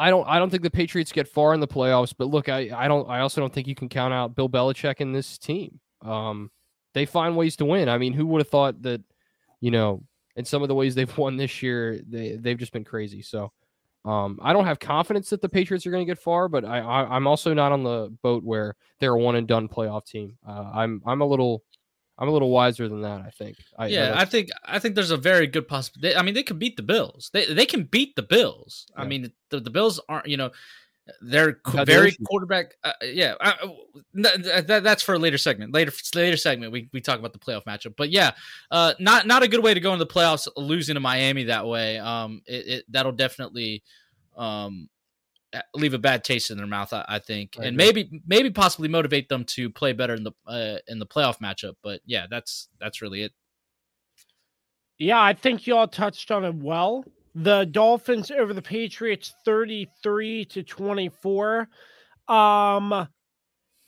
I 0.00 0.10
don't. 0.10 0.26
I 0.28 0.38
don't 0.38 0.50
think 0.50 0.62
the 0.62 0.70
Patriots 0.70 1.10
get 1.10 1.26
far 1.26 1.54
in 1.54 1.60
the 1.60 1.66
playoffs. 1.66 2.14
But 2.16 2.28
look, 2.28 2.48
I, 2.48 2.70
I 2.74 2.88
don't. 2.88 3.08
I 3.08 3.20
also 3.20 3.40
don't 3.40 3.52
think 3.52 3.66
you 3.66 3.74
can 3.74 3.88
count 3.88 4.14
out 4.14 4.34
Bill 4.34 4.48
Belichick 4.48 5.00
and 5.00 5.14
this 5.14 5.38
team. 5.38 5.80
Um, 6.02 6.50
they 6.94 7.04
find 7.04 7.36
ways 7.36 7.56
to 7.56 7.64
win. 7.64 7.88
I 7.88 7.98
mean, 7.98 8.12
who 8.12 8.26
would 8.26 8.40
have 8.40 8.48
thought 8.48 8.82
that? 8.82 9.02
You 9.60 9.72
know, 9.72 10.04
in 10.38 10.44
some 10.44 10.62
of 10.62 10.68
the 10.68 10.74
ways 10.74 10.94
they've 10.94 11.18
won 11.24 11.36
this 11.36 11.62
year, 11.62 12.00
they 12.08 12.36
they've 12.36 12.58
just 12.58 12.72
been 12.72 12.84
crazy. 12.84 13.22
So, 13.22 13.52
Um, 14.04 14.38
I 14.40 14.52
don't 14.52 14.64
have 14.64 14.78
confidence 14.78 15.30
that 15.30 15.42
the 15.42 15.48
Patriots 15.48 15.84
are 15.86 15.90
going 15.90 16.06
to 16.06 16.10
get 16.10 16.22
far, 16.22 16.48
but 16.48 16.64
I, 16.64 16.78
I 16.78 17.16
I'm 17.16 17.26
also 17.26 17.52
not 17.52 17.72
on 17.72 17.82
the 17.82 18.16
boat 18.22 18.44
where 18.44 18.76
they're 19.00 19.14
a 19.14 19.18
one 19.18 19.36
and 19.36 19.46
done 19.46 19.68
playoff 19.68 20.06
team. 20.06 20.38
Uh, 20.46 20.70
I'm 20.72 21.02
I'm 21.04 21.20
a 21.20 21.26
little 21.26 21.62
I'm 22.18 22.28
a 22.28 22.32
little 22.32 22.50
wiser 22.50 22.88
than 22.88 23.02
that. 23.02 23.20
I 23.20 23.30
think. 23.30 23.56
I, 23.78 23.86
yeah, 23.88 24.14
I 24.16 24.24
think 24.24 24.48
I 24.64 24.78
think 24.78 24.94
there's 24.94 25.10
a 25.12 25.16
very 25.16 25.46
good 25.46 25.68
possibility. 25.68 26.16
I 26.16 26.22
mean, 26.22 26.34
they 26.34 26.42
can 26.42 26.58
beat 26.58 26.76
the 26.76 26.82
Bills. 26.82 27.30
They 27.32 27.52
they 27.52 27.66
can 27.66 27.84
beat 27.84 28.16
the 28.16 28.22
Bills. 28.22 28.86
I 28.96 29.04
mean, 29.04 29.32
the, 29.50 29.60
the 29.60 29.70
Bills 29.70 30.00
aren't. 30.08 30.26
You 30.26 30.36
know, 30.36 30.50
they're 31.20 31.60
very 31.84 32.16
quarterback. 32.24 32.74
Uh, 32.84 32.92
yeah, 33.02 33.34
uh, 33.40 33.54
th- 34.14 34.42
th- 34.42 34.66
that, 34.66 34.82
that's 34.82 35.02
for 35.02 35.14
a 35.14 35.18
later 35.18 35.38
segment. 35.38 35.72
Later 35.72 35.92
later 36.14 36.36
segment, 36.36 36.72
we, 36.72 36.88
we 36.92 37.00
talk 37.00 37.18
about 37.18 37.32
the 37.32 37.38
playoff 37.38 37.64
matchup. 37.64 37.94
But 37.96 38.10
yeah, 38.10 38.32
uh, 38.70 38.94
not 38.98 39.26
not 39.26 39.42
a 39.42 39.48
good 39.48 39.62
way 39.62 39.74
to 39.74 39.80
go 39.80 39.92
into 39.92 40.04
the 40.04 40.12
playoffs. 40.12 40.48
Losing 40.56 40.94
to 40.94 41.00
Miami 41.00 41.44
that 41.44 41.66
way, 41.66 41.98
um, 41.98 42.42
it, 42.46 42.66
it 42.66 42.84
that'll 42.88 43.12
definitely 43.12 43.82
um 44.36 44.88
uh, 45.52 45.60
leave 45.74 45.94
a 45.94 45.98
bad 45.98 46.24
taste 46.24 46.50
in 46.50 46.58
their 46.58 46.66
mouth. 46.66 46.92
I, 46.92 47.04
I 47.08 47.18
think, 47.18 47.56
I 47.58 47.64
and 47.64 47.76
maybe 47.76 48.22
maybe 48.26 48.50
possibly 48.50 48.88
motivate 48.88 49.28
them 49.28 49.44
to 49.44 49.70
play 49.70 49.92
better 49.92 50.14
in 50.14 50.24
the 50.24 50.32
uh, 50.46 50.78
in 50.88 50.98
the 50.98 51.06
playoff 51.06 51.38
matchup. 51.38 51.74
But 51.82 52.00
yeah, 52.04 52.26
that's 52.30 52.68
that's 52.80 53.00
really 53.00 53.22
it. 53.22 53.32
Yeah, 54.98 55.22
I 55.22 55.32
think 55.32 55.66
y'all 55.66 55.86
touched 55.86 56.30
on 56.30 56.44
it 56.44 56.54
well. 56.54 57.04
The 57.40 57.66
Dolphins 57.66 58.32
over 58.32 58.52
the 58.52 58.60
Patriots 58.60 59.32
33 59.44 60.44
to 60.46 60.62
24. 60.64 61.68
Um 62.26 63.08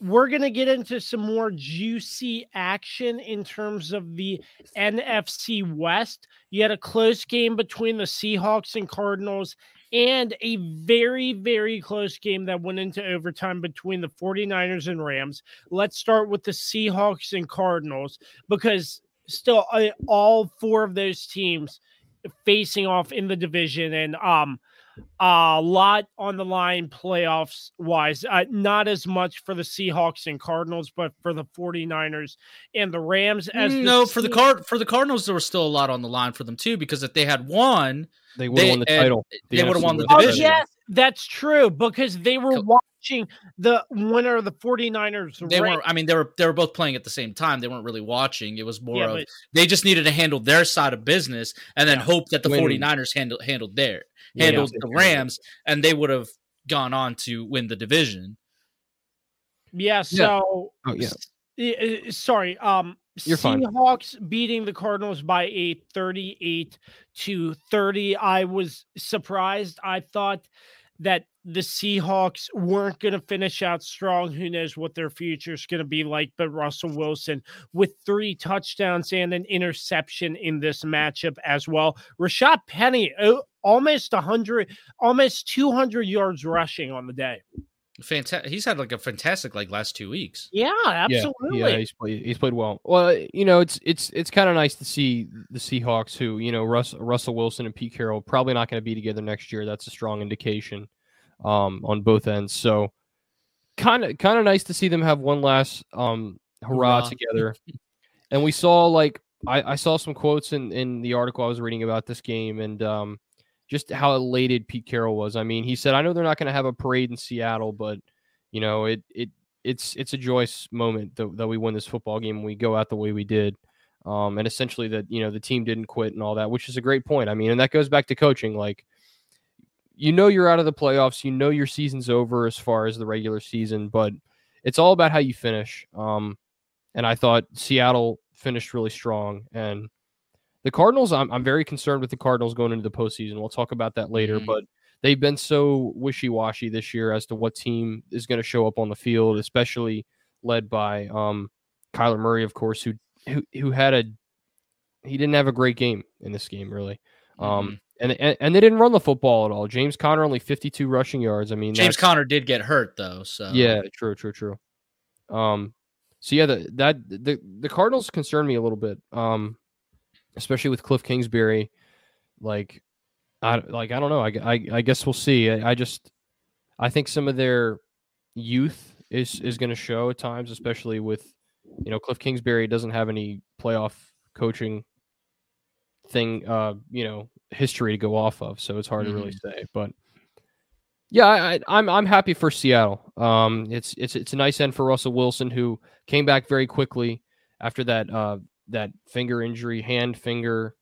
we're 0.03 0.28
going 0.28 0.40
to 0.40 0.51
get 0.51 0.66
into 0.66 0.98
some 0.98 1.20
more 1.20 1.51
juicy 1.51 2.48
action 2.55 3.20
in 3.20 3.44
terms 3.44 3.92
of 3.92 4.16
the 4.16 4.40
NFC 4.74 5.62
West. 5.76 6.26
You 6.48 6.62
had 6.62 6.70
a 6.70 6.76
close 6.78 7.26
game 7.26 7.55
between 7.55 7.98
the 7.98 8.05
Seahawks 8.05 8.76
and 8.76 8.88
Cardinals 8.88 9.57
and 9.92 10.34
a 10.40 10.57
very 10.57 11.32
very 11.32 11.80
close 11.80 12.18
game 12.18 12.44
that 12.44 12.62
went 12.62 12.78
into 12.78 13.05
overtime 13.05 13.61
between 13.61 14.01
the 14.01 14.09
49ers 14.09 14.86
and 14.86 15.05
Rams. 15.05 15.42
Let's 15.70 15.98
start 15.98 16.28
with 16.28 16.44
the 16.44 16.53
Seahawks 16.53 17.32
and 17.32 17.48
Cardinals 17.48 18.20
because 18.48 19.03
still 19.26 19.66
uh, 19.72 19.88
all 20.07 20.53
four 20.61 20.84
of 20.84 20.94
those 20.94 21.26
teams 21.26 21.80
facing 22.45 22.87
off 22.87 23.12
in 23.12 23.29
the 23.29 23.37
division 23.37 23.93
and 23.93 24.16
um 24.16 24.59
a 25.18 25.61
lot 25.62 26.05
on 26.18 26.37
the 26.37 26.45
line 26.45 26.89
playoffs 26.89 27.71
wise 27.79 28.25
uh, 28.31 28.45
not 28.51 28.87
as 28.89 29.07
much 29.07 29.43
for 29.45 29.55
the 29.55 29.62
Seahawks 29.62 30.27
and 30.27 30.39
Cardinals 30.39 30.91
but 30.95 31.12
for 31.23 31.33
the 31.33 31.45
49ers 31.57 32.37
and 32.75 32.93
the 32.93 33.01
Rams 33.01 33.49
as 33.49 33.73
Mm, 33.73 33.83
no, 33.83 34.05
Se- 34.05 34.12
for 34.12 34.23
the 34.23 34.29
card 34.29 34.66
for 34.66 34.79
the 34.79 34.85
Cardinals, 34.85 35.27
there 35.27 35.35
was 35.35 35.47
still 35.47 35.66
a 35.66 35.68
lot 35.68 35.91
on 35.91 36.03
the 36.03 36.09
line 36.09 36.33
for 36.33 36.45
them 36.45 36.57
too. 36.57 36.77
Because 36.77 37.03
if 37.03 37.14
they 37.14 37.25
had 37.25 37.47
won, 37.47 38.09
they 38.37 38.49
would 38.49 38.61
have 38.61 38.68
won 38.68 38.81
the 38.81 38.87
title. 38.87 39.27
The 39.49 39.57
they 39.57 39.62
would 39.62 39.77
have 39.77 39.83
won 39.83 39.97
the 39.97 40.07
West 40.09 40.29
Oh 40.29 40.35
yes, 40.35 40.68
that's 40.89 41.27
true 41.27 41.71
because 41.71 42.18
they 42.18 42.37
were 42.39 42.57
Co- 42.57 42.79
watching 43.01 43.28
the 43.59 43.84
winner 43.90 44.36
of 44.36 44.44
the 44.44 44.53
49ers 44.53 45.38
they 45.48 45.61
Rams. 45.61 45.76
weren't. 45.76 45.88
I 45.88 45.92
mean, 45.92 46.07
they 46.07 46.14
were 46.14 46.32
they 46.36 46.46
were 46.46 46.53
both 46.53 46.74
playing 46.74 46.96
at 46.96 47.05
the 47.05 47.11
same 47.11 47.34
time. 47.34 47.61
They 47.61 47.68
weren't 47.68 47.84
really 47.84 48.01
watching. 48.01 48.59
It 48.59 48.66
was 48.66 48.80
more 48.82 48.96
Yeah, 48.98 49.07
of 49.11 49.16
but- 49.18 49.28
they 49.53 49.66
just 49.66 49.84
needed 49.84 50.05
to 50.05 50.11
handle 50.11 50.40
their 50.40 50.64
side 50.64 50.92
of 50.92 51.05
business 51.05 51.55
and 51.76 51.88
then 51.88 51.98
Yeah. 51.98 52.05
hope 52.05 52.28
that 52.30 52.42
the 52.42 52.51
Win. 52.51 52.61
49ers 52.61 53.14
handled 53.14 53.42
handled 53.42 53.76
their 53.76 54.05
Yeah, 54.34 54.46
handled 54.46 54.70
yeah. 54.72 54.78
the 54.82 54.88
Rams, 54.88 55.38
and 55.66 55.82
they 55.82 55.94
would 55.94 56.11
have 56.11 56.28
gone 56.68 56.92
on 56.94 57.14
to 57.16 57.44
win 57.46 57.66
the 57.68 57.76
division. 57.76 58.36
Yeah, 59.72 60.03
so 60.03 60.72
Oh, 60.86 60.94
yeah. 60.94 61.11
s- 61.59 62.16
sorry. 62.16 62.59
Um 62.59 62.96
You're 63.24 63.36
fine. 63.36 63.62
Seahawks 63.62 64.16
beating 64.28 64.64
the 64.64 64.72
Cardinals 64.72 65.22
by 65.22 65.44
a 65.46 65.74
38 65.94 66.78
to 67.16 67.55
30. 67.70 68.16
I 68.16 68.44
was 68.44 68.84
surprised. 68.96 69.78
I 69.82 70.01
thought 70.01 70.46
that 71.01 71.24
the 71.45 71.61
Seahawks 71.61 72.49
weren't 72.55 72.99
going 72.99 73.14
to 73.14 73.20
finish 73.20 73.62
out 73.62 73.82
strong. 73.82 74.32
Who 74.32 74.51
knows 74.51 74.76
what 74.76 74.95
their 74.95 75.11
future 75.11 75.55
is 75.55 75.66
going 75.66 75.78
to 75.78 75.84
be 75.84 76.05
like? 76.05 76.32
But 76.36 76.51
Russell 76.51 76.91
Wilson 76.91 77.43
with 77.72 77.93
three 78.05 78.34
touchdowns 78.34 79.12
and 79.12 79.32
an 79.32 79.45
interception 79.47 80.36
in 80.36 80.61
this 80.61 80.84
matchup 80.84 81.36
as 81.45 81.66
well. 81.66 81.97
Rashaad 82.20 82.59
Penny, 82.66 83.12
oh, 83.20 83.43
almost 83.62 84.12
100, 84.12 84.76
almost 84.99 85.49
200 85.49 86.03
yards 86.03 86.45
mm. 86.45 86.53
rushing 86.53 86.91
on 86.93 87.07
the 87.07 87.12
day. 87.12 87.41
Fantastic. 88.03 88.51
He's 88.51 88.64
had 88.64 88.78
like 88.78 88.93
a 88.93 88.99
fantastic 88.99 89.55
like 89.55 89.70
last 89.70 89.95
two 89.95 90.09
weeks. 90.09 90.49
Yeah, 90.53 90.72
absolutely. 90.86 91.59
Yeah, 91.59 91.68
yeah, 91.68 91.76
he's 91.76 91.93
played. 91.93 92.24
He's 92.24 92.38
played 92.38 92.55
well. 92.55 92.80
Well, 92.84 93.14
you 93.34 93.45
know, 93.45 93.61
it's 93.61 93.78
it's 93.82 94.09
it's 94.11 94.30
kind 94.30 94.49
of 94.49 94.55
nice 94.55 94.74
to 94.76 94.86
see 94.86 95.28
the 95.51 95.59
Seahawks, 95.59 96.16
who 96.16 96.38
you 96.38 96.51
know, 96.51 96.64
Russ, 96.64 96.95
Russell 96.95 97.34
Wilson 97.34 97.66
and 97.66 97.74
Pete 97.74 97.93
Carroll, 97.93 98.22
probably 98.22 98.55
not 98.55 98.70
going 98.70 98.80
to 98.80 98.84
be 98.84 98.95
together 98.95 99.20
next 99.20 99.53
year. 99.53 99.66
That's 99.66 99.86
a 99.86 99.91
strong 99.91 100.22
indication 100.22 100.88
um, 101.45 101.80
on 101.84 102.03
both 102.03 102.26
ends. 102.26 102.53
So, 102.53 102.93
kind 103.76 104.05
of 104.05 104.18
kind 104.18 104.38
of 104.38 104.45
nice 104.45 104.64
to 104.64 104.74
see 104.74 104.88
them 104.88 105.03
have 105.03 105.18
one 105.18 105.41
last 105.43 105.84
um, 105.93 106.38
hurrah 106.62 107.01
Hurrah. 107.01 107.09
together. 107.09 107.55
and 108.30 108.43
we 108.43 108.53
saw 108.53 108.86
like 108.86 109.20
I, 109.47 109.72
I 109.72 109.74
saw 109.76 109.97
some 109.97 110.14
quotes 110.14 110.53
in 110.53 110.72
in 110.72 111.03
the 111.03 111.14
article 111.14 111.45
I 111.45 111.49
was 111.49 111.61
reading 111.61 111.82
about 111.82 112.07
this 112.07 112.20
game, 112.20 112.61
and 112.61 112.82
um, 112.82 113.18
just 113.68 113.91
how 113.91 114.14
elated 114.14 114.68
Pete 114.68 114.86
Carroll 114.86 115.16
was. 115.16 115.36
I 115.36 115.43
mean, 115.45 115.64
he 115.64 115.76
said, 115.76 115.95
"I 115.95 116.03
know 116.03 116.12
they're 116.12 116.24
not 116.24 116.38
going 116.38 116.49
to 116.49 116.53
have 116.53 116.66
a 116.66 116.72
parade 116.72 117.11
in 117.11 117.16
Seattle, 117.16 117.72
but 117.72 117.99
you 118.53 118.61
know, 118.61 118.84
it 118.84 119.03
it 119.14 119.30
it's 119.64 119.97
it's 119.97 120.12
a 120.12 120.18
joyous 120.18 120.68
moment 120.72 121.16
that, 121.16 121.36
that 121.36 121.49
we 121.49 121.57
win 121.57 121.74
this 121.74 121.86
football 121.86 122.20
game 122.20 122.36
and 122.36 122.45
we 122.45 122.55
go 122.55 122.76
out 122.76 122.88
the 122.88 122.97
way 122.97 123.12
we 123.12 123.24
did." 123.24 123.57
Um, 124.07 124.38
and 124.38 124.47
essentially 124.47 124.88
that 124.88 125.11
you 125.11 125.20
know 125.20 125.30
the 125.30 125.41
team 125.41 125.64
didn't 125.64 125.86
quit 125.86 126.12
and 126.12 126.22
all 126.22 126.34
that, 126.36 126.51
which 126.51 126.68
is 126.68 126.76
a 126.76 126.82
great 126.82 127.05
point. 127.05 127.28
I 127.30 127.34
mean, 127.34 127.51
and 127.51 127.61
that 127.61 127.70
goes 127.70 127.88
back 127.88 128.07
to 128.07 128.14
coaching. 128.14 128.57
Like, 128.57 128.84
you 130.01 130.12
know, 130.12 130.28
you're 130.28 130.48
out 130.48 130.59
of 130.59 130.64
the 130.64 130.72
playoffs. 130.72 131.24
You 131.24 131.30
know, 131.30 131.51
your 131.51 131.66
season's 131.66 132.09
over 132.09 132.46
as 132.46 132.57
far 132.57 132.86
as 132.86 132.96
the 132.96 133.05
regular 133.05 133.38
season, 133.38 133.88
but 133.88 134.12
it's 134.64 134.78
all 134.78 134.92
about 134.92 135.12
how 135.12 135.18
you 135.18 135.34
finish. 135.34 135.86
Um, 135.94 136.38
and 136.94 137.07
I 137.07 137.14
thought 137.14 137.44
Seattle 137.53 138.18
finished 138.32 138.72
really 138.72 138.88
strong, 138.90 139.42
and 139.53 139.88
the 140.64 140.70
Cardinals. 140.70 141.12
I'm 141.12 141.30
I'm 141.30 141.44
very 141.44 141.64
concerned 141.64 142.01
with 142.01 142.11
the 142.11 142.16
Cardinals 142.16 142.55
going 142.55 142.72
into 142.72 142.82
the 142.82 142.90
postseason. 142.90 143.34
We'll 143.38 143.48
talk 143.51 143.72
about 143.72 143.94
that 143.96 144.11
later, 144.11 144.40
Mhm. 144.40 144.46
but 144.46 144.64
they've 145.03 145.20
been 145.20 145.36
so 145.36 145.92
wishy 145.94 146.28
washy 146.30 146.68
this 146.70 146.92
year 146.94 147.12
as 147.12 147.26
to 147.26 147.34
what 147.34 147.55
team 147.55 148.03
is 148.11 148.26
going 148.26 148.38
to 148.38 148.42
show 148.42 148.66
up 148.66 148.78
on 148.78 148.88
the 148.88 148.96
field, 148.96 149.38
especially 149.38 150.07
led 150.42 150.68
by 150.70 151.07
um, 151.09 151.51
Kyler 151.94 152.18
Murray, 152.18 152.42
of 152.44 152.55
course, 152.55 152.82
who 152.82 152.94
who 153.28 153.42
who 153.53 153.70
had 153.70 153.92
a 153.94 154.05
he 155.05 155.16
didn't 155.16 155.34
have 155.34 155.46
a 155.48 155.53
great 155.53 155.76
game 155.76 156.03
in 156.20 156.32
this 156.32 156.48
game 156.48 156.72
really. 156.72 157.01
Mm-hmm. 157.38 157.74
And, 158.01 158.12
and 158.12 158.36
and 158.40 158.55
they 158.55 158.61
didn't 158.61 158.78
run 158.78 158.92
the 158.92 159.01
football 159.01 159.44
at 159.44 159.53
all. 159.53 159.68
James 159.68 159.96
Conner 159.96 160.24
only 160.24 160.38
52 160.38 160.88
rushing 160.88 161.20
yards. 161.20 161.53
I 161.53 161.55
mean, 161.55 161.74
James 161.74 161.98
Conner 161.98 162.24
did 162.24 162.46
get 162.46 162.62
hurt 162.62 162.96
though, 162.96 163.22
so 163.22 163.51
yeah, 163.53 163.82
true, 163.92 164.14
true, 164.14 164.32
true. 164.32 164.59
Um, 165.28 165.74
so 166.20 166.36
yeah, 166.36 166.46
the, 166.46 166.68
that 166.74 166.96
the 167.09 167.38
the 167.61 167.68
Cardinals 167.68 168.11
concern 168.11 168.46
me 168.46 168.55
a 168.55 168.62
little 168.62 168.76
bit. 168.78 168.98
Um, 169.12 169.57
especially 170.36 170.70
with 170.70 170.82
Cliff 170.82 171.03
Kingsbury, 171.03 171.70
like, 172.40 172.82
I 173.42 173.57
like 173.57 173.92
I 173.92 174.01
don't 174.01 174.11
know. 174.11 174.20
I 174.20 174.32
I, 174.42 174.66
I 174.72 174.80
guess 174.80 175.05
we'll 175.05 175.12
see. 175.12 175.51
I, 175.51 175.70
I 175.70 175.74
just 175.74 176.11
I 176.78 176.88
think 176.88 177.07
some 177.09 177.28
of 177.28 177.36
their 177.36 177.78
youth 178.34 178.94
is 179.11 179.40
is 179.40 179.59
going 179.59 179.70
to 179.70 179.76
show 179.76 180.09
at 180.09 180.18
times, 180.18 180.51
especially 180.51 181.01
with 181.01 181.32
you 181.84 181.90
know 181.90 181.98
Cliff 181.98 182.18
Kingsbury 182.18 182.66
doesn't 182.66 182.90
have 182.90 183.11
any 183.11 183.42
playoff 183.61 183.92
coaching 184.34 184.84
thing, 186.11 186.46
uh, 186.48 186.74
you 186.90 187.04
know, 187.04 187.28
history 187.50 187.92
to 187.92 187.98
go 187.98 188.14
off 188.16 188.42
of, 188.42 188.61
so 188.61 188.78
it's 188.78 188.88
hard 188.88 189.06
to 189.06 189.14
really 189.14 189.32
say, 189.32 189.64
but. 189.72 189.90
Yeah, 191.12 191.26
I, 191.26 191.54
I- 191.54 191.61
I'm 191.66 191.88
I'm 191.88 192.06
happy 192.06 192.34
for 192.34 192.52
Seattle. 192.52 193.00
Um, 193.16 193.66
it's 193.70 193.94
it's 193.98 194.14
it's 194.14 194.32
a 194.32 194.36
nice 194.36 194.61
end 194.61 194.76
for 194.76 194.84
Russell 194.84 195.12
Wilson, 195.12 195.50
who 195.50 195.80
came 196.06 196.24
back 196.24 196.48
very 196.48 196.68
quickly 196.68 197.20
after 197.61 197.82
that 197.84 198.08
uh 198.11 198.38
that 198.68 198.90
finger 199.08 199.42
injury, 199.42 199.82
hand 199.82 200.16
finger 200.16 200.76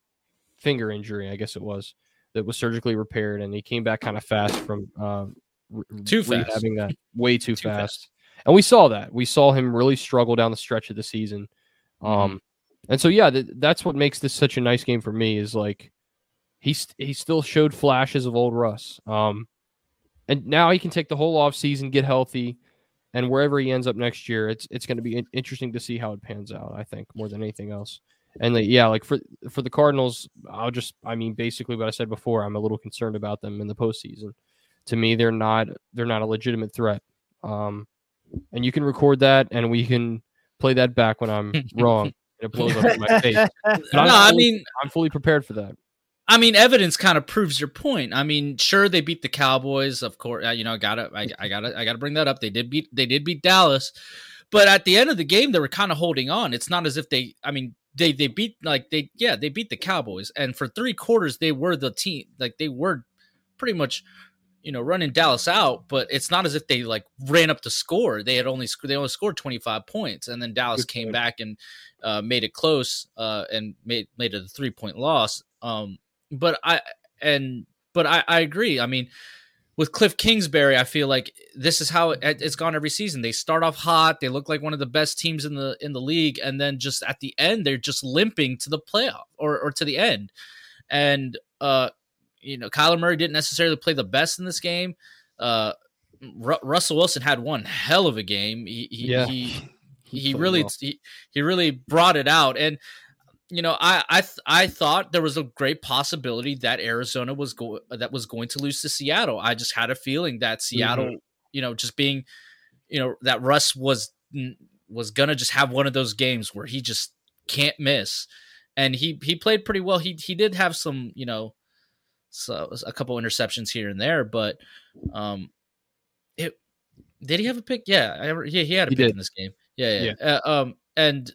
finger 0.58 0.90
injury, 0.90 1.30
I 1.30 1.36
guess 1.36 1.56
it 1.56 1.62
was, 1.62 1.94
that 2.34 2.44
was 2.44 2.58
surgically 2.58 2.94
repaired, 2.94 3.40
and 3.40 3.54
he 3.54 3.62
came 3.62 3.82
back 3.84 4.00
kind 4.00 4.18
of 4.18 4.24
fast 4.24 4.54
from 4.60 4.90
uh 5.00 5.26
Too 6.04 6.22
fast. 6.22 6.50
rehabbing 6.50 6.76
that 6.76 6.92
way 7.16 7.38
too, 7.38 7.56
Too 7.56 7.68
fast. 7.70 7.80
fast. 8.02 8.08
and 8.44 8.54
we 8.54 8.60
saw 8.60 8.88
that. 8.88 9.10
We 9.10 9.24
saw 9.24 9.52
him 9.52 9.74
really 9.74 9.96
struggle 9.96 10.36
down 10.36 10.50
the 10.50 10.58
stretch 10.58 10.90
of 10.90 10.96
the 10.96 11.02
season. 11.02 11.48
Mm-hmm. 12.02 12.06
Um, 12.06 12.40
and 12.88 13.00
so 13.00 13.08
yeah, 13.08 13.30
th- 13.30 13.46
that's 13.56 13.84
what 13.84 13.96
makes 13.96 14.18
this 14.18 14.32
such 14.32 14.56
a 14.56 14.60
nice 14.60 14.84
game 14.84 15.00
for 15.00 15.12
me. 15.12 15.38
Is 15.38 15.54
like 15.54 15.92
he's 16.60 16.86
he 16.96 17.12
still 17.12 17.42
showed 17.42 17.74
flashes 17.74 18.26
of 18.26 18.34
old 18.34 18.54
Russ. 18.54 19.00
Um, 19.06 19.46
and 20.28 20.46
now 20.46 20.70
he 20.70 20.78
can 20.78 20.90
take 20.90 21.08
the 21.08 21.16
whole 21.16 21.36
off 21.36 21.54
season, 21.54 21.90
get 21.90 22.04
healthy, 22.04 22.58
and 23.14 23.30
wherever 23.30 23.58
he 23.58 23.70
ends 23.70 23.86
up 23.86 23.96
next 23.96 24.28
year, 24.28 24.48
it's 24.48 24.66
it's 24.70 24.86
going 24.86 24.96
to 24.96 25.02
be 25.02 25.16
in- 25.16 25.26
interesting 25.32 25.72
to 25.72 25.80
see 25.80 25.98
how 25.98 26.12
it 26.12 26.22
pans 26.22 26.52
out. 26.52 26.74
I 26.76 26.84
think 26.84 27.08
more 27.14 27.28
than 27.28 27.42
anything 27.42 27.72
else. 27.72 28.00
And 28.40 28.54
like, 28.54 28.66
yeah, 28.66 28.86
like 28.86 29.04
for 29.04 29.18
for 29.50 29.62
the 29.62 29.70
Cardinals, 29.70 30.28
I'll 30.50 30.70
just 30.70 30.94
I 31.04 31.14
mean 31.14 31.34
basically 31.34 31.76
what 31.76 31.88
I 31.88 31.90
said 31.90 32.08
before. 32.08 32.42
I'm 32.42 32.56
a 32.56 32.60
little 32.60 32.78
concerned 32.78 33.16
about 33.16 33.40
them 33.40 33.60
in 33.60 33.66
the 33.66 33.74
postseason. 33.74 34.32
To 34.86 34.96
me, 34.96 35.14
they're 35.14 35.32
not 35.32 35.68
they're 35.92 36.06
not 36.06 36.22
a 36.22 36.26
legitimate 36.26 36.74
threat. 36.74 37.02
Um, 37.42 37.86
and 38.52 38.64
you 38.64 38.72
can 38.72 38.84
record 38.84 39.20
that, 39.20 39.48
and 39.50 39.70
we 39.70 39.86
can 39.86 40.22
play 40.58 40.74
that 40.74 40.94
back 40.94 41.20
when 41.20 41.30
I'm 41.30 41.52
wrong 41.74 42.12
it 42.40 42.52
blows 42.52 42.76
up 42.76 42.84
in 42.84 43.00
my 43.00 43.20
face. 43.20 43.36
No, 43.66 44.00
I'm 44.00 44.08
I 44.10 44.32
mean, 44.32 44.64
I'm 44.82 44.90
fully 44.90 45.10
prepared 45.10 45.44
for 45.44 45.54
that. 45.54 45.76
I 46.30 46.36
mean, 46.36 46.54
evidence 46.54 46.96
kind 46.96 47.16
of 47.16 47.26
proves 47.26 47.58
your 47.58 47.68
point. 47.68 48.12
I 48.14 48.22
mean, 48.22 48.58
sure 48.58 48.88
they 48.88 49.00
beat 49.00 49.22
the 49.22 49.28
Cowboys, 49.30 50.02
of 50.02 50.18
course. 50.18 50.44
uh, 50.46 50.50
You 50.50 50.62
know, 50.64 50.76
gotta 50.76 51.10
I, 51.14 51.28
I 51.38 51.48
gotta 51.48 51.76
I 51.78 51.84
gotta 51.84 51.98
bring 51.98 52.14
that 52.14 52.28
up. 52.28 52.40
They 52.40 52.50
did 52.50 52.68
beat 52.70 52.88
they 52.92 53.06
did 53.06 53.24
beat 53.24 53.42
Dallas, 53.42 53.92
but 54.50 54.68
at 54.68 54.84
the 54.84 54.96
end 54.98 55.08
of 55.10 55.16
the 55.16 55.24
game, 55.24 55.52
they 55.52 55.58
were 55.58 55.68
kind 55.68 55.90
of 55.90 55.98
holding 55.98 56.28
on. 56.30 56.52
It's 56.52 56.68
not 56.70 56.86
as 56.86 56.96
if 56.96 57.08
they. 57.08 57.34
I 57.42 57.50
mean, 57.50 57.74
they 57.94 58.12
they 58.12 58.26
beat 58.26 58.56
like 58.62 58.90
they 58.90 59.10
yeah 59.14 59.36
they 59.36 59.48
beat 59.48 59.70
the 59.70 59.76
Cowboys, 59.76 60.30
and 60.36 60.54
for 60.54 60.68
three 60.68 60.92
quarters 60.94 61.38
they 61.38 61.52
were 61.52 61.76
the 61.76 61.90
team. 61.90 62.26
Like 62.38 62.58
they 62.58 62.68
were 62.68 63.04
pretty 63.56 63.72
much 63.76 64.04
you 64.68 64.72
know 64.72 64.82
running 64.82 65.12
Dallas 65.12 65.48
out, 65.48 65.88
but 65.88 66.08
it's 66.10 66.30
not 66.30 66.44
as 66.44 66.54
if 66.54 66.66
they 66.66 66.82
like 66.82 67.06
ran 67.24 67.48
up 67.48 67.62
the 67.62 67.70
score. 67.70 68.22
They 68.22 68.34
had 68.34 68.46
only 68.46 68.66
sc- 68.66 68.82
they 68.82 68.96
only 68.96 69.08
scored 69.08 69.38
twenty 69.38 69.58
five 69.58 69.86
points, 69.86 70.28
and 70.28 70.42
then 70.42 70.52
Dallas 70.52 70.82
Good 70.82 70.92
came 70.92 71.04
point. 71.06 71.12
back 71.14 71.40
and 71.40 71.56
uh, 72.02 72.20
made 72.20 72.44
it 72.44 72.52
close 72.52 73.08
uh, 73.16 73.44
and 73.50 73.76
made 73.86 74.08
made 74.18 74.34
it 74.34 74.44
a 74.44 74.46
three 74.46 74.70
point 74.70 74.98
loss. 74.98 75.42
Um, 75.62 75.96
but 76.30 76.60
I 76.62 76.82
and 77.22 77.64
but 77.94 78.06
I, 78.06 78.22
I 78.28 78.40
agree. 78.40 78.78
I 78.78 78.84
mean, 78.84 79.08
with 79.78 79.92
Cliff 79.92 80.18
Kingsbury, 80.18 80.76
I 80.76 80.84
feel 80.84 81.08
like 81.08 81.32
this 81.54 81.80
is 81.80 81.88
how 81.88 82.10
it, 82.10 82.20
it's 82.22 82.54
gone 82.54 82.74
every 82.74 82.90
season. 82.90 83.22
They 83.22 83.32
start 83.32 83.62
off 83.62 83.76
hot, 83.76 84.20
they 84.20 84.28
look 84.28 84.50
like 84.50 84.60
one 84.60 84.74
of 84.74 84.80
the 84.80 84.84
best 84.84 85.18
teams 85.18 85.46
in 85.46 85.54
the 85.54 85.78
in 85.80 85.94
the 85.94 86.00
league, 86.02 86.38
and 86.44 86.60
then 86.60 86.78
just 86.78 87.02
at 87.04 87.20
the 87.20 87.34
end, 87.38 87.64
they're 87.64 87.78
just 87.78 88.04
limping 88.04 88.58
to 88.58 88.68
the 88.68 88.80
playoff 88.80 89.24
or 89.38 89.58
or 89.58 89.72
to 89.72 89.86
the 89.86 89.96
end. 89.96 90.30
And 90.90 91.38
uh, 91.58 91.88
you 92.40 92.56
know, 92.58 92.70
Kyler 92.70 92.98
Murray 92.98 93.16
didn't 93.16 93.32
necessarily 93.32 93.76
play 93.76 93.92
the 93.94 94.04
best 94.04 94.38
in 94.38 94.44
this 94.44 94.60
game. 94.60 94.94
Uh, 95.38 95.72
Ru- 96.20 96.56
Russell 96.62 96.96
Wilson 96.96 97.22
had 97.22 97.38
one 97.40 97.64
hell 97.64 98.06
of 98.06 98.16
a 98.16 98.22
game. 98.22 98.66
He 98.66 98.88
he 98.90 99.06
Yeah. 99.08 99.26
he, 99.26 99.54
He 100.10 100.20
he 100.20 100.34
really 100.34 100.62
well. 100.62 100.72
he, 100.80 101.00
he 101.32 101.42
really 101.42 101.70
brought 101.70 102.16
it 102.16 102.26
out 102.26 102.56
and 102.56 102.78
you 103.50 103.60
know 103.60 103.76
i 103.78 104.02
i 104.08 104.22
th- 104.22 104.38
i 104.46 104.66
thought 104.66 105.12
there 105.12 105.20
was 105.20 105.36
a 105.36 105.42
great 105.42 105.82
possibility 105.82 106.54
that 106.54 106.80
arizona 106.80 107.34
was 107.34 107.52
go- 107.52 107.80
that 107.90 108.10
was 108.10 108.24
going 108.24 108.48
to 108.48 108.58
lose 108.58 108.80
to 108.80 108.88
seattle 108.88 109.38
i 109.38 109.54
just 109.54 109.74
had 109.74 109.90
a 109.90 109.94
feeling 109.94 110.38
that 110.38 110.62
seattle 110.62 111.16
you 111.52 111.60
know 111.60 111.74
just 111.74 111.94
being 111.94 112.24
you 112.88 112.98
know 112.98 113.16
that 113.20 113.42
russ 113.42 113.76
was 113.76 114.10
was 114.88 115.10
gonna 115.10 115.34
just 115.34 115.50
have 115.50 115.70
one 115.70 115.86
of 115.86 115.92
those 115.92 116.14
games 116.14 116.54
where 116.54 116.64
he 116.66 116.80
just 116.80 117.12
can't 117.46 117.78
miss 117.78 118.26
and 118.78 118.94
he 118.96 119.18
he 119.22 119.36
played 119.36 119.62
pretty 119.62 119.80
well 119.80 119.98
he 119.98 120.14
he 120.14 120.34
did 120.34 120.54
have 120.54 120.74
some 120.74 121.12
you 121.14 121.26
know 121.26 121.54
so 122.30 122.70
a 122.86 122.92
couple 122.92 123.16
interceptions 123.16 123.70
here 123.70 123.88
and 123.88 124.00
there 124.00 124.24
but 124.24 124.56
um 125.12 125.50
it 126.36 126.58
did 127.24 127.40
he 127.40 127.46
have 127.46 127.56
a 127.58 127.62
pick 127.62 127.82
yeah 127.86 128.16
I, 128.20 128.44
yeah 128.44 128.62
he 128.62 128.74
had 128.74 128.88
a 128.88 128.90
He 128.90 128.96
pick 128.96 129.06
did. 129.06 129.10
in 129.12 129.16
this 129.18 129.30
game 129.30 129.50
yeah 129.76 130.00
yeah, 130.02 130.12
Uh, 130.20 130.40
um 130.62 130.74
and 130.96 131.32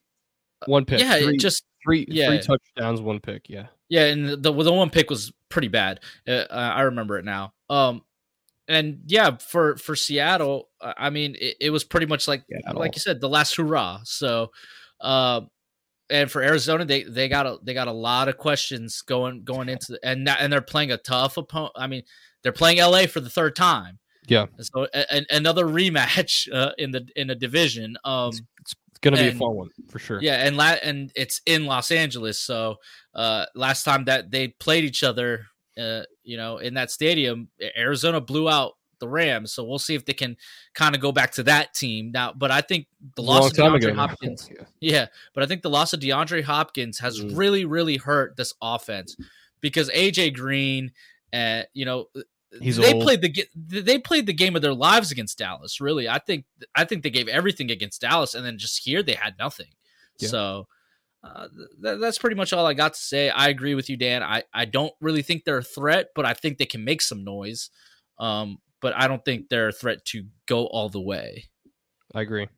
One 0.65 0.85
pick. 0.85 0.99
yeah, 0.99 1.17
three, 1.19 1.35
it 1.35 1.39
just 1.39 1.63
three, 1.85 2.05
yeah. 2.09 2.27
three 2.27 2.39
touchdowns, 2.39 3.01
one 3.01 3.19
pick. 3.19 3.49
Yeah. 3.49 3.67
yeah, 3.89 4.05
and 4.05 4.29
the 4.29 4.51
the 4.51 4.73
one 4.73 4.89
pick 4.89 5.09
was 5.09 5.31
pretty 5.49 5.67
bad. 5.67 5.99
Uh, 6.27 6.45
I 6.49 6.81
remember 6.83 7.17
it 7.17 7.25
now. 7.25 7.53
Um, 7.69 8.01
and 8.67 8.99
yeah, 9.07 9.37
for 9.37 9.75
for 9.77 9.95
Seattle, 9.95 10.69
uh, 10.81 10.93
I 10.97 11.09
mean, 11.09 11.35
it, 11.39 11.57
it 11.59 11.69
was 11.69 11.83
pretty 11.83 12.05
much 12.05 12.27
like 12.27 12.43
Seattle. 12.49 12.79
like 12.79 12.95
you 12.95 13.01
said, 13.01 13.19
the 13.21 13.27
last 13.29 13.55
hurrah. 13.57 13.99
So, 14.05 14.51
uh, 15.01 15.41
and 16.09 16.29
for 16.31 16.41
Arizona, 16.41 16.85
they 16.85 17.03
they 17.03 17.27
got 17.29 17.45
a 17.45 17.57
they 17.63 17.73
got 17.73 17.87
a 17.87 17.91
lot 17.93 18.27
of 18.27 18.37
questions 18.37 19.01
going 19.01 19.43
going 19.43 19.69
into 19.69 19.93
the, 19.93 19.99
and 20.03 20.27
that, 20.27 20.37
and 20.41 20.51
they're 20.51 20.61
playing 20.61 20.91
a 20.91 20.97
tough 20.97 21.37
opponent. 21.37 21.73
I 21.75 21.87
mean, 21.87 22.03
they're 22.43 22.51
playing 22.51 22.79
LA 22.79 23.05
for 23.07 23.19
the 23.21 23.29
third 23.29 23.55
time. 23.55 23.99
Yeah. 24.27 24.45
So 24.61 24.87
a, 24.93 25.05
a- 25.17 25.35
another 25.35 25.65
rematch 25.65 26.47
uh, 26.53 26.71
in 26.77 26.91
the 26.91 27.05
in 27.15 27.29
a 27.29 27.35
division. 27.35 27.97
Um, 28.03 28.29
It's 28.59 28.75
gonna 29.01 29.17
be 29.17 29.27
a 29.27 29.31
fun 29.33 29.55
one 29.55 29.69
for 29.89 29.99
sure. 29.99 30.21
yeah, 30.21 30.45
and 30.45 30.55
la- 30.57 30.77
and 30.83 31.11
it's 31.15 31.41
in 31.45 31.65
Los 31.65 31.91
Angeles. 31.91 32.39
So 32.39 32.75
uh, 33.15 33.45
last 33.55 33.83
time 33.83 34.05
that 34.05 34.31
they 34.31 34.49
played 34.49 34.83
each 34.85 35.03
other, 35.03 35.45
uh, 35.77 36.03
you 36.23 36.37
know, 36.37 36.57
in 36.59 36.73
that 36.75 36.91
stadium, 36.91 37.49
Arizona 37.77 38.21
blew 38.21 38.49
out 38.49 38.73
the 39.03 39.09
Rams. 39.09 39.51
So 39.53 39.63
we'll 39.63 39.79
see 39.79 39.95
if 39.95 40.05
they 40.05 40.13
can 40.13 40.37
kind 40.73 40.95
of 40.95 41.01
go 41.01 41.11
back 41.11 41.31
to 41.33 41.43
that 41.43 41.73
team 41.73 42.11
now. 42.13 42.33
But 42.33 42.49
I 42.51 42.61
think 42.61 42.87
the 43.15 43.21
It 43.21 43.25
loss 43.25 43.51
of 43.51 43.57
DeAndre 43.57 43.75
ago. 43.91 43.93
Hopkins, 43.93 44.49
Yeah. 44.49 44.65
yeah, 44.79 45.05
but 45.33 45.43
I 45.43 45.47
think 45.47 45.61
the 45.61 45.69
loss 45.69 45.93
of 45.93 45.99
DeAndre 45.99 46.43
Hopkins 46.43 46.99
has 46.99 47.19
Mm. 47.19 47.37
really, 47.37 47.65
really 47.65 47.97
hurt 47.97 48.35
this 48.37 48.53
offense 48.61 49.15
because 49.61 49.89
AJ 49.91 50.31
Green, 50.33 50.91
uh, 51.33 51.63
you 51.73 51.85
know, 51.85 52.07
He's 52.61 52.77
they 52.77 52.93
old. 52.93 53.01
played 53.03 53.21
the 53.21 53.47
they 53.55 53.97
played 53.97 54.27
the 54.27 54.33
game 54.33 54.55
of 54.55 54.61
their 54.61 54.75
lives 54.75 55.11
against 55.11 55.39
Dallas. 55.39 55.81
Really, 55.81 56.07
I 56.07 56.19
think 56.19 56.45
I 56.75 56.85
think 56.85 57.01
they 57.03 57.09
gave 57.09 57.27
everything 57.27 57.71
against 57.71 58.01
Dallas, 58.01 58.35
and 58.35 58.45
then 58.45 58.57
just 58.59 58.83
here 58.83 59.01
they 59.01 59.13
had 59.15 59.37
nothing. 59.39 59.73
Yeah. 60.19 60.29
So 60.29 60.67
uh, 61.23 61.47
th- 61.81 61.99
that's 61.99 62.17
pretty 62.19 62.35
much 62.35 62.51
all 62.53 62.65
I 62.67 62.73
got 62.75 62.93
to 62.93 62.99
say. 62.99 63.29
I 63.31 63.47
agree 63.47 63.73
with 63.73 63.89
you, 63.89 63.97
Dan. 63.97 64.21
I 64.21 64.43
I 64.53 64.65
don't 64.65 64.93
really 65.01 65.23
think 65.23 65.45
they're 65.45 65.57
a 65.57 65.63
threat, 65.63 66.09
but 66.13 66.25
I 66.25 66.33
think 66.35 66.57
they 66.59 66.65
can 66.67 66.83
make 66.83 67.01
some 67.01 67.23
noise. 67.23 67.71
Um, 68.19 68.59
but 68.83 68.95
I 68.95 69.07
don't 69.07 69.25
think 69.25 69.49
they're 69.49 69.69
a 69.69 69.73
threat 69.73 70.05
to 70.07 70.25
go 70.47 70.67
all 70.67 70.89
the 70.89 71.01
way. 71.01 71.45
I 72.15 72.21
agree. 72.21 72.49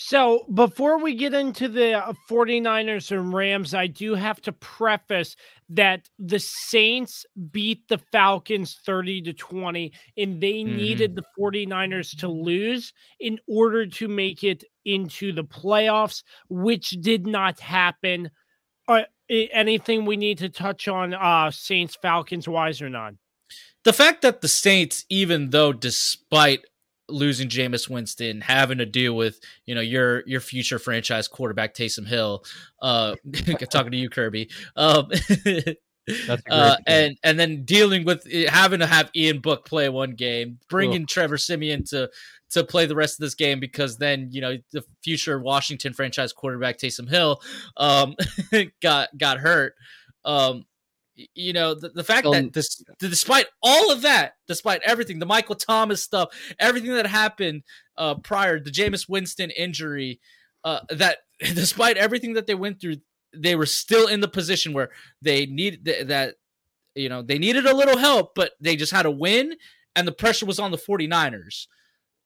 So 0.00 0.44
before 0.54 0.98
we 1.02 1.14
get 1.16 1.34
into 1.34 1.66
the 1.68 1.94
uh, 1.94 2.12
49ers 2.28 3.10
and 3.10 3.34
Rams, 3.34 3.74
I 3.74 3.88
do 3.88 4.14
have 4.14 4.40
to 4.42 4.52
preface 4.52 5.34
that 5.70 6.08
the 6.20 6.38
Saints 6.38 7.26
beat 7.50 7.88
the 7.88 7.98
Falcons 8.12 8.78
30 8.86 9.20
to 9.22 9.32
20, 9.32 9.92
and 10.16 10.40
they 10.40 10.62
Mhm. 10.64 10.74
needed 10.76 11.16
the 11.16 11.24
49ers 11.36 12.14
to 12.16 12.28
lose 12.28 12.92
in 13.18 13.40
order 13.48 13.86
to 13.86 14.06
make 14.06 14.44
it 14.44 14.62
into 14.84 15.32
the 15.32 15.44
playoffs, 15.44 16.22
which 16.48 16.90
did 17.00 17.26
not 17.26 17.58
happen. 17.58 18.30
Uh, 18.88 19.04
anything 19.30 20.04
we 20.06 20.16
need 20.18 20.38
to 20.38 20.50
touch 20.50 20.88
on 20.88 21.14
uh 21.14 21.50
Saints 21.50 21.96
Falcons 22.02 22.48
wise 22.48 22.82
or 22.82 22.90
not? 22.90 23.14
The 23.84 23.92
fact 23.92 24.22
that 24.22 24.40
the 24.40 24.48
Saints, 24.48 25.04
even 25.08 25.50
though 25.50 25.72
despite 25.72 26.64
losing 27.08 27.48
Jameis 27.48 27.88
Winston, 27.88 28.42
having 28.42 28.78
to 28.78 28.86
deal 28.86 29.14
with 29.14 29.40
you 29.66 29.74
know 29.74 29.80
your 29.80 30.22
your 30.26 30.40
future 30.40 30.78
franchise 30.78 31.28
quarterback 31.28 31.74
Taysom 31.74 32.06
Hill, 32.06 32.44
uh, 32.82 33.14
talking 33.70 33.92
to 33.92 33.98
you 33.98 34.10
Kirby, 34.10 34.50
um, 34.76 35.10
That's 36.08 36.40
a 36.40 36.44
great 36.48 36.56
uh, 36.56 36.76
and 36.86 37.18
and 37.22 37.38
then 37.38 37.64
dealing 37.64 38.04
with 38.04 38.26
it- 38.26 38.48
having 38.48 38.80
to 38.80 38.86
have 38.86 39.10
Ian 39.14 39.40
Book 39.40 39.64
play 39.64 39.88
one 39.88 40.12
game, 40.12 40.58
bringing 40.68 41.06
Trevor 41.06 41.38
Siemian 41.38 41.84
to 41.88 42.10
to 42.50 42.64
play 42.64 42.86
the 42.86 42.94
rest 42.96 43.18
of 43.18 43.24
this 43.24 43.34
game 43.34 43.60
because 43.60 43.98
then 43.98 44.28
you 44.30 44.40
know 44.40 44.56
the 44.72 44.82
future 45.02 45.38
Washington 45.38 45.92
franchise 45.92 46.32
quarterback 46.32 46.78
Taysom 46.78 47.08
Hill 47.08 47.40
um, 47.76 48.14
got 48.82 49.16
got 49.16 49.38
hurt. 49.38 49.74
Um, 50.24 50.64
you 51.34 51.52
know 51.52 51.74
the, 51.74 51.88
the 51.90 52.04
fact 52.04 52.26
Um, 52.26 52.32
that 52.32 52.52
this, 52.52 52.82
despite 52.98 53.46
all 53.62 53.90
of 53.90 54.02
that, 54.02 54.34
despite 54.46 54.82
everything, 54.84 55.18
the 55.18 55.26
Michael 55.26 55.54
Thomas 55.54 56.02
stuff, 56.02 56.30
everything 56.58 56.92
that 56.92 57.06
happened 57.06 57.62
uh, 57.96 58.16
prior, 58.16 58.60
the 58.60 58.70
Jameis 58.70 59.08
Winston 59.08 59.50
injury, 59.50 60.20
uh, 60.64 60.80
that 60.90 61.18
despite 61.40 61.96
everything 61.96 62.34
that 62.34 62.46
they 62.46 62.54
went 62.54 62.80
through, 62.80 62.96
they 63.34 63.56
were 63.56 63.66
still 63.66 64.06
in 64.06 64.20
the 64.20 64.28
position 64.28 64.72
where 64.72 64.90
they 65.22 65.46
need 65.46 65.84
th- 65.84 66.06
that 66.06 66.36
you 66.94 67.08
know 67.08 67.22
they 67.22 67.38
needed 67.38 67.66
a 67.66 67.76
little 67.76 67.98
help 67.98 68.34
but 68.34 68.52
they 68.60 68.74
just 68.74 68.92
had 68.92 69.06
a 69.06 69.10
win 69.10 69.54
and 69.94 70.06
the 70.06 70.12
pressure 70.12 70.46
was 70.46 70.58
on 70.58 70.70
the 70.70 70.78
49ers 70.78 71.66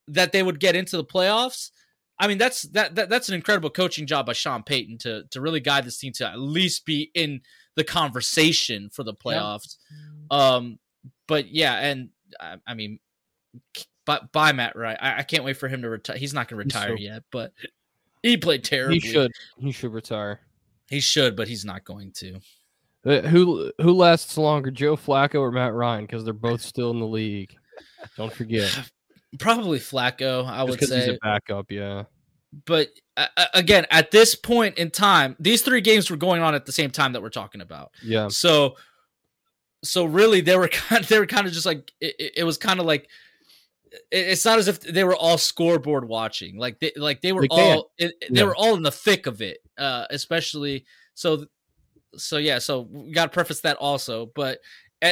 that 0.08 0.32
they 0.32 0.42
would 0.42 0.60
get 0.60 0.76
into 0.76 0.96
the 0.96 1.04
playoffs. 1.04 1.70
I 2.18 2.28
mean 2.28 2.38
that's 2.38 2.62
that, 2.62 2.94
that 2.96 3.08
that's 3.08 3.28
an 3.28 3.34
incredible 3.34 3.70
coaching 3.70 4.06
job 4.06 4.26
by 4.26 4.34
sean 4.34 4.62
payton 4.62 4.98
to 4.98 5.24
to 5.30 5.40
really 5.40 5.60
guide 5.60 5.84
this 5.84 5.98
team 5.98 6.12
to 6.16 6.28
at 6.28 6.38
least 6.38 6.84
be 6.84 7.10
in 7.14 7.40
the 7.74 7.84
conversation 7.84 8.90
for 8.92 9.02
the 9.02 9.14
playoffs 9.14 9.76
um 10.30 10.78
but 11.26 11.48
yeah 11.48 11.78
and 11.78 12.10
i, 12.40 12.56
I 12.66 12.74
mean 12.74 12.98
but 14.04 14.32
by 14.32 14.52
matt 14.52 14.76
Ryan 14.76 14.98
I, 15.00 15.18
I 15.18 15.22
can't 15.22 15.44
wait 15.44 15.56
for 15.56 15.68
him 15.68 15.82
to 15.82 15.88
retire 15.88 16.16
he's 16.16 16.34
not 16.34 16.48
going 16.48 16.60
to 16.60 16.64
retire 16.64 16.96
so- 16.96 17.02
yet 17.02 17.22
but 17.30 17.52
he 18.22 18.36
played 18.36 18.62
terribly 18.62 19.00
He 19.00 19.12
should. 19.12 19.32
He 19.58 19.72
should 19.72 19.92
retire. 19.92 20.40
he 20.88 21.00
should 21.00 21.34
but 21.34 21.48
he's 21.48 21.64
not 21.64 21.84
going 21.84 22.12
to 22.18 22.38
Uh, 23.04 23.20
who 23.22 23.72
who 23.80 23.92
lasts 23.92 24.38
longer, 24.38 24.70
Joe 24.70 24.96
Flacco 24.96 25.40
or 25.40 25.50
Matt 25.50 25.74
Ryan? 25.74 26.06
Because 26.06 26.24
they're 26.24 26.32
both 26.32 26.60
still 26.62 26.92
in 26.92 27.00
the 27.00 27.06
league. 27.06 27.52
Don't 28.16 28.32
forget. 28.32 28.70
probably 29.38 29.78
flacco 29.80 30.46
i 30.46 30.58
Just 30.58 30.68
would 30.68 30.72
because 30.72 30.94
he's 30.94 31.04
say 31.06 31.14
a 31.14 31.18
backup, 31.22 31.72
yeah. 31.72 32.04
But 32.66 32.88
uh, 33.16 33.26
uh, 33.36 33.46
again, 33.54 33.86
at 33.90 34.10
this 34.10 34.34
point 34.34 34.78
in 34.78 34.90
time, 34.90 35.36
these 35.40 35.62
three 35.62 35.80
games 35.80 36.10
were 36.10 36.16
going 36.16 36.42
on 36.42 36.54
at 36.54 36.66
the 36.66 36.72
same 36.72 36.90
time 36.90 37.12
that 37.12 37.22
we're 37.22 37.28
talking 37.30 37.60
about. 37.60 37.90
Yeah. 38.02 38.28
So, 38.28 38.76
so 39.82 40.04
really, 40.04 40.40
they 40.40 40.56
were 40.56 40.68
kind. 40.72 41.04
They 41.04 41.18
were 41.18 41.26
kind 41.26 41.46
of 41.46 41.52
just 41.52 41.66
like 41.66 41.92
it, 42.00 42.14
it- 42.18 42.32
it 42.38 42.44
was 42.44 42.58
kind 42.58 42.80
of 42.80 42.86
like 42.86 43.08
it's 44.10 44.44
not 44.46 44.58
as 44.58 44.68
if 44.68 44.80
they 44.80 45.04
were 45.04 45.16
all 45.16 45.36
scoreboard 45.36 46.08
watching. 46.08 46.56
Like 46.56 46.80
they 46.80 46.92
like 46.96 47.20
they 47.20 47.32
were 47.32 47.42
They 47.42 47.48
all 47.72 47.90
it, 47.98 48.14
they 48.30 48.40
Yeah. 48.40 48.46
were 48.46 48.56
all 48.56 48.74
in 48.74 48.82
the 48.82 48.90
thick 48.92 49.26
of 49.26 49.42
it. 49.42 49.58
Uh, 49.78 50.06
especially 50.10 50.84
so. 51.14 51.46
So 52.16 52.36
yeah, 52.36 52.58
so 52.58 52.88
we 52.90 53.10
got 53.12 53.24
to 53.26 53.30
preface 53.30 53.60
that 53.62 53.76
also, 53.78 54.30
but. 54.34 54.58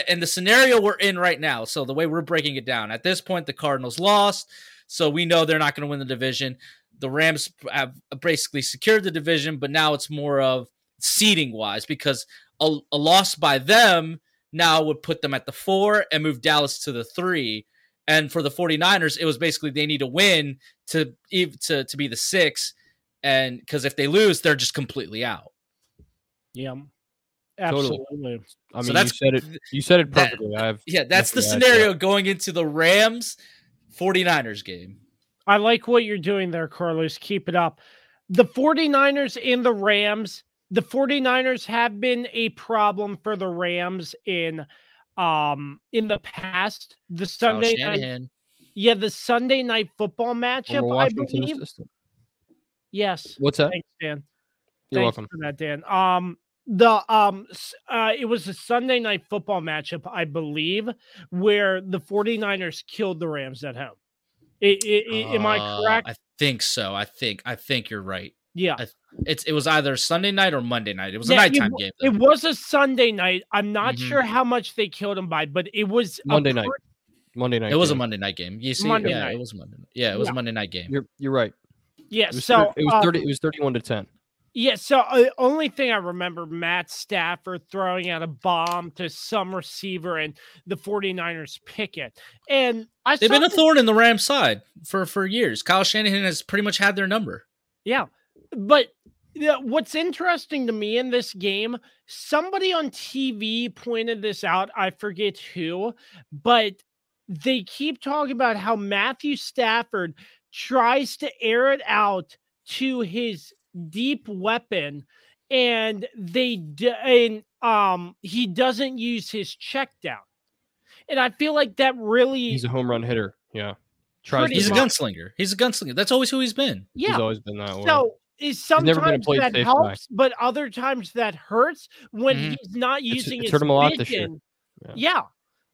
And 0.09 0.23
the 0.23 0.27
scenario 0.29 0.81
we're 0.81 0.95
in 0.95 1.19
right 1.19 1.41
now, 1.41 1.65
so 1.65 1.85
the 1.85 1.93
way 1.93 2.07
we're 2.07 2.21
breaking 2.21 2.55
it 2.55 2.65
down, 2.65 2.93
at 2.93 3.03
this 3.03 3.21
point, 3.21 3.47
the 3.47 3.53
Cardinals 3.53 3.99
lost, 3.99 4.49
so 4.87 5.11
we 5.11 5.25
know 5.27 5.45
they're 5.45 5.59
not 5.59 5.75
going 5.75 5.83
to 5.83 5.91
win 5.91 5.99
the 5.99 6.05
division 6.05 6.57
the 7.01 7.11
Rams 7.11 7.51
have 7.73 7.95
basically 8.21 8.63
secured 8.63 9.03
the 9.05 9.11
division, 9.11 9.59
but 9.59 9.71
now 9.71 9.95
it's 9.95 10.11
more 10.11 10.41
of 10.41 10.69
seating 11.01 11.53
wise 11.53 11.87
because 11.87 12.27
a, 12.61 12.77
a 12.93 12.97
loss 12.99 13.35
by 13.35 13.59
them 13.59 14.21
now 14.53 14.83
would 14.83 15.03
put 15.03 15.23
them 15.23 15.35
at 15.35 15.47
the 15.47 15.53
four 15.53 16.05
and 16.13 16.23
move 16.23 16.41
Dallas 16.41 16.79
to 16.81 16.93
the 16.93 17.05
three. 17.05 17.67
And 18.07 18.31
for 18.33 18.43
the 18.43 18.51
49ers, 18.51 19.19
it 19.19 19.25
was 19.25 19.39
basically 19.39 19.71
they 19.71 19.87
need 19.87 19.99
to 19.99 20.07
win 20.07 20.59
to 20.89 21.15
to 21.63 21.85
to 21.85 21.97
be 21.97 22.09
the 22.09 22.17
six. 22.17 22.75
And 23.23 23.61
because 23.61 23.85
if 23.85 23.97
they 23.97 24.07
lose, 24.09 24.41
they're 24.41 24.57
just 24.57 24.75
completely 24.75 25.25
out. 25.25 25.53
Yeah. 26.55 26.75
Totally. 27.61 27.99
Absolutely. 28.01 28.41
I 28.75 28.81
So 28.83 28.87
mean, 28.87 28.95
that's- 28.95 29.21
you 29.21 29.31
said 29.31 29.35
it. 29.35 29.59
You 29.73 29.83
said 29.83 30.01
it 30.01 30.13
that- 30.15 30.31
perfectly. 30.33 30.57
I 30.57 30.67
have 30.67 30.83
Yeah, 30.87 31.05
that's 31.05 31.31
the 31.31 31.41
nothing 31.43 31.51
to 31.51 31.57
add 31.57 31.61
to 31.61 31.67
scenario 31.75 31.95
going 31.95 32.27
into 32.27 32.53
the 32.53 32.67
Rams 32.67 33.37
49ers 33.99 34.65
game. 34.65 34.99
I 35.47 35.57
like 35.57 35.89
what 35.89 36.05
you're 36.05 36.19
doing 36.19 36.51
there, 36.51 36.69
Carlos. 36.69 37.19
Keep 37.19 37.49
it 37.49 37.55
up. 37.55 37.81
The 38.29 38.45
49ers 38.45 39.39
and 39.43 39.65
the 39.65 39.73
Rams, 39.73 40.45
the 40.71 40.83
49ers 40.83 41.65
have 41.67 42.01
been 42.01 42.29
a 42.33 42.51
problem 42.51 43.19
for 43.23 43.37
the 43.37 43.49
Rams 43.49 44.15
in 44.27 44.65
um 45.17 45.81
in 45.93 46.09
the 46.09 46.21
past. 46.21 46.97
The 47.11 47.27
Sunday 47.27 47.75
night, 47.79 48.29
yeah, 48.75 48.95
the 48.95 49.11
Sunday 49.11 49.63
night 49.63 49.91
football 49.99 50.35
matchup, 50.35 50.97
I 50.97 51.09
believe. 51.09 51.57
Yes. 52.93 53.37
What's 53.39 53.59
that? 53.59 53.71
Thanks, 53.71 53.89
Dan. 54.01 54.23
You're 54.91 55.03
Thanks 55.03 55.17
welcome. 55.17 55.29
for 55.31 55.39
that, 55.43 55.57
Dan. 55.57 55.85
Um, 55.85 56.37
the 56.67 57.03
um, 57.13 57.47
uh, 57.89 58.13
it 58.19 58.27
was 58.27 58.47
a 58.49 58.55
Sunday 58.55 59.01
night 59.01 59.23
football 59.29 59.61
matchup, 59.61 60.09
I 60.11 60.25
believe, 60.25 60.89
where 61.31 61.81
the 61.81 62.01
49ers 62.01 62.85
killed 62.87 63.19
the 63.21 63.29
Rams 63.29 63.65
at 63.65 63.77
home. 63.77 63.97
I- 64.63 64.79
I- 64.85 65.05
I- 65.13 65.35
am 65.35 65.47
I 65.47 65.59
Uh, 65.59 65.81
correct? 65.83 66.09
I 66.09 66.15
think 66.39 66.63
so. 66.63 66.95
I 66.95 67.05
think 67.05 67.43
I 67.45 67.55
think 67.57 67.91
you're 67.91 68.03
right. 68.03 68.35
yeah. 68.55 68.77
I- 68.79 68.87
It's 69.27 69.43
it 69.45 69.53
was 69.53 69.67
either 69.67 69.97
Sunday 69.97 70.31
night 70.31 70.55
or 70.55 70.61
Monday 70.61 70.93
night. 70.93 71.15
It 71.15 71.19
was 71.19 71.31
a 71.31 71.35
nighttime 71.35 71.73
it, 71.79 71.79
game. 71.81 71.91
It 72.01 72.13
was 72.19 72.45
a 72.45 72.55
Sunday 72.55 73.11
night. 73.11 73.43
I'm 73.53 73.73
not 73.73 73.97
Mhm. 73.97 74.09
sure 74.09 74.23
how 74.23 74.45
much 74.45 74.75
they 74.77 74.89
killed 74.89 75.19
him 75.19 75.29
by, 75.29 75.47
but 75.47 75.69
it 75.75 75.85
was 75.89 76.21
a 76.25 76.29
Monday 76.29 76.53
night. 76.53 76.67
pre- 76.67 76.79
Monday 77.41 77.59
night. 77.59 77.73
It 77.73 77.77
was 77.77 77.91
a. 77.91 77.95
Monday 77.97 78.17
night 78.17 78.37
game. 78.37 78.59
You 78.61 78.73
see, 78.75 78.87
Monday 78.89 79.11
yeah, 79.11 79.21
night. 79.25 79.35
it 79.35 79.39
was 79.39 79.53
Monday. 79.55 79.77
Night. 79.79 79.89
Yeah, 79.95 80.13
it 80.15 80.19
was 80.19 80.27
Yeah. 80.29 80.33
a 80.33 80.35
Monday 80.35 80.53
night 80.53 80.71
game. 80.71 80.87
You're 80.91 81.07
you're 81.19 81.33
right. 81.33 81.53
Yeah. 82.09 82.27
It 82.29 82.35
was, 82.35 82.45
So 82.45 82.57
thir- 82.67 82.73
it 82.81 82.85
was 82.85 82.95
um, 82.95 83.03
thirty. 83.03 83.19
It 83.23 83.27
was 83.27 83.39
thirty-one 83.41 83.75
to 83.75 83.81
ten. 83.81 84.07
Yeah, 84.53 84.75
so 84.75 84.99
uh, 84.99 85.27
only 85.39 85.69
thing 85.69 85.93
I 85.93 85.97
remember 85.97 86.45
Matt 86.45 86.91
Stafford 86.91 87.63
throwing 87.71 88.11
out 88.11 88.23
a 88.23 88.27
bomb 88.27 88.91
to 88.93 89.09
some 89.09 89.55
receiver 89.55 90.19
and 90.19 90.35
the 90.67 90.77
49ers 90.77 91.61
pick 91.65 91.97
it. 91.97 92.19
And 92.49 92.89
I 93.07 93.17
They've 93.17 93.31
been 93.31 93.45
a 93.45 93.51
thorn 93.51 93.79
in 93.79 93.87
the 93.87 93.95
Rams' 93.95 94.25
side 94.25 94.63
for 94.85 95.07
for 95.07 95.25
years. 95.25 95.63
Kyle 95.63 95.85
Shanahan 95.85 96.25
has 96.25 96.43
pretty 96.43 96.65
much 96.65 96.79
had 96.79 96.97
their 96.97 97.07
number. 97.07 97.47
Yeah. 97.85 98.07
But 98.57 98.89
what's 99.61 99.95
interesting 99.95 100.67
to 100.67 100.73
me 100.73 100.99
in 100.99 101.11
this 101.11 101.33
game, 101.33 101.77
somebody 102.07 102.73
on 102.73 102.91
TV 102.91 103.73
pointed 103.73 104.21
this 104.21 104.43
out. 104.43 104.71
I 104.77 104.91
forget 104.91 105.39
who, 105.39 105.95
but 106.33 106.75
they 107.29 107.63
keep 107.63 108.01
talking 108.01 108.33
about 108.33 108.57
how 108.57 108.75
Matthew 108.75 109.37
Stafford 109.37 110.15
tries 110.53 111.17
to 111.19 111.31
air 111.41 111.73
it 111.73 111.81
out 111.87 112.37
to 112.67 113.01
his 113.01 113.53
deep 113.89 114.27
weapon 114.29 115.05
and 115.51 116.07
they 116.17 116.57
d- 116.57 116.93
and 117.05 117.43
um 117.63 118.15
he 118.23 118.47
doesn't 118.47 118.99
use 118.99 119.31
his 119.31 119.55
check 119.55 119.91
down. 120.03 120.19
And 121.09 121.19
I 121.19 121.31
feel 121.31 121.55
like 121.55 121.77
that 121.77 121.95
really 121.97 122.51
He's 122.51 122.65
a 122.65 122.69
home 122.69 122.89
run 122.91 123.03
hitter. 123.03 123.35
Yeah. 123.53 123.75
Tries 124.23 124.43
Pretty 124.43 124.55
to 124.57 124.61
He's 124.61 124.71
a 124.71 124.75
gunslinger. 124.75 125.31
He's 125.37 125.53
a 125.53 125.57
gunslinger. 125.57 125.95
That's 125.95 126.13
always 126.13 126.31
who 126.31 126.41
he's 126.41 126.53
been. 126.53 126.87
yeah. 126.95 127.09
He's 127.11 127.19
always 127.19 127.41
been 127.41 127.59
that 127.59 127.77
way. 127.77 127.85
So 127.87 128.17
is 128.39 128.65
never 128.71 129.01
been 129.01 129.23
sometimes 129.23 129.27
that 129.39 129.53
safe 129.55 129.65
guy. 129.67 129.71
helps, 129.71 130.07
but 130.11 130.33
other 130.41 130.71
times 130.71 131.13
that 131.13 131.35
hurts 131.35 131.89
when 132.13 132.37
Mhm. 132.37 132.57
he's 132.61 132.75
not 132.77 133.03
using 133.03 133.39
it's 133.39 133.45
his 133.45 133.53
hurt 133.53 133.63
him 133.63 133.71
a 133.71 133.75
lot 133.75 133.93
this 133.99 134.11
year. 134.11 134.21
vision. 134.21 134.41
Yeah. 134.87 134.93
Yeah. 134.97 135.23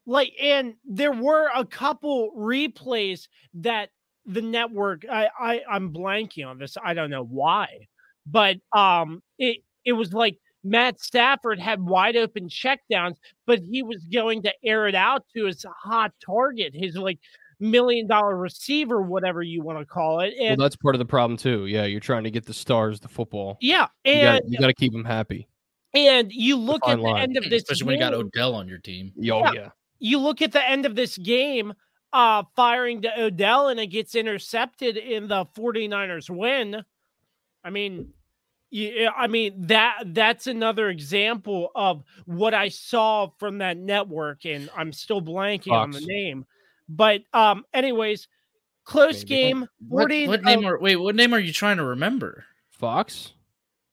Like 0.07 0.32
and 0.40 0.74
there 0.84 1.12
were 1.12 1.51
a 1.55 1.64
couple 1.64 2.32
replays 2.36 3.28
that 3.55 3.90
the 4.26 4.42
network 4.42 5.04
I, 5.10 5.28
I 5.38 5.62
I'm 5.70 5.92
blanking 5.92 6.46
on 6.46 6.58
this. 6.58 6.76
I 6.82 6.94
don't 6.94 7.10
know 7.10 7.24
why. 7.24 7.88
But 8.26 8.56
um 8.72 9.22
it 9.38 9.58
it 9.84 9.92
was 9.92 10.12
like 10.12 10.38
Matt 10.64 11.00
Stafford 11.00 11.60
had 11.60 11.80
wide 11.80 12.16
open 12.16 12.48
checkdowns, 12.48 13.16
but 13.46 13.60
he 13.60 13.82
was 13.84 14.04
going 14.12 14.42
to 14.42 14.52
air 14.64 14.88
it 14.88 14.96
out 14.96 15.22
to 15.36 15.44
his 15.46 15.64
hot 15.84 16.12
target, 16.24 16.72
his 16.74 16.96
like 16.96 17.20
million 17.60 18.06
dollar 18.08 18.36
receiver, 18.36 19.00
whatever 19.00 19.42
you 19.42 19.62
want 19.62 19.78
to 19.78 19.86
call 19.86 20.20
it. 20.20 20.34
well, 20.40 20.56
that's 20.56 20.74
part 20.76 20.94
of 20.94 20.98
the 20.98 21.04
problem 21.04 21.36
too. 21.36 21.66
Yeah, 21.66 21.84
you're 21.84 22.00
trying 22.00 22.24
to 22.24 22.30
get 22.32 22.46
the 22.46 22.52
stars 22.52 22.98
the 23.00 23.08
football. 23.08 23.58
yeah, 23.60 23.86
You 24.04 24.12
and 24.12 24.42
got 24.42 24.50
you 24.50 24.58
got 24.58 24.66
to 24.66 24.74
keep 24.74 24.92
them 24.92 25.04
happy. 25.04 25.46
And 25.94 26.30
you 26.32 26.56
look 26.56 26.82
at 26.86 26.96
the 26.96 27.02
line. 27.02 27.22
end 27.22 27.36
of 27.38 27.44
this 27.44 27.62
Especially 27.62 27.86
when 27.86 27.94
you 27.94 28.00
got 28.00 28.12
Odell 28.12 28.54
on 28.54 28.68
your 28.68 28.78
team. 28.78 29.12
Yo, 29.16 29.38
Yeah. 29.38 29.52
yeah. 29.54 29.68
you 29.98 30.18
look 30.18 30.42
at 30.42 30.52
the 30.52 30.68
end 30.68 30.84
of 30.84 30.94
this 30.96 31.16
game, 31.16 31.72
uh, 32.16 32.42
firing 32.56 33.02
to 33.02 33.20
Odell 33.20 33.68
and 33.68 33.78
it 33.78 33.88
gets 33.88 34.14
intercepted 34.14 34.96
in 34.96 35.28
the 35.28 35.44
49ers 35.54 36.30
win. 36.30 36.82
I 37.62 37.68
mean, 37.68 38.08
yeah, 38.70 39.10
I 39.14 39.26
mean 39.26 39.66
that 39.66 40.02
that's 40.06 40.46
another 40.46 40.88
example 40.88 41.70
of 41.74 42.02
what 42.24 42.54
I 42.54 42.70
saw 42.70 43.28
from 43.38 43.58
that 43.58 43.76
network, 43.76 44.46
and 44.46 44.70
I'm 44.74 44.94
still 44.94 45.20
blanking 45.20 45.72
on 45.72 45.90
the 45.90 46.00
name. 46.00 46.46
But 46.88 47.22
um, 47.34 47.64
anyways, 47.74 48.28
close 48.84 49.16
Maybe. 49.16 49.26
game. 49.26 49.68
What, 49.86 50.04
40, 50.04 50.28
what 50.28 50.42
name 50.42 50.66
are 50.66 50.78
wait? 50.78 50.96
What 50.96 51.16
name 51.16 51.34
are 51.34 51.38
you 51.38 51.52
trying 51.52 51.76
to 51.76 51.84
remember? 51.84 52.44
Fox. 52.70 53.34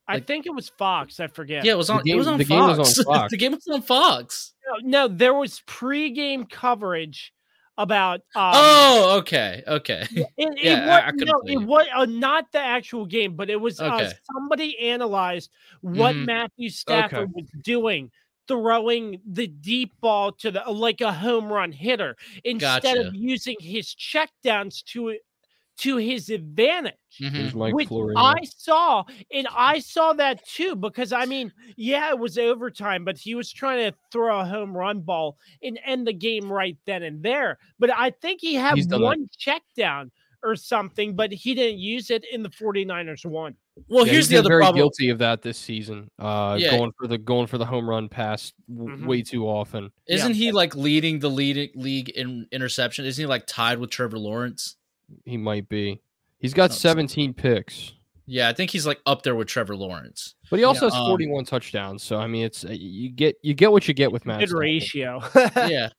I 0.07 0.15
like- 0.15 0.28
think 0.28 0.45
it 0.45 0.55
was 0.55 0.69
Fox. 0.69 1.19
I 1.19 1.28
forget. 1.28 1.65
Yeah, 1.65 1.74
it 1.74 1.78
was 1.78 1.89
on. 1.89 2.03
game- 2.03 2.15
it 2.15 2.17
was 2.17 2.28
on 2.28 2.38
the 2.38 2.45
game 2.45 2.59
Fox. 2.59 2.78
was 2.78 2.99
on 2.99 3.05
Fox. 3.05 3.32
the 3.32 3.38
game 3.38 3.51
was 3.51 3.67
on 3.67 3.82
Fox. 3.82 4.53
No, 4.65 5.07
no, 5.07 5.13
there 5.13 5.34
was 5.34 5.61
pregame 5.67 6.49
coverage 6.49 7.34
about. 7.78 8.21
Um, 8.36 8.53
oh, 8.57 9.17
okay, 9.19 9.63
okay. 9.67 10.07
It, 10.09 10.28
it 10.38 10.51
Yeah, 10.61 10.84
was, 10.84 11.03
no, 11.13 11.41
it 11.47 11.57
was 11.61 11.88
uh, 11.95 12.05
not 12.05 12.51
the 12.51 12.59
actual 12.59 13.05
game, 13.05 13.36
but 13.36 13.49
it 13.49 13.59
was 13.59 13.82
uh, 13.82 14.05
somebody 14.32 14.78
analyzed 14.80 15.51
what 15.82 16.17
Mhm. 16.17 16.26
Matthew 16.26 16.69
Stafford 16.69 17.32
was 17.34 17.45
doing, 17.61 18.11
throwing 18.47 19.21
the 19.26 19.47
deep 19.47 19.93
ball 20.01 20.32
to 20.34 20.51
the 20.51 20.61
like 20.69 21.01
a 21.01 21.13
home 21.13 21.51
run 21.51 21.71
hitter 21.71 22.15
instead 22.43 22.97
Gotcha. 22.97 23.07
of 23.07 23.15
using 23.15 23.55
his 23.59 23.95
checkdowns 23.95 24.84
to 24.86 25.17
to 25.80 25.97
his 25.97 26.30
advantage. 26.30 26.93
Mhm. 27.19 27.32
There's 27.34 27.74
Which 27.74 27.88
Florio. 27.88 28.17
I 28.17 28.36
saw, 28.43 29.03
and 29.32 29.47
I 29.51 29.80
saw 29.80 30.13
that 30.13 30.45
too, 30.45 30.76
because 30.76 31.11
I 31.13 31.26
mean, 31.26 31.51
yeah, 31.78 32.09
it 32.09 32.19
was 32.19 32.38
overtime, 32.38 33.03
but 33.05 33.17
he 33.17 33.36
was 33.36 33.51
trying 33.51 33.91
to 33.91 33.97
throw 34.11 34.39
a 34.39 34.45
home 34.45 34.76
run 34.76 35.01
ball 35.01 35.38
and 35.61 35.80
end 35.86 36.05
the 36.07 36.13
game 36.13 36.51
right 36.51 36.78
then 36.86 37.03
and 37.03 37.24
there. 37.24 37.57
But 37.80 37.91
I 37.91 38.11
think 38.11 38.41
he 38.41 38.55
had 38.55 38.76
He's 38.76 38.88
that. 38.88 38.99
one 38.99 39.28
check 39.38 39.61
down 39.76 40.11
or 40.43 40.55
something, 40.55 41.15
but 41.15 41.32
he 41.32 41.55
didn't 41.55 41.80
use 41.80 42.09
it 42.11 42.26
in 42.32 42.43
the 42.43 42.49
49ers 42.49 43.26
won. 43.26 43.55
Well, 43.88 44.05
Yeah, 44.05 44.11
here's 44.13 44.26
he's 44.26 44.30
the 44.30 44.34
been 44.36 44.39
other 44.41 44.49
very 44.49 44.61
problem. 44.61 44.80
guilty 44.82 45.09
of 45.09 45.17
that 45.19 45.41
this 45.41 45.57
season. 45.57 46.09
Uh, 46.19 46.57
Yeah. 46.59 46.78
going 46.78 46.91
for 46.99 47.07
the 47.07 47.17
going 47.17 47.47
for 47.47 47.57
the 47.57 47.65
home 47.65 47.89
run 47.89 48.09
pass 48.09 48.51
w- 48.69 48.95
Mhm. 48.97 49.05
way 49.07 49.22
too 49.23 49.48
often. 49.48 49.91
Isn't 50.07 50.34
he 50.35 50.52
like 50.52 50.76
leading 50.76 51.19
the 51.19 51.30
lead 51.30 51.72
league 51.76 52.10
in 52.10 52.48
interception? 52.52 53.06
Isn't 53.06 53.23
he 53.23 53.26
like 53.26 53.45
tied 53.48 53.80
with 53.80 53.89
Trevor 53.89 54.19
Lawrence? 54.19 54.76
He 55.26 55.38
might 55.38 55.68
be. 55.69 56.02
He's 56.40 56.53
got 56.53 56.72
Oh, 56.72 56.73
17 56.73 57.34
picks, 57.34 57.94
Yeah, 58.26 58.49
I 58.49 58.53
think 58.53 58.72
he's 58.72 58.85
like 58.85 58.99
up 59.06 59.23
there 59.23 59.35
with 59.35 59.48
Trevor 59.48 59.76
Lawrence. 59.76 60.35
but 60.49 60.60
he 60.60 60.65
also 60.65 60.88
Yeah, 60.88 60.91
has 60.91 60.99
um, 60.99 61.07
41 61.07 61.45
touchdowns. 61.45 62.03
So 62.03 62.18
I 62.18 62.27
mean, 62.27 62.44
it's 62.45 62.65
uh, 62.65 62.69
you 62.72 63.10
get 63.10 63.38
you 63.41 63.53
get 63.53 63.72
what 63.72 63.88
you 63.88 63.94
get 63.94 64.11
with 64.11 64.26
Matt. 64.26 64.40
Good 64.40 64.49
Stafford. 64.49 64.60
ratio. 64.61 65.22
yeah. 65.56 65.90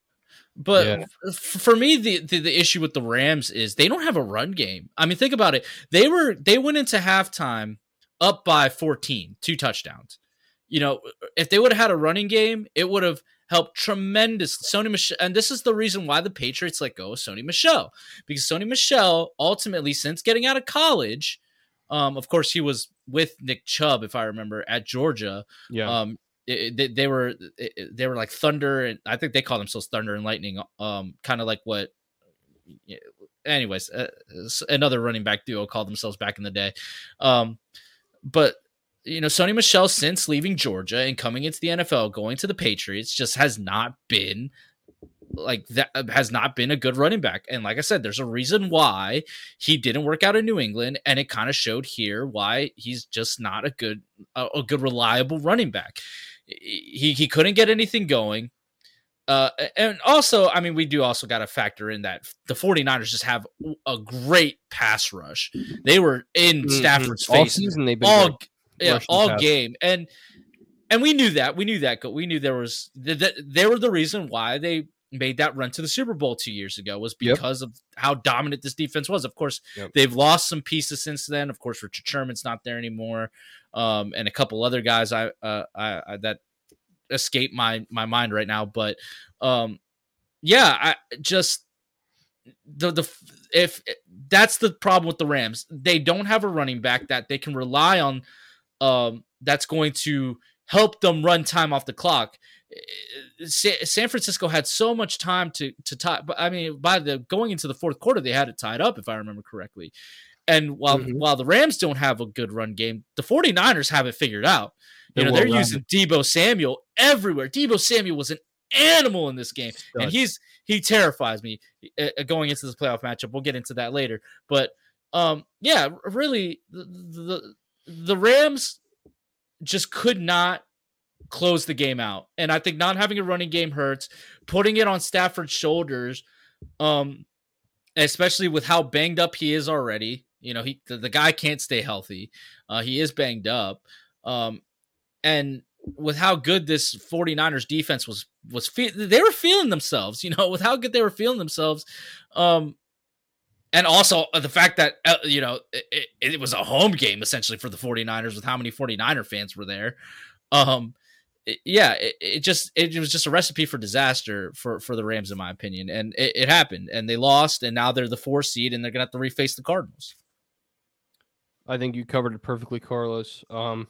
But 0.56 0.86
Yeah. 0.86 1.04
f- 1.28 1.34
for 1.36 1.74
me, 1.74 1.96
the, 1.96 2.20
the 2.20 2.38
the 2.40 2.60
issue 2.60 2.80
with 2.80 2.94
the 2.94 3.02
Rams 3.02 3.50
is 3.50 3.74
they 3.74 3.88
don't 3.88 4.02
have 4.04 4.16
a 4.16 4.22
run 4.22 4.52
game. 4.52 4.90
I 4.96 5.06
mean, 5.06 5.16
think 5.16 5.32
about 5.32 5.54
it. 5.54 5.64
They 5.90 6.08
were 6.08 6.34
they 6.34 6.58
went 6.58 6.76
into 6.76 6.98
halftime 6.98 7.78
up 8.20 8.44
by 8.44 8.68
14, 8.68 9.36
two 9.40 9.56
touchdowns. 9.56 10.18
You 10.68 10.80
know, 10.80 11.00
if 11.36 11.50
they 11.50 11.58
would 11.58 11.72
have 11.72 11.80
had 11.80 11.90
a 11.90 11.96
running 11.96 12.28
game, 12.28 12.66
it 12.74 12.88
would 12.88 13.02
have 13.02 13.22
helped 13.50 13.76
tremendous. 13.76 14.56
Sony 14.72 14.90
Michel, 14.90 15.16
and 15.20 15.34
this 15.34 15.50
is 15.50 15.62
the 15.62 15.74
reason 15.74 16.06
why 16.06 16.20
the 16.20 16.30
Patriots 16.30 16.80
let 16.80 16.96
go 16.96 17.12
of 17.12 17.18
Sony 17.18 17.44
Michel 17.44 17.92
because 18.26 18.44
Sony 18.44 18.66
Michel 18.66 19.32
ultimately, 19.38 19.92
since 19.92 20.22
getting 20.22 20.46
out 20.46 20.56
of 20.56 20.64
college, 20.66 21.40
um, 21.90 22.16
of 22.16 22.28
course, 22.28 22.50
he 22.52 22.60
was 22.60 22.88
with 23.08 23.36
Nick 23.40 23.64
Chubb, 23.66 24.02
if 24.02 24.14
I 24.14 24.24
remember, 24.24 24.64
at 24.66 24.86
Georgia. 24.86 25.44
Yeah, 25.70 26.00
Um, 26.00 26.18
it, 26.46 26.78
it- 26.80 26.94
they, 26.94 27.06
were 27.06 27.34
it- 27.58 27.96
they 27.96 28.06
were 28.06 28.16
like 28.16 28.30
thunder, 28.30 28.86
and 28.86 28.98
I 29.04 29.16
think 29.16 29.32
they 29.34 29.42
call 29.42 29.58
themselves 29.58 29.86
thunder 29.88 30.14
and 30.14 30.24
lightning. 30.24 30.60
Um, 30.78 31.14
kind 31.22 31.40
of 31.40 31.46
like 31.46 31.60
what. 31.64 31.90
Anyways, 33.44 33.90
uh, 33.90 34.08
another 34.70 35.00
running 35.02 35.22
back 35.22 35.44
duo 35.44 35.66
called 35.66 35.86
themselves 35.86 36.16
back 36.16 36.38
in 36.38 36.44
the 36.44 36.50
day. 36.50 36.72
Um, 37.20 37.58
but 38.22 38.54
you 39.04 39.20
know, 39.20 39.26
Sony 39.28 39.54
Michel 39.54 39.88
since 39.88 40.28
leaving 40.28 40.56
Georgia 40.56 40.98
and 40.98 41.18
coming 41.18 41.44
into 41.44 41.60
the 41.60 41.68
NFL, 41.68 42.12
going 42.12 42.36
to 42.38 42.46
the 42.46 42.54
Patriots, 42.54 43.14
just 43.14 43.36
has 43.36 43.58
not 43.58 43.94
been 44.08 44.50
like 45.36 45.66
that 45.68 45.90
uh, 45.94 46.04
has 46.10 46.30
not 46.30 46.54
been 46.54 46.70
a 46.70 46.76
good 46.76 46.96
running 46.96 47.20
back. 47.20 47.44
And 47.50 47.62
like 47.62 47.78
I 47.78 47.82
said, 47.82 48.02
there's 48.02 48.20
a 48.20 48.24
reason 48.24 48.70
why 48.70 49.22
he 49.58 49.76
didn't 49.76 50.04
work 50.04 50.22
out 50.22 50.36
in 50.36 50.44
New 50.44 50.60
England, 50.60 51.00
and 51.04 51.18
it 51.18 51.28
kind 51.28 51.48
of 51.48 51.56
showed 51.56 51.86
here 51.86 52.26
why 52.26 52.70
he's 52.76 53.04
just 53.04 53.40
not 53.40 53.64
a 53.64 53.70
good 53.70 54.02
a, 54.34 54.46
a 54.54 54.62
good 54.62 54.80
reliable 54.80 55.38
running 55.40 55.70
back. 55.70 55.98
He 56.46 57.14
he 57.16 57.26
couldn't 57.26 57.54
get 57.54 57.68
anything 57.70 58.06
going. 58.06 58.50
Uh, 59.26 59.48
and 59.76 59.98
also, 60.04 60.48
I 60.50 60.60
mean, 60.60 60.74
we 60.74 60.84
do 60.84 61.02
also 61.02 61.26
got 61.26 61.38
to 61.38 61.46
factor 61.46 61.90
in 61.90 62.02
that 62.02 62.28
the 62.46 62.52
49ers 62.52 63.04
just 63.04 63.22
have 63.22 63.46
a 63.86 63.96
great 63.96 64.58
pass 64.70 65.14
rush. 65.14 65.50
They 65.86 65.98
were 65.98 66.26
in 66.34 66.64
Mhm. 66.64 66.70
Stafford's 66.70 67.26
all 67.28 67.36
face 67.36 67.54
season 67.54 67.86
they've 67.86 67.98
been 67.98 68.08
all 68.10 68.28
great. 68.28 68.48
Yeah, 68.80 68.98
all 69.08 69.36
game 69.38 69.74
and 69.80 70.08
and 70.90 71.02
we 71.02 71.12
knew 71.12 71.30
that 71.30 71.56
we 71.56 71.64
knew 71.64 71.78
that 71.80 72.04
we 72.12 72.26
knew 72.26 72.38
there 72.38 72.56
was 72.56 72.90
that 72.94 73.34
they 73.44 73.66
were 73.66 73.78
the 73.78 73.90
reason 73.90 74.28
why 74.28 74.58
they 74.58 74.86
made 75.12 75.36
that 75.36 75.56
run 75.56 75.70
to 75.70 75.80
the 75.82 75.88
Super 75.88 76.12
Bowl 76.12 76.34
two 76.34 76.52
years 76.52 76.76
ago 76.78 76.98
was 76.98 77.14
Yep. 77.20 77.36
because 77.36 77.62
of 77.62 77.80
how 77.96 78.14
dominant 78.14 78.62
this 78.62 78.74
defense 78.74 79.08
was. 79.08 79.24
Of 79.24 79.34
course, 79.34 79.60
Yep. 79.76 79.92
they've 79.94 80.12
lost 80.12 80.48
some 80.48 80.60
pieces 80.60 81.02
since 81.02 81.26
then. 81.26 81.50
Of 81.50 81.58
course, 81.60 81.82
Richard 81.82 82.06
Sherman's 82.06 82.44
not 82.44 82.64
there 82.64 82.78
anymore, 82.78 83.30
um, 83.72 84.12
and 84.16 84.26
a 84.26 84.32
couple 84.32 84.64
other 84.64 84.80
guys 84.80 85.12
I, 85.12 85.30
uh, 85.42 85.64
I, 85.74 86.02
I 86.06 86.16
that 86.22 86.38
escape 87.10 87.52
my 87.52 87.86
my 87.90 88.06
mind 88.06 88.32
right 88.32 88.46
now. 88.46 88.66
But 88.66 88.96
um, 89.40 89.78
yeah, 90.42 90.76
I 90.80 90.96
just 91.20 91.64
the 92.66 92.90
the 92.90 93.08
if 93.52 93.82
that's 94.28 94.58
the 94.58 94.70
problem 94.72 95.06
with 95.06 95.18
the 95.18 95.26
Rams, 95.26 95.66
they 95.70 95.98
don't 95.98 96.26
have 96.26 96.44
a 96.44 96.48
running 96.48 96.80
back 96.80 97.08
that 97.08 97.28
they 97.28 97.38
can 97.38 97.54
rely 97.54 98.00
on. 98.00 98.22
Um, 98.80 99.24
that's 99.40 99.66
going 99.66 99.92
to 99.92 100.38
help 100.66 101.00
them 101.00 101.24
run 101.24 101.44
time 101.44 101.72
off 101.72 101.86
the 101.86 101.92
clock. 101.92 102.36
Eh, 103.40 103.46
San 103.46 104.08
Francisco 104.08 104.48
had 104.48 104.66
so 104.66 104.94
much 104.94 105.18
time 105.18 105.50
to 105.52 105.72
to 105.84 105.96
tie, 105.96 106.20
but 106.24 106.36
I 106.40 106.50
mean, 106.50 106.78
by 106.80 106.98
the 106.98 107.18
going 107.18 107.50
into 107.50 107.68
the 107.68 107.74
fourth 107.74 107.98
quarter, 107.98 108.20
they 108.20 108.32
had 108.32 108.48
it 108.48 108.58
tied 108.58 108.80
up, 108.80 108.98
if 108.98 109.08
I 109.08 109.16
remember 109.16 109.42
correctly. 109.42 109.92
And 110.46 110.78
while 110.78 110.98
Mhm. 110.98 111.14
while 111.14 111.36
the 111.36 111.44
Rams 111.44 111.78
don't 111.78 111.96
have 111.96 112.20
a 112.20 112.26
good 112.26 112.52
run 112.52 112.74
game, 112.74 113.04
the 113.16 113.22
49ers 113.22 113.90
have 113.90 114.06
it 114.06 114.14
figured 114.14 114.44
out. 114.44 114.72
You 115.14 115.22
They're 115.22 115.24
know, 115.32 115.36
they're 115.36 115.46
using 115.58 115.84
Deebo 115.92 116.24
Samuel 116.24 116.82
everywhere. 116.96 117.48
Deebo 117.48 117.78
Samuel 117.80 118.16
was 118.16 118.30
an 118.30 118.38
animal 118.72 119.28
in 119.28 119.36
this 119.36 119.52
game, 119.52 119.72
and 119.94 120.10
he's 120.10 120.38
he 120.64 120.80
terrifies 120.80 121.42
me 121.42 121.60
uh, 121.98 122.08
uh, 122.18 122.22
going 122.24 122.50
into 122.50 122.66
this 122.66 122.74
playoff 122.74 123.02
matchup. 123.02 123.30
We'll 123.30 123.42
get 123.42 123.56
into 123.56 123.74
that 123.74 123.92
later, 123.92 124.20
but 124.48 124.70
um, 125.12 125.44
yeah, 125.60 125.90
really, 126.04 126.60
the, 126.70 126.84
the 126.84 127.54
the 127.86 128.16
Rams 128.16 128.80
just 129.62 129.90
could 129.90 130.20
not 130.20 130.64
close 131.30 131.66
the 131.66 131.74
game 131.74 132.00
out, 132.00 132.28
and 132.38 132.52
I 132.52 132.58
think 132.58 132.76
not 132.76 132.96
having 132.96 133.18
a 133.18 133.24
running 133.24 133.50
game 133.50 133.70
hurts. 133.70 134.08
Putting 134.46 134.76
it 134.76 134.88
on 134.88 135.00
Stafford's 135.00 135.52
shoulders, 135.52 136.22
um, 136.80 137.24
especially 137.96 138.48
with 138.48 138.64
how 138.64 138.82
banged 138.82 139.20
up 139.20 139.34
he 139.34 139.54
is 139.54 139.68
already. 139.68 140.26
You 140.40 140.54
know, 140.54 140.62
he 140.62 140.80
the, 140.86 140.98
the 140.98 141.08
guy 141.08 141.32
can't 141.32 141.60
stay 141.60 141.80
healthy. 141.80 142.30
Uh, 142.68 142.82
he 142.82 143.00
is 143.00 143.12
banged 143.12 143.46
up. 143.46 143.82
Um, 144.24 144.62
and 145.22 145.62
with 145.96 146.16
how 146.16 146.36
good 146.36 146.66
this 146.66 146.94
49ers 146.94 147.66
defense 147.66 148.08
was 148.08 148.26
was 148.50 148.68
fe- 148.68 148.90
they 148.90 149.20
were 149.20 149.32
feeling 149.32 149.70
themselves, 149.70 150.24
you 150.24 150.30
know, 150.30 150.48
with 150.50 150.60
how 150.60 150.76
good 150.76 150.92
they 150.92 151.02
were 151.02 151.10
feeling 151.10 151.38
themselves. 151.38 151.84
Um 152.34 152.76
and 153.74 153.86
also 153.88 154.26
uh, 154.32 154.40
the 154.40 154.48
fact 154.48 154.78
that 154.78 154.94
uh, 155.04 155.16
you 155.24 155.42
know 155.42 155.58
it, 155.72 156.06
it, 156.22 156.40
was 156.40 156.54
a 156.54 156.64
home 156.64 156.92
game 156.92 157.20
essentially 157.20 157.58
for 157.58 157.68
the 157.68 157.76
49ers 157.76 158.34
with 158.34 158.44
how 158.44 158.56
many 158.56 158.70
49er 158.70 159.26
fans 159.26 159.54
were 159.54 159.66
there. 159.66 159.96
Um 160.50 160.94
yeah, 161.66 161.92
it, 161.92 162.14
it 162.22 162.40
just 162.40 162.70
it 162.74 162.98
was 162.98 163.12
just 163.12 163.26
a 163.26 163.30
recipe 163.30 163.66
for 163.66 163.76
disaster 163.76 164.52
for 164.54 164.80
for 164.80 164.96
the 164.96 165.04
Rams 165.04 165.30
in 165.30 165.36
my 165.36 165.50
opinion. 165.50 165.90
And 165.90 166.14
it, 166.16 166.32
it 166.34 166.48
happened 166.48 166.88
and 166.90 167.10
they 167.10 167.16
lost 167.16 167.62
and 167.62 167.74
now 167.74 167.92
they're 167.92 168.08
the 168.08 168.16
4 168.16 168.42
seed 168.42 168.72
and 168.72 168.82
they're 168.82 168.92
to 168.92 169.00
have 169.00 169.10
to 169.10 169.18
reface 169.18 169.56
the 169.56 169.62
Cardinals. 169.62 170.14
I 171.66 171.76
think 171.76 171.96
you 171.96 172.06
covered 172.06 172.34
it 172.34 172.42
perfectly, 172.42 172.78
Carlos. 172.78 173.42
Um, 173.50 173.88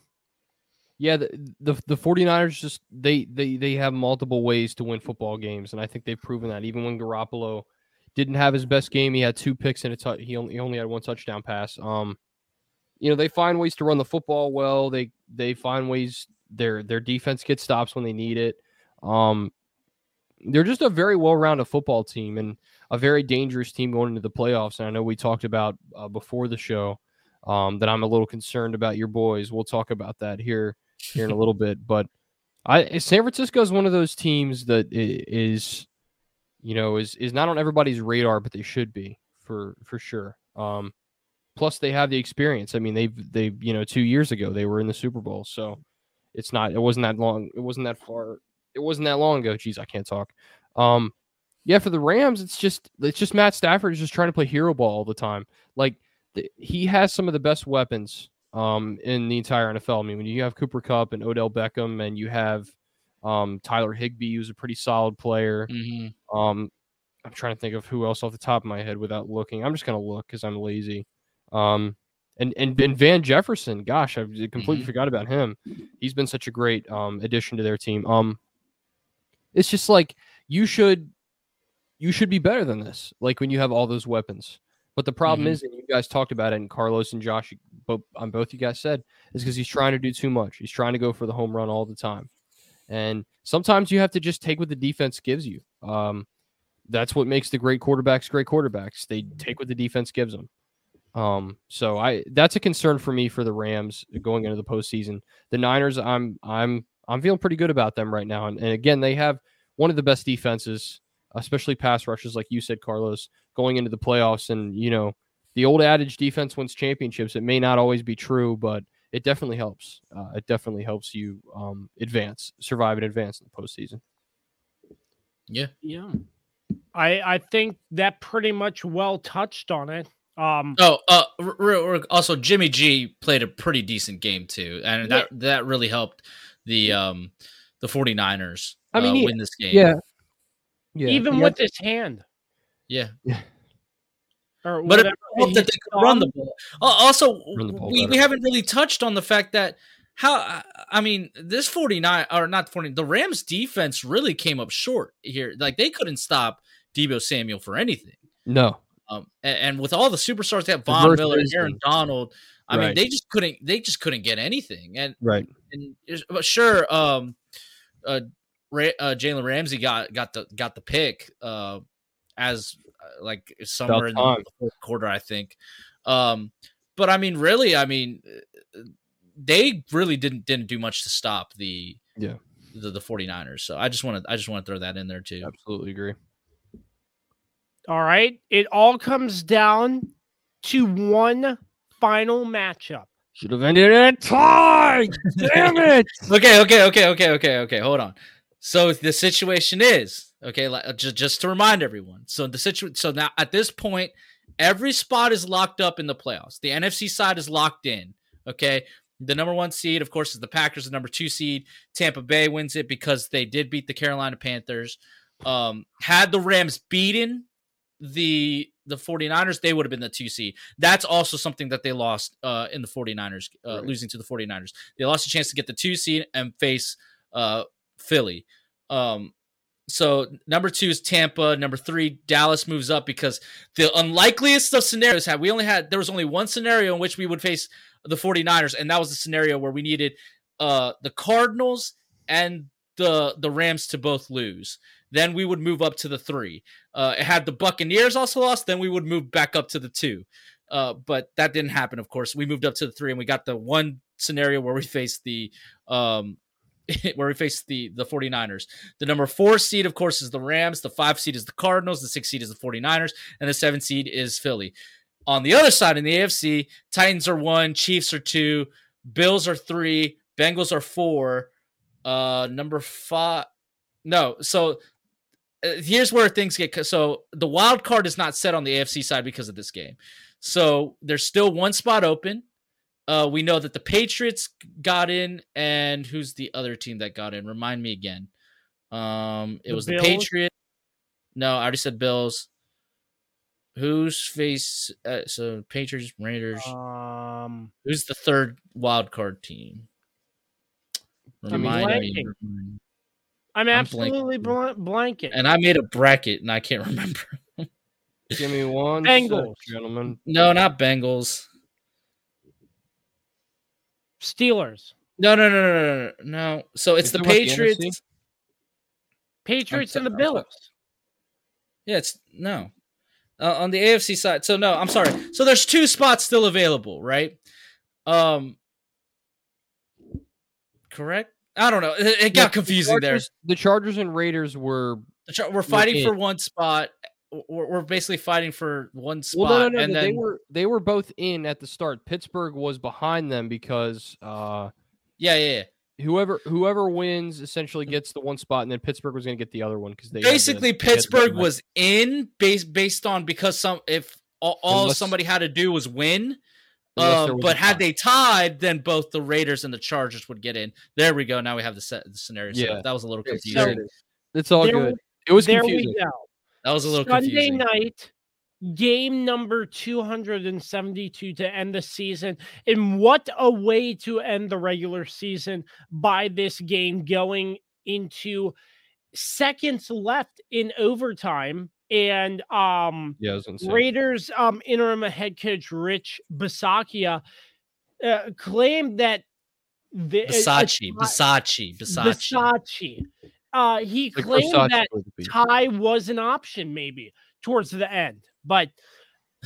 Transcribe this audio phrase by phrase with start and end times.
[0.96, 1.28] yeah, the,
[1.60, 5.82] the the 49ers just they they they have multiple ways to win football games, and
[5.82, 6.64] I think they've proven that.
[6.64, 7.64] Even when Garoppolo
[8.14, 10.20] didn't have his best game, he had two picks and a touch.
[10.20, 11.78] He only he only had one touchdown pass.
[11.80, 12.16] Um,
[12.98, 14.90] you know they find ways to run the football well.
[14.90, 18.56] They they find ways their their defense gets stops when they need it.
[19.02, 19.52] Um,
[20.46, 22.56] they're just a very well rounded football team and
[22.90, 24.78] a very dangerous team going into the playoffs.
[24.78, 27.00] And I know we talked about uh, before the show
[27.46, 29.50] um, that I'm a little concerned about your boys.
[29.50, 30.76] We'll talk about that here
[31.12, 32.06] here in a little bit, but
[32.66, 35.86] I San Francisco is one of those teams that is,
[36.64, 40.36] you know, is is not on everybody's radar, but they should be for for sure.
[40.56, 40.92] Um,
[41.56, 42.74] plus they have the experience.
[42.74, 45.44] I mean, they've they you know two years ago they were in the Super Bowl,
[45.44, 45.78] so
[46.34, 47.50] it's not it wasn't that long.
[47.54, 48.38] It wasn't that far.
[48.74, 49.54] It wasn't that long ago.
[49.54, 50.32] Jeez, I can't talk.
[50.74, 51.12] Um,
[51.66, 54.46] yeah, for the Rams, it's just it's just Matt Stafford is just trying to play
[54.46, 55.46] hero ball all the time.
[55.76, 55.96] Like
[56.34, 60.00] th- he has some of the best weapons um, in the entire NFL.
[60.00, 62.68] I mean, when you have Cooper Kupp and Odell Beckham, and you have
[63.24, 65.66] um, Tyler Higbee, who's a pretty solid player.
[65.70, 66.36] Mm-hmm.
[66.38, 66.70] Um,
[67.24, 69.64] I'm trying to think of who else off the top of my head without looking.
[69.64, 71.06] I'm just gonna look because I'm lazy.
[71.52, 71.96] Um,
[72.36, 74.86] and, and and Van Jefferson, gosh, I completely Mhm.
[74.86, 75.56] forgot about him.
[76.00, 78.06] He's been such a great um, addition to their team.
[78.06, 78.38] Um,
[79.54, 80.16] it's just like
[80.48, 81.10] you should
[81.98, 83.14] you should be better than this.
[83.20, 84.58] Like when you have all those weapons.
[84.96, 85.50] But the problem Mhm.
[85.50, 87.52] is, and you guys talked about it, and Carlos and Josh,
[87.86, 89.02] both on both you guys said,
[89.32, 90.56] is because he's trying to do too much.
[90.58, 92.28] He's trying to go for the home run all the time,
[92.88, 95.60] and sometimes you have to just take what the defense gives you.
[95.82, 96.26] Um,
[96.88, 99.06] that's what makes the great quarterbacks great quarterbacks.
[99.06, 100.48] They take what the defense gives them.
[101.14, 105.20] Um, so I that's a concern for me for the Rams going into the postseason.
[105.50, 108.46] The Niners, I'm I'm I'm feeling pretty good about them right now.
[108.46, 109.38] And, and again, they have
[109.76, 111.00] one of the best defenses,
[111.34, 114.50] especially pass rushes, like you said, Carlos, going into the playoffs.
[114.50, 115.12] And you know,
[115.54, 117.36] the old adage, defense wins championships.
[117.36, 118.82] It may not always be true, but
[119.14, 120.00] it definitely helps.
[120.14, 124.00] Uh, it definitely helps you um, advance, survive, and advance in the postseason.
[125.48, 125.66] Yeah.
[125.82, 126.10] Yeah.
[126.94, 130.08] I I think that pretty much well touched on it.
[130.36, 134.80] Um Oh, uh, r- r- r- also Jimmy G played a pretty decent game too,
[134.84, 136.22] and that that really helped
[136.64, 137.30] the um
[137.80, 139.74] the 49ers I mean, uh, he- win this game.
[139.74, 139.94] Yeah.
[140.94, 141.08] Yeah.
[141.08, 142.24] even he with had- his hand.
[142.88, 143.08] Yeah.
[143.24, 143.40] yeah.
[144.64, 146.54] Or But it helped that they could run the ball.
[146.80, 149.76] Also, Run the ball we, we haven't really touched on the fact that
[150.14, 155.14] how I mean this 49 or not 40 the Rams defense really came up short
[155.22, 155.54] here.
[155.58, 156.60] Like they couldn't stop
[156.96, 158.16] Deebo Samuel for anything.
[158.46, 158.78] no.
[159.10, 161.60] Um, and, and with all the superstars, they have Von Reverse Miller, wisdom.
[161.60, 162.32] Aaron Donald.
[162.66, 163.58] I mean, they just couldn't.
[163.60, 164.96] They just couldn't get anything.
[164.96, 165.46] And Right.
[165.72, 165.94] and
[166.30, 167.34] but sure, um,
[168.06, 168.20] uh,
[168.70, 171.80] Ra- uh, Jalen Ramsey got got the got the pick uh,
[172.38, 172.76] as
[173.20, 175.56] like somewhere in the fourth quarter, I think.
[176.04, 176.52] Um,
[176.96, 178.22] but I mean, really, I mean,
[178.76, 178.82] uh,
[179.36, 182.34] they really didn't didn't do much to stop the Yeah.
[182.74, 183.60] the, the 49ers.
[183.60, 185.42] So I just want to I just want to throw that in there too.
[185.46, 186.14] Absolutely agree.
[187.88, 188.40] All right.
[188.50, 190.14] It all comes down
[190.64, 191.58] to one
[192.00, 193.04] final matchup.
[193.34, 195.08] Should have ended at tie.
[195.36, 196.06] Damn it.
[196.30, 197.78] Okay, okay, okay, okay, okay, okay.
[197.80, 198.14] Hold on.
[198.60, 200.68] So the situation is okay.
[200.68, 202.22] Like, just just to remind everyone.
[202.26, 202.94] So the situation.
[202.94, 204.12] So now at this point,
[204.58, 206.60] every spot is locked up in the playoffs.
[206.60, 208.14] The NFC side is locked in.
[208.46, 208.84] Okay.
[209.20, 210.84] The number one seed, of course, is the Packers.
[210.84, 211.64] The number two seed,
[211.94, 214.98] Tampa Bay, wins it because they did beat the Carolina Panthers.
[215.46, 217.44] Um, had the Rams beaten
[218.00, 220.54] the the 49ers, they would have been the two seed.
[220.76, 223.84] That's also something that they lost uh, in the 49ers, uh, Right.
[223.86, 224.72] losing to the 49ers.
[224.98, 226.98] They lost a chance to get the two seed and face
[227.32, 227.64] uh,
[227.98, 228.44] Philly.
[228.90, 229.32] Um,
[229.88, 231.56] so number two is Tampa.
[231.56, 233.40] Number three, Dallas moves up because
[233.76, 237.18] the unlikeliest of scenarios had we only had there was only one scenario in which
[237.18, 237.68] we would face
[238.04, 240.12] the 49ers, and that was the scenario where we needed
[240.60, 241.94] uh the Cardinals
[242.28, 242.66] and
[242.96, 244.78] the the Rams to both lose.
[245.10, 246.64] Then we would move up to the three.
[246.92, 249.88] Uh, it had the Buccaneers also lost, then we would move back up to the
[249.88, 250.24] two.
[250.70, 252.34] Uh, but that didn't happen, of course.
[252.34, 255.22] We moved up to the three, and we got the one scenario where we faced
[255.24, 255.52] the
[255.88, 256.36] um
[257.14, 258.66] where we face the the 49ers.
[258.98, 260.80] The number four seed, of course, is the Rams.
[260.80, 262.02] The five seed is the Cardinals.
[262.02, 263.12] The six seed is the 49ers.
[263.40, 264.74] And the seven seed is Philly.
[265.26, 268.66] On the other side in the AFC, Titans are one, Chiefs are two,
[269.10, 271.50] Bills are three, Bengals are four.
[272.04, 273.46] Uh, number five.
[274.04, 274.80] No, so
[275.64, 279.02] uh, here's where things get so the wild card is not set on the AFC
[279.02, 279.96] side because of this game.
[280.40, 282.42] So there's still one spot open.
[283.06, 284.48] Uh, we know that the Patriots
[284.80, 287.46] got in, and who's the other team that got in?
[287.46, 288.28] Remind me again.
[288.90, 290.02] Um, it The was Bills?
[290.02, 290.56] the Patriots.
[291.34, 292.48] No, I already said Bills.
[293.76, 294.90] Who's face?
[295.04, 296.64] Uh, so Patriots, Raiders.
[296.66, 299.88] Um, Who's the third wild card team?
[301.44, 302.14] I'm Remind me.
[302.14, 302.28] blanking.
[302.46, 302.78] I'm
[303.56, 305.30] I'm absolutely bl- blanking.
[305.34, 307.20] And I made a bracket, and I can't remember.
[308.30, 309.54] Give me one Bengals.
[309.58, 310.18] sec, gentlemen.
[310.24, 311.46] No, not Bengals.
[314.24, 316.62] Steelers, No, no, no, no, no, no, no.
[316.76, 317.80] So it's You the talking about the Patriots.
[317.84, 318.00] NFC?
[319.44, 320.44] Patriots, and the Bills.
[321.86, 322.70] Yeah, it's no.
[323.38, 324.44] Uh, on the AFC side.
[324.44, 325.12] So no, I'm sorry.
[325.34, 327.36] So there's two spots still available, right?
[328.06, 328.56] Um
[330.90, 331.30] correct?
[331.56, 331.94] I don't know.
[331.94, 333.18] It, it Yeah, got the confusing there.
[333.44, 334.96] The Chargers and Raiders were
[335.26, 336.06] The Char- We're fighting in.
[336.06, 336.90] for one spot.
[337.48, 339.84] We're, we're basically fighting for one spot well, no, no, no.
[339.84, 342.04] and they then were they were both in at the start.
[342.04, 344.70] Pittsburgh was behind them because uh,
[345.18, 345.62] yeah, yeah,
[345.98, 346.04] yeah.
[346.04, 349.52] whoever whoever wins essentially gets the one spot, and then Pittsburgh was going to get
[349.52, 351.40] the other one because they Basically the Pittsburgh bye.
[351.40, 355.72] was in based based on because some if all, all Unless- somebody had to do
[355.72, 356.36] was win.
[356.96, 360.72] Um, but had they tied, then both the Raiders and the Chargers would get in.
[360.96, 361.40] There we go.
[361.40, 362.52] Now we have the, set, the scenario.
[362.52, 362.74] set Yeah.
[362.74, 362.84] up.
[362.84, 363.68] That was a little confusing.
[363.70, 363.92] it is.
[364.32, 364.94] It's all There good.
[365.26, 365.88] It was there confusing.
[365.88, 366.10] we go.
[366.64, 367.56] That was a little Sunday confusing.
[367.58, 368.12] night,
[368.74, 372.38] game number 272 to end the season.
[372.66, 378.54] And what a way to end the regular season by this game going into
[379.14, 381.70] seconds left in overtime.
[381.90, 383.38] And um Yeah.
[383.64, 387.20] Raiders um interim head coach Rich Bisaccia
[388.02, 389.22] uh, claimed that
[389.92, 392.04] the a- a Versace, tie- Versace, Versace.
[392.32, 393.02] Versace.
[393.54, 398.24] Uh, he Like claimed Versace that was tie was an option maybe towards the end,
[398.44, 398.68] but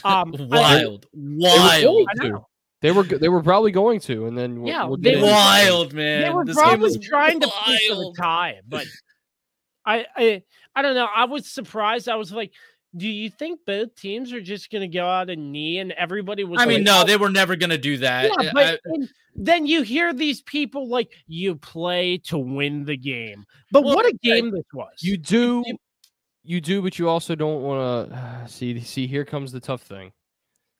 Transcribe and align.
um, 0.02 0.34
I- 0.38 0.44
Wild, 0.46 1.06
They 1.12 1.20
were 1.20 1.36
wild, 1.38 1.82
going 1.82 2.06
I 2.08 2.22
to. 2.24 2.28
know. 2.30 2.46
They 2.80 2.90
were 2.92 3.02
they 3.02 3.28
were 3.28 3.42
probably 3.42 3.70
going 3.72 4.00
to, 4.00 4.26
and 4.26 4.38
then 4.38 4.62
we'll- 4.62 4.72
Yeah, 4.72 4.84
we'll 4.84 4.96
they 4.96 5.16
were- 5.16 5.22
wild, 5.22 5.92
man. 5.92 6.22
they 6.22 6.30
were 6.30 6.44
This 6.44 6.56
game 6.56 6.64
probably 6.64 6.82
was 6.84 6.98
trying 7.00 7.40
to 7.40 7.48
push 7.48 7.88
for 7.88 7.94
the 7.96 8.14
tie, 8.16 8.60
but 8.66 8.86
I, 9.84 10.06
I 10.16 10.42
I 10.74 10.82
don't 10.82 10.94
know. 10.94 11.08
I 11.14 11.24
was 11.26 11.46
surprised. 11.50 12.08
I 12.08 12.16
was 12.16 12.32
like, 12.32 12.52
do 12.96 13.06
you 13.06 13.28
think 13.30 13.60
both 13.66 13.94
teams 13.94 14.32
are 14.32 14.40
just 14.40 14.70
going 14.70 14.82
to 14.82 14.88
go 14.88 15.06
out 15.06 15.28
a 15.30 15.36
knee 15.36 15.78
and 15.78 15.92
everybody 15.92 16.44
was? 16.44 16.60
I 16.60 16.66
mean, 16.66 16.78
like, 16.78 16.84
no, 16.84 17.00
"Oh, 17.02 17.04
they 17.04 17.16
were 17.16 17.28
never 17.30 17.54
gonna 17.54 17.76
do 17.78 17.98
that. 17.98 18.24
Yeah, 18.24 18.48
eh, 18.48 18.50
but 18.54 18.80
and 18.84 19.08
then 19.34 19.66
you 19.66 19.82
hear 19.82 20.12
these 20.14 20.40
people 20.42 20.88
like 20.88 21.10
you 21.26 21.54
play 21.56 22.18
to 22.24 22.38
win 22.38 22.84
the 22.84 22.96
game. 22.96 23.44
But 23.70 23.84
Well, 23.84 23.94
what 23.94 24.06
a 24.06 24.16
game 24.22 24.50
this 24.50 24.64
was. 24.72 24.92
You 25.02 25.16
do, 25.18 25.62
you 26.44 26.60
do, 26.60 26.80
but 26.80 26.98
you 26.98 27.08
also 27.08 27.34
don't 27.34 27.62
want 27.62 28.10
to 28.10 28.44
see. 28.48 28.80
See, 28.80 29.06
here 29.06 29.24
comes 29.24 29.52
the 29.52 29.60
tough 29.60 29.82
thing, 29.82 30.12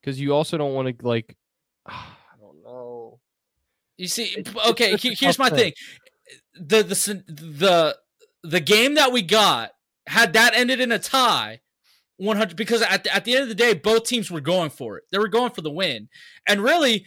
because 0.01 0.19
you 0.19 0.35
also 0.35 0.57
don't 0.57 0.75
want 0.75 0.99
to 0.99 1.07
like. 1.07 1.37
I 1.87 2.05
don't 2.41 2.63
know. 2.65 3.21
You 3.99 4.09
see, 4.09 4.35
It's- 4.39 4.55
okay. 4.71 4.93
it's 4.93 5.21
here's 5.21 5.39
my 5.39 5.51
thing. 5.51 5.59
thing. 5.59 6.67
The 6.67 6.83
the 6.83 7.25
the 7.33 7.97
the 8.45 8.61
game 8.61 8.95
that 8.95 9.13
we 9.13 9.23
got 9.23 9.73
had 10.07 10.33
that 10.33 10.55
ended 10.55 10.81
in 10.81 10.91
a 10.93 10.99
tie, 10.99 11.61
one 12.19 12.37
hundred. 12.37 12.57
Because 12.57 12.83
at 12.83 13.05
the, 13.05 13.15
at 13.15 13.25
the 13.25 13.33
end 13.35 13.43
of 13.45 13.49
the 13.49 13.55
day, 13.55 13.73
both 13.75 14.05
teams 14.05 14.31
were 14.31 14.41
going 14.43 14.71
for 14.71 14.97
it. 14.99 15.05
They 15.11 15.19
were 15.19 15.29
going 15.29 15.51
for 15.51 15.63
the 15.63 15.71
win, 15.71 16.09
and 16.47 16.63
really, 16.63 17.07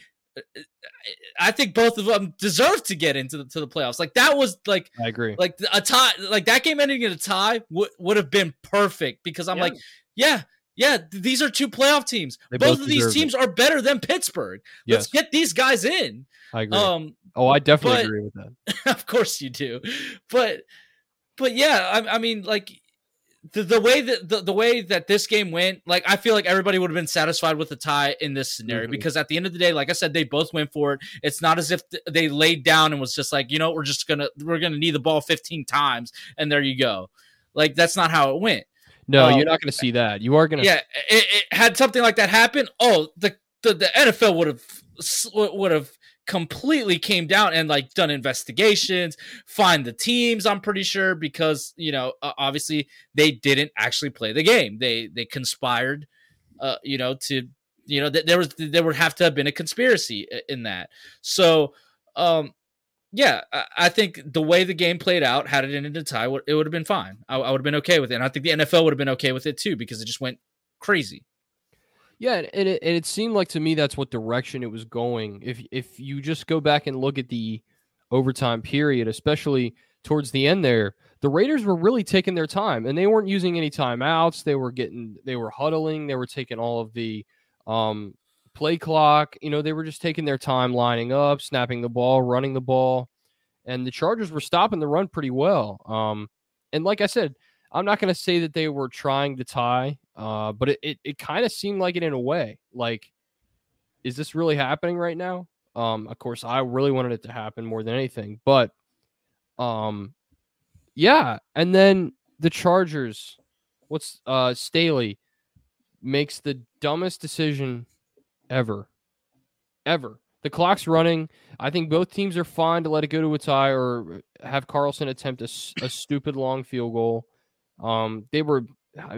I 1.38 1.50
think 1.50 1.74
both 1.74 1.98
of 1.98 2.04
them 2.06 2.34
deserved 2.38 2.86
to 2.86 2.96
get 2.96 3.16
into 3.16 3.38
the 3.38 3.44
to 3.46 3.60
the 3.60 3.68
playoffs. 3.68 3.98
Like 3.98 4.14
that 4.14 4.36
was 4.36 4.58
like 4.66 4.90
I 5.02 5.08
agree. 5.08 5.36
like 5.38 5.58
a 5.72 5.80
tie. 5.80 6.12
Like 6.18 6.46
that 6.46 6.62
game 6.64 6.80
ending 6.80 7.02
in 7.02 7.12
a 7.12 7.16
tie 7.16 7.60
would 7.70 7.90
would 7.98 8.16
have 8.16 8.30
been 8.30 8.54
perfect. 8.62 9.22
Because 9.24 9.48
I'm 9.48 9.58
Yeah. 9.58 9.62
like, 9.62 9.74
yeah. 10.16 10.42
Yeah, 10.74 10.96
th- 10.96 11.22
these 11.22 11.42
are 11.42 11.50
two 11.50 11.68
playoff 11.68 12.06
teams. 12.06 12.38
Both, 12.50 12.60
both 12.60 12.80
of 12.80 12.86
these 12.86 13.00
deserve 13.04 13.10
it. 13.10 13.14
teams 13.18 13.34
are 13.34 13.46
better 13.46 13.82
than 13.82 14.00
Pittsburgh. 14.00 14.62
yes, 14.86 15.00
Let's 15.00 15.06
get 15.08 15.30
these 15.30 15.52
guys 15.52 15.84
in. 15.84 16.24
I 16.54 16.62
agree. 16.62 16.78
Um, 16.78 17.14
oh, 17.36 17.48
I 17.48 17.58
definitely 17.58 17.98
but- 17.98 18.06
agree 18.06 18.22
with 18.22 18.32
that. 18.34 18.52
of 18.86 19.04
course 19.06 19.40
you 19.42 19.50
do 19.50 19.80
but 20.30 20.62
but 21.36 21.54
yeah, 21.54 21.90
I, 21.92 22.14
I 22.14 22.18
mean, 22.18 22.42
like 22.42 22.70
the, 23.52 23.64
the 23.64 23.80
way 23.80 24.00
that 24.02 24.28
the, 24.28 24.40
the 24.40 24.52
way 24.52 24.82
that 24.82 25.08
this 25.08 25.26
game 25.26 25.50
went, 25.50 25.80
like 25.84 26.04
I 26.06 26.14
feel 26.16 26.32
like 26.34 26.46
everybody 26.46 26.78
would 26.78 26.90
have 26.90 26.94
been 26.94 27.08
satisfied 27.08 27.56
with 27.56 27.68
the 27.70 27.76
tie 27.76 28.14
in 28.20 28.34
this 28.34 28.52
scenario 28.52 28.86
Mhm. 28.86 28.92
because 28.92 29.16
at 29.16 29.26
the 29.26 29.36
end 29.36 29.46
of 29.46 29.52
the 29.52 29.58
day, 29.58 29.72
like 29.72 29.90
I 29.90 29.94
said, 29.94 30.12
they 30.12 30.22
both 30.22 30.52
went 30.54 30.72
for 30.72 30.92
it. 30.92 31.00
It's 31.24 31.42
not 31.42 31.58
as 31.58 31.72
if 31.72 31.82
th- 31.90 32.02
they 32.08 32.28
laid 32.28 32.62
down 32.62 32.92
and 32.92 33.00
was 33.00 33.14
just 33.14 33.32
like, 33.32 33.50
you 33.50 33.58
know, 33.58 33.72
we're 33.72 33.82
just 33.82 34.06
gonna 34.06 34.28
we're 34.38 34.60
gonna 34.60 34.78
need 34.78 34.92
the 34.94 35.00
ball 35.00 35.20
15 35.20 35.64
times 35.64 36.12
and 36.38 36.52
there 36.52 36.60
you 36.62 36.78
go. 36.78 37.10
Like 37.54 37.74
that's 37.74 37.96
not 37.96 38.10
how 38.12 38.34
it 38.36 38.40
went. 38.40 38.64
No, 39.08 39.26
Um, 39.26 39.34
you're 39.36 39.44
not 39.44 39.60
going 39.60 39.70
to 39.72 39.76
see 39.76 39.90
that. 39.90 40.20
You 40.20 40.36
are 40.36 40.46
going 40.46 40.62
to. 40.62 40.64
Yeah, 40.64 40.80
it, 41.10 41.24
it 41.28 41.44
had 41.50 41.76
something 41.76 42.00
like 42.00 42.14
that 42.16 42.30
happen. 42.30 42.68
Oh, 42.78 43.08
the 43.16 43.36
the, 43.62 43.74
the 43.74 43.86
NFL 43.96 44.36
would 44.36 44.46
have 44.46 44.62
would 45.34 45.72
have 45.72 45.90
completely 46.32 46.98
came 46.98 47.26
down 47.26 47.52
and 47.52 47.68
like 47.68 47.92
done 47.92 48.08
investigations, 48.08 49.18
find 49.44 49.84
the 49.84 49.92
teams. 49.92 50.46
I'm 50.46 50.62
pretty 50.62 50.82
sure 50.82 51.14
because 51.14 51.74
you 51.76 51.92
know 51.92 52.14
obviously 52.22 52.88
they 53.14 53.32
didn't 53.32 53.70
actually 53.76 54.08
play 54.08 54.32
the 54.32 54.42
game. 54.42 54.78
They 54.78 55.08
they 55.08 55.26
conspired, 55.26 56.06
uh, 56.58 56.76
you 56.82 56.96
know, 56.96 57.16
to 57.26 57.46
you 57.84 58.00
know 58.00 58.08
th- 58.08 58.24
there 58.24 58.38
was 58.38 58.48
there 58.56 58.82
would 58.82 58.96
have 58.96 59.14
to 59.16 59.24
have 59.24 59.34
been 59.34 59.46
a 59.46 59.52
conspiracy 59.52 60.26
in 60.48 60.62
that. 60.62 60.88
So, 61.20 61.74
um, 62.16 62.54
yeah, 63.12 63.42
I, 63.52 63.64
I 63.76 63.88
think 63.90 64.22
the 64.24 64.40
way 64.40 64.64
the 64.64 64.72
game 64.72 64.98
played 64.98 65.22
out, 65.22 65.48
had 65.48 65.66
it 65.66 65.76
ended 65.76 65.94
in 65.94 66.00
a 66.00 66.04
tie, 66.04 66.24
it 66.46 66.54
would 66.54 66.66
have 66.66 66.72
been 66.72 66.86
fine. 66.86 67.18
I, 67.28 67.36
I 67.36 67.50
would 67.50 67.60
have 67.60 67.64
been 67.64 67.74
okay 67.74 68.00
with 68.00 68.10
it. 68.10 68.14
And 68.14 68.24
I 68.24 68.28
think 68.28 68.44
the 68.44 68.52
NFL 68.52 68.84
would 68.84 68.94
have 68.94 68.98
been 68.98 69.10
okay 69.10 69.32
with 69.32 69.46
it 69.46 69.58
too 69.58 69.76
because 69.76 70.00
it 70.00 70.06
just 70.06 70.22
went 70.22 70.38
crazy. 70.80 71.26
Yeah, 72.22 72.34
and 72.54 72.68
it, 72.68 72.80
and 72.84 72.94
it 72.96 73.04
seemed 73.04 73.34
like 73.34 73.48
to 73.48 73.58
me 73.58 73.74
that's 73.74 73.96
what 73.96 74.12
direction 74.12 74.62
it 74.62 74.70
was 74.70 74.84
going. 74.84 75.40
If 75.42 75.60
if 75.72 75.98
you 75.98 76.20
just 76.20 76.46
go 76.46 76.60
back 76.60 76.86
and 76.86 76.96
look 76.96 77.18
at 77.18 77.28
the 77.28 77.60
overtime 78.12 78.62
period, 78.62 79.08
especially 79.08 79.74
towards 80.04 80.30
the 80.30 80.46
end 80.46 80.64
there, 80.64 80.94
the 81.20 81.28
Raiders 81.28 81.64
were 81.64 81.74
really 81.74 82.04
taking 82.04 82.36
their 82.36 82.46
time 82.46 82.86
and 82.86 82.96
they 82.96 83.08
weren't 83.08 83.26
using 83.26 83.56
any 83.58 83.70
timeouts. 83.70 84.44
They 84.44 84.54
were 84.54 84.70
getting 84.70 85.16
they 85.24 85.34
were 85.34 85.50
huddling, 85.50 86.06
they 86.06 86.14
were 86.14 86.26
taking 86.28 86.60
all 86.60 86.80
of 86.80 86.92
the 86.92 87.26
um 87.66 88.14
play 88.54 88.78
clock, 88.78 89.36
you 89.42 89.50
know, 89.50 89.60
they 89.62 89.72
were 89.72 89.84
just 89.84 90.00
taking 90.02 90.24
their 90.24 90.38
time 90.38 90.72
lining 90.72 91.12
up, 91.12 91.40
snapping 91.42 91.82
the 91.82 91.88
ball, 91.88 92.22
running 92.22 92.52
the 92.54 92.60
ball, 92.60 93.08
and 93.66 93.86
the 93.86 93.90
Chargers 93.92 94.32
were 94.32 94.40
stopping 94.40 94.80
the 94.80 94.88
run 94.88 95.08
pretty 95.08 95.30
well. 95.30 95.80
Um 95.86 96.28
and 96.72 96.84
like 96.84 97.00
I 97.00 97.06
said, 97.06 97.34
I'm 97.72 97.84
not 97.84 97.98
going 98.00 98.12
to 98.14 98.20
say 98.20 98.40
that 98.40 98.54
they 98.54 98.68
were 98.68 98.88
trying 98.88 99.36
to 99.38 99.44
tie, 99.44 99.98
uh, 100.16 100.52
but 100.52 100.70
it, 100.70 100.78
it, 100.82 100.98
it 101.04 101.18
kind 101.18 101.44
of 101.44 101.52
seemed 101.52 101.80
like 101.80 101.96
it 101.96 102.02
in 102.02 102.12
a 102.12 102.18
way. 102.18 102.58
Like, 102.72 103.10
is 104.04 104.16
this 104.16 104.34
really 104.34 104.56
happening 104.56 104.96
right 104.98 105.16
now? 105.16 105.46
Um, 105.74 106.06
of 106.08 106.18
course, 106.18 106.44
I 106.44 106.58
really 106.58 106.90
wanted 106.90 107.12
it 107.12 107.22
to 107.22 107.32
happen 107.32 107.64
more 107.64 107.82
than 107.82 107.94
anything, 107.94 108.40
but 108.44 108.70
um, 109.58 110.14
yeah. 110.94 111.38
And 111.54 111.74
then 111.74 112.12
the 112.38 112.50
Chargers, 112.50 113.38
what's 113.88 114.20
uh 114.26 114.54
Staley 114.54 115.18
makes 116.02 116.40
the 116.40 116.60
dumbest 116.80 117.20
decision 117.20 117.86
ever, 118.50 118.88
ever. 119.86 120.18
The 120.42 120.50
clock's 120.50 120.88
running. 120.88 121.28
I 121.60 121.70
think 121.70 121.88
both 121.88 122.12
teams 122.12 122.36
are 122.36 122.44
fine 122.44 122.82
to 122.82 122.90
let 122.90 123.04
it 123.04 123.08
go 123.08 123.20
to 123.20 123.34
a 123.34 123.38
tie 123.38 123.70
or 123.70 124.22
have 124.42 124.66
Carlson 124.66 125.08
attempt 125.08 125.40
a, 125.40 125.48
a 125.82 125.88
stupid 125.88 126.34
long 126.34 126.64
field 126.64 126.92
goal. 126.92 127.26
Um, 127.80 128.26
they 128.32 128.42
were 128.42 128.66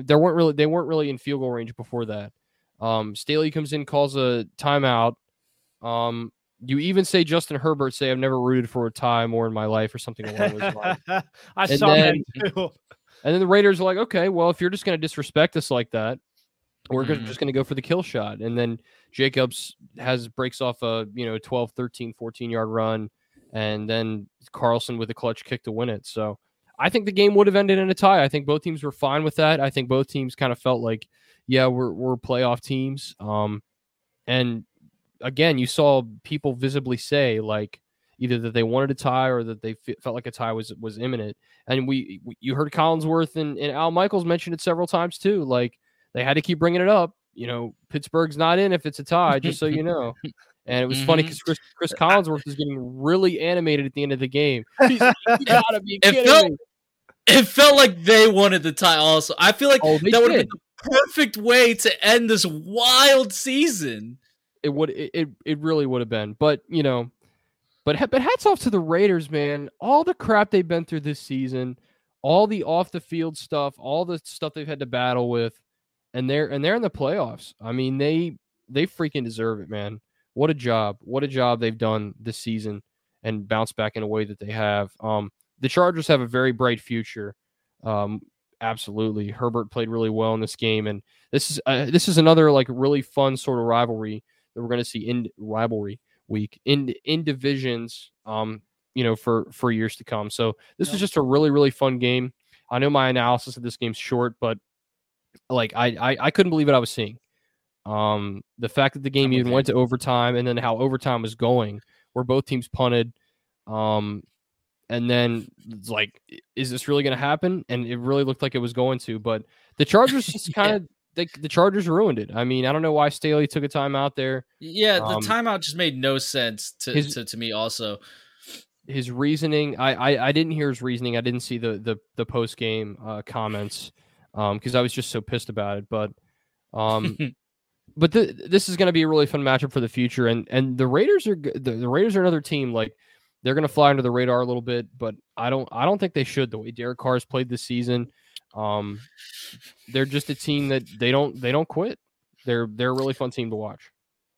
they 0.03 0.15
weren't 0.15 0.37
really 0.37 0.53
they 0.53 0.67
weren't 0.67 0.89
really 0.89 1.11
in 1.11 1.19
field 1.19 1.41
goal 1.41 1.51
range 1.51 1.75
before 1.77 2.05
that. 2.07 2.33
Um, 2.81 3.15
Staley 3.17 3.51
comes 3.51 3.73
in, 3.73 3.85
calls 3.87 4.17
a 4.17 4.47
timeout. 4.59 5.15
Um, 5.83 6.33
you 6.61 6.79
even 6.79 7.05
say 7.05 7.25
Justin 7.25 7.57
Herbert 7.59 7.93
say 7.95 8.11
I've 8.11 8.19
never 8.19 8.41
rooted 8.41 8.71
for 8.71 8.87
a 8.87 8.91
tie 8.91 9.27
more 9.27 9.47
in 9.47 9.53
my 9.53 9.67
life 9.67 9.95
or 9.95 9.99
something 9.99 10.27
along 10.27 10.59
those 10.59 10.75
lines. 10.75 10.99
I 11.09 11.65
And 11.65 11.79
saw 11.79 11.95
then- 11.95 12.25
that 12.37 12.55
too. 12.55 12.71
And 13.23 13.33
then 13.33 13.41
the 13.41 13.47
Raiders 13.47 13.81
are 13.81 13.85
like, 13.85 13.97
okay, 13.97 14.29
well, 14.29 14.51
if 14.51 14.61
you're 14.61 14.71
just 14.71 14.85
going 14.85 14.99
to 14.99 15.01
disrespect 15.01 15.57
us 15.57 15.71
like 15.71 15.91
that, 15.93 16.19
we're 16.91 17.05
Mhm. 17.07 17.25
just 17.25 17.41
going 17.41 17.47
to 17.47 17.53
go 17.55 17.65
for 17.65 17.75
the 17.75 17.81
kill 17.81 18.03
shot. 18.03 18.41
And 18.41 18.59
then 18.59 18.79
Jacobs 19.13 19.77
has 19.99 20.29
breaks 20.29 20.61
off 20.61 20.83
a, 20.83 21.07
you 21.15 21.25
know, 21.25 21.39
12, 21.39 21.73
13, 21.73 22.13
14 22.19 22.51
yard 22.51 22.69
run. 22.69 23.09
And 23.55 23.89
then 23.89 24.29
Carlson 24.53 24.99
with 24.99 25.09
a 25.11 25.15
clutch 25.15 25.45
kick 25.45 25.63
to 25.63 25.73
win 25.73 25.89
it. 25.89 26.05
So 26.07 26.39
I 26.85 26.91
think 26.91 27.07
the 27.07 27.13
game 27.13 27.35
would 27.35 27.47
have 27.47 27.57
ended 27.57 27.79
in 27.79 27.89
a 27.89 27.95
tie. 27.95 28.23
I 28.23 28.29
think 28.29 28.45
both 28.47 28.61
teams 28.63 28.83
were 28.83 28.93
fine 28.93 29.25
with 29.25 29.37
that. 29.37 29.59
I 29.59 29.71
think 29.71 29.89
both 29.89 30.07
teams 30.07 30.35
kind 30.35 30.53
of 30.53 30.59
felt 30.59 30.83
like, 30.83 31.09
yeah, 31.47 31.67
we're, 31.67 31.91
we're 31.93 32.17
playoff 32.17 32.61
teams. 32.61 33.17
Um, 33.19 33.63
and 34.27 34.65
again, 35.23 35.57
you 35.57 35.67
saw 35.67 36.03
people 36.25 36.53
visibly 36.53 36.99
say, 36.99 37.41
like, 37.41 37.81
either 38.19 38.39
that 38.39 38.53
they 38.53 38.63
wanted 38.63 38.91
a 38.91 38.95
tie 38.95 39.29
or 39.29 39.43
that 39.45 39.63
they 39.63 39.75
fe- 39.75 39.97
felt 40.03 40.15
like 40.15 40.27
a 40.27 40.31
tie 40.31 40.53
was 40.53 40.73
was 40.79 40.99
imminent. 40.99 41.37
And 41.67 41.89
we, 41.89 42.21
we 42.23 42.37
you 42.41 42.55
heard 42.55 42.71
Collinsworth 42.71 43.37
and, 43.37 43.57
and 43.59 43.73
Al 43.73 43.91
Michaels 43.91 44.25
mention 44.27 44.53
it 44.53 44.61
several 44.61 44.87
times 44.87 45.17
too. 45.19 45.43
Like 45.43 45.79
they 46.13 46.23
had 46.23 46.35
to 46.35 46.43
keep 46.43 46.59
bringing 46.59 46.81
it 46.83 46.89
up. 46.89 47.17
You 47.35 47.47
know, 47.47 47.75
Pittsburgh's 47.89 48.37
not 48.37 48.59
in 48.59 48.73
if 48.73 48.87
it's 48.87 48.99
a 49.01 49.05
tie, 49.05 49.41
just 49.41 49.59
so 49.59 49.67
you 49.67 49.83
know. 49.83 50.15
And 50.67 50.83
it 50.83 50.87
was 50.87 51.03
funny 51.03 51.23
Mhm. 51.23 51.27
because 51.27 51.41
Chris, 51.43 51.59
Chris 51.77 51.93
Collinsworth 51.93 52.45
was 52.47 52.55
getting 52.55 52.79
really 53.03 53.41
animated 53.41 53.85
at 53.85 53.93
the 53.95 54.03
end 54.03 54.13
of 54.13 54.21
the 54.21 54.29
game. 54.29 54.65
He's 54.87 55.01
you 55.01 55.13
gotta 55.47 55.81
be 55.81 55.99
kidding 55.99 56.51
me. 56.51 56.57
It 57.27 57.47
felt 57.47 57.77
like 57.77 58.03
they 58.03 58.29
wanted 58.29 58.63
the 58.63 58.73
tie 58.73 58.97
also. 58.97 59.35
I 59.39 59.53
feel 59.53 59.69
like 59.69 59.81
Oh, 59.83 59.99
that 59.99 60.21
would 60.21 60.31
have 60.31 60.41
been 60.41 60.49
the 60.51 60.59
perfect 60.77 61.37
way 61.37 61.75
to 61.75 62.05
end 62.05 62.29
this 62.29 62.45
wild 62.45 63.33
season. 63.33 64.19
It 64.63 64.69
would 64.71 64.91
it, 64.91 65.29
it, 65.45 65.59
really 65.59 65.87
would 65.87 66.01
have 66.01 66.09
been. 66.09 66.35
But 66.35 66.63
you 66.69 66.83
know, 66.83 67.11
but 67.85 68.11
but 68.11 68.23
hats 68.23 68.47
off 68.47 68.61
to 68.61 68.71
the 68.71 68.81
Raiders, 68.81 69.31
man. 69.31 69.71
All 69.81 70.05
the 70.05 70.15
crap 70.15 70.51
they've 70.51 70.67
been 70.67 70.85
through 70.85 71.01
this 71.01 71.21
season, 71.21 71.79
all 72.23 72.47
the 72.47 72.65
off 72.65 72.91
the 72.91 73.01
field 73.01 73.37
stuff, 73.37 73.75
all 73.79 74.05
the 74.05 74.21
stuff 74.25 74.55
they've 74.55 74.67
had 74.67 74.81
to 74.81 74.87
battle 74.87 75.29
with, 75.31 75.59
and 76.13 76.29
they're 76.29 76.47
and 76.47 76.65
they're 76.65 76.77
in 76.77 76.83
the 76.83 76.91
playoffs. 76.91 77.55
I 77.61 77.73
mean, 77.73 77.99
they 77.99 78.37
they 78.69 78.87
freaking 78.87 79.25
deserve 79.25 79.61
it, 79.61 79.69
man. 79.69 80.01
What 80.35 80.51
a 80.51 80.55
job. 80.55 80.97
What 81.01 81.25
a 81.25 81.29
job 81.29 81.61
they've 81.61 81.77
done 81.77 82.15
this 82.19 82.39
season 82.39 82.83
and 83.23 83.49
bounce 83.49 83.73
back 83.73 83.93
in 83.97 84.03
a 84.03 84.07
way 84.07 84.25
that 84.25 84.39
they 84.39 84.51
have. 84.53 84.91
Um 85.01 85.31
the 85.61 85.69
Chargers 85.69 86.09
have 86.09 86.21
a 86.21 86.27
very 86.27 86.53
bright 86.53 86.81
future. 86.81 87.35
Um 87.83 88.21
absolutely. 88.61 89.31
Herbert 89.31 89.71
played 89.71 89.89
really 89.89 90.11
well 90.11 90.35
in 90.35 90.41
this 90.41 90.57
game 90.57 90.87
and 90.87 91.03
this 91.33 91.51
is 91.51 91.61
uh, 91.67 91.87
this 91.87 92.09
is 92.09 92.19
another 92.19 92.51
like 92.51 92.67
really 92.71 93.03
fun 93.03 93.37
sort 93.37 93.59
of 93.59 93.65
rivalry 93.65 94.23
that 94.55 94.63
we're 94.63 94.69
going 94.69 94.79
to 94.79 94.85
see 94.85 95.09
in 95.09 95.29
rivalry 95.37 96.01
week 96.29 96.59
in 96.65 96.95
in 97.05 97.23
divisions 97.23 98.11
um 98.25 98.63
you 98.95 99.05
know 99.05 99.17
for 99.17 99.47
for 99.53 99.71
years 99.71 99.97
to 99.97 100.05
come. 100.05 100.31
So 100.31 100.57
this 100.79 100.91
was 100.91 101.01
just 101.01 101.17
a 101.17 101.23
really 101.23 101.51
really 101.51 101.71
fun 101.71 101.99
game. 101.99 102.33
I 102.71 102.79
know 102.79 102.91
my 102.91 103.09
analysis 103.09 103.57
of 103.57 103.63
this 103.63 103.77
game's 103.77 103.99
short, 103.99 104.37
but 104.41 104.59
like 105.51 105.75
I 105.75 105.89
I, 106.01 106.17
I 106.21 106.31
couldn't 106.31 106.51
believe 106.51 106.69
what 106.69 106.77
I 106.77 106.81
was 106.81 106.91
seeing. 106.91 107.19
Um, 107.87 108.43
the 108.59 108.69
fact 108.69 108.95
that 108.95 109.03
the 109.03 109.11
game 109.11 109.33
even 109.33 109.53
went 109.53 109.67
to 109.67 109.75
overtime, 109.75 110.37
and 110.37 110.49
then 110.49 110.57
how 110.57 110.79
overtime 110.79 111.23
was 111.23 111.35
going, 111.35 111.81
where 112.15 112.25
both 112.25 112.47
teams 112.47 112.67
punted, 112.67 113.13
um, 113.67 114.23
and 114.89 115.09
then 115.09 115.47
it's 115.71 115.89
like, 115.89 116.21
is 116.57 116.71
this 116.71 116.89
really 116.89 117.03
going 117.03 117.17
to 117.17 117.23
happen? 117.23 117.65
And 117.69 117.87
it 117.87 117.97
really 117.99 118.25
looked 118.25 118.43
like 118.43 118.55
it 118.55 118.59
was 118.59 118.73
going 118.73 118.99
to, 119.01 119.19
but 119.19 119.45
the 119.79 119.85
Chargers 119.85 120.27
just 120.27 120.49
Yeah. 120.55 120.55
kind 120.55 120.77
of 120.77 120.89
they, 121.15 121.27
the 121.39 121.49
Chargers 121.49 121.89
ruined 121.89 122.19
it. 122.19 122.31
I 122.35 122.43
mean, 122.45 122.67
I 122.67 122.73
don't 122.73 122.83
know 122.83 122.93
why 122.93 123.09
Staley 123.09 123.47
took 123.47 123.63
a 123.63 123.69
time 123.69 123.95
out 123.95 124.17
there. 124.17 124.47
Yeah, 124.59 124.99
the 124.99 125.05
Um, 125.05 125.23
timeout 125.23 125.61
just 125.61 125.77
made 125.77 125.97
no 125.97 126.19
sense 126.19 126.73
to, 126.81 126.93
his- 126.93 127.15
to, 127.15 127.25
to 127.25 127.37
me 127.37 127.53
also. 127.53 127.99
His 128.87 129.11
reasoning, 129.11 129.79
I, 129.79 129.95
I 129.95 130.27
I 130.29 130.33
didn't 130.33 130.53
hear 130.53 130.69
his 130.69 130.83
reasoning. 130.83 131.17
I 131.17 131.23
didn't 131.23 131.41
see 131.41 131.57
the 131.57 131.79
the 131.79 131.97
the 132.17 132.27
post 132.27 132.59
game 132.59 132.99
uh, 133.03 133.23
comments 133.25 133.93
um 134.35 134.59
because 134.59 134.75
I 134.75 134.83
was 134.83 134.93
just 134.93 135.09
so 135.11 135.23
pissed 135.23 135.49
about 135.49 135.79
it. 135.79 135.87
But 135.89 136.11
um, 136.75 137.17
but 137.97 138.13
th- 138.13 138.35
this 138.47 138.69
is 138.69 138.77
going 138.77 138.89
to 138.89 138.93
be 138.93 139.01
a 139.01 139.09
really 139.09 139.25
fun 139.25 139.41
matchup 139.41 139.73
for 139.73 139.81
the 139.81 139.89
future. 139.89 140.27
And 140.27 140.47
and 140.51 140.77
the 140.77 140.87
Raiders 140.87 141.27
are 141.27 141.35
the, 141.37 141.71
the 141.71 141.89
Raiders 141.89 142.15
are 142.15 142.21
another 142.21 142.43
team 142.43 142.75
like 142.75 142.93
they're 143.45 143.55
going 143.55 143.63
to 143.63 143.69
fly 143.73 143.91
under 143.91 144.03
the 144.03 144.11
radar 144.11 144.41
a 144.41 144.45
little 144.47 144.63
bit, 144.63 144.87
but 144.99 145.15
I 145.37 145.51
don't 145.51 145.69
I 145.71 145.85
don't 145.85 145.99
think 145.99 146.15
they 146.15 146.25
should 146.25 146.51
the 146.51 146.59
way 146.59 146.73
Derek 146.73 146.99
Carr 146.99 147.15
has 147.15 147.25
played 147.25 147.49
this 147.49 147.63
season. 147.63 148.09
Um, 148.55 148.99
they're 149.93 150.07
just 150.07 150.31
a 150.31 150.35
team 150.35 150.69
that 150.69 150.83
they 150.99 151.13
don't 151.13 151.41
they 151.41 151.53
don't 151.53 151.69
quit. 151.69 151.99
They're 152.47 152.67
they're 152.69 152.91
a 152.91 152.95
really 152.95 153.15
fun 153.15 153.31
team 153.31 153.51
to 153.51 153.57
watch. 153.57 153.91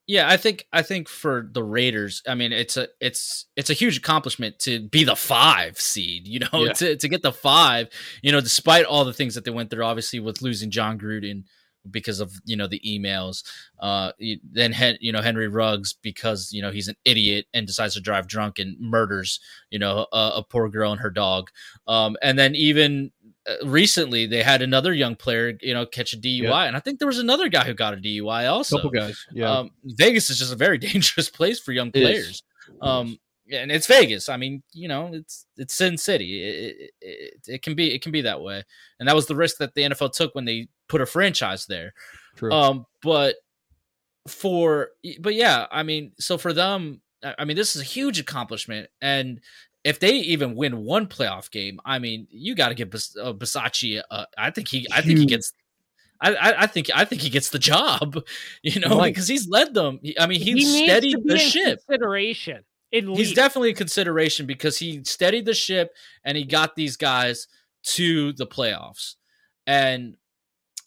Yeah, 0.09 0.29
I 0.29 0.37
think 0.37 0.67
I 0.73 0.83
think 0.83 1.09
for 1.09 1.49
the 1.51 1.65
Raiders, 1.65 2.23
I 2.29 2.35
mean 2.35 2.53
it's 2.53 2.77
a 2.77 2.89
it's 3.01 3.47
it's 3.57 3.71
a 3.71 3.75
huge 3.75 3.97
accomplishment 3.99 4.59
to 4.61 4.89
be 4.89 5.03
the 5.05 5.17
five 5.17 5.81
seed, 5.81 6.27
you 6.29 6.41
know, 6.41 6.49
Yeah. 6.67 6.73
to 6.75 6.97
to 6.97 7.09
get 7.09 7.23
the 7.23 7.33
five, 7.33 7.89
you 8.23 8.33
know, 8.33 8.41
despite 8.41 8.85
all 8.85 9.05
the 9.05 9.13
things 9.13 9.35
that 9.35 9.45
they 9.45 9.51
went 9.51 9.71
through, 9.71 9.85
obviously 9.85 10.21
with 10.21 10.43
losing 10.43 10.71
Jon 10.71 10.99
Gruden 10.99 11.45
because 11.91 12.21
of 12.21 12.33
you 12.45 12.57
know 12.57 12.67
the 12.67 12.81
emails, 12.81 13.43
uh, 13.81 14.13
then 14.43 14.75
you 15.01 15.13
know 15.13 15.21
Henry 15.21 15.49
Ruggs 15.49 15.95
because 16.03 16.53
you 16.53 16.63
know 16.63 16.71
he's 16.71 16.89
an 16.89 16.97
idiot 17.05 17.47
and 17.55 17.67
decides 17.67 17.95
to 17.95 18.01
drive 18.01 18.29
drunk 18.29 18.59
and 18.59 18.79
murders 18.81 19.41
you 19.71 19.79
know 19.79 20.07
a, 20.13 20.33
a 20.37 20.45
poor 20.49 20.69
girl 20.69 20.93
and 20.93 21.01
her 21.01 21.11
dog, 21.11 21.51
um, 21.87 22.17
and 22.23 22.39
then 22.39 22.55
even 22.55 23.11
uh, 23.49 23.67
recently 23.67 24.27
they 24.27 24.43
had 24.43 24.63
another 24.63 24.93
young 24.93 25.17
player 25.17 25.57
you 25.61 25.75
know 25.75 25.87
catch 25.87 26.13
a 26.13 26.17
DUI, 26.17 26.67
and 26.67 26.77
I 26.77 26.81
think 26.81 26.99
there 26.99 27.09
was 27.09 27.19
another 27.19 27.49
guy 27.49 27.65
who 27.65 27.75
got 27.75 27.95
a 27.95 27.99
DUI 27.99 28.51
also. 28.51 28.77
couple 28.77 28.91
guys, 28.91 29.25
yeah. 29.33 29.51
Um, 29.51 29.71
Vegas 29.85 30.31
is 30.31 30.39
just 30.39 30.53
a 30.53 30.57
very 30.57 30.79
dangerous 30.79 31.31
place 31.31 31.61
for 31.61 31.73
young 31.73 31.93
players. 31.93 32.43
Um, 32.83 33.19
and 33.53 33.71
it's 33.71 33.87
Vegas. 33.87 34.29
I 34.29 34.37
mean, 34.37 34.63
you 34.73 34.89
know, 34.89 35.11
it's 35.13 35.47
it's 35.57 35.75
Sin 35.75 35.97
City. 35.97 36.43
It, 36.43 36.77
it, 36.79 36.91
it, 37.01 37.41
it 37.47 37.63
can 37.63 37.75
be 37.75 37.95
it 37.95 38.03
can 38.03 38.13
be 38.13 38.23
that 38.23 38.41
way, 38.41 38.65
and 38.99 39.09
that 39.09 39.15
was 39.15 39.27
the 39.27 39.37
risk 39.37 39.59
that 39.59 39.75
the 39.75 39.83
NFL 39.83 40.13
took 40.13 40.35
when 40.35 40.45
they 40.45 40.69
put 40.89 41.01
a 41.01 41.07
franchise 41.07 41.67
there. 41.67 41.93
True. 42.37 42.53
Um, 42.53 42.87
but 43.03 43.37
for 44.29 44.89
but 45.21 45.35
yeah, 45.35 45.67
I 45.71 45.83
mean, 45.83 46.13
so 46.19 46.39
for 46.39 46.53
them, 46.53 47.01
I 47.25 47.35
I 47.41 47.45
mean, 47.45 47.57
this 47.57 47.77
is 47.77 47.83
a 47.83 47.85
huge 47.85 48.19
accomplishment, 48.19 48.89
and 49.01 49.41
if 49.85 50.01
they 50.01 50.15
even 50.17 50.57
win 50.57 50.79
one 50.85 51.07
playoff 51.07 51.51
game, 51.51 51.79
I 51.85 51.99
mean, 52.01 52.27
you 52.31 52.55
got 52.57 52.71
to 52.71 52.75
give 52.75 52.91
Bas- 52.91 53.17
uh, 53.17 53.33
Basacci. 53.33 54.03
Uh, 54.11 54.25
I 54.37 54.51
think 54.51 54.67
he, 54.69 54.87
I 54.93 55.01
think 55.01 55.19
he 55.21 55.27
gets. 55.27 55.53
I, 56.21 56.35
I, 56.35 56.63
I 56.63 56.67
think 56.67 56.91
I 56.95 57.05
think 57.05 57.21
he 57.23 57.31
gets 57.31 57.51
the 57.51 57.59
job, 57.59 58.19
you 58.63 58.81
know, 58.81 58.99
Right. 58.99 59.15
because 59.15 59.29
he's 59.29 59.49
led 59.49 59.75
them. 59.75 60.01
I 60.19 60.27
mean, 60.27 60.41
he, 60.41 60.53
he 60.55 60.85
steadied 60.85 61.19
the 61.25 61.39
ship. 61.39 61.81
consideration. 61.87 62.65
He's 62.91 63.05
least. 63.05 63.35
definitely 63.37 63.71
a 63.71 63.75
consideration 63.75 64.47
because 64.47 64.79
he 64.79 65.05
steadied 65.05 65.45
the 65.45 65.53
ship 65.55 65.93
and 66.25 66.37
he 66.39 66.45
got 66.45 66.75
these 66.75 66.97
guys 66.97 67.47
to 67.83 68.33
the 68.33 68.47
playoffs. 68.47 69.17
And 69.67 70.17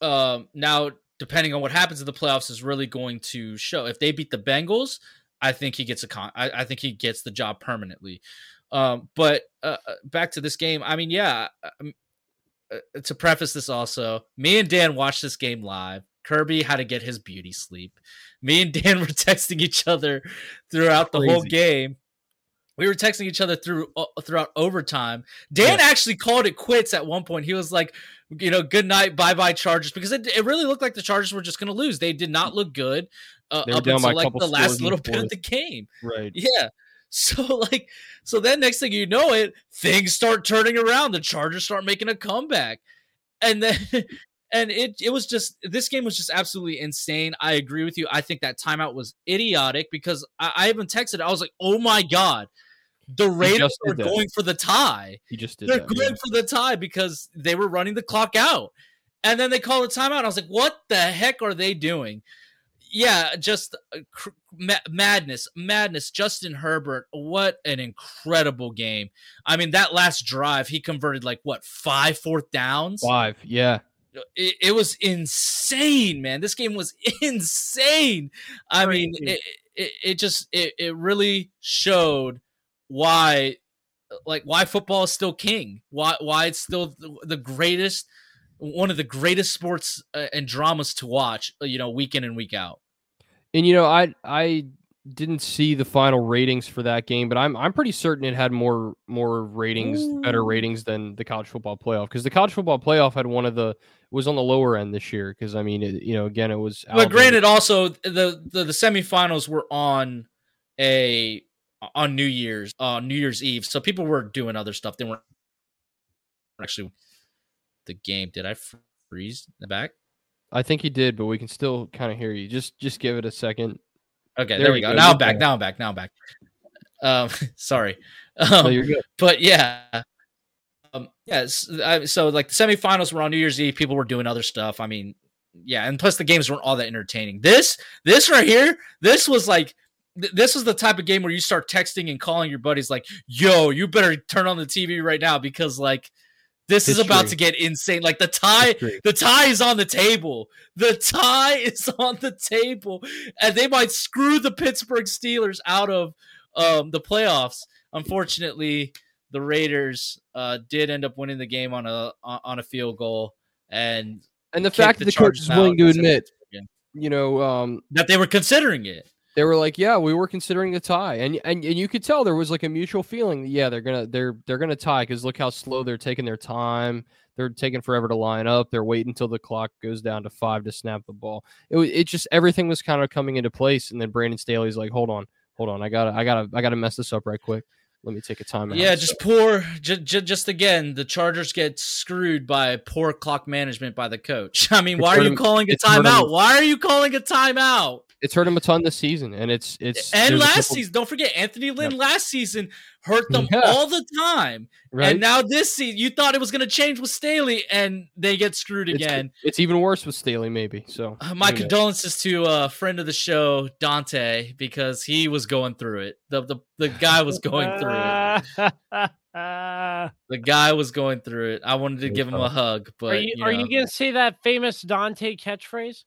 um, 0.02 0.48
now, 0.54 0.92
depending 1.18 1.54
on 1.54 1.62
what 1.62 1.72
happens 1.72 2.00
in 2.00 2.06
the 2.06 2.14
playoffs, 2.14 2.50
is 2.50 2.64
really 2.64 2.88
going 2.88 3.20
to 3.20 3.58
show. 3.58 3.86
If 3.86 4.00
they 4.00 4.12
beat 4.12 4.32
the 4.32 4.38
Bengals, 4.38 5.00
I 5.42 5.52
think 5.52 5.76
he 5.76 5.86
gets 5.86 6.04
a 6.04 6.08
con. 6.08 6.32
I, 6.36 6.50
I 6.50 6.64
think 6.64 6.80
he 6.80 6.92
gets 6.92 7.22
the 7.22 7.32
job 7.32 7.60
permanently. 7.60 8.22
Um, 8.72 9.10
but 9.16 9.44
uh, 9.64 9.78
uh, 9.88 9.94
back 10.04 10.32
to 10.32 10.42
this 10.42 10.56
game. 10.56 10.84
I 10.84 10.96
mean, 10.96 11.10
yeah. 11.10 11.48
um, 11.82 11.94
uh, 12.72 13.02
to 13.02 13.16
preface 13.16 13.54
this, 13.54 13.70
also, 13.70 14.26
me 14.38 14.60
and 14.60 14.70
Dan 14.70 14.96
watched 14.96 15.22
this 15.22 15.36
game 15.36 15.64
live. 15.64 16.04
Kirby 16.24 16.62
had 16.62 16.76
to 16.76 16.84
get 16.84 17.02
his 17.02 17.18
beauty 17.18 17.52
sleep. 17.52 18.00
Me 18.42 18.62
and 18.62 18.72
Dan 18.72 19.00
were 19.02 19.08
texting 19.08 19.62
each 19.62 19.88
other 19.88 20.22
throughout 20.72 21.12
the 21.12 21.22
whole 21.22 21.42
game. 21.42 21.98
We 22.80 22.88
were 22.88 22.96
texting 22.96 23.26
each 23.26 23.42
other 23.42 23.56
through 23.56 23.88
uh, 23.96 24.06
throughout 24.24 24.50
overtime. 24.56 25.24
Dan 25.52 25.80
actually 25.80 26.16
called 26.16 26.46
it 26.46 26.56
quits 26.56 26.94
at 26.94 27.06
one 27.06 27.24
point. 27.24 27.46
He 27.46 27.54
was 27.54 27.72
like, 27.72 27.94
you 28.38 28.50
know, 28.50 28.64
good 28.64 28.86
night, 28.86 29.16
bye 29.16 29.34
bye 29.34 29.54
Chargers, 29.54 29.92
because 29.92 30.12
it, 30.12 30.28
it 30.28 30.46
really 30.46 30.66
looked 30.66 30.82
like 30.82 30.94
the 30.94 31.02
Chargers 31.02 31.34
were 31.34 31.42
just 31.42 31.60
going 31.60 31.68
to 31.68 31.74
lose. 31.74 32.00
They 32.00 32.14
did 32.14 32.30
not 32.30 32.56
look 32.56 32.74
good 32.74 33.08
uh, 33.52 33.66
up 33.72 33.86
until 33.86 34.14
like 34.14 34.32
the 34.34 34.48
last 34.48 34.76
scores 34.76 34.78
in 34.78 34.84
the 34.84 34.90
little 34.90 35.00
bit 35.04 35.16
of 35.16 35.30
the 35.30 35.38
game. 35.38 35.88
right. 36.04 36.32
Yeah. 36.34 36.70
So 37.12 37.42
like 37.72 37.90
so 38.24 38.40
then 38.40 38.60
next 38.60 38.78
thing 38.80 38.92
you 38.92 39.08
know 39.08 39.34
it, 39.34 39.54
things 39.74 40.14
start 40.14 40.46
turning 40.46 40.78
around. 40.78 41.12
The 41.12 41.20
Chargers 41.20 41.64
start 41.64 41.84
making 41.84 42.08
a 42.08 42.14
comeback. 42.14 42.82
And 43.42 43.64
then 43.64 43.80
and 44.54 44.72
it 44.72 44.96
it 45.02 45.12
was 45.12 45.26
just 45.26 45.58
this 45.64 45.90
game 45.90 46.06
was 46.06 46.18
just 46.18 46.30
absolutely 46.32 46.80
insane. 46.80 47.34
I 47.40 47.54
agree 47.54 47.84
with 47.84 47.98
you. 47.98 48.08
I 48.12 48.22
think 48.22 48.42
that 48.42 48.60
timeout 48.60 48.94
was 48.94 49.16
idiotic 49.28 49.88
because 49.92 50.26
I, 50.40 50.52
I 50.56 50.70
even 50.70 50.88
texted, 50.88 51.22
I 51.22 51.32
was 51.32 51.42
like, 51.42 51.54
oh 51.60 51.80
my 51.80 52.04
God, 52.04 52.48
the 53.18 53.30
Raiders 53.30 53.60
just 53.60 53.80
are 53.88 53.94
did 53.94 54.06
going 54.06 54.28
for 54.30 54.44
the 54.44 54.54
tie. 54.54 55.20
He 55.30 55.38
just 55.38 55.60
did 55.60 55.70
They're 55.70 55.80
that. 55.80 55.88
going 55.88 56.16
for 56.16 56.32
the 56.32 56.44
tie 56.44 56.76
because 56.76 57.30
they 57.36 57.56
were 57.56 57.68
running 57.68 57.96
the 57.96 58.04
clock 58.04 58.36
out. 58.36 58.72
And 59.24 59.40
then 59.40 59.50
they 59.50 59.60
called 59.60 59.86
a 59.86 59.88
timeout. 59.88 60.24
I 60.24 60.28
was 60.28 60.38
like, 60.38 60.48
what 60.48 60.80
the 60.88 60.96
heck 60.96 61.42
are 61.42 61.54
they 61.54 61.74
doing? 61.74 62.22
Yeah, 62.92 63.36
just 63.36 63.76
uh, 63.94 64.00
cr- 64.12 64.30
ma- 64.58 64.76
madness, 64.90 65.48
madness. 65.56 66.10
Justin 66.10 66.54
Herbert, 66.54 67.08
what 67.12 67.58
an 67.66 67.80
incredible 67.80 68.72
game. 68.72 69.10
I 69.46 69.58
mean, 69.58 69.72
that 69.72 69.94
last 69.94 70.26
drive, 70.26 70.68
he 70.70 70.80
converted 70.80 71.24
like 71.24 71.40
what, 71.44 71.64
five 71.64 72.18
fourth 72.18 72.50
downs? 72.52 73.02
Five. 73.06 73.38
Yeah. 73.44 73.80
It, 74.36 74.56
it 74.62 74.72
was 74.76 74.96
insane, 75.02 76.22
man. 76.22 76.42
This 76.42 76.56
game 76.56 76.74
was 76.74 76.94
insane. 77.22 78.32
I 78.72 78.86
mean, 78.86 79.14
it, 79.18 79.40
it, 79.76 79.92
it 80.04 80.20
just, 80.20 80.48
it, 80.52 80.74
it 80.80 80.96
really 80.96 81.52
showed 81.60 82.42
why 82.90 83.56
like 84.26 84.44
why 84.44 84.66
football 84.66 85.04
is 85.04 85.12
still 85.12 85.34
king? 85.34 85.82
Why 85.90 86.16
why 86.20 86.48
it's 86.48 86.60
still 86.60 86.96
the- 87.00 87.38
greatest 87.38 88.08
one 88.58 88.92
of 88.92 88.98
the 88.98 89.04
greatest 89.04 89.54
sports 89.54 90.04
uh, 90.14 90.28
and 90.34 90.46
dramas 90.46 90.94
to 90.96 91.08
watch 91.08 91.54
uh, 91.62 91.66
you 91.66 91.78
know 91.78 91.90
week 91.90 92.16
in 92.16 92.24
and 92.24 92.36
week 92.36 92.54
out? 92.54 92.82
And 93.54 93.66
you 93.66 93.74
know, 93.74 93.86
I 93.86 94.14
I 94.24 94.66
didn't 95.08 95.40
see 95.40 95.76
the 95.76 95.86
final 95.86 96.20
ratings 96.20 96.68
for 96.68 96.84
that 96.84 97.08
game, 97.08 97.30
but 97.30 97.38
I'm 97.38 97.56
I'm 97.56 97.74
pretty 97.74 97.92
certain 97.92 98.26
it 98.26 98.36
had 98.36 98.52
more 98.52 98.94
more 99.08 99.46
ratings, 99.46 100.06
better 100.22 100.44
ratings 100.44 100.84
than 100.84 101.16
the 101.16 101.24
college 101.24 101.48
football 101.48 101.78
playoff 101.78 102.06
because 102.06 102.24
the 102.24 102.30
college 102.30 102.54
football 102.54 102.80
playoff 102.80 103.14
had 103.14 103.26
one 103.26 103.46
of 103.46 103.56
the 103.56 103.76
was 104.12 104.28
on 104.28 104.36
the 104.36 104.42
lower 104.42 104.76
end 104.76 104.94
this 104.94 105.14
year 105.14 105.36
because 105.38 105.56
I 105.56 105.64
mean, 105.64 105.84
it, 105.84 106.04
you 106.04 106.14
know, 106.14 106.26
again, 106.26 106.52
it 106.52 106.56
was. 106.56 106.84
but 106.88 106.94
Alabama- 106.94 107.14
granted 107.16 107.44
also 107.44 107.90
the, 107.90 108.42
the 108.52 108.64
the 108.64 108.74
semifinals 108.74 109.48
were 109.48 109.66
on 109.72 110.28
a 110.80 111.44
on 111.96 112.16
new 112.16 112.26
year's 112.26 112.74
on 112.80 113.08
new 113.08 113.16
year's 113.16 113.44
eve. 113.44 113.66
So 113.66 113.80
people 113.80 114.06
were 114.06 114.24
doing 114.24 114.56
other 114.56 114.74
stuff. 114.74 114.98
They 114.98 115.06
weren't 115.06 115.22
actually 116.62 116.92
the 117.86 117.94
game. 117.94 118.30
Did 118.34 118.46
i 118.46 118.56
freeze 119.10 119.46
in 119.48 119.54
the 119.62 119.68
back? 119.68 119.92
I 120.52 120.64
think 120.64 120.82
he 120.82 120.90
did, 120.90 121.16
but 121.16 121.26
we 121.26 121.38
can 121.38 121.48
still 121.48 121.88
kind 121.88 122.12
of 122.12 122.18
hear 122.18 122.32
you. 122.32 122.48
Just 122.48 122.78
just 122.80 123.00
give 123.00 123.18
it 123.18 123.26
a 123.26 123.32
second. 123.32 123.80
okay 124.38 124.58
There 124.58 124.66
there, 124.66 124.74
we 124.74 124.82
go. 124.82 124.90
go, 124.92 124.96
now 124.96 125.12
i'm 125.12 125.18
back 125.18 125.38
now 125.38 125.54
i'm 125.54 125.60
back 125.60 125.80
now 125.80 125.90
i'm 125.90 125.96
back. 125.96 126.12
Um 127.02 127.30
sorry. 127.56 127.98
No, 128.40 128.60
um, 128.66 128.72
you're 128.72 128.86
good. 128.86 129.04
but 129.18 129.42
yeah. 129.42 129.84
Um 130.94 131.10
yes 131.26 131.70
I, 131.84 132.06
so 132.06 132.30
like 132.30 132.50
the 132.50 132.54
semifinals 132.56 133.14
were 133.14 133.22
on 133.22 133.32
new 133.32 133.38
year's 133.38 133.60
eve. 133.62 133.76
People 133.76 133.96
were 133.96 134.06
doing 134.06 134.28
other 134.28 134.44
stuff. 134.44 134.80
I 134.80 134.88
mean 134.88 135.16
yeah 135.66 135.88
and 135.88 135.98
plus 136.00 136.18
the 136.18 136.24
games 136.24 136.50
weren't 136.50 136.62
all 136.64 136.76
that 136.76 136.88
entertaining. 136.88 137.42
This 137.42 137.78
this 138.06 138.30
right 138.30 138.48
here 138.48 138.78
this 139.02 139.28
was 139.30 139.48
like 139.48 139.76
th- 140.20 140.34
this 140.34 140.56
was 140.56 140.64
the 140.64 140.74
type 140.74 141.00
of 141.00 141.06
game 141.06 141.24
where 141.24 141.32
you 141.32 141.42
start 141.42 141.70
texting 141.70 142.10
and 142.10 142.20
calling 142.20 142.50
your 142.50 142.60
buddies 142.60 142.90
like 142.90 143.06
yo 143.28 143.70
you 143.70 143.88
better 143.88 144.16
turn 144.16 144.48
on 144.48 144.58
the 144.58 144.66
tv 144.66 145.04
right 145.04 145.22
now 145.22 145.38
because 145.38 145.80
like 145.80 146.12
this 146.70 146.88
is 146.88 147.00
about 147.00 147.28
to 147.28 147.36
get 147.36 147.56
insane 147.56 148.02
like 148.04 148.20
the 148.20 148.28
tie 148.28 148.68
History. 148.68 149.02
the 149.04 149.12
tie 149.12 149.48
is 149.48 149.60
on 149.60 149.76
the 149.76 149.86
table. 149.86 150.48
The 150.76 150.94
tie 150.94 151.56
is 151.58 151.90
on 151.98 152.18
the 152.22 152.32
table, 152.32 153.04
and 153.42 153.56
they 153.56 153.68
might 153.68 153.92
screw 153.92 154.40
the 154.40 154.52
Pittsburgh 154.52 155.06
Steelers 155.06 155.60
out 155.66 155.90
of 155.90 156.14
um, 156.56 156.92
the 156.92 157.02
playoffs. 157.02 157.64
Unfortunately, 157.92 158.94
the 159.32 159.42
Raiders 159.42 160.20
uh, 160.36 160.60
did 160.70 160.92
end 160.92 161.04
up 161.04 161.18
winning 161.18 161.40
the 161.40 161.48
game 161.48 161.74
on 161.74 161.88
a 161.88 162.14
on 162.24 162.60
a 162.60 162.64
field 162.64 162.98
goal, 162.98 163.34
and 163.70 164.22
And 164.54 164.64
the 164.64 164.72
fact 164.72 165.00
that 165.00 165.06
the 165.06 165.12
coach 165.12 165.40
is 165.40 165.50
willing 165.50 165.76
to 165.78 165.88
admit, 165.88 166.30
you 166.94 167.10
know, 167.10 167.42
um, 167.42 167.82
that 167.92 168.08
they 168.08 168.18
were 168.18 168.28
considering 168.28 168.86
it. 168.86 169.10
They 169.40 169.46
were 169.46 169.56
like, 169.56 169.78
"Yeah, 169.78 169.96
we 169.96 170.14
were 170.14 170.28
considering 170.28 170.74
the 170.74 170.82
tie," 170.82 171.16
and 171.16 171.40
and 171.46 171.64
and 171.64 171.76
you 171.80 171.88
could 171.88 172.04
tell 172.04 172.26
there 172.26 172.36
was 172.36 172.52
like 172.52 172.64
a 172.64 172.68
mutual 172.68 173.04
feeling. 173.04 173.44
that, 173.44 173.48
Yeah, 173.48 173.70
they're 173.70 173.80
gonna 173.80 174.06
they're 174.06 174.36
they're 174.46 174.58
gonna 174.58 174.76
tie 174.76 175.04
because 175.04 175.24
look 175.24 175.38
how 175.38 175.50
slow 175.50 175.82
they're 175.82 175.98
taking 175.98 176.26
their 176.26 176.36
time. 176.36 177.06
They're 177.38 177.48
taking 177.48 177.80
forever 177.80 178.10
to 178.10 178.18
line 178.18 178.48
up. 178.48 178.70
They're 178.70 178.84
waiting 178.84 179.12
until 179.12 179.30
the 179.30 179.40
clock 179.40 179.72
goes 179.82 180.02
down 180.02 180.24
to 180.24 180.30
five 180.30 180.66
to 180.66 180.74
snap 180.74 181.06
the 181.08 181.14
ball. 181.14 181.46
It 181.70 181.78
was 181.78 181.90
it 181.90 182.06
just 182.06 182.28
everything 182.34 182.68
was 182.68 182.82
kind 182.82 183.02
of 183.02 183.10
coming 183.10 183.38
into 183.38 183.50
place, 183.50 183.92
and 183.92 184.02
then 184.02 184.10
Brandon 184.10 184.38
Staley's 184.38 184.76
like, 184.76 184.92
"Hold 184.92 185.10
on, 185.10 185.26
hold 185.56 185.70
on, 185.70 185.82
I 185.82 185.88
gotta 185.88 186.12
I 186.12 186.26
gotta 186.26 186.50
I 186.54 186.62
gotta 186.62 186.76
mess 186.76 186.98
this 186.98 187.14
up 187.14 187.26
right 187.26 187.40
quick. 187.40 187.64
Let 188.04 188.14
me 188.14 188.20
take 188.20 188.42
a 188.42 188.44
time." 188.44 188.74
Yeah, 188.74 188.94
just 188.96 189.22
poor. 189.22 189.64
Just, 189.80 190.04
just 190.04 190.50
again, 190.50 190.96
the 190.96 191.06
Chargers 191.06 191.54
get 191.54 191.80
screwed 191.80 192.46
by 192.46 192.76
poor 192.76 193.14
clock 193.14 193.48
management 193.48 193.96
by 193.96 194.10
the 194.10 194.18
coach. 194.18 194.70
I 194.74 194.82
mean, 194.82 194.98
why 194.98 195.16
are 195.18 195.24
you 195.24 195.38
calling 195.38 195.70
a 195.70 195.76
it's 195.76 195.88
hurt 195.88 196.00
him- 196.00 196.12
timeout? 196.12 196.30
Why 196.30 196.58
are 196.58 196.64
you 196.64 196.78
calling 196.78 197.16
a 197.16 197.22
timeout? 197.22 198.02
It's 198.22 198.34
hurt 198.34 198.48
him 198.48 198.58
a 198.58 198.60
ton 198.60 198.84
this 198.84 198.96
season, 198.96 199.34
and 199.34 199.50
it's 199.50 199.78
it's 199.80 200.14
And 200.14 200.38
last 200.40 200.50
couple- 200.68 200.76
season, 200.76 200.92
don't 200.94 201.08
forget 201.10 201.32
Anthony 201.36 201.72
Lynn 201.72 201.98
last 201.98 202.28
season 202.28 202.70
hurt 203.04 203.32
them 203.32 203.48
Yeah. 203.52 203.62
all 203.62 203.88
the 203.88 204.06
time. 204.20 204.68
right? 204.92 205.12
And 205.12 205.20
now 205.22 205.42
this 205.42 205.74
season, 205.74 205.98
you 205.98 206.10
thought 206.10 206.36
it 206.36 206.42
was 206.42 206.52
going 206.52 206.60
to 206.62 206.68
change 206.68 207.00
with 207.00 207.10
Staley, 207.12 207.64
and 207.72 208.08
they 208.18 208.36
get 208.36 208.56
screwed 208.56 208.90
again. 208.90 209.32
It's, 209.44 209.60
even 209.60 209.80
worse 209.80 210.06
with 210.06 210.16
Staley, 210.16 210.50
maybe. 210.50 210.84
So 210.88 211.16
Uh, 211.22 211.34
my 211.36 211.48
who 211.48 211.52
knows? 211.54 211.60
condolences 211.62 212.22
to 212.24 212.44
a 212.46 212.70
friend 212.70 213.00
of 213.00 213.06
the 213.06 213.14
show, 213.14 213.70
Dante, 213.80 214.52
because 214.58 215.04
he 215.04 215.28
was 215.30 215.46
going 215.46 215.76
through 215.76 216.02
it. 216.02 216.20
The 216.30 216.42
the, 216.44 216.56
the 216.78 216.90
guy 216.90 217.22
was 217.22 217.40
going 217.40 217.80
through 217.80 217.96
it. 217.96 218.74
The 219.34 220.38
guy 220.38 220.74
was 220.74 220.92
going 220.92 221.22
through 221.22 221.54
it. 221.54 221.62
I 221.64 221.76
wanted 221.76 222.02
to 222.02 222.10
give 222.10 222.28
him 222.28 222.34
a 222.34 222.50
hug, 222.50 222.92
but 223.00 223.22
you, 223.24 223.34
you 223.36 223.44
are 223.44 223.52
you 223.52 223.70
gonna 223.70 223.88
say 223.88 224.12
that 224.12 224.42
famous 224.44 224.82
Dante 224.82 225.36
catchphrase? 225.36 226.04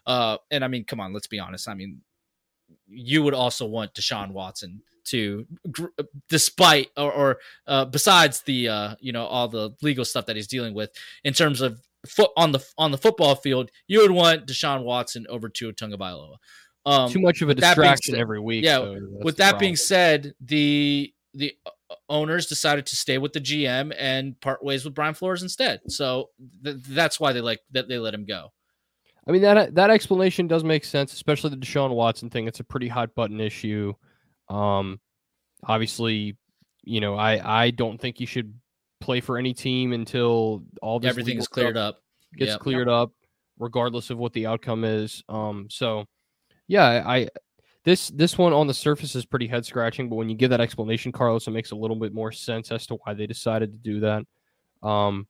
Uh, 0.06 0.38
and 0.50 0.64
I 0.64 0.68
mean, 0.70 0.86
come 0.86 1.00
on, 1.00 1.14
let's 1.14 1.28
be 1.28 1.40
honest. 1.40 1.68
I 1.68 1.74
mean, 1.74 2.02
you 2.88 3.22
would 3.24 3.34
also 3.34 3.66
want 3.66 3.94
Deshaun 3.94 4.32
Watson 4.32 4.82
to, 5.06 5.46
gr- 5.72 5.86
despite 6.30 6.90
or, 6.98 7.12
or 7.12 7.40
uh, 7.68 7.86
besides 7.86 8.42
the 8.42 8.70
uh, 8.70 8.96
you 9.00 9.12
know 9.12 9.26
all 9.26 9.48
the 9.48 9.72
legal 9.82 10.06
stuff 10.06 10.26
that 10.26 10.36
he's 10.36 10.48
dealing 10.48 10.74
with 10.74 10.92
in 11.24 11.34
terms 11.34 11.62
of 11.62 11.80
foot 12.08 12.32
on 12.36 12.52
the 12.52 12.66
on 12.78 12.92
the 12.92 12.98
football 12.98 13.36
field, 13.36 13.72
you 13.88 14.00
would 14.00 14.12
want 14.12 14.48
Deshaun 14.48 14.84
Watson 14.84 15.26
over 15.30 15.50
Tua 15.50 15.74
Tagovailoa. 15.74 16.36
Um, 16.86 17.10
too 17.12 17.22
much 17.22 17.42
of 17.42 17.48
a 17.48 17.50
with 17.50 17.60
that 17.60 17.76
being 17.78 17.84
distraction 17.84 18.14
said- 18.16 18.22
every 18.22 18.40
week. 18.40 18.66
yeah, 18.66 18.78
so 18.78 19.00
with 19.22 19.38
that 19.38 19.60
being 19.60 19.76
said, 19.76 20.34
the 20.42 21.14
the 21.34 21.54
uh, 21.66 21.96
owners 22.10 22.48
decided 22.48 22.86
to 22.88 22.96
stay 22.96 23.18
with 23.18 23.34
the 23.34 23.40
GM 23.40 23.94
and 23.98 24.40
part 24.42 24.64
ways 24.64 24.84
with 24.86 24.94
Brian 24.94 25.14
Flores 25.14 25.42
instead. 25.44 25.82
So 25.88 26.30
th- 26.64 26.78
that's 26.90 27.20
why 27.20 27.34
they 27.34 27.42
like 27.42 27.60
that 27.72 27.88
they 27.88 27.98
let 28.00 28.14
him 28.14 28.26
go. 28.26 28.52
I 29.26 29.32
mean 29.32 29.42
that 29.44 29.74
that 29.76 29.90
explanation 29.90 30.48
does 30.48 30.64
make 30.66 30.84
sense, 30.84 31.14
especially 31.14 31.52
the 31.52 31.56
Deshaun 31.58 31.92
Watson 31.92 32.30
thing. 32.30 32.48
It's 32.48 32.60
a 32.60 32.64
pretty 32.66 32.90
hot 32.90 33.16
button 33.16 33.40
issue. 33.40 33.94
Um, 34.49 34.99
obviously, 35.64 36.38
you 36.84 36.99
know, 37.02 37.15
I 37.15 37.64
I 37.65 37.72
don't 37.72 37.99
think 37.99 38.20
you 38.20 38.28
should 38.28 38.53
play 38.99 39.20
for 39.22 39.38
any 39.38 39.53
team 39.53 39.94
until 39.94 40.64
all 40.82 40.99
this 40.99 41.10
Everything 41.10 41.38
is 41.38 41.48
cleared 41.48 41.78
up. 41.78 42.02
gets 42.38 42.52
Yep. 42.52 42.60
cleared 42.61 42.90
up, 42.90 43.11
regardless 43.60 44.10
of 44.10 44.18
what 44.18 44.34
the 44.34 44.45
outcome 44.45 44.84
is. 44.84 45.24
Um, 45.30 45.68
so 45.70 46.06
yeah, 46.68 47.03
I, 47.06 47.28
this 47.84 48.07
this 48.10 48.38
one 48.38 48.53
on 48.53 48.68
the 48.68 48.74
surface 48.74 49.14
is 49.15 49.26
pretty 49.26 49.48
head 49.48 49.65
scratching, 49.65 50.07
but 50.10 50.15
when 50.15 50.30
you 50.30 50.36
give 50.36 50.49
that 50.52 50.61
explanation, 50.61 51.11
Carlos, 51.11 51.48
it 51.48 51.52
makes 51.52 51.72
a 51.72 51.76
little 51.76 51.98
bit 51.98 52.14
more 52.14 52.32
sense 52.32 52.72
as 52.72 52.88
to 52.88 52.95
why 53.03 53.14
they 53.14 53.28
decided 53.28 53.72
to 53.74 53.78
do 53.78 53.99
that. 54.02 54.24
Um, 54.88 55.28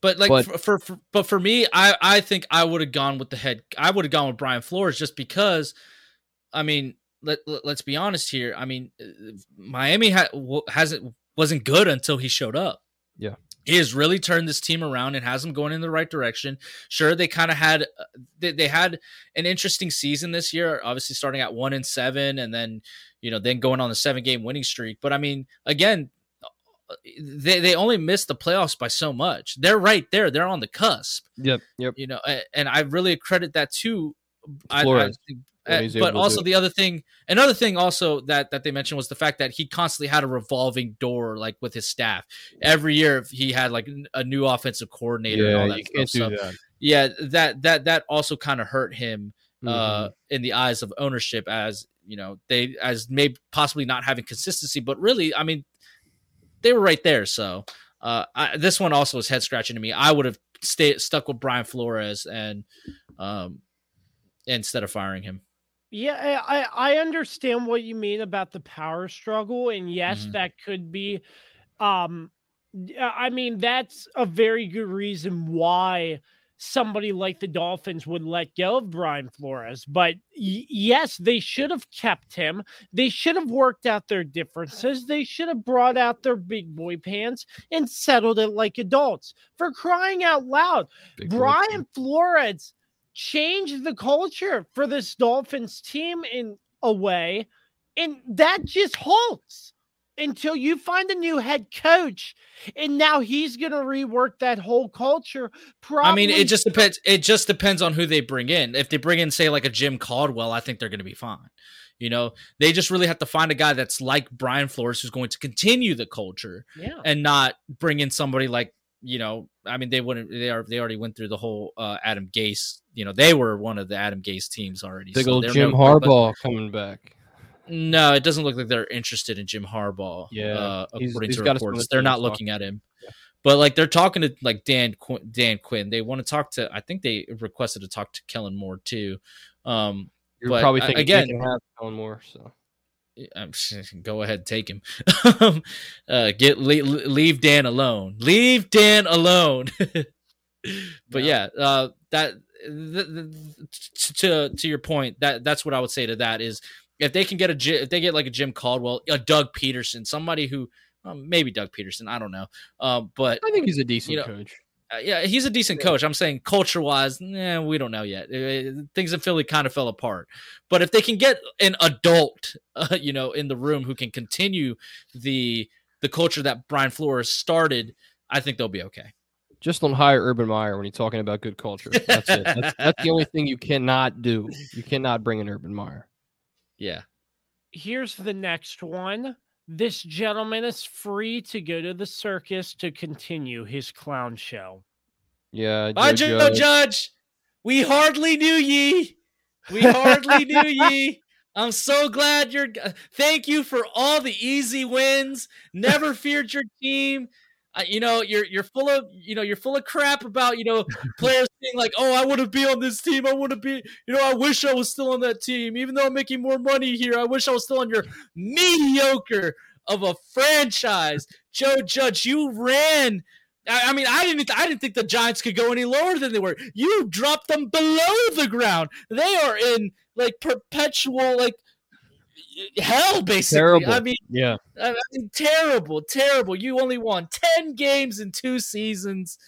But 0.00 0.18
like 0.18 0.28
But- 0.28 0.44
for, 0.46 0.58
for, 0.58 0.78
for 0.80 0.98
but 1.12 1.26
for 1.26 1.38
me, 1.38 1.66
I 1.72 1.94
I 2.02 2.20
think 2.20 2.44
I 2.50 2.64
would 2.64 2.80
have 2.80 2.90
gone 2.92 3.18
with 3.18 3.30
the 3.30 3.36
head. 3.36 3.62
I 3.78 3.90
would 3.92 4.04
have 4.04 4.10
gone 4.12 4.26
with 4.28 4.36
Brian 4.36 4.62
Flores 4.62 4.98
just 4.98 5.14
because. 5.16 5.74
I 6.52 6.64
mean, 6.64 6.96
let, 7.22 7.38
let 7.46 7.64
us 7.64 7.82
be 7.82 7.96
honest 7.96 8.30
here. 8.30 8.54
I 8.56 8.64
mean, 8.64 8.90
uh, 9.00 9.32
Miami 9.56 10.10
ha- 10.10 10.28
hasn't 10.68 11.14
wasn't 11.36 11.64
good 11.64 11.88
until 11.88 12.18
he 12.18 12.28
showed 12.28 12.56
up. 12.56 12.82
Yeah. 13.16 13.36
He 13.64 13.76
has 13.76 13.94
really 13.94 14.18
turned 14.18 14.48
this 14.48 14.60
team 14.60 14.82
around 14.82 15.14
and 15.14 15.24
has 15.24 15.42
them 15.42 15.52
going 15.52 15.72
in 15.72 15.80
the 15.80 15.90
right 15.90 16.10
direction. 16.10 16.58
Sure, 16.88 17.14
they 17.14 17.28
kind 17.28 17.50
of 17.50 17.56
had 17.56 17.82
uh, 17.82 18.04
they, 18.38 18.50
they 18.50 18.66
had 18.66 18.98
an 19.36 19.46
interesting 19.46 19.90
season 19.90 20.32
this 20.32 20.52
year. 20.52 20.80
Obviously, 20.82 21.14
starting 21.14 21.40
at 21.40 21.54
one 21.54 21.72
and 21.72 21.86
seven, 21.86 22.40
and 22.40 22.52
then 22.52 22.82
you 23.20 23.30
know 23.30 23.38
then 23.38 23.60
going 23.60 23.80
on 23.80 23.88
the 23.88 23.94
seven 23.94 24.24
game 24.24 24.42
winning 24.42 24.64
streak. 24.64 24.98
But 25.00 25.12
I 25.12 25.18
mean, 25.18 25.46
again, 25.64 26.10
they 27.20 27.60
they 27.60 27.76
only 27.76 27.98
missed 27.98 28.26
the 28.26 28.34
playoffs 28.34 28.76
by 28.76 28.88
so 28.88 29.12
much. 29.12 29.54
They're 29.60 29.78
right 29.78 30.10
there. 30.10 30.30
They're 30.30 30.48
on 30.48 30.58
the 30.58 30.66
cusp. 30.66 31.24
yep, 31.36 31.60
yep. 31.78 31.94
You 31.96 32.08
know, 32.08 32.20
and 32.52 32.68
I 32.68 32.80
really 32.80 33.16
credit 33.16 33.52
that 33.52 33.70
to 33.74 34.16
I, 34.70 34.80
I 34.80 34.82
Flores. 34.82 35.18
think 35.28 35.38
what 35.38 35.44
Uh, 35.64 35.82
but 36.00 36.10
to 36.10 36.16
also 36.16 36.42
the 36.42 36.54
other 36.54 36.68
thing, 36.68 37.04
another 37.28 37.54
thing 37.54 37.76
also 37.76 38.20
that 38.22 38.50
that 38.50 38.64
they 38.64 38.72
mentioned 38.72 38.96
was 38.96 39.08
the 39.08 39.14
fact 39.14 39.38
that 39.38 39.52
he 39.52 39.66
constantly 39.66 40.08
had 40.08 40.24
a 40.24 40.26
revolving 40.26 40.96
door, 40.98 41.36
like 41.36 41.56
with 41.60 41.72
his 41.72 41.88
staff. 41.88 42.24
Every 42.60 42.96
year 42.96 43.24
he 43.30 43.52
had 43.52 43.70
like 43.70 43.88
a 44.14 44.24
new 44.24 44.44
offensive 44.46 44.90
coordinator 44.90 45.46
and 45.46 45.56
all 45.56 45.68
yeah, 45.68 45.82
that 45.94 46.08
stuff. 46.08 46.08
So, 46.08 46.30
that. 46.30 46.54
yeah, 46.80 47.08
that 47.20 47.62
that 47.62 47.84
that 47.84 48.04
also 48.08 48.36
kind 48.36 48.60
of 48.60 48.66
hurt 48.66 48.94
him 48.94 49.32
uh, 49.64 50.08
Mhm. 50.08 50.12
in 50.30 50.42
the 50.42 50.52
eyes 50.54 50.82
of 50.82 50.92
ownership, 50.98 51.48
as 51.48 51.86
you 52.06 52.16
know 52.16 52.40
they 52.48 52.74
as 52.82 53.08
maybe 53.08 53.36
possibly 53.52 53.84
not 53.84 54.02
having 54.04 54.24
consistency, 54.24 54.80
but 54.80 54.98
really, 54.98 55.32
I 55.32 55.44
mean, 55.44 55.64
they 56.62 56.72
were 56.72 56.80
right 56.80 57.02
there. 57.04 57.24
So 57.24 57.64
uh, 58.00 58.24
I, 58.34 58.56
this 58.56 58.80
one 58.80 58.92
also 58.92 59.16
was 59.16 59.28
head 59.28 59.44
scratching 59.44 59.76
to 59.76 59.80
me. 59.80 59.92
I 59.92 60.10
would 60.10 60.26
have 60.26 60.38
stayed 60.60 61.00
stuck 61.00 61.28
with 61.28 61.38
Brian 61.38 61.64
Flores 61.64 62.26
and 62.26 62.64
um 63.18 63.60
instead 64.46 64.82
of 64.82 64.90
firing 64.90 65.22
him. 65.22 65.42
Yeah, 65.92 66.42
I, 66.46 66.94
I 66.94 66.96
understand 66.98 67.66
what 67.66 67.82
you 67.82 67.94
mean 67.94 68.22
about 68.22 68.50
the 68.50 68.60
power 68.60 69.08
struggle, 69.08 69.68
and 69.68 69.92
yes, 69.92 70.26
Mhm. 70.26 70.32
that 70.32 70.52
could 70.64 70.90
be. 70.90 71.20
Um, 71.80 72.30
uh, 72.98 73.02
I 73.14 73.30
mean, 73.30 73.58
that's 73.58 74.08
a 74.16 74.26
very 74.26 74.66
good 74.68 74.88
reason 74.88 75.46
why 75.46 76.20
somebody 76.58 77.12
like 77.12 77.40
the 77.40 77.48
Dolphins 77.48 78.06
would 78.06 78.24
let 78.24 78.54
go 78.56 78.78
of 78.78 78.90
Brian 78.90 79.28
Flores. 79.30 79.84
But 79.84 80.14
y- 80.38 80.66
yes, 80.70 81.18
they 81.18 81.40
should 81.40 81.70
have 81.70 81.90
kept 81.90 82.34
him. 82.34 82.62
They 82.92 83.10
should 83.10 83.36
have 83.36 83.50
worked 83.50 83.86
out 83.86 84.08
their 84.08 84.24
differences. 84.24 85.06
They 85.06 85.24
should 85.24 85.48
have 85.48 85.64
brought 85.64 85.98
out 85.98 86.22
their 86.22 86.36
big 86.36 86.74
boy 86.74 86.98
pants 86.98 87.46
and 87.72 87.90
settled 87.90 88.38
it 88.38 88.50
like 88.50 88.78
adults. 88.78 89.34
For 89.58 89.72
crying 89.72 90.24
out 90.24 90.46
loud, 90.46 90.88
Big 91.16 91.36
boy 91.36 91.38
Brian 91.38 91.86
Flores 91.94 92.74
changed 93.14 93.84
the 93.84 93.94
culture 93.94 94.66
for 94.74 94.86
this 94.86 95.14
Dolphins 95.14 95.80
team 95.80 96.24
in 96.24 96.58
a 96.82 96.92
way, 96.92 97.48
and 97.96 98.16
that 98.28 98.64
just 98.64 98.96
halts 98.96 99.72
until 100.18 100.54
you 100.54 100.76
find 100.76 101.10
a 101.10 101.14
new 101.14 101.38
head 101.38 101.66
coach, 101.74 102.34
and 102.76 102.98
now 102.98 103.20
he's 103.20 103.56
gonna 103.56 103.76
rework 103.76 104.38
that 104.40 104.58
whole 104.58 104.88
culture. 104.88 105.50
Probably, 105.80 106.10
I 106.10 106.14
mean, 106.14 106.30
it 106.30 106.48
just 106.48 106.64
depends. 106.64 107.00
It 107.04 107.18
just 107.18 107.46
depends 107.46 107.82
on 107.82 107.94
who 107.94 108.06
they 108.06 108.20
bring 108.20 108.48
in. 108.48 108.74
If 108.74 108.88
they 108.88 108.98
bring 108.98 109.18
in, 109.18 109.30
say, 109.30 109.48
like 109.48 109.64
a 109.64 109.70
Jim 109.70 109.98
Caldwell, 109.98 110.52
I 110.52 110.60
think 110.60 110.78
they're 110.78 110.88
going 110.88 110.98
to 110.98 111.04
be 111.04 111.14
fine. 111.14 111.48
You 111.98 112.10
know, 112.10 112.32
they 112.58 112.72
just 112.72 112.90
really 112.90 113.06
have 113.06 113.18
to 113.18 113.26
find 113.26 113.50
a 113.52 113.54
guy 113.54 113.74
that's 113.74 114.00
like 114.00 114.28
Brian 114.30 114.68
Flores, 114.68 115.00
who's 115.00 115.10
going 115.10 115.28
to 115.28 115.38
continue 115.38 115.94
the 115.94 116.06
culture 116.06 116.64
yeah. 116.76 116.98
and 117.04 117.22
not 117.22 117.54
bring 117.78 118.00
in 118.00 118.10
somebody 118.10 118.48
like 118.48 118.74
you 119.02 119.18
know. 119.18 119.48
I 119.64 119.76
mean, 119.76 119.90
they 119.90 120.00
wouldn't. 120.00 120.30
They 120.30 120.50
are. 120.50 120.64
They 120.68 120.78
already 120.78 120.96
went 120.96 121.16
through 121.16 121.28
the 121.28 121.36
whole 121.36 121.72
uh, 121.76 121.98
Adam 122.04 122.28
Gase. 122.34 122.80
You 122.94 123.04
know, 123.04 123.12
they 123.12 123.34
were 123.34 123.56
one 123.56 123.78
of 123.78 123.88
the 123.88 123.96
Adam 123.96 124.22
Gase 124.22 124.48
teams 124.48 124.84
already. 124.84 125.12
Big 125.12 125.24
so 125.24 125.32
old 125.32 125.48
Jim 125.48 125.70
no 125.70 125.76
Harbaugh 125.76 126.34
coming 126.42 126.70
back. 126.70 127.16
No, 127.68 128.12
it 128.12 128.22
doesn't 128.24 128.44
look 128.44 128.56
like 128.56 128.68
they're 128.68 128.86
interested 128.86 129.38
in 129.38 129.46
Jim 129.46 129.64
Harbaugh. 129.64 130.28
Yeah, 130.30 130.54
uh, 130.58 130.86
according 130.92 131.30
he's 131.30 131.36
to 131.36 131.48
on 131.48 131.54
reports, 131.54 131.86
they're 131.90 132.02
not 132.02 132.16
talking. 132.16 132.22
looking 132.24 132.48
at 132.50 132.60
him. 132.60 132.82
But 133.44 133.58
like 133.58 133.74
they're 133.74 133.86
talking 133.86 134.22
to 134.22 134.34
like 134.42 134.64
Dan 134.64 134.94
Qu- 134.98 135.24
Dan 135.30 135.58
Quinn. 135.62 135.90
They 135.90 136.00
want 136.00 136.20
to 136.20 136.24
talk 136.24 136.50
to. 136.52 136.68
I 136.72 136.80
think 136.80 137.02
they 137.02 137.26
requested 137.40 137.82
to 137.82 137.88
talk 137.88 138.12
to 138.12 138.22
Kellen 138.28 138.56
Moore 138.56 138.80
too. 138.84 139.18
Um, 139.64 140.10
You're 140.40 140.50
But, 140.50 140.60
probably 140.60 140.80
thinking 140.80 140.98
again- 140.98 141.28
they 141.28 141.34
can 141.34 141.42
have 141.42 141.60
Kellen 141.78 141.94
Moore. 141.94 142.20
So 142.32 142.52
I'm, 143.34 143.52
go 144.02 144.22
ahead, 144.22 144.46
take 144.46 144.68
him. 144.68 144.82
uh, 146.08 146.32
get 146.38 146.58
leave, 146.58 146.86
leave 146.86 147.40
Dan 147.40 147.66
alone. 147.66 148.16
Leave 148.18 148.70
Dan 148.70 149.06
alone. 149.06 149.66
but 151.10 151.22
yeah, 151.22 151.48
uh, 151.58 151.88
that 152.10 152.34
th- 152.66 153.06
th- 153.06 154.14
to 154.18 154.48
to 154.50 154.68
your 154.68 154.78
point, 154.78 155.20
that 155.20 155.44
that's 155.44 155.64
what 155.64 155.74
I 155.74 155.80
would 155.80 155.90
say 155.90 156.06
to 156.06 156.16
that 156.16 156.40
is 156.40 156.60
if 156.98 157.12
they 157.12 157.24
can 157.24 157.36
get 157.38 157.50
a 157.50 157.82
if 157.82 157.90
they 157.90 158.00
get 158.00 158.14
like 158.14 158.26
a 158.26 158.30
Jim 158.30 158.52
Caldwell, 158.52 159.00
a 159.08 159.18
Doug 159.18 159.48
Pederson, 159.54 160.06
somebody 160.06 160.46
who 160.46 160.70
um, 161.04 161.28
maybe 161.28 161.50
Doug 161.50 161.70
Pederson, 161.72 162.08
I 162.08 162.18
don't 162.18 162.30
know, 162.30 162.46
um, 162.80 163.10
but 163.16 163.40
I 163.44 163.50
think 163.50 163.66
he's 163.66 163.78
a 163.78 163.84
decent 163.84 164.12
You 164.12 164.16
know, 164.18 164.24
coach. 164.24 164.54
uh, 164.94 164.98
yeah, 164.98 165.22
he's 165.22 165.44
a 165.44 165.50
decent 165.50 165.80
coach. 165.80 166.04
I'm 166.04 166.14
saying 166.14 166.42
culture 166.44 166.80
wise, 166.80 167.20
nah, 167.20 167.60
we 167.60 167.76
don't 167.78 167.90
know 167.90 168.04
yet. 168.04 168.24
Uh, 168.26 168.82
things 168.94 169.12
in 169.12 169.18
Philly 169.20 169.42
kind 169.42 169.66
of 169.66 169.72
fell 169.72 169.88
apart. 169.88 170.28
But 170.70 170.80
if 170.82 170.92
they 170.92 171.02
can 171.02 171.16
get 171.16 171.38
an 171.60 171.74
adult, 171.80 172.54
uh, 172.76 172.98
you 173.00 173.12
know, 173.12 173.32
in 173.32 173.48
the 173.48 173.56
room 173.56 173.82
who 173.84 173.94
can 173.94 174.10
continue 174.10 174.76
the 175.14 175.68
the 176.02 176.08
culture 176.08 176.42
that 176.42 176.68
Brian 176.68 176.90
Flores 176.90 177.32
started, 177.32 177.94
I 178.30 178.40
think 178.40 178.58
they'll 178.58 178.68
be 178.68 178.82
okay. 178.84 179.12
Just 179.62 179.80
don't 179.80 179.92
hire 179.92 180.20
Urban 180.22 180.48
Meyer 180.48 180.76
when 180.76 180.84
you're 180.84 180.90
talking 180.90 181.20
about 181.20 181.40
good 181.40 181.56
culture. 181.56 181.90
That's 181.90 182.28
it. 182.28 182.44
That's, 182.44 182.74
that's 182.78 183.02
the 183.02 183.10
only 183.10 183.24
thing 183.26 183.46
you 183.46 183.56
cannot 183.56 184.20
do. 184.20 184.48
You 184.74 184.82
cannot 184.82 185.22
bring 185.22 185.38
in 185.38 185.48
Urban 185.48 185.72
Meyer. 185.72 186.08
Yeah. 186.78 187.02
Here's 187.70 188.16
the 188.16 188.34
next 188.34 188.82
one. 188.82 189.36
This 189.68 190.02
gentleman 190.02 190.64
is 190.64 190.82
free 190.82 191.40
to 191.42 191.60
go 191.60 191.80
to 191.80 191.94
the 191.94 192.06
circus 192.06 192.74
to 192.74 192.90
continue 192.90 193.64
his 193.64 193.92
clown 193.92 194.34
show. 194.34 194.82
Yeah, 195.52 195.92
Bye, 195.92 196.12
Joe 196.12 196.26
Joe 196.26 196.38
Judge. 196.38 196.58
Judge. 196.58 197.10
We 197.62 197.82
hardly 197.82 198.36
knew 198.36 198.54
ye. 198.54 199.16
We 199.70 199.82
hardly 199.82 200.44
knew 200.44 200.66
ye. 200.66 201.20
I'm 201.54 201.70
so 201.70 202.08
glad 202.08 202.52
you're. 202.52 202.68
Thank 203.14 203.46
you 203.46 203.62
for 203.62 203.86
all 203.94 204.20
the 204.20 204.34
easy 204.44 204.84
wins. 204.84 205.48
Never 205.72 206.14
feared 206.14 206.52
your 206.52 206.64
team. 206.82 207.28
Uh, 207.74 207.82
you 207.86 208.00
know 208.00 208.20
you're 208.20 208.44
you're 208.44 208.62
full 208.62 208.88
of 208.90 209.06
you 209.12 209.34
know 209.34 209.40
you're 209.40 209.56
full 209.56 209.76
of 209.76 209.84
crap 209.84 210.24
about 210.24 210.58
you 210.58 210.64
know 210.64 210.84
players 211.18 211.48
being 211.60 211.74
like 211.74 211.92
oh 211.96 212.14
I 212.14 212.26
want 212.26 212.40
to 212.40 212.46
be 212.46 212.66
on 212.66 212.80
this 212.80 213.00
team 213.00 213.26
I 213.26 213.32
want 213.32 213.50
to 213.50 213.56
be 213.56 213.82
you 214.06 214.14
know 214.14 214.20
I 214.22 214.34
wish 214.34 214.64
I 214.64 214.74
was 214.74 214.90
still 214.90 215.12
on 215.12 215.20
that 215.20 215.40
team 215.40 215.76
even 215.76 215.94
though 215.94 216.06
I'm 216.06 216.12
making 216.12 216.42
more 216.42 216.58
money 216.58 216.96
here 216.96 217.14
I 217.18 217.24
wish 217.24 217.48
I 217.48 217.52
was 217.52 217.64
still 217.64 217.80
on 217.80 217.88
your 217.88 218.04
mediocre 218.36 219.54
of 219.88 220.02
a 220.02 220.14
franchise 220.34 221.26
Joe 221.50 221.76
Judge 221.82 222.26
you 222.26 222.52
ran 222.52 223.22
I, 223.68 223.90
I 223.90 223.92
mean, 223.92 224.06
I 224.08 224.24
didn't. 224.24 224.50
I 224.56 224.66
didn't 224.66 224.80
think 224.80 224.94
the 224.94 225.04
Giants 225.04 225.42
could 225.42 225.56
go 225.56 225.72
any 225.72 225.84
lower 225.84 226.18
than 226.18 226.32
they 226.32 226.38
were. 226.38 226.56
You 226.74 227.06
dropped 227.08 227.48
them 227.48 227.68
below 227.68 228.14
the 228.34 228.48
ground. 228.48 228.90
They 229.10 229.36
are 229.36 229.56
in 229.56 229.92
like 230.16 230.34
perpetual 230.40 231.36
like 231.38 231.54
hell, 232.78 233.22
basically. 233.22 233.58
Terrible. 233.58 233.92
I 233.92 234.00
mean, 234.00 234.16
Yeah, 234.28 234.56
I 234.80 234.94
mean, 235.12 235.30
terrible, 235.34 236.02
terrible. 236.02 236.54
You 236.56 236.80
only 236.80 236.98
won 236.98 237.28
ten 237.30 237.74
games 237.74 238.20
in 238.20 238.32
two 238.32 238.58
seasons. 238.60 239.38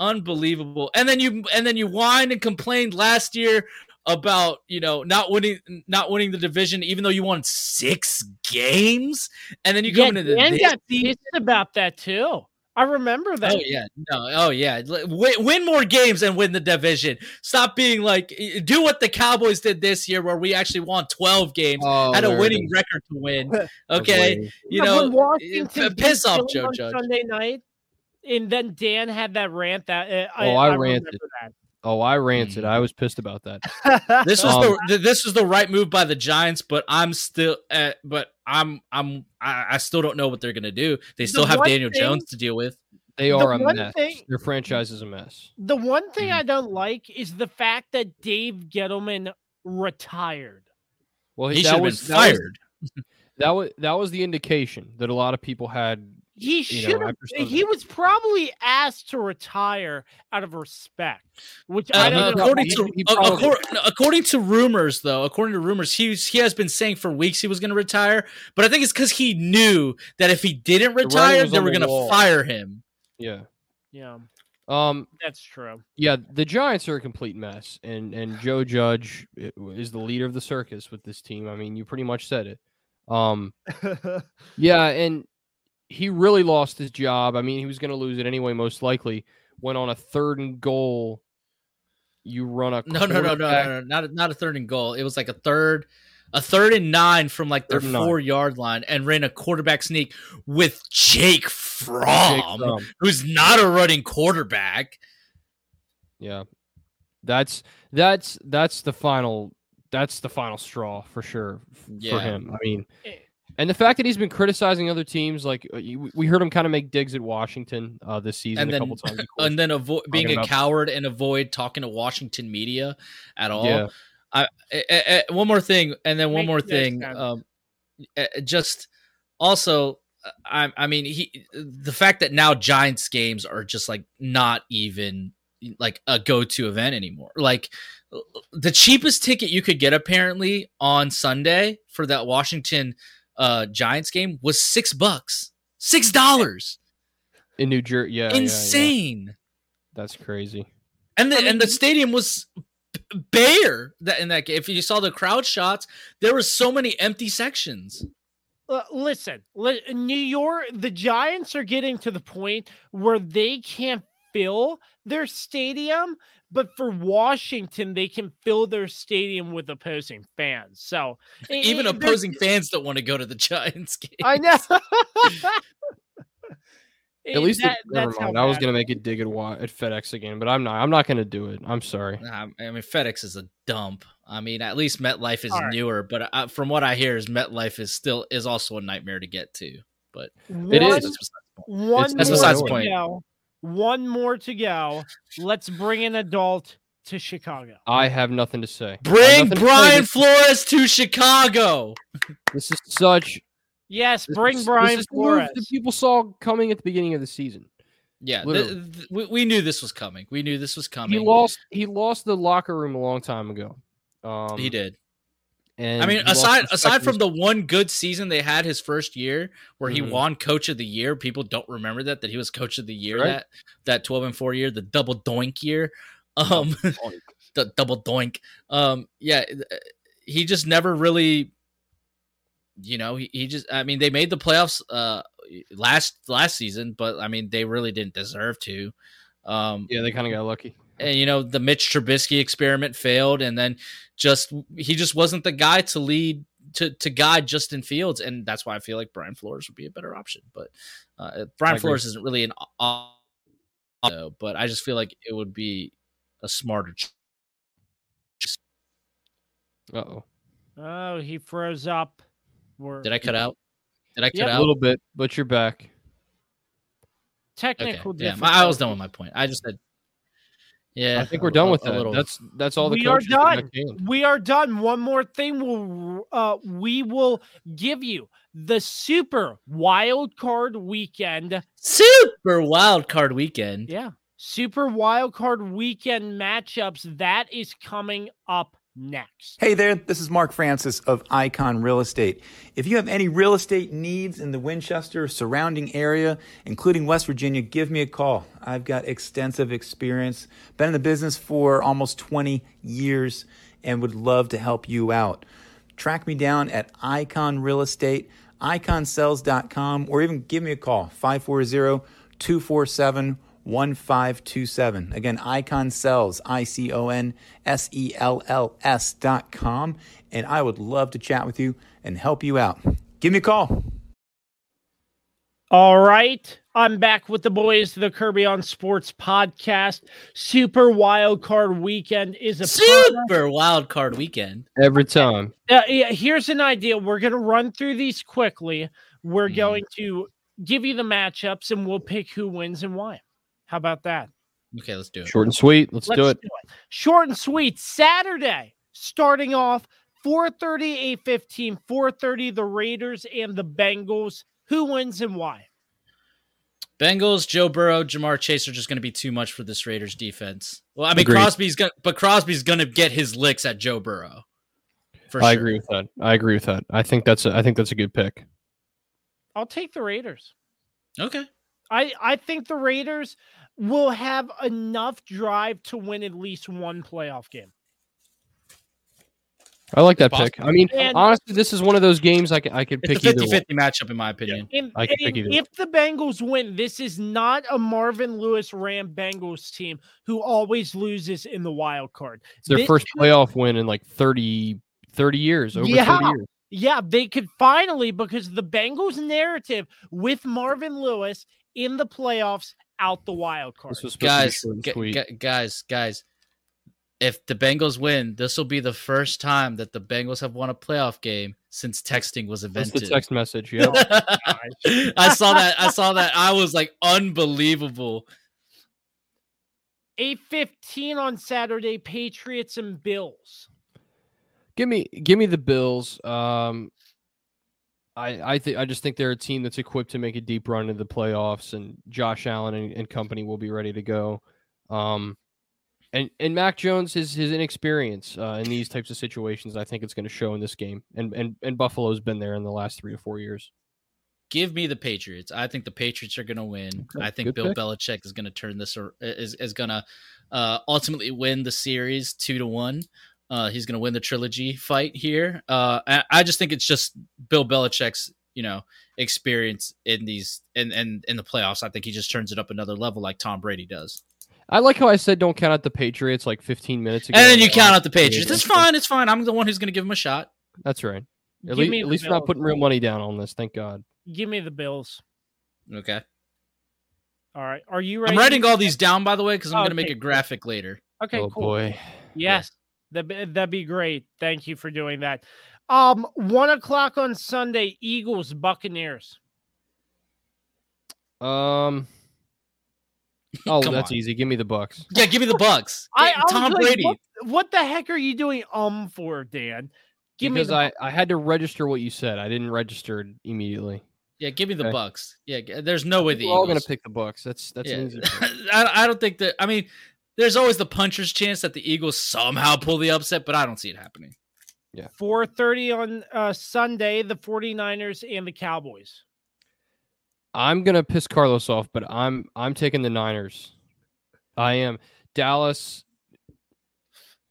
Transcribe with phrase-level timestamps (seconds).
[0.00, 0.90] Unbelievable.
[0.94, 3.66] And then you and then you whined and complained last year
[4.06, 5.58] about you know not winning
[5.88, 9.28] not winning the division even though you won six games
[9.66, 12.42] and then you come yeah, into Dan this got season- pissed about that too.
[12.78, 13.56] I remember that.
[13.56, 14.80] Oh yeah, no, oh yeah.
[14.86, 17.18] Win, win more games and win the division.
[17.42, 18.32] Stop being like,
[18.62, 22.22] do what the Cowboys did this year, where we actually won twelve games, oh, had
[22.22, 23.50] a winning record to win.
[23.90, 24.36] Okay,
[24.70, 26.92] you Yeah, know, when Washington uh, piss off, Philly Joe on Judge.
[26.92, 27.62] Sunday night,
[28.22, 31.18] and then Dan had that rant that uh, I, Oh, I remember ranted.
[31.90, 32.64] Oh, I ranted.
[32.64, 33.60] I was pissed about that.
[33.84, 34.24] that.
[34.26, 37.56] This was Um, the this was the right move by the Giants, but I'm still,
[37.70, 40.98] uh, but I'm I'm I, I still don't know what they're gonna do.
[41.16, 42.76] They still have Daniel thing- Jones to deal with.
[43.16, 43.94] They The are a one mess.
[43.94, 45.50] thing- Their franchise is a mess.
[45.56, 46.34] the one thing Mhm.
[46.34, 49.32] I don't like is the fact that Dave Gettleman
[49.64, 50.64] retired.
[51.36, 52.58] Well, He should have been was, that was- fired.
[53.38, 56.04] That was that was the indication that a lot of people had.
[56.40, 57.08] He You should know, have.
[57.10, 57.44] after Sunday.
[57.44, 61.24] He was probably asked to retire out of respect,
[61.66, 62.42] which Uh, I don't know.
[62.44, 66.54] according to he uh, probably- according to rumors, though, according to rumors, he's he has
[66.54, 69.34] been saying for weeks he was going to retire, but I think it's because he
[69.34, 72.82] knew that if he didn't retire, was they were the going to fire him.
[73.18, 73.42] Yeah.
[73.90, 74.18] Yeah,
[74.68, 75.08] Um.
[75.24, 75.80] that's true.
[75.96, 76.16] Yeah.
[76.30, 80.40] The Giants are a complete mess, and and Joe Judge is the leader of the
[80.42, 81.48] circus with this team.
[81.48, 82.58] I mean, you pretty much said it.
[83.08, 83.54] Um.
[84.58, 85.24] Yeah, and
[85.88, 87.34] he really lost his job.
[87.36, 89.24] I mean, he was going to lose it anyway, most likely.
[89.60, 91.22] Went on a third and goal,
[92.24, 94.68] you run a No, no, no, no, no, no, not a, not a third and
[94.68, 94.94] goal.
[94.94, 95.86] It was like a third,
[96.32, 98.04] a third and nine from like their Third nine.
[98.06, 100.12] four yard line, and ran a quarterback sneak
[100.46, 102.04] with Jake Fromm,
[102.36, 102.86] Jake Fromm.
[103.00, 104.98] who's not a running quarterback.
[106.20, 106.44] Yeah.
[107.24, 107.62] That's
[107.92, 109.54] that's that's the final
[109.90, 112.20] that's the final straw for sure f- for Yeah.
[112.20, 112.50] him.
[112.52, 113.14] I mean, Eh.
[113.58, 115.80] And the fact that he's been criticizing other teams, like uh,
[116.14, 118.80] we heard him kind of make digs at Washington uh, this season And a then-
[118.82, 119.16] couple times.
[119.18, 119.26] course.
[119.46, 122.96] And then avoid being a about- coward and avoid talking to Washington media
[123.36, 123.64] at all.
[123.66, 123.88] yeah,
[124.32, 127.04] I, eh, eh, one more thing, and then one Makes more thing.
[127.04, 127.44] Um,
[128.44, 128.88] just
[129.40, 134.04] also, uh, I, I mean, he the fact that now Giants games are just like
[134.20, 135.32] not even
[135.80, 137.32] like a go-to event anymore.
[137.36, 137.70] Like
[138.52, 142.94] the cheapest ticket you could get apparently on Sunday for that Washington
[143.38, 146.78] uh Giants game was six bucks, six dollars,
[147.58, 148.12] in New Jersey.
[148.12, 148.40] Yeah, yeah, yeah.
[148.42, 149.36] insane.
[149.94, 150.66] That's crazy.
[151.16, 152.46] And the I mean, and the the- stadium was
[153.30, 154.56] bare that in that game.
[154.58, 155.86] If you saw the crowd shots,
[156.20, 158.04] there were so many empty sections.
[158.68, 164.02] Uh, listen, li- New York, the Giants are getting to the point where they can't
[164.38, 166.16] fill their stadium,
[166.52, 170.80] but for Washington, they can fill their stadium with opposing fans.
[170.80, 171.18] So
[171.50, 174.16] Even i- there's- opposing fans don't want to go to the Giants game.
[174.24, 174.56] I know.
[177.26, 178.38] At least, that, it, never mind.
[178.38, 180.76] I was gonna make a dig at, at FedEx again, but I'm not.
[180.80, 181.60] I'm not gonna do it.
[181.66, 182.18] I'm sorry.
[182.22, 184.06] Nah, I mean, FedEx is a dump.
[184.26, 185.70] I mean, at least MetLife is All right.
[185.74, 189.20] newer, but uh, from what I hear, is MetLife is still is also a nightmare
[189.20, 189.78] to get to.
[190.14, 190.94] But It One- is.
[191.04, 191.90] that's besides the point.
[191.90, 192.88] One That's besides the point.
[193.62, 193.68] Go.
[193.68, 195.02] One more to go.
[195.38, 196.76] Let's bring an adult
[197.06, 197.76] to Chicago.
[197.86, 198.98] I have nothing to say.
[199.02, 199.56] Bring nothing to.
[199.60, 201.94] Brian Flores to Chicago.
[202.52, 203.40] this is such.
[203.88, 205.48] Yes, this bring is- Brian this is the Flores.
[205.54, 207.64] that people saw coming at the beginning of the season.
[208.20, 208.90] Yeah, th- Literally.
[208.90, 210.26] th- we, we knew this was coming.
[210.28, 211.18] We knew this was coming.
[211.18, 211.58] He lost.
[211.70, 213.76] He lost the locker room a long time ago.
[214.24, 214.96] Um, he did.
[215.78, 219.50] And I mean, aside aside from the one good season they had his first year,
[219.78, 220.10] where he Mhm.
[220.10, 222.94] won Coach of the Year, people don't remember that that he was Coach of the
[222.94, 223.26] Year Right.
[223.28, 223.46] that
[223.84, 225.92] that twelve and four year, the double doink year,
[226.36, 226.70] um,
[227.54, 228.40] the double doink.
[228.68, 229.44] Um, yeah,
[230.26, 231.52] he just never really,
[232.82, 233.66] you know, he, he just.
[233.72, 235.22] I mean, they made the playoffs uh
[235.70, 238.92] last last season, but I mean, they really didn't deserve to.
[239.44, 240.74] Um, yeah, they kind of got lucky.
[241.00, 243.76] And you know the Mitch Trubisky experiment failed, and then
[244.16, 246.44] just he just wasn't the guy to lead
[246.74, 249.86] to to guide Justin Fields, and that's why I feel like Brian Flores would be
[249.86, 250.42] a better option.
[250.54, 250.68] But
[251.18, 251.78] uh, Brian.
[251.78, 253.12] Flores isn't really an au-
[254.02, 255.92] au- but I just feel like it would be
[256.42, 256.92] a smarter.
[256.92, 257.10] ch-
[259.92, 260.24] Uh oh,
[260.76, 262.22] Oh, he froze up.
[262.78, 263.56] We're Did I cut out?
[264.14, 264.56] Did I cut Yep.
[264.56, 265.90] a little bit, but you're back.
[267.58, 268.36] Okay, technical yeah.
[268.40, 269.32] I was done with my point.
[269.34, 269.78] I just said,
[270.98, 271.94] yeah, I think we're done with that.
[271.94, 274.04] little- That's that's all the We are coaches that got done.
[274.06, 274.78] We are done.
[274.80, 277.40] One more thing we'll uh we will
[277.76, 281.62] give you the super wild card weekend.
[281.76, 283.88] super wild card weekend.
[283.88, 284.10] Yeah.
[284.36, 289.56] Super wild card weekend matchups that is coming up next.
[289.60, 292.42] Hey there, this is Mark Francis of Icon Real Estate.
[292.74, 297.62] If you have any real estate needs in the Winchester surrounding area, including West Virginia,
[297.62, 298.46] give me a call.
[298.62, 303.44] I've got extensive experience, been in the business for almost 20 years,
[303.84, 305.44] and would love to help you out.
[305.96, 308.28] Track me down at Icon Real Estate,
[308.60, 312.04] iconsells.com, or even give me a call, 540
[312.38, 313.38] 247
[313.68, 315.12] 1527.
[315.12, 317.34] Again, Icon Cells, I C O N
[317.66, 319.96] S E L L S dot com.
[320.32, 322.80] And I would love to chat with you and help you out.
[323.20, 323.84] Give me a call.
[325.70, 326.58] All right.
[326.74, 330.02] I'm back with the boys, the Kirby on Sports podcast.
[330.32, 334.66] Super wild card weekend is a Super wild card weekend.
[334.80, 335.52] Every time.
[335.68, 336.96] Uh, yeah, here's an idea.
[336.96, 338.88] We're going to run through these quickly.
[339.22, 339.56] We're Mhm.
[339.56, 340.28] going to
[340.64, 343.20] give you the matchups and we'll pick who wins and why.
[343.68, 344.30] How about that?
[344.80, 345.28] Okay, let's do it.
[345.28, 345.92] Short and sweet.
[345.92, 346.38] Let's, do it.
[346.88, 347.78] Short and sweet.
[347.78, 349.86] Saturday, starting off
[350.24, 352.54] 4:30, 8:15, 4:30.
[352.54, 354.44] The Raiders and the Bengals.
[354.64, 355.66] Who wins and why?
[356.98, 360.14] Bengals, Joe Burrow, Ja'Marr Chase are just going to be too much for this Raiders
[360.16, 360.82] defense.
[360.96, 361.36] Well, I mean Agreed.
[361.36, 364.42] Crosby's going, but Crosby's going to get his licks at Joe Burrow.
[365.30, 365.60] For I sure.
[365.60, 366.08] agree with that.
[366.20, 366.84] I agree with that.
[366.90, 368.46] I think that's a, I think that's a good pick.
[369.54, 370.54] I'll take the Raiders.
[371.20, 371.44] Okay.
[371.90, 373.36] I I think the Raiders
[373.78, 377.72] will have enough drive to win at least one playoff game.
[379.94, 380.60] I like that It's pick.
[380.60, 383.22] I mean, And- honestly, this is one of those games I could I could It's
[383.22, 383.58] pick a either 50 one.
[383.60, 383.74] 50
[384.04, 384.68] matchup, in my opinion.
[384.70, 385.48] And, I could pick and either.
[385.62, 390.94] if the Bengals win, this is not a Marvin Lewis Ram Bengals team who always
[390.94, 392.42] loses in the wild card.
[392.58, 394.78] It's their This first could- playoff win in like 30,
[395.12, 396.20] 30 years, over 30 Yeah.
[396.32, 396.46] years.
[396.70, 403.24] Yeah, they could finally because the Bengals narrative with Marvin Lewis in the playoffs out
[403.26, 403.94] the wild card.
[403.94, 405.14] This was Guys, to be short and gu- sweet.
[405.14, 406.24] gu- guys, guys.
[407.20, 410.70] If the Bengals win, this will be the first time that the Bengals have won
[410.70, 413.02] a playoff game since texting was That's invented.
[413.02, 413.72] the text message.
[413.72, 413.86] Yeah.
[415.16, 415.74] I saw that.
[415.80, 416.30] I saw that.
[416.36, 418.26] I was like, unbelievable.
[420.20, 423.68] 8:15 on Saturday, Patriots and Bills.
[424.76, 426.20] give me give me the Bills.
[426.24, 426.90] Um,
[428.18, 430.68] I I think I just think they're a team that's equipped to make a deep
[430.68, 434.42] run into the playoffs, and Josh Allen and, and company will be ready to go.
[434.90, 435.36] Um,
[436.12, 440.02] and and Mac Jones his his inexperience uh, in these types of situations, I think
[440.02, 441.02] it's going to show in this game.
[441.14, 443.70] And and and Buffalo's been there in the last three to four years.
[444.50, 445.52] Give me the Patriots.
[445.52, 447.06] I think the Patriots are going to win.
[447.14, 447.76] Okay, I think Bill pick.
[447.76, 450.04] Belichick is going to turn this or is is going to
[450.50, 453.02] uh, ultimately win the series two to one.
[453.50, 455.62] Uh, he's going to win the trilogy fight here.
[455.68, 457.12] Uh, I, I just think it's just
[457.48, 458.82] Bill Belichick's you know
[459.16, 461.82] experience in these in, in in the playoffs.
[461.82, 464.22] I think he just turns it up another level like Tom Brady does.
[464.70, 467.38] I like how I said don't count out the Patriots like 15 minutes ago.
[467.38, 468.50] And then you count out the Patriots.
[468.50, 468.94] It's fine.
[468.94, 469.30] It's fine.
[469.30, 470.50] I'm the one who's going to give him a shot.
[470.84, 471.24] That's right.
[471.64, 473.54] At, Give least, at least we're not putting real money down on this.
[473.54, 474.04] Thank God.
[474.30, 475.22] Give me the Bills.
[475.92, 476.20] Okay.
[477.54, 477.80] All right.
[477.88, 478.32] Are you ready?
[478.32, 480.14] I'm writing all these down by the way because I'm Oh, going to make a
[480.14, 481.00] graphic later.
[481.24, 481.62] Okay, oh cool.
[481.62, 481.98] boy.
[482.34, 482.70] Yes,
[483.12, 484.26] that'd, that'd be great.
[484.40, 485.44] Thank you for doing that.
[485.88, 489.38] Um, one o'clock on Sunday, Eagles Buccaneers.
[491.40, 492.06] Um.
[493.66, 494.16] Oh, Come that's on.
[494.16, 494.34] easy.
[494.34, 495.06] Give me the Bucks.
[495.14, 496.08] Yeah, give me the Bucks.
[496.14, 497.02] I, Hey, I was Tom like, Brady.
[497.02, 498.62] What, what the heck are you doing?
[498.74, 499.90] Um, for Dan?
[500.38, 502.38] Give because me the I, I had to register what you said.
[502.38, 504.02] I didn't register it immediately.
[504.38, 504.92] Yeah, give me the Okay.
[504.92, 505.36] Bucks.
[505.46, 507.42] Yeah, there's no way the We're all gonna pick the Bucks.
[507.42, 508.02] That's that's yeah.
[508.02, 508.20] easy.
[508.72, 509.54] I, I don't think that.
[509.58, 509.86] I mean,
[510.38, 513.78] there's always the puncher's chance that the Eagles somehow pull the upset, but I don't
[513.78, 514.34] see it happening.
[514.94, 515.08] Yeah.
[515.20, 519.24] 4:30 on uh, Sunday, the 49ers and the Cowboys.
[520.54, 523.74] I'm gonna piss Carlos off, but I'm I'm taking the Niners.
[524.56, 524.98] I am
[525.34, 526.04] Dallas.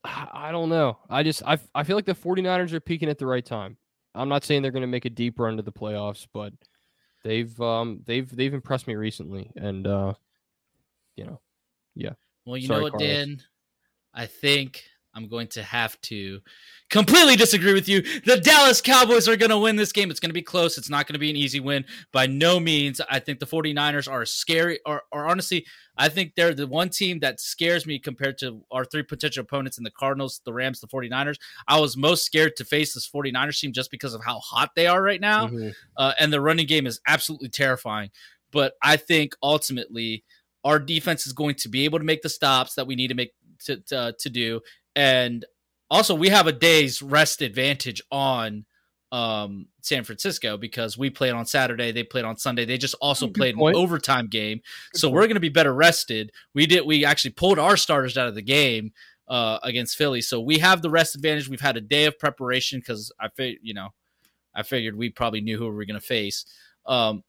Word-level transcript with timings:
I 0.04 0.28
I 0.34 0.52
don't 0.52 0.70
know. 0.70 0.98
I 1.10 1.24
just 1.24 1.44
I 1.46 1.60
I 1.76 1.84
feel 1.84 1.98
like 1.98 2.06
the 2.06 2.16
49ers 2.16 2.72
are 2.72 2.80
peaking 2.80 3.10
at 3.10 3.18
the 3.18 3.28
right 3.28 3.46
time. 3.46 3.78
I'm 4.16 4.30
not 4.30 4.46
saying 4.46 4.62
they're 4.62 4.72
going 4.72 4.82
to 4.82 4.88
make 4.88 5.06
a 5.06 5.12
deep 5.12 5.40
run 5.40 5.58
to 5.58 5.64
the 5.64 5.72
playoffs, 5.72 6.26
but 6.34 6.54
they've 7.24 7.60
um 7.62 8.02
they've 8.06 8.34
they've 8.34 8.54
impressed 8.54 8.88
me 8.88 8.96
recently, 8.96 9.52
and 9.58 9.86
uh, 9.86 10.14
you 11.18 11.26
know, 11.26 11.42
Well, 12.48 12.58
you 12.58 12.68
Sorry, 12.68 12.80
know 12.80 12.84
what, 12.84 12.94
Carlos. 12.94 13.08
Dan? 13.10 13.44
I 14.14 14.26
think 14.26 14.84
I'm 15.14 15.28
going 15.28 15.48
to 15.50 15.64
have 15.64 16.00
to 16.02 16.40
completely 16.90 17.36
disagree 17.36 17.74
with 17.74 17.90
you. 17.90 18.02
The 18.02 18.40
Dallas 18.40 18.80
Cowboys 18.82 19.28
are 19.28 19.36
going 19.36 19.50
to 19.50 19.58
win 19.58 19.76
this 19.76 19.92
game. 19.92 20.10
It's 20.10 20.20
going 20.20 20.30
to 20.30 20.34
be 20.34 20.42
close. 20.42 20.78
It's 20.78 20.90
not 20.90 21.08
going 21.08 21.14
to 21.16 21.20
be 21.20 21.30
an 21.30 21.36
easy 21.36 21.60
win 21.60 21.84
by 22.14 22.26
no 22.26 22.60
means. 22.60 23.02
I 23.10 23.20
think 23.20 23.40
the 23.40 23.46
49ers 23.46 24.10
are 24.10 24.26
scary, 24.26 24.80
or, 24.86 25.02
or 25.12 25.28
honestly, 25.28 25.66
I 25.98 26.08
think 26.08 26.36
they're 26.36 26.54
the 26.54 26.68
one 26.68 26.90
team 26.90 27.20
that 27.20 27.42
scares 27.42 27.86
me 27.86 28.00
compared 28.00 28.38
to 28.40 28.64
our 28.72 28.86
three 28.86 29.04
potential 29.04 29.42
opponents 29.42 29.78
in 29.78 29.84
the 29.84 29.92
Cardinals, 29.92 30.40
the 30.46 30.54
Rams, 30.54 30.80
the 30.80 30.88
49ers. 30.88 31.38
I 31.68 31.80
was 31.80 31.98
most 31.98 32.24
scared 32.24 32.56
to 32.58 32.64
face 32.64 32.94
this 32.94 33.10
49ers 33.10 33.60
team 33.60 33.74
just 33.74 33.92
because 33.92 34.14
of 34.14 34.24
how 34.24 34.40
hot 34.40 34.72
they 34.76 34.88
are 34.88 35.02
right 35.02 35.20
now 35.20 35.48
Mhm. 35.48 35.74
uh, 35.98 36.14
and 36.20 36.32
the 36.32 36.40
running 36.42 36.68
game 36.68 36.88
is 36.88 37.02
absolutely 37.08 37.50
terrifying. 37.50 38.10
But 38.52 38.76
I 38.82 38.96
think 38.96 39.36
ultimately 39.44 40.24
our 40.68 40.80
defense 40.80 41.26
is 41.26 41.34
going 41.34 41.56
to 41.56 41.70
be 41.70 41.86
able 41.86 41.98
to 41.98 42.04
make 42.06 42.22
the 42.22 42.30
stops 42.30 42.76
that 42.76 42.86
we 42.86 42.96
need 42.96 43.08
to 43.08 43.16
make 43.16 43.32
to 43.66 43.78
to, 43.88 44.14
to 44.20 44.30
do, 44.30 44.60
and 44.96 45.46
also 45.90 46.14
we 46.14 46.28
have 46.30 46.46
a 46.48 46.52
day's 46.52 47.02
rest 47.02 47.42
advantage 47.42 48.02
on 48.12 48.66
um 49.14 49.68
San 49.82 50.04
Francisco 50.04 50.58
because 50.58 50.98
we 50.98 51.10
played 51.10 51.32
on 51.32 51.46
Saturday, 51.46 51.94
they 51.94 52.04
played 52.04 52.26
on 52.26 52.36
Sunday. 52.36 52.66
They 52.66 52.78
just 52.78 52.96
also 52.96 53.28
Good 53.28 53.36
played 53.36 53.56
point. 53.56 53.78
an 53.78 53.82
overtime 53.82 54.28
game. 54.28 54.60
Good 54.92 55.00
so 55.00 55.08
point. 55.08 55.16
we're 55.16 55.28
going 55.28 55.36
to 55.36 55.40
be 55.40 55.48
better 55.50 55.74
rested. 55.74 56.32
We 56.54 56.66
did 56.66 56.86
we 56.86 57.06
actually 57.06 57.32
pulled 57.32 57.58
our 57.58 57.78
starters 57.78 58.18
out 58.18 58.28
of 58.28 58.36
the 58.36 58.42
game 58.42 58.92
uh 59.30 59.60
against 59.64 59.96
Philly. 59.96 60.20
So 60.22 60.42
we 60.42 60.60
have 60.60 60.82
the 60.82 60.90
rest 60.90 61.16
advantage. 61.16 61.48
We've 61.48 61.62
had 61.62 61.78
a 61.78 61.82
day 61.82 62.04
of 62.04 62.20
preparation 62.20 62.82
cuz 62.82 63.10
I 63.18 63.30
figured, 63.30 63.62
you 63.64 63.74
know, 63.74 63.90
I 64.54 64.64
figured 64.64 64.98
we 64.98 65.10
probably 65.10 65.40
knew 65.40 65.58
who 65.58 65.70
we 65.70 65.76
were 65.76 65.86
going 65.86 66.02
to 66.02 66.06
face. 66.06 66.44
Um 66.86 67.24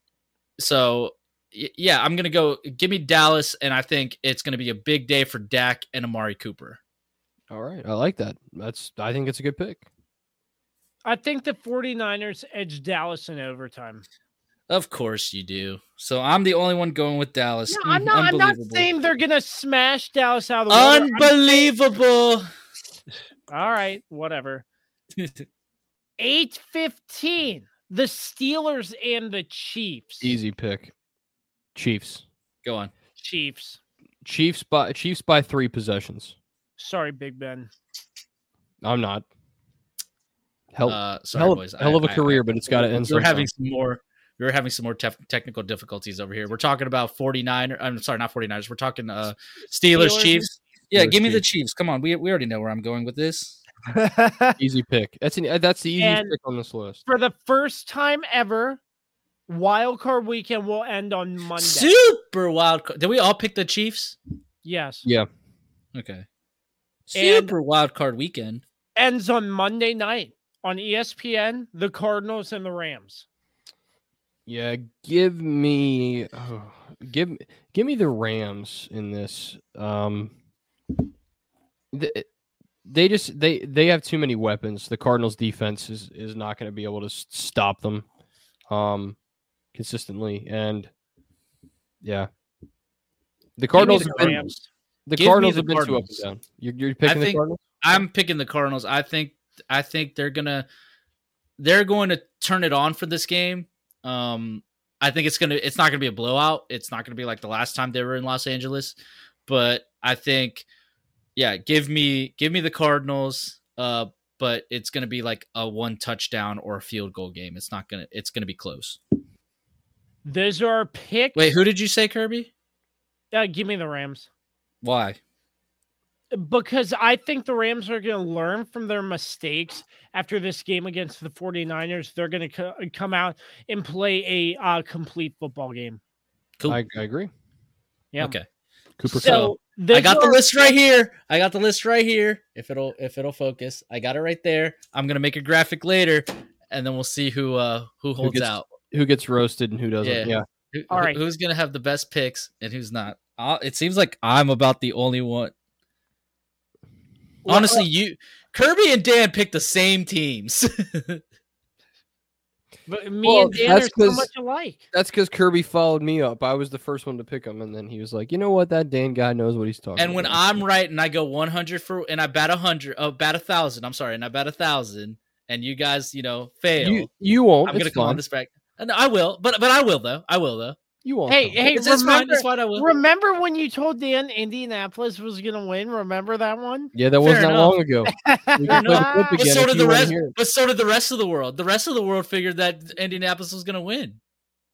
so 0.58 1.12
yeah, 1.52 2.02
I'm 2.02 2.16
going 2.16 2.24
to 2.24 2.30
go 2.30 2.58
give 2.76 2.90
me 2.90 2.98
Dallas 2.98 3.54
and 3.62 3.72
I 3.72 3.82
think 3.82 4.18
it's 4.22 4.42
going 4.42 4.52
to 4.52 4.58
be 4.58 4.70
a 4.70 4.74
big 4.74 5.06
day 5.06 5.24
for 5.24 5.38
Dak 5.38 5.84
and 5.94 6.04
Amari 6.04 6.34
Cooper. 6.34 6.78
All 7.50 7.62
right, 7.62 7.84
I 7.86 7.94
like 7.94 8.16
that. 8.18 8.36
That's 8.52 8.92
I 8.98 9.12
think 9.12 9.28
it's 9.28 9.40
a 9.40 9.42
good 9.42 9.56
pick. 9.56 9.78
I 11.04 11.16
think 11.16 11.44
the 11.44 11.54
49ers 11.54 12.44
edge 12.52 12.82
Dallas 12.82 13.28
in 13.30 13.38
overtime. 13.40 14.02
Of 14.68 14.90
course 14.90 15.32
you 15.32 15.42
do. 15.44 15.78
So 15.96 16.20
I'm 16.20 16.44
the 16.44 16.52
only 16.52 16.74
one 16.74 16.90
going 16.90 17.16
with 17.16 17.32
Dallas. 17.32 17.74
No, 17.74 17.90
I'm 17.90 18.04
not. 18.04 18.26
I'm 18.34 18.36
not 18.36 18.56
saying 18.70 19.00
they're 19.00 19.16
gonna 19.16 19.40
smash 19.40 20.10
Dallas 20.10 20.50
out 20.50 20.66
of 20.66 20.68
the 20.68 20.74
water. 20.74 20.98
Saying- 20.98 21.12
Unbelievable. 21.14 22.42
All 23.50 23.70
right, 23.70 24.02
whatever. 24.10 24.66
Eight 26.18 26.60
fifteen. 26.72 27.66
The 27.90 28.02
Steelers 28.02 28.92
and 29.02 29.32
the 29.32 29.44
Chiefs. 29.44 30.22
Easy 30.22 30.50
pick. 30.52 30.92
Chiefs. 31.78 32.26
Go 32.66 32.74
on. 32.76 32.90
Chiefs. 33.16 33.80
Chiefs 34.24 34.62
by 34.62 34.92
Chiefs 34.92 35.22
by 35.22 35.40
three 35.40 35.68
possessions. 35.68 36.36
Sorry, 36.76 37.12
Big 37.12 37.38
Ben. 37.38 37.70
I'm 38.84 39.00
not. 39.00 39.22
Hell, 40.74 40.90
Uh, 40.90 41.18
sorry, 41.24 41.42
hell, 41.42 41.52
of- 41.52 41.58
boys. 41.58 41.74
hell 41.78 41.96
of 41.96 42.04
a 42.04 42.08
I- 42.08 42.12
I- 42.12 42.14
career, 42.14 42.42
but 42.44 42.56
it's 42.56 42.68
got 42.68 42.82
to 42.82 42.88
end. 42.88 43.08
We're 43.10 43.20
having 43.20 43.46
some 43.46 43.68
more. 43.70 44.00
We're 44.38 44.52
having 44.52 44.70
some 44.70 44.84
more 44.84 44.94
tef- 44.94 45.16
technical 45.28 45.62
difficulties 45.64 46.20
over 46.20 46.32
here. 46.32 46.46
We're 46.48 46.58
talking 46.58 46.86
about 46.86 47.16
49 47.16 47.76
I'm 47.80 47.98
sorry, 47.98 48.18
not 48.18 48.32
49ers. 48.32 48.70
We're 48.70 48.76
talking 48.76 49.10
uh 49.10 49.32
Steelers, 49.70 50.10
Steelers. 50.10 50.22
Chiefs. 50.22 50.60
Yeah, 50.90 51.04
Steelers, 51.06 51.10
give 51.10 51.22
me 51.24 51.28
the 51.30 51.40
Chiefs. 51.40 51.50
Chiefs. 51.50 51.74
Come 51.74 51.88
on. 51.88 52.00
We 52.00 52.14
we 52.16 52.30
already 52.30 52.46
know 52.46 52.60
where 52.60 52.70
I'm 52.70 52.82
going 52.82 53.04
with 53.04 53.16
this. 53.16 53.62
easy 54.60 54.82
pick. 54.84 55.16
That's 55.20 55.38
an 55.38 55.60
that's 55.60 55.82
the 55.82 55.90
easiest 55.90 56.20
And- 56.20 56.30
pick 56.30 56.40
on 56.44 56.56
this 56.56 56.72
list. 56.74 57.02
For 57.06 57.18
the 57.18 57.32
first 57.46 57.88
time 57.88 58.22
ever, 58.32 58.80
wild 59.48 60.00
card 60.00 60.26
weekend 60.26 60.66
will 60.66 60.84
end 60.84 61.12
on 61.12 61.38
Monday. 61.40 61.62
Super 61.62 62.50
wild 62.50 62.84
card. 62.84 63.00
Did 63.00 63.08
we 63.08 63.18
all 63.18 63.34
pick 63.34 63.54
the 63.54 63.64
Chiefs? 63.64 64.16
yes. 64.62 65.02
Yeah. 65.04 65.26
Okay. 65.96 66.24
And- 67.14 67.46
Super 67.46 67.62
wild 67.62 67.94
card 67.94 68.16
weekend. 68.16 68.64
Ends 68.96 69.30
on 69.30 69.48
Monday 69.48 69.94
night 69.94 70.32
on 70.64 70.76
ESPN, 70.76 71.68
the 71.72 71.88
Cardinals 71.88 72.52
and 72.52 72.64
the 72.64 72.72
Rams. 72.72 73.26
Yeah, 74.44 74.76
give 75.04 75.40
me 75.40 76.26
oh, 76.32 76.62
give 77.12 77.36
give 77.74 77.86
me 77.86 77.94
the 77.94 78.08
Rams 78.08 78.88
in 78.90 79.12
this. 79.12 79.56
Um 79.76 80.30
the 81.92 82.24
they 82.84 83.08
just 83.08 83.38
they 83.38 83.58
they 83.60 83.86
have 83.86 84.02
too 84.02 84.18
many 84.18 84.34
weapons. 84.34 84.88
The 84.88 84.96
Cardinals 84.96 85.36
defense 85.36 85.90
is 85.90 86.10
is 86.14 86.34
not 86.34 86.58
going 86.58 86.68
to 86.68 86.74
be 86.74 86.84
able 86.84 87.02
to 87.02 87.10
stop 87.10 87.80
them 87.82 88.04
um 88.70 89.16
consistently 89.78 90.44
and 90.50 90.90
yeah. 92.02 92.26
The 93.58 93.68
Cardinals 93.68 94.02
the 94.02 94.12
have 94.18 94.28
been, 94.28 94.48
the 95.06 95.16
Cardinals 95.16 95.54
the 95.54 95.60
have 95.60 95.66
been 95.66 95.86
too 95.86 95.96
up 95.98 96.04
and 96.08 96.18
down. 96.20 96.40
You're, 96.58 96.74
you're 96.74 96.94
picking 96.96 97.20
the 97.20 97.32
Cardinals? 97.32 97.60
I'm 97.84 98.08
picking 98.08 98.38
the 98.38 98.44
Cardinals. 98.44 98.84
I 98.84 99.02
think 99.02 99.34
I 99.70 99.82
think 99.82 100.16
they're 100.16 100.30
gonna 100.30 100.66
they're 101.60 101.84
going 101.84 102.08
to 102.08 102.20
turn 102.40 102.64
it 102.64 102.72
on 102.72 102.92
for 102.92 103.06
this 103.06 103.24
game. 103.24 103.66
Um, 104.02 104.64
I 105.00 105.12
think 105.12 105.28
it's 105.28 105.38
gonna 105.38 105.54
it's 105.54 105.78
not 105.78 105.90
gonna 105.90 106.00
be 106.00 106.08
a 106.08 106.12
blowout. 106.12 106.64
It's 106.70 106.90
not 106.90 107.04
gonna 107.04 107.14
be 107.14 107.24
like 107.24 107.40
the 107.40 107.46
last 107.46 107.76
time 107.76 107.92
they 107.92 108.02
were 108.02 108.16
in 108.16 108.24
Los 108.24 108.48
Angeles, 108.48 108.96
but 109.46 109.84
I 110.02 110.16
think 110.16 110.66
yeah, 111.36 111.56
give 111.56 111.88
me 111.88 112.34
give 112.36 112.50
me 112.50 112.58
the 112.58 112.70
Cardinals. 112.70 113.60
Uh, 113.76 114.06
but 114.40 114.64
it's 114.70 114.90
gonna 114.90 115.06
be 115.06 115.22
like 115.22 115.46
a 115.54 115.68
one 115.68 115.98
touchdown 115.98 116.58
or 116.58 116.76
a 116.76 116.82
field 116.82 117.12
goal 117.12 117.30
game. 117.30 117.56
It's 117.56 117.70
not 117.70 117.88
gonna 117.88 118.08
it's 118.10 118.30
gonna 118.30 118.44
be 118.44 118.54
close. 118.54 118.98
Those 120.24 120.62
are 120.62 120.68
our 120.68 120.86
picks. 120.86 121.36
Wait, 121.36 121.52
who 121.52 121.64
did 121.64 121.80
you 121.80 121.88
say, 121.88 122.08
Kirby? 122.08 122.52
Uh, 123.32 123.46
give 123.46 123.66
me 123.66 123.76
the 123.76 123.88
Rams. 123.88 124.30
Why? 124.80 125.16
because 126.36 126.92
I 127.00 127.16
think 127.16 127.46
the 127.46 127.54
Rams 127.54 127.88
are 127.90 128.00
going 128.00 128.24
to 128.24 128.32
learn 128.32 128.64
from 128.66 128.86
their 128.86 129.02
mistakes 129.02 129.84
after 130.14 130.38
this 130.38 130.62
game 130.62 130.86
against 130.86 131.20
the 131.20 131.30
49ers. 131.30 132.12
They're 132.14 132.28
going 132.28 132.48
to 132.48 132.48
co- 132.48 132.74
come 132.92 133.14
out 133.14 133.36
and 133.68 133.84
play 133.84 134.24
a 134.26 134.62
uh, 134.62 134.82
complete 134.82 135.34
football 135.40 135.72
game. 135.72 136.00
Cool. 136.58 136.72
I, 136.72 136.84
I 136.96 137.02
agree. 137.02 137.30
Yeah. 138.12 138.24
Okay. 138.26 138.44
Cooper 138.98 139.20
So 139.20 139.52
I 139.52 139.56
those 139.78 140.02
got 140.02 140.20
the 140.20 140.26
list 140.28 140.56
right 140.56 140.74
here. 140.74 141.12
I 141.30 141.38
got 141.38 141.52
the 141.52 141.60
list 141.60 141.84
right 141.84 142.04
here. 142.04 142.42
If 142.56 142.70
it'll 142.70 142.94
if 142.98 143.16
it'll 143.16 143.32
focus, 143.32 143.84
I 143.90 144.00
got 144.00 144.16
it 144.16 144.20
right 144.20 144.42
there. 144.42 144.74
I'm 144.92 145.06
gonna 145.06 145.20
make 145.20 145.36
a 145.36 145.40
graphic 145.40 145.84
later, 145.84 146.24
and 146.72 146.84
then 146.84 146.94
we'll 146.94 147.04
see 147.04 147.30
who 147.30 147.54
uh 147.54 147.84
who 148.02 148.12
holds 148.12 148.32
gets- 148.34 148.44
out. 148.44 148.66
Who 148.92 149.04
gets 149.06 149.28
roasted 149.28 149.70
and 149.70 149.80
who 149.80 149.90
doesn't? 149.90 150.12
Yeah. 150.12 150.24
yeah. 150.26 150.42
Who, 150.72 150.82
All 150.90 150.98
who- 150.98 151.04
right. 151.04 151.16
who's 151.16 151.36
gonna 151.36 151.54
have 151.54 151.72
the 151.72 151.80
best 151.80 152.10
picks 152.10 152.50
and 152.60 152.72
who's 152.72 152.90
not? 152.92 153.18
Uh, 153.38 153.58
it 153.62 153.76
seems 153.76 153.96
like 153.96 154.18
I'm 154.22 154.50
about 154.50 154.80
the 154.80 154.92
only 154.94 155.20
one. 155.20 155.50
Well, 157.44 157.56
Honestly, 157.56 157.84
you 157.84 158.16
Kirby 158.52 158.92
and 158.92 159.02
Dan 159.04 159.30
picked 159.30 159.52
the 159.52 159.60
same 159.60 160.04
teams. 160.04 160.68
But 162.86 163.10
me 163.12 163.26
Well, 163.28 163.42
and 163.42 163.52
Dan 163.52 163.70
are 163.72 163.80
so 163.82 163.88
'cause- 163.96 164.16
much 164.16 164.30
alike. 164.38 164.78
That's 164.94 165.10
because 165.10 165.28
Kirby 165.28 165.62
followed 165.62 166.02
me 166.02 166.22
up. 166.22 166.42
I 166.42 166.54
was 166.54 166.70
the 166.70 166.78
first 166.78 167.04
one 167.06 167.18
to 167.18 167.24
pick 167.24 167.44
him, 167.46 167.60
and 167.60 167.74
then 167.74 167.86
he 167.88 168.00
was 168.00 168.14
like, 168.14 168.32
"You 168.32 168.38
know 168.38 168.50
what? 168.50 168.70
That 168.70 168.88
Dan 168.88 169.12
guy 169.14 169.34
knows 169.34 169.56
what 169.56 169.66
he's 169.66 169.78
talking." 169.80 170.02
and 170.02 170.14
when 170.14 170.24
about." 170.24 170.38
I'm 170.56 170.64
right 170.64 170.88
and 170.88 170.98
I 170.98 171.08
go 171.08 171.24
100 171.24 171.82
for 171.82 172.06
and 172.08 172.18
I 172.20 172.26
bat 172.28 172.48
a 172.50 172.56
hundred, 172.56 172.94
oh, 172.98 173.10
bat 173.10 173.34
a 173.34 173.38
thousand. 173.38 173.84
I'm 173.84 173.92
sorry, 173.92 174.14
and 174.14 174.24
I 174.24 174.28
bat 174.30 174.46
a 174.48 174.52
thousand, 174.52 175.18
and 175.50 175.62
you 175.62 175.74
guys, 175.74 176.14
you 176.14 176.22
know, 176.22 176.50
fail. 176.62 176.88
you 176.90 177.08
you 177.20 177.42
won't. 177.42 177.68
I'm 177.68 177.76
it's 177.76 177.84
gonna 177.84 177.90
come 177.90 178.02
fine. 178.04 178.08
on 178.10 178.16
this 178.16 178.28
back. 178.28 178.48
Uh, 178.78 178.82
and 178.82 178.92
I 178.92 179.08
will, 179.08 179.38
but 179.40 179.60
but 179.60 179.70
I 179.70 179.82
will 179.82 179.98
though. 179.98 180.24
I 180.28 180.38
will 180.38 180.58
though. 180.58 180.74
You 181.04 181.16
won't. 181.16 181.32
Hey, 181.32 181.48
though. 181.48 181.62
hey, 181.62 181.74
it's, 181.74 181.86
it's 181.86 182.02
fine. 182.02 182.12
remember, 182.12 182.34
It's 182.34 182.42
fine. 182.42 182.60
I 182.60 182.64
will. 182.64 182.82
remember 182.82 183.40
when 183.40 183.54
you 183.54 183.70
told 183.70 184.00
Dan 184.00 184.30
Indianapolis 184.30 185.18
was 185.18 185.40
going 185.40 185.54
to 185.54 185.64
win? 185.64 185.90
Remember 185.90 186.36
that 186.36 186.58
one? 186.58 186.90
yeah, 186.92 187.08
that 187.08 187.20
wasn't 187.20 187.40
fair 187.40 187.52
that 187.52 187.58
long 187.58 187.80
ago. 187.80 188.04
We 188.58 188.66
Fair 188.66 188.76
can 188.76 188.84
play 188.84 188.96
the 188.96 189.04
enough. 189.04 189.12
clip 189.12 189.38
But 189.38 189.46
so 189.46 189.66
did 189.66 189.78
the 189.78 189.86
rest. 189.86 190.12
But 190.36 190.48
so 190.48 190.66
did 190.66 190.76
the 190.76 190.86
rest 190.86 191.12
of 191.12 191.18
the 191.18 191.26
world. 191.26 191.56
The 191.56 191.64
rest 191.64 191.86
of 191.86 191.94
the 191.94 192.02
world 192.02 192.26
figured 192.26 192.56
that 192.58 192.90
Indianapolis 192.98 193.52
was 193.52 193.64
going 193.64 193.74
to 193.74 193.80
win. 193.80 194.20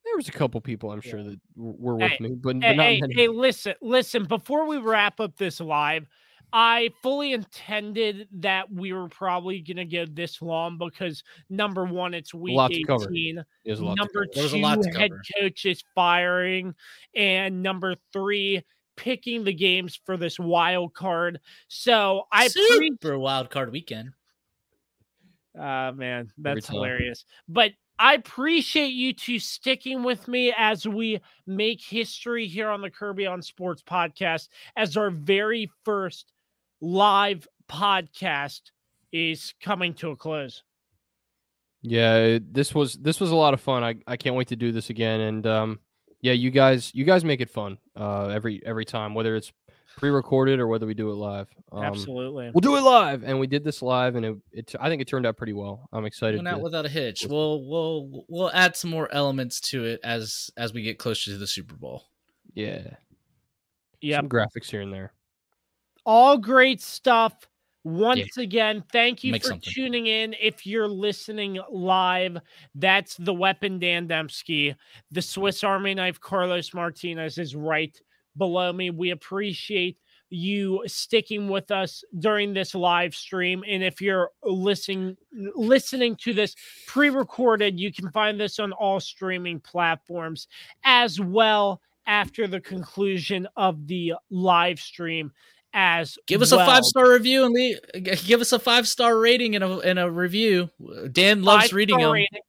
There 0.04 0.16
was 0.16 0.28
a 0.28 0.32
couple 0.32 0.60
people 0.60 0.90
I'm 0.90 1.00
sure 1.00 1.22
that 1.22 1.40
were 1.56 1.96
with 1.96 2.12
Hey, 2.12 2.18
me, 2.20 2.30
but, 2.30 2.60
but 2.60 2.66
Hey, 2.66 2.76
not 2.76 3.10
hey, 3.10 3.14
hey, 3.14 3.28
listen, 3.28 3.74
listen. 3.80 4.24
Before 4.24 4.66
we 4.66 4.78
wrap 4.78 5.18
up 5.20 5.36
this 5.36 5.60
live, 5.60 6.06
I 6.56 6.90
fully 7.02 7.32
intended 7.32 8.28
that 8.34 8.72
we 8.72 8.92
were 8.92 9.08
probably 9.08 9.58
going 9.58 9.76
to 9.78 9.84
go 9.84 10.06
this 10.06 10.40
long 10.40 10.78
because 10.78 11.24
number 11.50 11.84
one, 11.84 12.14
it's 12.14 12.32
week 12.32 12.54
lot 12.54 12.70
to 12.70 12.84
cover. 12.84 13.10
18. 13.10 13.44
There's 13.64 13.80
a 13.80 13.84
lot 13.84 13.96
to 13.96 13.96
Number 13.96 14.12
cover. 14.12 14.26
There 14.34 14.44
a 14.44 14.48
two, 14.50 14.58
lot 14.58 14.80
to 14.82 14.90
head 14.90 15.10
cover. 15.10 15.22
coach 15.40 15.66
is 15.66 15.82
firing, 15.96 16.76
and 17.16 17.60
number 17.60 17.96
three, 18.12 18.62
picking 18.96 19.42
the 19.42 19.52
games 19.52 20.00
for 20.06 20.16
this 20.16 20.38
wild 20.38 20.94
card. 20.94 21.40
So 21.66 22.28
I 22.30 22.48
pre- 22.48 22.90
Super 22.92 23.18
wild 23.18 23.50
card 23.50 23.72
weekend. 23.72 24.10
uh 25.58 25.90
man, 25.92 26.30
that's 26.38 26.68
hilarious. 26.68 27.24
But 27.48 27.72
I 27.98 28.14
appreciate 28.14 28.92
you 28.92 29.12
two 29.12 29.40
sticking 29.40 30.04
with 30.04 30.28
me 30.28 30.54
as 30.56 30.86
we 30.86 31.20
make 31.48 31.82
history 31.82 32.46
here 32.46 32.68
on 32.68 32.80
the 32.80 32.90
Kirby 32.90 33.26
on 33.26 33.42
Sports 33.42 33.82
podcast 33.82 34.50
as 34.76 34.96
our 34.96 35.10
very 35.10 35.68
first 35.84 36.32
live 36.80 37.46
podcast 37.68 38.60
is 39.12 39.54
coming 39.62 39.94
to 39.94 40.10
a 40.10 40.16
close. 40.16 40.62
Yeah, 41.82 42.38
this 42.42 42.74
was 42.74 42.94
this 42.94 43.20
was 43.20 43.30
a 43.30 43.36
lot 43.36 43.54
of 43.54 43.60
fun. 43.60 43.84
I, 43.84 43.96
I 44.06 44.16
can't 44.16 44.36
wait 44.36 44.48
to 44.48 44.56
do 44.56 44.72
this 44.72 44.88
again. 44.90 45.20
And 45.20 45.46
um, 45.46 45.80
yeah, 46.22 46.32
you 46.32 46.50
guys 46.50 46.90
you 46.94 47.04
guys 47.04 47.24
make 47.24 47.40
it 47.40 47.50
fun 47.50 47.78
uh, 47.94 48.28
every 48.28 48.62
every 48.64 48.84
time, 48.86 49.14
whether 49.14 49.36
it's 49.36 49.52
pre-recorded 49.98 50.58
or 50.58 50.66
whether 50.66 50.86
we 50.86 50.94
do 50.94 51.10
it 51.10 51.14
live. 51.14 51.46
Um, 51.70 51.84
Absolutely. 51.84 52.50
we'll 52.52 52.60
do 52.62 52.76
it 52.76 52.80
live, 52.80 53.22
and 53.22 53.38
we 53.38 53.46
did 53.46 53.62
this 53.62 53.80
live, 53.82 54.16
and 54.16 54.24
it, 54.24 54.36
it 54.50 54.74
I 54.80 54.88
think 54.88 55.02
it 55.02 55.08
turned 55.08 55.26
out 55.26 55.36
pretty 55.36 55.52
well. 55.52 55.88
I'm 55.92 56.06
excited. 56.06 56.38
Went 56.38 56.48
out 56.48 56.56
to- 56.56 56.62
without 56.62 56.86
a 56.86 56.88
hitch. 56.88 57.22
with- 57.22 57.30
We'll 57.32 57.64
we'll 57.68 58.24
we'll 58.28 58.50
add 58.52 58.76
some 58.76 58.90
more 58.90 59.12
elements 59.12 59.60
to 59.70 59.84
it 59.84 60.00
as 60.02 60.50
as 60.56 60.72
we 60.72 60.82
get 60.82 60.98
closer 60.98 61.32
to 61.32 61.36
the 61.38 61.46
Super 61.46 61.74
Bowl. 61.76 62.06
yeah, 62.54 62.94
yeah. 64.00 64.16
some 64.16 64.28
graphics 64.30 64.70
here 64.70 64.80
and 64.80 64.92
there. 64.92 65.12
All 66.04 66.38
great 66.38 66.80
stuff. 66.80 67.48
Once 67.84 68.38
again, 68.38 68.82
thank 68.92 69.22
you 69.22 69.32
Make 69.32 69.42
for 69.42 69.48
something. 69.48 69.72
tuning 69.72 70.06
in. 70.06 70.34
If 70.40 70.66
you're 70.66 70.88
listening 70.88 71.58
live, 71.70 72.38
that's 72.74 73.16
the 73.18 73.34
weapon 73.34 73.78
Dan 73.78 74.08
Demski. 74.08 74.74
The 75.10 75.20
Swiss 75.20 75.62
Army 75.62 75.94
knife 75.94 76.18
Carlos 76.18 76.72
Martinez 76.72 77.36
is 77.36 77.54
right 77.54 77.94
below 78.38 78.72
me. 78.72 78.88
We 78.90 79.10
appreciate 79.10 79.98
you 80.30 80.82
sticking 80.86 81.48
with 81.48 81.70
us 81.70 82.02
during 82.18 82.54
this 82.54 82.74
live 82.74 83.14
stream. 83.14 83.62
And 83.68 83.82
if 83.84 84.00
you're 84.00 84.30
listening 84.42 85.16
listening 85.54 86.16
to 86.16 86.32
this 86.32 86.56
pre-recorded, 86.86 87.78
you 87.78 87.92
can 87.92 88.10
find 88.10 88.40
this 88.40 88.58
on 88.58 88.72
all 88.72 88.98
streaming 88.98 89.60
platforms 89.60 90.48
as 90.84 91.20
well 91.20 91.82
after 92.06 92.46
the 92.46 92.60
conclusion 92.60 93.46
of 93.56 93.86
the 93.86 94.14
live 94.30 94.80
stream 94.80 95.32
as 95.74 96.16
Give 96.26 96.40
us 96.40 96.52
a 96.52 96.56
five 96.58 96.84
star 96.84 97.10
review 97.10 97.44
and 97.44 97.52
leave, 97.54 97.78
give 98.24 98.40
us 98.40 98.52
a 98.52 98.58
five 98.58 98.88
star 98.88 99.18
rating 99.18 99.54
and 99.56 99.64
a 99.64 99.78
and 99.80 99.98
a 99.98 100.10
review. 100.10 100.70
Dan 101.12 101.42
loves 101.42 101.64
Five-star 101.64 101.76
reading 101.76 101.98
them. 101.98 102.10
rating, 102.12 102.40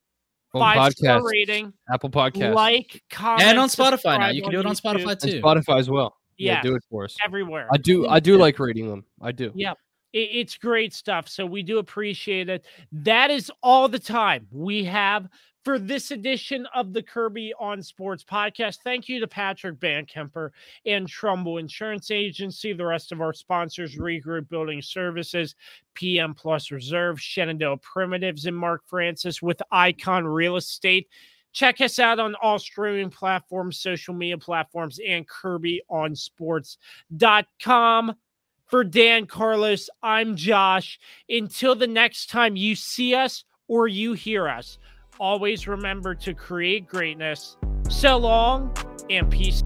On 0.53 0.61
five 0.76 0.93
star 0.93 1.22
rating, 1.27 1.73
Apple 1.91 2.10
Podcast, 2.11 2.53
like, 2.53 3.03
comment, 3.10 3.41
And 3.43 3.60
on 3.60 3.68
Spotify 3.68 4.19
now. 4.19 4.30
You 4.30 4.41
can 4.43 4.52
do 4.52 4.60
it 4.60 4.65
on 4.65 4.73
YouTube, 4.76 4.81
Spotify 5.03 5.11
and 5.11 5.19
too. 5.22 5.41
Spotify 5.41 5.80
as 5.80 5.89
well. 5.89 6.15
Yeah, 6.38 6.53
Yes. 6.53 6.64
do 6.64 6.76
it 6.76 6.84
for 6.89 7.06
us. 7.06 7.15
everywhere. 7.26 7.68
I 7.73 7.77
do. 7.77 8.07
I 8.07 8.19
do 8.19 8.38
like 8.38 8.60
reading 8.60 8.88
them. 8.89 9.06
I 9.22 9.31
do. 9.31 9.52
Yeah. 9.56 9.73
It- 10.14 10.30
It's 10.34 10.57
great 10.57 10.93
stuff. 10.93 11.27
So 11.27 11.45
we 11.45 11.64
do 11.64 11.77
appreciate 11.80 12.47
it. 12.49 12.65
That 12.91 13.31
is 13.31 13.52
all 13.64 13.88
the 13.89 13.99
time 13.99 14.47
we 14.52 14.84
have 14.85 15.27
for 15.65 15.77
this 15.79 16.11
edition 16.11 16.65
of 16.75 16.93
the 16.93 17.01
Kirby 17.01 17.51
on 17.59 17.81
Sports 17.81 18.23
podcast. 18.23 18.81
Thank 18.83 19.09
you 19.09 19.19
to 19.19 19.27
Patrick 19.27 19.79
Bankemper 19.79 20.51
and 20.85 21.07
Trumbull 21.07 21.57
Insurance 21.57 22.11
Agency, 22.11 22.71
the 22.71 22.85
rest 22.85 23.11
of 23.11 23.19
our 23.19 23.33
sponsors, 23.33 23.97
Regroup 23.97 24.47
Building 24.47 24.83
Services, 24.83 25.55
PM 25.95 26.35
Plus 26.35 26.69
Reserve, 26.69 27.19
Shenandoah 27.19 27.77
Primitives, 27.77 28.45
and 28.45 28.55
Mark 28.55 28.83
Francis 28.85 29.41
with 29.41 29.59
Icon 29.71 30.25
Real 30.25 30.55
Estate. 30.55 31.09
Check 31.51 31.81
us 31.81 31.97
out 31.97 32.19
on 32.19 32.35
all 32.43 32.59
streaming 32.59 33.09
platforms, 33.09 33.79
social 33.79 34.13
media 34.13 34.37
platforms, 34.37 34.99
and 35.05 35.27
KirbyOnSports.com. 35.27 38.15
For 38.67 38.83
Dan 38.83 39.25
Carlos, 39.25 39.89
I'm 40.03 40.35
Josh. 40.35 40.99
Until 41.29 41.75
the 41.75 41.87
next 41.87 42.29
time 42.29 42.55
you 42.55 42.75
see 42.75 43.15
us 43.15 43.45
or 43.67 43.87
you 43.87 44.13
hear 44.13 44.47
us, 44.47 44.77
always 45.19 45.67
remember 45.67 46.15
to 46.15 46.33
create 46.33 46.87
greatness. 46.87 47.57
So 47.89 48.17
long 48.17 48.75
and 49.09 49.29
peace. 49.31 49.63